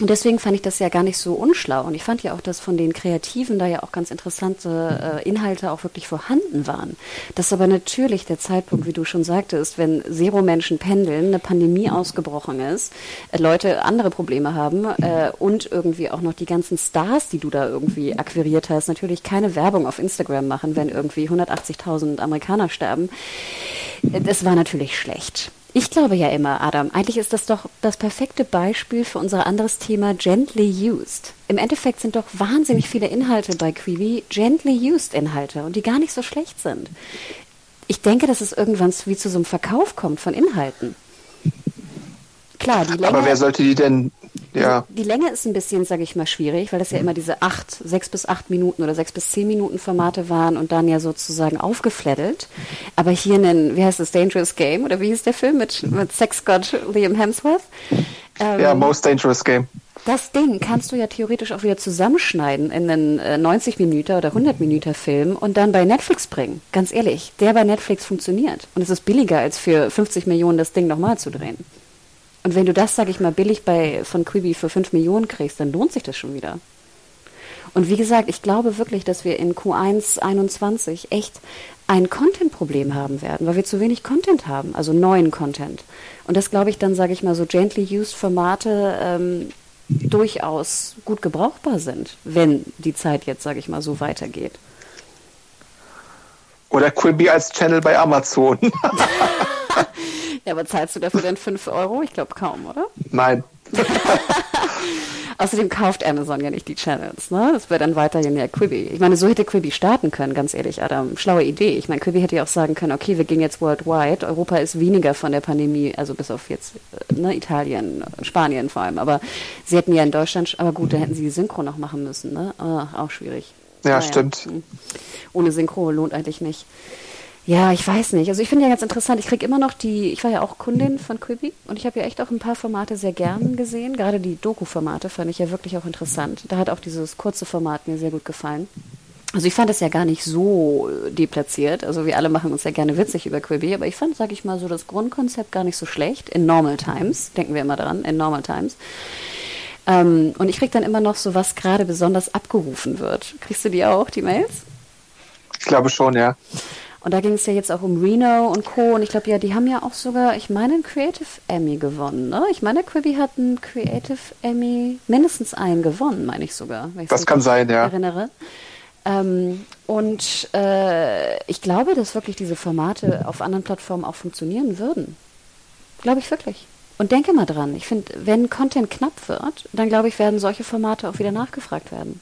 Und 0.00 0.08
deswegen 0.08 0.38
fand 0.38 0.54
ich 0.54 0.62
das 0.62 0.78
ja 0.78 0.88
gar 0.88 1.02
nicht 1.02 1.18
so 1.18 1.34
unschlau. 1.34 1.84
Und 1.84 1.94
ich 1.94 2.02
fand 2.02 2.22
ja 2.22 2.32
auch, 2.32 2.40
dass 2.40 2.58
von 2.58 2.76
den 2.78 2.94
Kreativen 2.94 3.58
da 3.58 3.66
ja 3.66 3.82
auch 3.82 3.92
ganz 3.92 4.10
interessante 4.10 5.20
äh, 5.24 5.28
Inhalte 5.28 5.70
auch 5.70 5.84
wirklich 5.84 6.08
vorhanden 6.08 6.66
waren. 6.66 6.96
Das 7.34 7.52
aber 7.52 7.66
natürlich 7.66 8.24
der 8.24 8.38
Zeitpunkt, 8.38 8.86
wie 8.86 8.94
du 8.94 9.04
schon 9.04 9.24
sagtest, 9.24 9.76
wenn 9.76 10.02
Zero-Menschen 10.10 10.78
pendeln, 10.78 11.26
eine 11.26 11.38
Pandemie 11.38 11.90
ausgebrochen 11.90 12.60
ist, 12.60 12.94
äh, 13.32 13.38
Leute 13.38 13.84
andere 13.84 14.10
Probleme 14.10 14.54
haben 14.54 14.86
äh, 14.86 15.32
und 15.38 15.70
irgendwie 15.70 16.10
auch 16.10 16.22
noch 16.22 16.34
die 16.34 16.46
ganzen 16.46 16.78
Stars, 16.78 17.28
die 17.28 17.38
du 17.38 17.50
da 17.50 17.68
irgendwie 17.68 18.18
akquiriert 18.18 18.70
hast, 18.70 18.88
natürlich 18.88 19.22
keine 19.22 19.54
Werbung 19.54 19.86
auf 19.86 19.98
Instagram 19.98 20.48
machen, 20.48 20.76
wenn 20.76 20.88
irgendwie 20.88 21.28
180.000 21.28 22.20
Amerikaner 22.20 22.70
sterben. 22.70 23.10
Äh, 24.12 24.22
das 24.22 24.46
war 24.46 24.54
natürlich 24.54 24.98
schlecht. 24.98 25.52
Ich 25.72 25.90
glaube 25.90 26.16
ja 26.16 26.28
immer, 26.30 26.60
Adam, 26.60 26.90
eigentlich 26.92 27.18
ist 27.18 27.32
das 27.32 27.46
doch 27.46 27.68
das 27.80 27.96
perfekte 27.96 28.44
Beispiel 28.44 29.04
für 29.04 29.18
unser 29.18 29.46
anderes 29.46 29.78
Thema 29.78 30.14
gently 30.14 30.90
used. 30.90 31.32
Im 31.46 31.58
Endeffekt 31.58 32.00
sind 32.00 32.16
doch 32.16 32.24
wahnsinnig 32.32 32.88
viele 32.88 33.06
Inhalte 33.06 33.56
bei 33.56 33.70
Quibi 33.70 34.24
gently 34.28 34.92
used 34.92 35.14
Inhalte 35.14 35.62
und 35.62 35.76
die 35.76 35.82
gar 35.82 36.00
nicht 36.00 36.12
so 36.12 36.22
schlecht 36.22 36.60
sind. 36.60 36.90
Ich 37.86 38.00
denke, 38.00 38.26
dass 38.26 38.40
es 38.40 38.52
irgendwann 38.52 38.92
wie 39.06 39.16
zu 39.16 39.28
so 39.28 39.38
einem 39.38 39.44
Verkauf 39.44 39.94
kommt 39.94 40.20
von 40.20 40.34
Inhalten. 40.34 40.96
Klar, 42.58 42.84
die 42.84 42.92
Länge, 42.92 43.08
Aber 43.08 43.24
wer 43.24 43.36
sollte 43.36 43.62
die 43.62 43.74
denn 43.74 44.12
ja. 44.52 44.84
Die 44.88 45.02
Länge 45.02 45.30
ist 45.30 45.46
ein 45.46 45.52
bisschen, 45.52 45.84
sage 45.84 46.02
ich 46.02 46.16
mal, 46.16 46.26
schwierig, 46.26 46.72
weil 46.72 46.78
das 46.78 46.90
ja 46.90 46.98
immer 46.98 47.14
diese 47.14 47.42
acht, 47.42 47.70
sechs 47.70 48.08
bis 48.08 48.26
acht 48.26 48.50
Minuten 48.50 48.82
oder 48.82 48.94
sechs 48.94 49.12
bis 49.12 49.30
zehn 49.30 49.46
Minuten 49.46 49.78
Formate 49.78 50.28
waren 50.28 50.56
und 50.56 50.72
dann 50.72 50.88
ja 50.88 51.00
sozusagen 51.00 51.56
aufgefleddelt. 51.56 52.48
Aber 52.96 53.10
hier 53.10 53.34
einen, 53.34 53.76
wie 53.76 53.84
heißt 53.84 54.00
das, 54.00 54.10
Dangerous 54.10 54.56
Game 54.56 54.84
oder 54.84 55.00
wie 55.00 55.08
hieß 55.08 55.22
der 55.22 55.34
Film 55.34 55.58
mit, 55.58 55.90
mit 55.90 56.12
Sexgott 56.12 56.76
Liam 56.92 57.14
Hemsworth? 57.14 57.62
Ähm, 58.38 58.60
ja, 58.60 58.74
Most 58.74 59.04
Dangerous 59.06 59.44
Game. 59.44 59.68
Das 60.06 60.32
Ding 60.32 60.60
kannst 60.60 60.92
du 60.92 60.96
ja 60.96 61.06
theoretisch 61.06 61.52
auch 61.52 61.62
wieder 61.62 61.76
zusammenschneiden 61.76 62.70
in 62.70 62.90
einen 62.90 63.18
äh, 63.18 63.36
90 63.36 63.78
Minuten 63.78 64.12
oder 64.12 64.28
100 64.28 64.58
Minuten 64.58 64.94
Film 64.94 65.36
und 65.36 65.58
dann 65.58 65.72
bei 65.72 65.84
Netflix 65.84 66.26
bringen. 66.26 66.62
Ganz 66.72 66.92
ehrlich, 66.92 67.32
der 67.38 67.52
bei 67.52 67.64
Netflix 67.64 68.06
funktioniert. 68.06 68.66
Und 68.74 68.82
es 68.82 68.88
ist 68.88 69.04
billiger, 69.04 69.38
als 69.38 69.58
für 69.58 69.90
50 69.90 70.26
Millionen 70.26 70.56
das 70.56 70.72
Ding 70.72 70.86
nochmal 70.86 71.18
zu 71.18 71.30
drehen. 71.30 71.58
Und 72.42 72.54
wenn 72.54 72.66
du 72.66 72.72
das, 72.72 72.96
sag 72.96 73.08
ich 73.08 73.20
mal, 73.20 73.32
billig 73.32 73.64
bei, 73.64 74.02
von 74.04 74.24
Quibi 74.24 74.54
für 74.54 74.68
5 74.68 74.92
Millionen 74.92 75.28
kriegst, 75.28 75.60
dann 75.60 75.72
lohnt 75.72 75.92
sich 75.92 76.02
das 76.02 76.16
schon 76.16 76.34
wieder. 76.34 76.58
Und 77.74 77.88
wie 77.88 77.96
gesagt, 77.96 78.28
ich 78.28 78.42
glaube 78.42 78.78
wirklich, 78.78 79.04
dass 79.04 79.24
wir 79.24 79.38
in 79.38 79.54
Q1 79.54 80.18
21 80.18 81.12
echt 81.12 81.40
ein 81.86 82.08
Content-Problem 82.08 82.94
haben 82.94 83.20
werden, 83.22 83.46
weil 83.46 83.56
wir 83.56 83.64
zu 83.64 83.80
wenig 83.80 84.02
Content 84.02 84.46
haben, 84.46 84.74
also 84.74 84.92
neuen 84.92 85.30
Content. 85.30 85.84
Und 86.24 86.36
das 86.36 86.50
glaube 86.50 86.70
ich 86.70 86.78
dann, 86.78 86.94
sage 86.94 87.12
ich 87.12 87.22
mal, 87.22 87.34
so 87.34 87.46
gently 87.46 87.86
used 87.98 88.14
Formate 88.14 88.96
ähm, 89.00 89.50
durchaus 89.88 90.94
gut 91.04 91.20
gebrauchbar 91.20 91.78
sind, 91.78 92.16
wenn 92.24 92.64
die 92.78 92.94
Zeit 92.94 93.26
jetzt, 93.26 93.42
sage 93.42 93.58
ich 93.58 93.68
mal, 93.68 93.82
so 93.82 94.00
weitergeht. 94.00 94.52
Oder 96.70 96.92
Quibi 96.92 97.28
als 97.28 97.50
Channel 97.50 97.80
bei 97.80 97.98
Amazon. 97.98 98.58
Ja, 100.50 100.56
aber 100.56 100.66
zahlst 100.66 100.96
du 100.96 101.00
dafür 101.00 101.22
denn 101.22 101.36
5 101.36 101.68
Euro? 101.68 102.02
Ich 102.02 102.12
glaube 102.12 102.34
kaum, 102.34 102.66
oder? 102.66 102.88
Nein. 103.12 103.44
Außerdem 105.38 105.68
kauft 105.68 106.04
Amazon 106.04 106.40
ja 106.40 106.50
nicht 106.50 106.66
die 106.66 106.74
Channels, 106.74 107.30
ne? 107.30 107.50
Das 107.54 107.70
wäre 107.70 107.78
dann 107.78 107.94
weiterhin 107.94 108.36
ja 108.36 108.48
Quibi. 108.48 108.90
Ich 108.92 108.98
meine, 108.98 109.16
so 109.16 109.28
hätte 109.28 109.44
Quibi 109.44 109.70
starten 109.70 110.10
können, 110.10 110.34
ganz 110.34 110.52
ehrlich, 110.52 110.82
Adam. 110.82 111.16
Schlaue 111.16 111.44
Idee. 111.44 111.78
Ich 111.78 111.88
meine, 111.88 112.00
Quibi 112.00 112.20
hätte 112.20 112.34
ja 112.34 112.42
auch 112.42 112.48
sagen 112.48 112.74
können, 112.74 112.90
okay, 112.90 113.16
wir 113.16 113.24
gehen 113.24 113.38
jetzt 113.38 113.60
worldwide. 113.60 114.26
Europa 114.26 114.56
ist 114.56 114.80
weniger 114.80 115.14
von 115.14 115.30
der 115.30 115.40
Pandemie, 115.40 115.94
also 115.96 116.14
bis 116.14 116.32
auf 116.32 116.50
jetzt 116.50 116.72
äh, 117.10 117.14
ne, 117.14 117.36
Italien, 117.36 118.02
Spanien 118.22 118.70
vor 118.70 118.82
allem. 118.82 118.98
Aber 118.98 119.20
sie 119.64 119.76
hätten 119.76 119.94
ja 119.94 120.02
in 120.02 120.10
Deutschland, 120.10 120.56
aber 120.58 120.72
gut, 120.72 120.92
da 120.92 120.96
hätten 120.96 121.14
sie 121.14 121.22
die 121.22 121.30
Synchro 121.30 121.62
noch 121.62 121.76
machen 121.76 122.02
müssen, 122.02 122.32
ne? 122.32 122.54
Oh, 122.58 122.98
auch 122.98 123.12
schwierig. 123.12 123.54
Ja, 123.84 123.90
naja. 123.90 124.02
stimmt. 124.02 124.34
Hm. 124.46 124.64
Ohne 125.32 125.52
Synchro 125.52 125.92
lohnt 125.92 126.12
eigentlich 126.12 126.40
nicht. 126.40 126.66
Ja, 127.50 127.72
ich 127.72 127.84
weiß 127.84 128.12
nicht. 128.12 128.28
Also 128.28 128.42
ich 128.42 128.48
finde 128.48 128.62
ja 128.62 128.70
ganz 128.70 128.82
interessant, 128.82 129.18
ich 129.18 129.26
kriege 129.26 129.44
immer 129.44 129.58
noch 129.58 129.72
die, 129.72 130.12
ich 130.12 130.22
war 130.22 130.30
ja 130.30 130.40
auch 130.40 130.56
Kundin 130.56 131.00
von 131.00 131.18
Quibi 131.18 131.52
und 131.66 131.80
ich 131.80 131.84
habe 131.84 131.98
ja 131.98 132.06
echt 132.06 132.20
auch 132.20 132.30
ein 132.30 132.38
paar 132.38 132.54
Formate 132.54 132.96
sehr 132.96 133.12
gern 133.12 133.56
gesehen. 133.56 133.96
Gerade 133.96 134.20
die 134.20 134.40
Doku-Formate 134.40 135.08
fand 135.08 135.30
ich 135.30 135.40
ja 135.40 135.50
wirklich 135.50 135.76
auch 135.76 135.84
interessant. 135.84 136.44
Da 136.46 136.58
hat 136.58 136.70
auch 136.70 136.78
dieses 136.78 137.16
kurze 137.16 137.46
Format 137.46 137.88
mir 137.88 137.98
sehr 137.98 138.12
gut 138.12 138.24
gefallen. 138.24 138.68
Also 139.32 139.48
ich 139.48 139.54
fand 139.54 139.68
es 139.68 139.80
ja 139.80 139.88
gar 139.88 140.04
nicht 140.04 140.22
so 140.22 140.90
deplatziert. 141.08 141.82
Also 141.82 142.06
wir 142.06 142.16
alle 142.16 142.28
machen 142.28 142.52
uns 142.52 142.62
ja 142.62 142.70
gerne 142.70 142.96
witzig 142.96 143.26
über 143.26 143.40
Quibi, 143.40 143.74
aber 143.74 143.88
ich 143.88 143.96
fand, 143.96 144.16
sag 144.16 144.30
ich 144.30 144.44
mal, 144.44 144.60
so 144.60 144.68
das 144.68 144.86
Grundkonzept 144.86 145.50
gar 145.50 145.64
nicht 145.64 145.76
so 145.76 145.86
schlecht. 145.86 146.28
In 146.28 146.46
Normal 146.46 146.76
Times, 146.76 147.32
denken 147.32 147.54
wir 147.54 147.62
immer 147.62 147.74
dran, 147.74 148.04
in 148.04 148.16
Normal 148.16 148.42
Times. 148.42 148.76
Ähm, 149.88 150.34
und 150.38 150.48
ich 150.48 150.58
kriege 150.58 150.70
dann 150.70 150.84
immer 150.84 151.00
noch 151.00 151.16
so, 151.16 151.34
was 151.34 151.56
gerade 151.56 151.84
besonders 151.84 152.32
abgerufen 152.32 153.00
wird. 153.00 153.34
Kriegst 153.40 153.64
du 153.64 153.70
die 153.70 153.84
auch, 153.84 154.08
die 154.08 154.22
Mails? 154.22 154.52
Ich 155.58 155.66
glaube 155.66 155.90
schon, 155.90 156.14
ja. 156.14 156.36
Und 157.02 157.14
da 157.14 157.20
ging 157.20 157.32
es 157.32 157.46
ja 157.46 157.52
jetzt 157.52 157.72
auch 157.72 157.80
um 157.82 158.02
Reno 158.02 158.48
und 158.48 158.64
Co. 158.64 158.94
Und 158.94 159.02
ich 159.02 159.08
glaube, 159.08 159.30
ja, 159.30 159.38
die 159.38 159.54
haben 159.54 159.66
ja 159.66 159.82
auch 159.82 159.94
sogar, 159.94 160.36
ich 160.36 160.50
meine, 160.50 160.74
einen 160.74 160.82
Creative 160.82 161.26
Emmy 161.48 161.76
gewonnen. 161.76 162.28
Ne? 162.28 162.44
Ich 162.50 162.60
meine, 162.60 162.82
Quibi 162.82 163.14
hat 163.14 163.30
einen 163.38 163.60
Creative 163.60 164.18
Emmy, 164.42 164.98
mindestens 165.08 165.54
einen 165.54 165.82
gewonnen, 165.82 166.26
meine 166.26 166.44
ich 166.44 166.54
sogar. 166.54 166.90
das 167.08 167.24
kann 167.24 167.40
sein, 167.40 167.70
ja. 167.70 167.84
Erinnere. 167.84 168.28
Ähm, 169.06 169.64
und 169.86 170.50
äh, 170.54 171.42
ich 171.44 171.62
glaube, 171.62 171.94
dass 171.94 172.14
wirklich 172.14 172.36
diese 172.36 172.54
Formate 172.54 173.26
auf 173.26 173.40
anderen 173.40 173.64
Plattformen 173.64 174.04
auch 174.04 174.14
funktionieren 174.14 174.78
würden. 174.78 175.16
Glaube 176.02 176.20
ich 176.20 176.30
wirklich. 176.30 176.66
Und 176.98 177.12
denke 177.12 177.32
mal 177.32 177.46
dran, 177.46 177.74
ich 177.74 177.86
finde, 177.86 178.12
wenn 178.24 178.50
Content 178.50 178.90
knapp 178.90 179.26
wird, 179.26 179.68
dann 179.72 179.88
glaube 179.88 180.08
ich, 180.08 180.18
werden 180.18 180.38
solche 180.38 180.64
Formate 180.64 181.08
auch 181.08 181.18
wieder 181.18 181.32
nachgefragt 181.32 181.92
werden. 181.92 182.20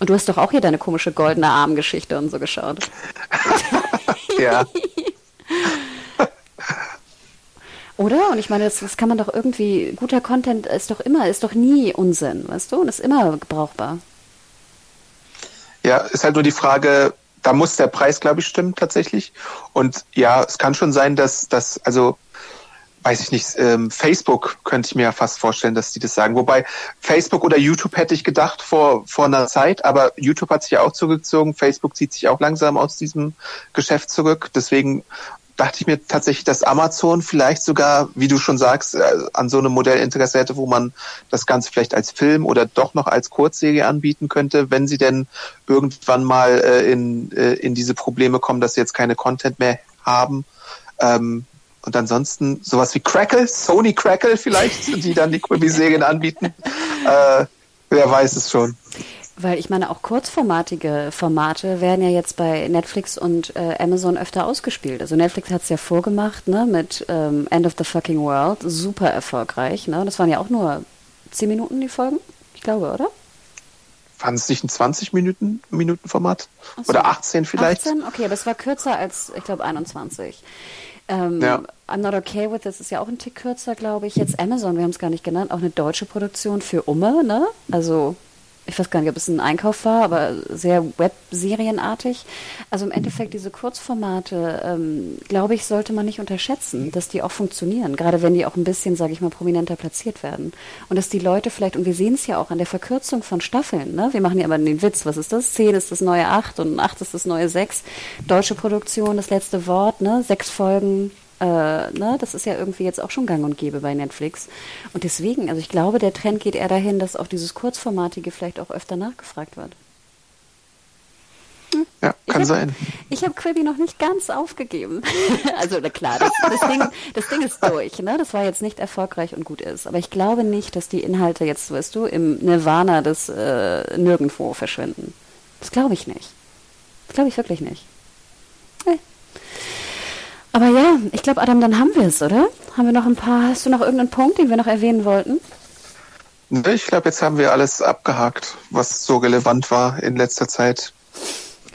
Und 0.00 0.10
du 0.10 0.14
hast 0.14 0.28
doch 0.28 0.38
auch 0.38 0.50
hier 0.50 0.62
deine 0.62 0.78
komische 0.78 1.12
goldene 1.12 1.48
Armgeschichte 1.48 2.18
und 2.18 2.30
so 2.30 2.38
geschaut. 2.38 2.78
ja. 4.38 4.64
Oder? 7.98 8.30
Und 8.30 8.38
ich 8.38 8.48
meine, 8.48 8.64
das, 8.64 8.80
das, 8.80 8.96
kann 8.96 9.10
man 9.10 9.18
doch 9.18 9.32
irgendwie, 9.32 9.92
guter 9.94 10.22
Content 10.22 10.66
ist 10.66 10.90
doch 10.90 11.00
immer, 11.00 11.28
ist 11.28 11.44
doch 11.44 11.52
nie 11.52 11.92
Unsinn, 11.92 12.48
weißt 12.48 12.72
du? 12.72 12.80
Und 12.80 12.88
ist 12.88 13.00
immer 13.00 13.36
brauchbar. 13.36 13.98
Ja, 15.82 15.98
ist 15.98 16.24
halt 16.24 16.34
nur 16.34 16.42
die 16.42 16.50
Frage, 16.50 17.12
da 17.42 17.52
muss 17.52 17.76
der 17.76 17.88
Preis, 17.88 18.20
glaube 18.20 18.40
ich, 18.40 18.46
stimmen 18.46 18.74
tatsächlich. 18.74 19.34
Und 19.74 20.06
ja, 20.14 20.42
es 20.42 20.56
kann 20.56 20.74
schon 20.74 20.94
sein, 20.94 21.14
dass 21.14 21.48
das, 21.48 21.78
also 21.84 22.16
weiß 23.02 23.20
ich 23.20 23.32
nicht, 23.32 23.54
ähm, 23.56 23.90
Facebook 23.90 24.58
könnte 24.64 24.88
ich 24.88 24.94
mir 24.94 25.04
ja 25.04 25.12
fast 25.12 25.38
vorstellen, 25.38 25.74
dass 25.74 25.92
die 25.92 26.00
das 26.00 26.14
sagen. 26.14 26.34
Wobei 26.34 26.66
Facebook 27.00 27.44
oder 27.44 27.56
YouTube 27.56 27.96
hätte 27.96 28.14
ich 28.14 28.24
gedacht 28.24 28.62
vor, 28.62 29.04
vor 29.06 29.24
einer 29.24 29.46
Zeit, 29.46 29.84
aber 29.84 30.12
YouTube 30.16 30.50
hat 30.50 30.62
sich 30.62 30.72
ja 30.72 30.82
auch 30.82 30.92
zurückgezogen. 30.92 31.54
Facebook 31.54 31.96
zieht 31.96 32.12
sich 32.12 32.28
auch 32.28 32.40
langsam 32.40 32.76
aus 32.76 32.96
diesem 32.96 33.34
Geschäft 33.72 34.10
zurück. 34.10 34.50
Deswegen 34.54 35.02
dachte 35.60 35.78
ich 35.80 35.86
mir 35.86 36.06
tatsächlich, 36.06 36.44
dass 36.44 36.62
Amazon 36.62 37.20
vielleicht 37.20 37.62
sogar, 37.62 38.08
wie 38.14 38.28
du 38.28 38.38
schon 38.38 38.56
sagst, 38.56 38.94
äh, 38.94 39.02
an 39.34 39.50
so 39.50 39.58
einem 39.58 39.72
Modell 39.72 39.98
Interesse 39.98 40.38
hätte, 40.38 40.56
wo 40.56 40.66
man 40.66 40.92
das 41.30 41.44
Ganze 41.44 41.70
vielleicht 41.70 41.94
als 41.94 42.10
Film 42.10 42.46
oder 42.46 42.64
doch 42.64 42.94
noch 42.94 43.06
als 43.06 43.28
Kurzserie 43.28 43.86
anbieten 43.86 44.28
könnte, 44.28 44.70
wenn 44.70 44.88
sie 44.88 44.96
denn 44.96 45.26
irgendwann 45.66 46.24
mal 46.24 46.60
äh, 46.60 46.90
in, 46.90 47.30
äh, 47.32 47.52
in 47.54 47.74
diese 47.74 47.94
Probleme 47.94 48.38
kommen, 48.38 48.62
dass 48.62 48.74
sie 48.74 48.80
jetzt 48.80 48.94
keine 48.94 49.16
Content 49.16 49.58
mehr 49.58 49.78
haben. 50.02 50.46
Ähm, 50.98 51.44
und 51.82 51.96
ansonsten 51.96 52.60
sowas 52.62 52.94
wie 52.94 53.00
Crackle, 53.00 53.46
Sony 53.46 53.94
Crackle 53.94 54.36
vielleicht, 54.36 54.86
die 55.04 55.14
dann 55.14 55.32
die 55.32 55.40
Quibi-Serien 55.40 56.02
anbieten. 56.02 56.46
Äh, 57.04 57.46
wer 57.88 58.10
weiß 58.10 58.36
es 58.36 58.50
schon. 58.50 58.76
Weil 59.36 59.58
ich 59.58 59.70
meine, 59.70 59.88
auch 59.88 60.02
kurzformatige 60.02 61.08
Formate 61.12 61.80
werden 61.80 62.04
ja 62.04 62.10
jetzt 62.10 62.36
bei 62.36 62.68
Netflix 62.68 63.16
und 63.16 63.56
äh, 63.56 63.76
Amazon 63.78 64.18
öfter 64.18 64.46
ausgespielt. 64.46 65.00
Also 65.00 65.16
Netflix 65.16 65.50
hat 65.50 65.62
es 65.62 65.70
ja 65.70 65.78
vorgemacht, 65.78 66.46
ne, 66.46 66.66
mit 66.66 67.06
ähm, 67.08 67.46
End 67.50 67.64
of 67.64 67.72
the 67.78 67.84
Fucking 67.84 68.20
World, 68.20 68.58
super 68.62 69.08
erfolgreich. 69.08 69.88
Ne? 69.88 70.04
Das 70.04 70.18
waren 70.18 70.28
ja 70.28 70.38
auch 70.40 70.50
nur 70.50 70.84
10 71.30 71.48
Minuten 71.48 71.80
die 71.80 71.88
Folgen, 71.88 72.18
ich 72.54 72.60
glaube, 72.60 72.92
oder? 72.92 73.08
Waren 74.18 74.34
es 74.34 74.48
nicht 74.50 74.62
ein 74.62 74.68
20 74.68 75.14
Minuten, 75.14 75.62
Minuten 75.70 76.06
Format? 76.06 76.48
So. 76.76 76.90
Oder 76.90 77.06
18 77.06 77.46
vielleicht? 77.46 77.86
18? 77.86 78.02
Okay, 78.06 78.26
aber 78.26 78.34
es 78.34 78.44
war 78.44 78.54
kürzer 78.54 78.98
als, 78.98 79.32
ich 79.34 79.44
glaube, 79.44 79.64
21. 79.64 80.42
Ähm, 81.10 81.40
ja. 81.42 81.62
I'm 81.88 81.98
Not 81.98 82.14
Okay 82.14 82.50
With 82.50 82.62
This 82.62 82.80
ist 82.80 82.90
ja 82.90 83.00
auch 83.00 83.08
ein 83.08 83.18
Tick 83.18 83.34
kürzer, 83.34 83.74
glaube 83.74 84.06
ich. 84.06 84.14
Jetzt 84.14 84.38
Amazon, 84.38 84.76
wir 84.76 84.84
haben 84.84 84.90
es 84.90 84.98
gar 85.00 85.10
nicht 85.10 85.24
genannt, 85.24 85.50
auch 85.50 85.58
eine 85.58 85.70
deutsche 85.70 86.06
Produktion 86.06 86.62
für 86.62 86.82
Umme, 86.82 87.24
ne? 87.24 87.46
Also 87.70 88.14
ich 88.70 88.78
weiß 88.78 88.90
gar 88.90 89.00
nicht, 89.00 89.10
ob 89.10 89.16
es 89.16 89.28
ein 89.28 89.40
Einkauf 89.40 89.84
war, 89.84 90.04
aber 90.04 90.34
sehr 90.48 90.84
Webserienartig. 90.96 92.24
Also 92.70 92.86
im 92.86 92.92
Endeffekt 92.92 93.34
diese 93.34 93.50
Kurzformate, 93.50 94.62
ähm, 94.64 95.18
glaube 95.28 95.54
ich, 95.54 95.64
sollte 95.64 95.92
man 95.92 96.06
nicht 96.06 96.20
unterschätzen, 96.20 96.92
dass 96.92 97.08
die 97.08 97.22
auch 97.22 97.32
funktionieren, 97.32 97.96
gerade 97.96 98.22
wenn 98.22 98.34
die 98.34 98.46
auch 98.46 98.56
ein 98.56 98.64
bisschen, 98.64 98.94
sage 98.94 99.12
ich 99.12 99.20
mal, 99.20 99.30
prominenter 99.30 99.74
platziert 99.74 100.22
werden. 100.22 100.52
Und 100.88 100.96
dass 100.96 101.08
die 101.08 101.18
Leute 101.18 101.50
vielleicht, 101.50 101.76
und 101.76 101.84
wir 101.84 101.94
sehen 101.94 102.14
es 102.14 102.28
ja 102.28 102.38
auch 102.38 102.50
an 102.50 102.58
der 102.58 102.66
Verkürzung 102.66 103.22
von 103.24 103.40
Staffeln, 103.40 103.96
ne? 103.96 104.10
wir 104.12 104.20
machen 104.20 104.38
ja 104.38 104.44
immer 104.44 104.58
den 104.58 104.82
Witz, 104.82 105.04
was 105.04 105.16
ist 105.16 105.32
das? 105.32 105.52
Zehn 105.52 105.74
ist 105.74 105.90
das 105.90 106.00
neue 106.00 106.28
acht 106.28 106.60
und 106.60 106.78
acht 106.78 107.00
ist 107.00 107.12
das 107.12 107.24
neue 107.24 107.48
sechs. 107.48 107.82
Deutsche 108.28 108.54
Produktion, 108.54 109.16
das 109.16 109.30
letzte 109.30 109.66
Wort, 109.66 110.00
ne? 110.00 110.22
sechs 110.26 110.48
Folgen, 110.48 111.10
äh, 111.40 111.44
ne, 111.44 112.16
das 112.20 112.34
ist 112.34 112.46
ja 112.46 112.56
irgendwie 112.56 112.84
jetzt 112.84 113.02
auch 113.02 113.10
schon 113.10 113.26
gang 113.26 113.44
und 113.44 113.56
gäbe 113.56 113.80
bei 113.80 113.94
Netflix. 113.94 114.48
Und 114.92 115.04
deswegen, 115.04 115.48
also 115.48 115.60
ich 115.60 115.68
glaube, 115.68 115.98
der 115.98 116.12
Trend 116.12 116.40
geht 116.40 116.54
eher 116.54 116.68
dahin, 116.68 116.98
dass 116.98 117.16
auch 117.16 117.26
dieses 117.26 117.54
Kurzformatige 117.54 118.30
vielleicht 118.30 118.60
auch 118.60 118.70
öfter 118.70 118.96
nachgefragt 118.96 119.56
wird. 119.56 119.72
Hm. 121.72 121.86
Ja, 122.02 122.08
kann 122.08 122.18
ich 122.26 122.34
hab, 122.34 122.44
sein. 122.44 122.76
Ich 123.08 123.22
habe 123.22 123.34
Quibi 123.34 123.62
noch 123.62 123.76
nicht 123.76 123.98
ganz 123.98 124.28
aufgegeben. 124.28 125.02
also 125.58 125.78
na 125.80 125.88
klar, 125.88 126.18
das, 126.18 126.30
das, 126.42 126.68
Ding, 126.68 126.82
das 127.14 127.28
Ding 127.28 127.42
ist 127.42 127.64
durch. 127.64 127.98
Ne? 128.00 128.18
Das 128.18 128.34
war 128.34 128.44
jetzt 128.44 128.60
nicht 128.60 128.78
erfolgreich 128.78 129.34
und 129.34 129.44
gut 129.44 129.60
ist. 129.60 129.86
Aber 129.86 129.98
ich 129.98 130.10
glaube 130.10 130.44
nicht, 130.44 130.76
dass 130.76 130.88
die 130.88 131.00
Inhalte 131.02 131.44
jetzt, 131.44 131.70
weißt 131.70 131.94
du, 131.94 132.04
im 132.04 132.36
Nirvana 132.38 133.02
des 133.02 133.28
äh, 133.28 133.96
Nirgendwo 133.96 134.52
verschwinden. 134.52 135.14
Das 135.60 135.70
glaube 135.70 135.94
ich 135.94 136.06
nicht. 136.06 136.30
Das 137.06 137.14
glaube 137.14 137.28
ich 137.28 137.36
wirklich 137.36 137.60
nicht. 137.60 137.84
Aber 140.52 140.68
ja, 140.68 140.96
ich 141.12 141.22
glaube, 141.22 141.40
Adam, 141.40 141.60
dann 141.60 141.78
haben 141.78 141.94
wir 141.94 142.04
es, 142.04 142.20
oder? 142.22 142.48
Haben 142.76 142.86
wir 142.86 142.92
noch 142.92 143.06
ein 143.06 143.16
paar, 143.16 143.48
hast 143.48 143.66
du 143.66 143.70
noch 143.70 143.80
irgendeinen 143.80 144.10
Punkt, 144.10 144.38
den 144.38 144.50
wir 144.50 144.56
noch 144.56 144.66
erwähnen 144.66 145.04
wollten? 145.04 145.40
Ich 146.50 146.86
glaube, 146.86 147.08
jetzt 147.08 147.22
haben 147.22 147.38
wir 147.38 147.52
alles 147.52 147.80
abgehakt, 147.80 148.56
was 148.70 149.04
so 149.04 149.18
relevant 149.18 149.70
war 149.70 150.02
in 150.02 150.16
letzter 150.16 150.48
Zeit. 150.48 150.92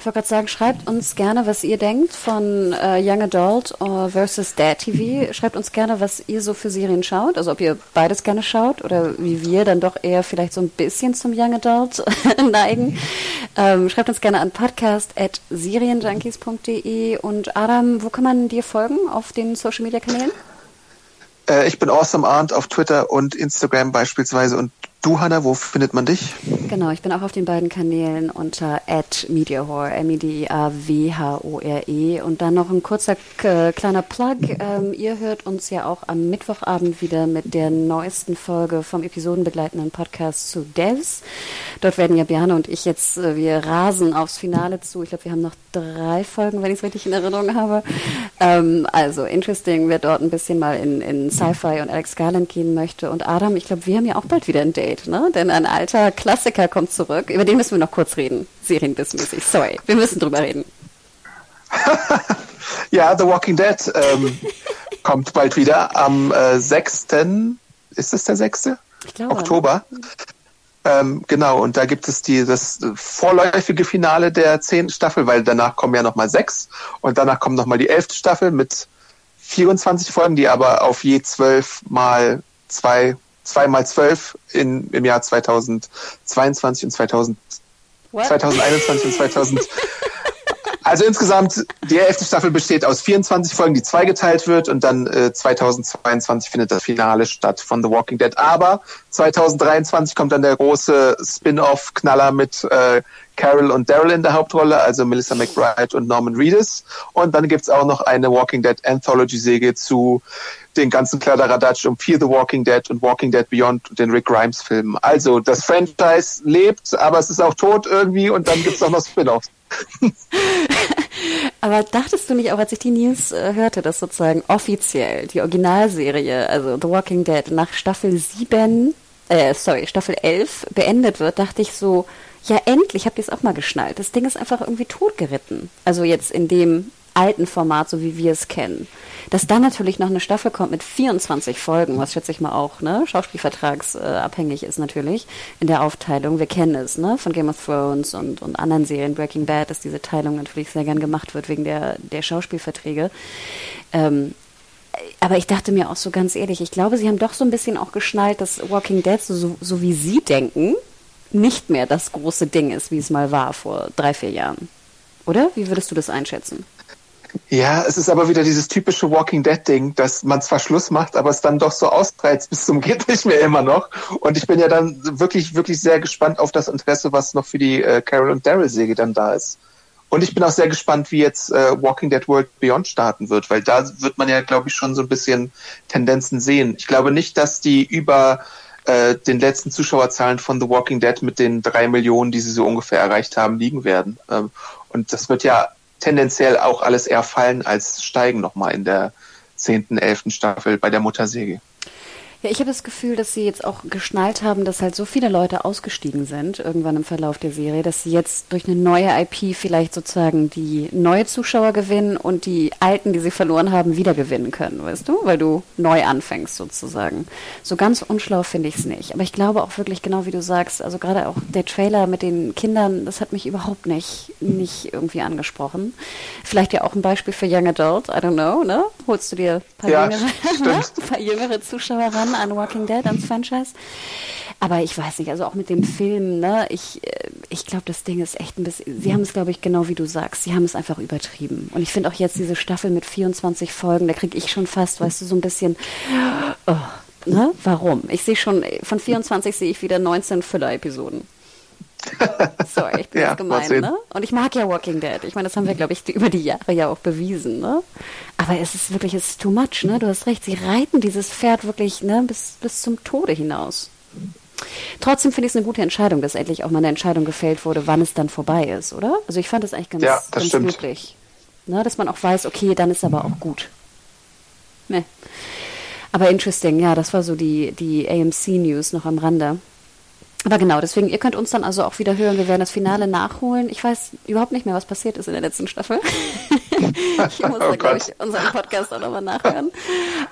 Ich 0.06 0.08
wollte 0.08 0.20
gerade 0.20 0.28
sagen, 0.28 0.48
schreibt 0.48 0.88
uns 0.88 1.16
gerne, 1.16 1.48
was 1.48 1.64
ihr 1.64 1.78
denkt 1.78 2.14
von 2.14 2.74
äh, 2.74 3.02
Young 3.02 3.24
Adult 3.24 3.74
uh, 3.82 4.08
versus 4.08 4.54
Dad 4.54 4.78
TV. 4.78 5.34
Schreibt 5.34 5.56
uns 5.56 5.72
gerne, 5.72 6.00
was 6.00 6.22
ihr 6.28 6.44
so 6.44 6.54
für 6.54 6.70
Serien 6.70 7.02
schaut. 7.02 7.40
Also 7.40 7.52
ob 7.52 7.60
ihr 7.60 7.76
beides 7.96 8.22
gerne 8.22 8.44
schaut 8.44 8.84
oder 8.84 9.18
wie 9.18 9.42
wir 9.42 9.66
dann 9.66 9.80
doch 9.80 9.96
eher 10.00 10.22
vielleicht 10.22 10.54
so 10.54 10.62
ein 10.62 10.70
bisschen 10.70 11.16
zum 11.16 11.34
Young 11.36 11.56
Adult 11.56 12.06
neigen. 12.52 13.00
Ähm, 13.58 13.90
schreibt 13.90 14.10
uns 14.10 14.22
gerne 14.22 14.42
an 14.42 14.52
podcast.serienjunkies.de 14.52 17.18
und 17.18 17.58
Adam, 17.58 18.04
wo 18.04 18.12
kann 18.12 18.26
man 18.26 18.48
dir 18.48 18.62
folgen 18.62 19.10
auf 19.12 19.34
den 19.34 19.56
Social 19.56 19.86
Media 19.86 20.02
Kanälen? 20.02 20.30
Äh, 21.50 21.68
ich 21.68 21.80
bin 21.80 21.90
Awesome 21.90 22.28
Arndt 22.28 22.54
auf 22.54 22.68
Twitter 22.68 23.10
und 23.10 23.34
Instagram 23.34 23.92
beispielsweise 23.92 24.56
und 24.56 24.70
Du, 25.06 25.20
Hanna, 25.20 25.44
wo 25.44 25.54
findet 25.54 25.94
man 25.94 26.08
dich? 26.08 26.34
Genau, 26.68 26.90
ich 26.90 27.04
bin 27.04 27.12
auch 27.12 27.22
auf 27.22 27.32
den 27.32 27.46
beiden 27.46 27.70
Kanälen 27.70 28.32
unter 28.32 28.82
@mediahore, 29.30 29.92
M-E-D-I-A-W-H-O-R-E. 29.92 32.16
E. 32.16 32.22
Und 32.22 32.42
dann 32.42 32.56
noch 32.56 32.72
ein 32.72 32.82
kurzer 32.82 33.16
äh, 33.44 33.72
kleiner 33.72 34.02
Plug. 34.02 34.58
Ähm, 34.60 34.94
ihr 34.94 35.20
hört 35.20 35.46
uns 35.46 35.70
ja 35.70 35.86
auch 35.86 36.00
am 36.08 36.32
Mittwochabend 36.32 37.04
wieder 37.04 37.28
mit 37.28 37.54
der 37.54 37.70
neuesten 37.70 38.36
Folge 38.36 38.82
vom 38.82 39.04
episodenbegleitenden 39.04 39.92
Podcast 39.92 40.50
zu 40.50 40.62
Devs. 40.62 41.22
Dort 41.82 42.00
werden 42.00 42.18
ja 42.18 42.24
Björn 42.24 42.52
und 42.52 42.68
ich 42.68 42.86
jetzt, 42.86 43.20
äh, 43.20 43.36
wir 43.36 43.60
rasen 43.60 44.16
aufs 44.16 44.40
Finale 44.40 44.82
zu. 44.82 45.04
Ich 45.04 45.10
glaube, 45.10 45.26
wir 45.26 45.34
haben 45.34 45.42
noch 45.42 45.54
drei 45.72 46.24
Folgen, 46.24 46.64
wenn 46.64 46.72
ich 46.72 46.80
es 46.80 46.84
richtig 46.84 47.06
in 47.06 47.14
Erinnerung 47.14 47.54
habe. 47.54 47.84
Ähm, 48.40 48.88
also, 48.92 49.26
interesting, 49.26 49.88
wer 49.88 50.00
dort 50.00 50.22
ein 50.22 50.32
bisschen 50.32 50.58
mal 50.58 50.78
in, 50.78 51.02
in 51.02 51.30
Sci-Fi 51.30 51.82
und 51.82 51.90
Alex 51.90 52.16
Garland 52.16 52.50
gehen 52.50 52.74
möchte. 52.74 53.12
Und 53.12 53.28
Adam, 53.28 53.56
ich 53.56 53.66
glaube, 53.66 53.86
wir 53.86 53.98
haben 53.98 54.06
ja 54.06 54.16
auch 54.16 54.26
bald 54.26 54.48
wieder 54.48 54.62
ein 54.62 54.74
Date. 54.74 54.95
Date, 54.96 55.08
ne? 55.08 55.32
Denn 55.34 55.50
ein 55.50 55.66
alter 55.66 56.12
Klassiker 56.12 56.68
kommt 56.68 56.92
zurück. 56.92 57.30
Über 57.30 57.46
den 57.46 57.58
müssen 57.58 57.72
wir 57.72 57.78
noch 57.78 57.92
kurz 57.92 58.18
reden. 58.18 58.48
Serienbissmäßig. 58.64 59.44
Sorry. 59.44 59.80
Wir 59.86 59.96
müssen 59.96 60.20
drüber 60.20 60.40
reden. 60.40 60.66
ja, 62.92 63.18
The 63.18 63.26
Walking 63.26 63.56
Dead 63.56 63.92
ähm, 63.94 64.38
kommt 65.04 65.34
bald 65.34 65.56
wieder 65.56 65.96
am 65.96 66.32
äh, 66.32 66.60
6. 66.60 67.08
Ist 67.96 68.14
es 68.14 68.24
der 68.24 68.36
6. 68.36 68.70
Oktober? 69.30 69.86
Ähm, 70.84 71.24
genau, 71.28 71.64
und 71.64 71.78
da 71.78 71.86
gibt 71.86 72.08
es 72.08 72.22
die, 72.22 72.46
das 72.46 72.80
vorläufige 72.94 73.86
Finale 73.86 74.32
der 74.32 74.62
zehnten 74.62 74.92
Staffel, 74.92 75.26
weil 75.26 75.44
danach 75.44 75.76
kommen 75.76 75.96
ja 75.96 76.04
nochmal 76.04 76.30
sechs 76.30 76.70
und 77.02 77.18
danach 77.18 77.40
kommt 77.40 77.56
nochmal 77.56 77.80
die 77.80 77.90
elfte 77.90 78.14
Staffel 78.14 78.52
mit 78.52 78.88
24 79.40 80.12
Folgen, 80.12 80.36
die 80.36 80.48
aber 80.48 80.84
auf 80.84 81.04
je 81.04 81.24
zwölf 81.24 81.82
mal 81.90 82.44
zwei 82.68 83.16
zweimal 83.46 83.88
zwölf 83.88 84.38
in, 84.52 84.90
im 84.92 85.06
Jahr 85.06 85.22
2022 85.22 86.86
und 86.86 86.92
2000, 86.92 87.38
2021 88.12 89.06
und 89.06 89.14
2000. 89.14 89.62
Also 90.86 91.04
insgesamt, 91.04 91.66
die 91.90 91.98
elfte 91.98 92.24
Staffel 92.24 92.52
besteht 92.52 92.86
aus 92.86 93.02
24 93.02 93.56
Folgen, 93.56 93.74
die 93.74 93.82
zweigeteilt 93.82 94.48
wird 94.48 94.70
und 94.70 94.84
dann 94.84 95.08
äh, 95.08 95.34
2022 95.34 96.52
findet 96.52 96.70
das 96.70 96.84
Finale 96.84 97.26
statt 97.26 97.60
von 97.60 97.82
The 97.82 97.90
Walking 97.90 98.20
Dead. 98.20 98.38
Aber 98.38 98.82
2023 99.10 100.14
kommt 100.14 100.32
dann 100.32 100.44
der 100.44 100.56
große 100.56 101.18
Spin-off-Knaller 101.20 102.32
mit 102.32 102.66
äh, 102.66 103.02
Carol 103.36 103.72
und 103.72 103.90
Daryl 103.90 104.12
in 104.12 104.22
der 104.22 104.34
Hauptrolle, 104.34 104.80
also 104.80 105.06
Melissa 105.06 105.34
McBride 105.34 105.98
und 105.98 106.08
Norman 106.08 106.36
Reedus. 106.36 106.84
Und 107.14 107.34
dann 107.34 107.48
gibt's 107.48 107.68
auch 107.68 107.88
noch 107.88 108.02
eine 108.02 108.30
Walking 108.30 108.62
Dead 108.62 108.78
Anthology-Serie 108.86 109.74
zu 109.74 110.22
den 110.78 110.92
ganzen 110.92 111.20
Kladderadatsch 111.20 111.88
um 111.88 111.98
Fear 111.98 112.20
the 112.20 112.28
Walking 112.28 112.64
Dead 112.64 112.88
und 112.92 113.02
Walking 113.02 113.32
Dead 113.32 113.50
Beyond 113.50 113.90
und 113.90 113.98
den 113.98 114.12
Rick 114.12 114.26
Grimes 114.26 114.62
Filmen. 114.62 115.00
Also 115.02 115.40
das 115.40 115.66
Franchise 115.66 116.44
lebt, 116.44 116.94
aber 117.00 117.18
es 117.18 117.32
ist 117.32 117.42
auch 117.42 117.56
tot 117.56 117.88
irgendwie 117.88 118.30
und 118.30 118.48
dann 118.48 118.62
gibt 118.62 118.76
es 118.76 118.84
auch 118.84 118.92
noch 118.92 119.04
Spin-offs. 119.04 119.50
Aber 121.62 121.84
dachtest 121.84 122.30
du 122.30 122.36
nicht 122.36 122.52
auch, 122.52 122.60
als 122.60 122.72
ich 122.72 122.80
die 122.80 122.92
News 122.92 123.32
äh, 123.32 123.54
hörte, 123.54 123.82
dass 123.82 124.00
sozusagen 124.00 124.44
offiziell 124.48 125.28
die 125.28 125.42
Originalserie, 125.42 126.50
also 126.50 126.76
The 126.76 126.90
Walking 126.90 127.24
Dead, 127.24 127.50
nach 127.52 127.74
Staffel 127.74 128.18
7, 128.18 128.94
äh, 129.30 129.54
sorry, 129.54 129.88
Staffel 129.88 130.16
11 130.22 130.68
beendet 130.74 131.20
wird, 131.20 131.40
dachte 131.40 131.62
ich 131.62 131.72
so, 131.74 132.06
ja 132.44 132.62
endlich, 132.66 133.06
habt 133.06 133.18
ihr 133.18 133.24
es 133.24 133.30
auch 133.30 133.44
mal 133.44 133.54
geschnallt. 133.54 134.00
Das 134.00 134.12
Ding 134.12 134.26
ist 134.26 134.38
einfach 134.38 134.62
irgendwie 134.62 134.86
totgeritten. 134.86 135.70
Also 135.84 136.04
jetzt 136.04 136.32
in 136.32 136.48
dem 136.48 136.92
alten 137.16 137.48
Format, 137.48 137.90
so 137.90 138.02
wie 138.02 138.18
wir 138.18 138.32
es 138.32 138.48
kennen. 138.48 138.88
Dass 139.32 139.48
dann 139.48 139.62
natürlich 139.62 139.98
noch 139.98 140.10
eine 140.10 140.20
Staffel 140.20 140.52
kommt 140.52 140.72
mit 140.72 140.84
24 140.84 141.58
Folgen, 141.58 141.98
was 141.98 142.14
schätze 142.14 142.32
ich 142.32 142.42
mal 142.42 142.52
auch, 142.52 142.82
ne, 142.82 143.06
Schauspielvertragsabhängig 143.08 144.64
ist 144.64 144.78
natürlich 144.78 145.26
in 145.60 145.68
der 145.68 145.82
Aufteilung. 145.82 146.38
Wir 146.38 146.46
kennen 146.46 146.76
es, 146.76 146.98
ne, 146.98 147.18
von 147.18 147.34
Game 147.34 147.50
of 147.50 147.64
Thrones 147.64 148.14
und, 148.14 148.42
und 148.42 148.58
anderen 148.58 148.86
Serien, 148.86 149.16
Breaking 149.16 149.46
Bad, 149.46 149.70
dass 149.70 149.80
diese 149.80 150.02
Teilung 150.02 150.36
natürlich 150.36 150.70
sehr 150.70 150.84
gern 150.84 151.00
gemacht 151.00 151.34
wird 151.34 151.50
wegen 151.50 151.64
der, 151.64 151.96
der 152.00 152.22
Schauspielverträge. 152.22 153.10
Ähm, 153.94 154.36
aber 155.20 155.38
ich 155.38 155.48
dachte 155.48 155.72
mir 155.72 155.90
auch 155.90 155.96
so 155.96 156.12
ganz 156.12 156.36
ehrlich, 156.36 156.62
ich 156.62 156.72
glaube, 156.72 156.98
sie 156.98 157.08
haben 157.08 157.20
doch 157.20 157.34
so 157.34 157.44
ein 157.44 157.52
bisschen 157.52 157.78
auch 157.78 157.92
geschnallt, 157.92 158.42
dass 158.42 158.70
Walking 158.70 159.04
Dead, 159.04 159.22
so, 159.22 159.56
so 159.60 159.82
wie 159.82 159.94
sie 159.94 160.22
denken, 160.22 160.76
nicht 161.32 161.70
mehr 161.70 161.86
das 161.86 162.12
große 162.12 162.48
Ding 162.48 162.72
ist, 162.72 162.92
wie 162.92 162.98
es 162.98 163.10
mal 163.10 163.32
war 163.32 163.54
vor 163.54 163.90
drei, 163.96 164.14
vier 164.14 164.32
Jahren. 164.32 164.70
Oder? 165.26 165.50
Wie 165.56 165.68
würdest 165.68 165.92
du 165.92 165.96
das 165.96 166.10
einschätzen? 166.10 166.66
Ja, 167.50 167.84
es 167.84 167.98
ist 167.98 168.10
aber 168.10 168.30
wieder 168.30 168.44
dieses 168.44 168.68
typische 168.68 169.10
Walking 169.10 169.44
Dead-Ding, 169.44 169.96
dass 169.96 170.24
man 170.24 170.42
zwar 170.42 170.60
Schluss 170.60 170.92
macht, 170.92 171.16
aber 171.16 171.30
es 171.30 171.42
dann 171.42 171.60
doch 171.60 171.72
so 171.72 171.90
ausreizt 171.90 172.50
bis 172.50 172.66
zum 172.66 172.82
geht 172.86 173.08
nicht 173.08 173.26
mehr 173.26 173.40
immer 173.42 173.62
noch. 173.62 173.90
Und 174.20 174.38
ich 174.38 174.48
bin 174.48 174.60
ja 174.60 174.68
dann 174.68 175.00
wirklich, 175.20 175.56
wirklich 175.56 175.80
sehr 175.80 176.00
gespannt 176.00 176.40
auf 176.40 176.52
das 176.52 176.68
Interesse, 176.68 177.12
was 177.12 177.34
noch 177.34 177.46
für 177.46 177.58
die 177.58 177.84
äh, 177.84 178.02
Carol 178.02 178.32
und 178.32 178.46
Daryl-Serie 178.46 178.96
dann 178.96 179.14
da 179.14 179.34
ist. 179.34 179.60
Und 180.10 180.24
ich 180.24 180.34
bin 180.34 180.44
auch 180.44 180.52
sehr 180.52 180.70
gespannt, 180.70 181.12
wie 181.12 181.18
jetzt 181.18 181.52
äh, 181.52 181.82
Walking 181.82 182.10
Dead 182.10 182.28
World 182.28 182.48
Beyond 182.60 182.88
starten 182.88 183.30
wird, 183.30 183.50
weil 183.50 183.62
da 183.62 183.86
wird 184.00 184.18
man 184.18 184.30
ja, 184.30 184.42
glaube 184.42 184.70
ich, 184.70 184.76
schon 184.76 184.96
so 184.96 185.02
ein 185.02 185.08
bisschen 185.08 185.52
Tendenzen 185.88 186.40
sehen. 186.40 186.76
Ich 186.78 186.88
glaube 186.88 187.12
nicht, 187.12 187.38
dass 187.38 187.60
die 187.60 187.84
über 187.84 188.40
äh, 188.86 189.16
den 189.16 189.40
letzten 189.40 189.72
Zuschauerzahlen 189.72 190.40
von 190.40 190.62
The 190.62 190.70
Walking 190.70 191.00
Dead 191.00 191.22
mit 191.22 191.40
den 191.40 191.62
drei 191.62 191.88
Millionen, 191.88 192.32
die 192.32 192.40
sie 192.40 192.52
so 192.52 192.66
ungefähr 192.66 193.00
erreicht 193.00 193.36
haben, 193.36 193.58
liegen 193.58 193.84
werden. 193.84 194.20
Ähm, 194.30 194.52
und 194.90 195.12
das 195.12 195.28
wird 195.28 195.44
ja 195.44 195.70
tendenziell 196.06 196.60
auch 196.60 196.84
alles 196.84 197.08
eher 197.08 197.24
fallen 197.24 197.66
als 197.66 198.04
steigen 198.04 198.40
nochmal 198.40 198.76
in 198.76 198.84
der 198.84 199.12
zehnten, 199.56 199.98
elften 199.98 200.30
Staffel 200.30 200.78
bei 200.78 200.92
der 200.92 201.00
Muttersäge. 201.00 201.62
Ja, 202.46 202.52
ich 202.52 202.60
habe 202.60 202.70
das 202.70 202.84
Gefühl, 202.84 203.16
dass 203.16 203.34
sie 203.34 203.44
jetzt 203.44 203.66
auch 203.66 203.80
geschnallt 203.86 204.44
haben, 204.44 204.66
dass 204.66 204.84
halt 204.84 204.96
so 204.96 205.06
viele 205.06 205.30
Leute 205.30 205.66
ausgestiegen 205.66 206.28
sind, 206.28 206.60
irgendwann 206.60 206.96
im 206.96 207.04
Verlauf 207.04 207.40
der 207.40 207.52
Serie, 207.52 207.82
dass 207.82 208.04
sie 208.04 208.12
jetzt 208.12 208.52
durch 208.52 208.68
eine 208.68 208.76
neue 208.76 209.10
IP 209.20 209.56
vielleicht 209.56 209.96
sozusagen 209.96 210.52
die 210.52 210.88
neue 210.92 211.26
Zuschauer 211.26 211.74
gewinnen 211.74 212.18
und 212.18 212.46
die 212.46 212.70
alten, 212.80 213.14
die 213.14 213.20
sie 213.20 213.32
verloren 213.32 213.72
haben, 213.72 213.98
wieder 213.98 214.14
gewinnen 214.14 214.52
können, 214.52 214.84
weißt 214.84 215.10
du? 215.10 215.18
Weil 215.24 215.40
du 215.40 215.64
neu 215.78 216.04
anfängst 216.04 216.56
sozusagen. 216.56 217.26
So 217.64 217.78
ganz 217.78 218.04
unschlau 218.04 218.44
finde 218.44 218.70
ich 218.70 218.76
es 218.76 218.86
nicht. 218.86 219.16
Aber 219.16 219.24
ich 219.24 219.34
glaube 219.34 219.64
auch 219.64 219.76
wirklich, 219.80 220.04
genau 220.04 220.28
wie 220.28 220.32
du 220.32 220.44
sagst, 220.44 220.84
also 220.84 221.00
gerade 221.00 221.28
auch 221.28 221.38
der 221.50 221.66
Trailer 221.66 222.06
mit 222.06 222.22
den 222.22 222.54
Kindern, 222.54 223.06
das 223.06 223.22
hat 223.22 223.34
mich 223.34 223.48
überhaupt 223.48 223.88
nicht, 223.88 224.34
nicht 224.40 224.94
irgendwie 224.94 225.22
angesprochen. 225.22 225.96
Vielleicht 226.44 226.74
ja 226.74 226.84
auch 226.84 226.94
ein 226.94 227.02
Beispiel 227.02 227.34
für 227.34 227.48
Young 227.50 227.68
Adult, 227.68 228.10
I 228.10 228.20
don't 228.20 228.34
know, 228.34 228.64
ne? 228.64 228.84
Holst 229.08 229.32
du 229.32 229.36
dir 229.36 229.56
ein 229.56 229.62
paar, 229.80 229.90
ja, 229.90 230.04
jüngere, 230.04 230.20
ne? 230.20 230.84
ein 231.02 231.10
paar 231.10 231.20
jüngere 231.20 231.60
Zuschauer 231.60 232.14
ran 232.14 232.35
an 232.40 232.56
Walking 232.56 232.86
Dead, 232.86 233.06
ans 233.06 233.26
Franchise. 233.26 233.74
Aber 234.60 234.82
ich 234.82 234.98
weiß 234.98 235.20
nicht, 235.20 235.30
also 235.30 235.46
auch 235.46 235.54
mit 235.54 235.70
dem 235.70 235.84
Film, 235.84 236.40
ne, 236.40 236.68
ich, 236.70 237.04
äh, 237.04 237.30
ich 237.50 237.66
glaube, 237.66 237.84
das 237.86 238.04
Ding 238.04 238.22
ist 238.22 238.40
echt 238.40 238.58
ein 238.58 238.64
bisschen, 238.64 239.02
sie 239.02 239.14
haben 239.14 239.22
es, 239.22 239.34
glaube 239.34 239.52
ich, 239.52 239.62
genau 239.62 239.88
wie 239.88 239.96
du 239.96 240.06
sagst, 240.06 240.44
sie 240.44 240.54
haben 240.54 240.64
es 240.64 240.76
einfach 240.76 240.98
übertrieben. 240.98 241.70
Und 241.74 241.82
ich 241.82 241.92
finde 241.92 242.10
auch 242.10 242.14
jetzt 242.14 242.38
diese 242.38 242.56
Staffel 242.56 242.90
mit 242.90 243.06
24 243.06 243.72
Folgen, 243.74 244.08
da 244.08 244.14
kriege 244.14 244.38
ich 244.38 244.52
schon 244.52 244.68
fast, 244.68 245.02
weißt 245.02 245.22
du, 245.22 245.26
so 245.26 245.36
ein 245.36 245.42
bisschen, 245.42 245.76
oh, 246.68 246.76
ne, 247.26 247.52
warum? 247.64 248.04
Ich 248.10 248.24
sehe 248.24 248.36
schon, 248.36 248.64
von 248.82 249.00
24 249.00 249.56
sehe 249.56 249.70
ich 249.70 249.82
wieder 249.82 250.00
19 250.00 250.42
Füller-Episoden. 250.42 251.28
Sorry, 252.74 253.02
ich 253.02 253.10
bin 253.10 253.22
ja, 253.22 253.30
jetzt 253.30 253.38
gemein, 253.38 253.70
ne? 253.82 253.96
Und 254.14 254.24
ich 254.24 254.32
mag 254.32 254.56
ja 254.56 254.68
Walking 254.68 255.00
Dead. 255.00 255.24
Ich 255.24 255.36
meine, 255.36 255.48
das 255.48 255.56
haben 255.56 255.68
wir, 255.68 255.76
glaube 255.76 255.94
ich, 255.94 256.08
über 256.10 256.30
die 256.30 256.44
Jahre 256.44 256.72
ja 256.72 256.88
auch 256.88 256.98
bewiesen, 256.98 257.60
ne? 257.60 257.84
Aber 258.38 258.60
es 258.60 258.76
ist 258.76 258.92
wirklich, 258.92 259.14
es 259.14 259.30
ist 259.30 259.42
too 259.42 259.52
much, 259.52 259.84
ne? 259.84 260.00
Du 260.00 260.08
hast 260.08 260.28
recht, 260.28 260.44
sie 260.44 260.56
reiten 260.56 261.02
dieses 261.02 261.30
Pferd 261.30 261.66
wirklich, 261.66 262.02
ne, 262.02 262.24
bis, 262.26 262.56
bis 262.62 262.82
zum 262.82 263.04
Tode 263.04 263.34
hinaus. 263.34 263.90
Trotzdem 265.00 265.32
finde 265.32 265.48
ich 265.48 265.52
es 265.52 265.56
eine 265.56 265.66
gute 265.66 265.82
Entscheidung, 265.82 266.22
dass 266.22 266.36
endlich 266.36 266.64
auch 266.64 266.72
mal 266.72 266.80
eine 266.80 266.88
Entscheidung 266.88 267.26
gefällt 267.26 267.66
wurde, 267.66 267.88
wann 267.88 268.02
es 268.02 268.14
dann 268.14 268.30
vorbei 268.30 268.66
ist, 268.66 268.94
oder? 268.94 269.18
Also 269.28 269.40
ich 269.40 269.50
fand 269.50 269.64
das 269.64 269.74
eigentlich 269.74 269.90
ganz, 269.90 270.04
ja, 270.04 270.16
das 270.16 270.32
ganz 270.32 270.48
stimmt. 270.48 270.68
glücklich. 270.68 271.16
Ne, 271.68 271.84
dass 271.84 271.98
man 271.98 272.08
auch 272.08 272.22
weiß, 272.22 272.46
okay, 272.46 272.76
dann 272.76 272.92
ist 272.92 273.04
aber 273.04 273.26
auch 273.26 273.40
gut. 273.40 273.70
Ne. 274.88 275.04
Aber 276.12 276.30
interesting, 276.30 276.80
ja, 276.80 276.96
das 276.96 277.14
war 277.14 277.24
so 277.24 277.36
die, 277.36 277.72
die 277.72 278.08
AMC-News 278.08 278.94
noch 278.94 279.06
am 279.06 279.18
Rande. 279.18 279.60
Aber 280.46 280.60
genau, 280.60 280.80
deswegen, 280.80 281.10
ihr 281.10 281.18
könnt 281.18 281.36
uns 281.36 281.50
dann 281.50 281.64
also 281.64 281.84
auch 281.84 281.98
wieder 281.98 282.16
hören. 282.18 282.38
Wir 282.38 282.48
werden 282.48 282.60
das 282.60 282.70
Finale 282.70 283.08
nachholen. 283.08 283.68
Ich 283.68 283.84
weiß 283.84 284.12
überhaupt 284.28 284.52
nicht 284.52 284.68
mehr, 284.68 284.76
was 284.76 284.86
passiert 284.86 285.18
ist 285.18 285.28
in 285.28 285.34
der 285.34 285.42
letzten 285.42 285.68
Staffel. 285.68 286.00
ich 287.30 287.40
muss 287.40 287.56
oh 287.56 287.72
da, 287.72 287.76
glaube 287.76 287.98
ich, 287.98 288.14
unseren 288.20 288.46
Podcast 288.52 288.94
auch 288.94 289.00
nochmal 289.00 289.24
nachhören. 289.24 289.72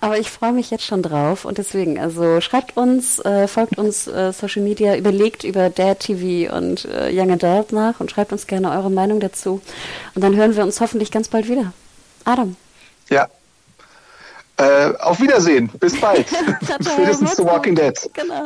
Aber 0.01 0.19
ich 0.19 0.29
freue 0.29 0.53
mich 0.53 0.69
jetzt 0.69 0.85
schon 0.85 1.01
drauf. 1.01 1.45
Und 1.45 1.57
deswegen, 1.57 1.99
also 1.99 2.41
schreibt 2.41 2.77
uns, 2.77 3.17
äh, 3.25 3.47
folgt 3.47 3.79
uns 3.79 4.07
äh, 4.07 4.31
Social 4.33 4.61
Media, 4.61 4.95
überlegt 4.95 5.43
über 5.43 5.71
Dad 5.71 6.01
TV 6.01 6.55
und 6.55 6.85
äh, 6.85 7.09
Young 7.11 7.31
Adult 7.31 7.71
nach 7.71 7.99
und 7.99 8.11
schreibt 8.11 8.31
uns 8.31 8.45
gerne 8.45 8.69
eure 8.69 8.91
Meinung 8.91 9.19
dazu. 9.19 9.61
Und 10.13 10.23
dann 10.23 10.35
hören 10.35 10.55
wir 10.55 10.63
uns 10.63 10.79
hoffentlich 10.79 11.09
ganz 11.09 11.27
bald 11.27 11.49
wieder. 11.49 11.73
Adam. 12.23 12.55
Ja. 13.09 13.27
Äh, 14.57 14.93
auf 14.99 15.19
Wiedersehen. 15.19 15.69
Bis 15.79 15.99
bald. 15.99 16.27
Spätestens 16.81 17.35
zu 17.35 17.45
Walking 17.45 17.73
Dead. 17.73 17.97
Genau. 18.13 18.45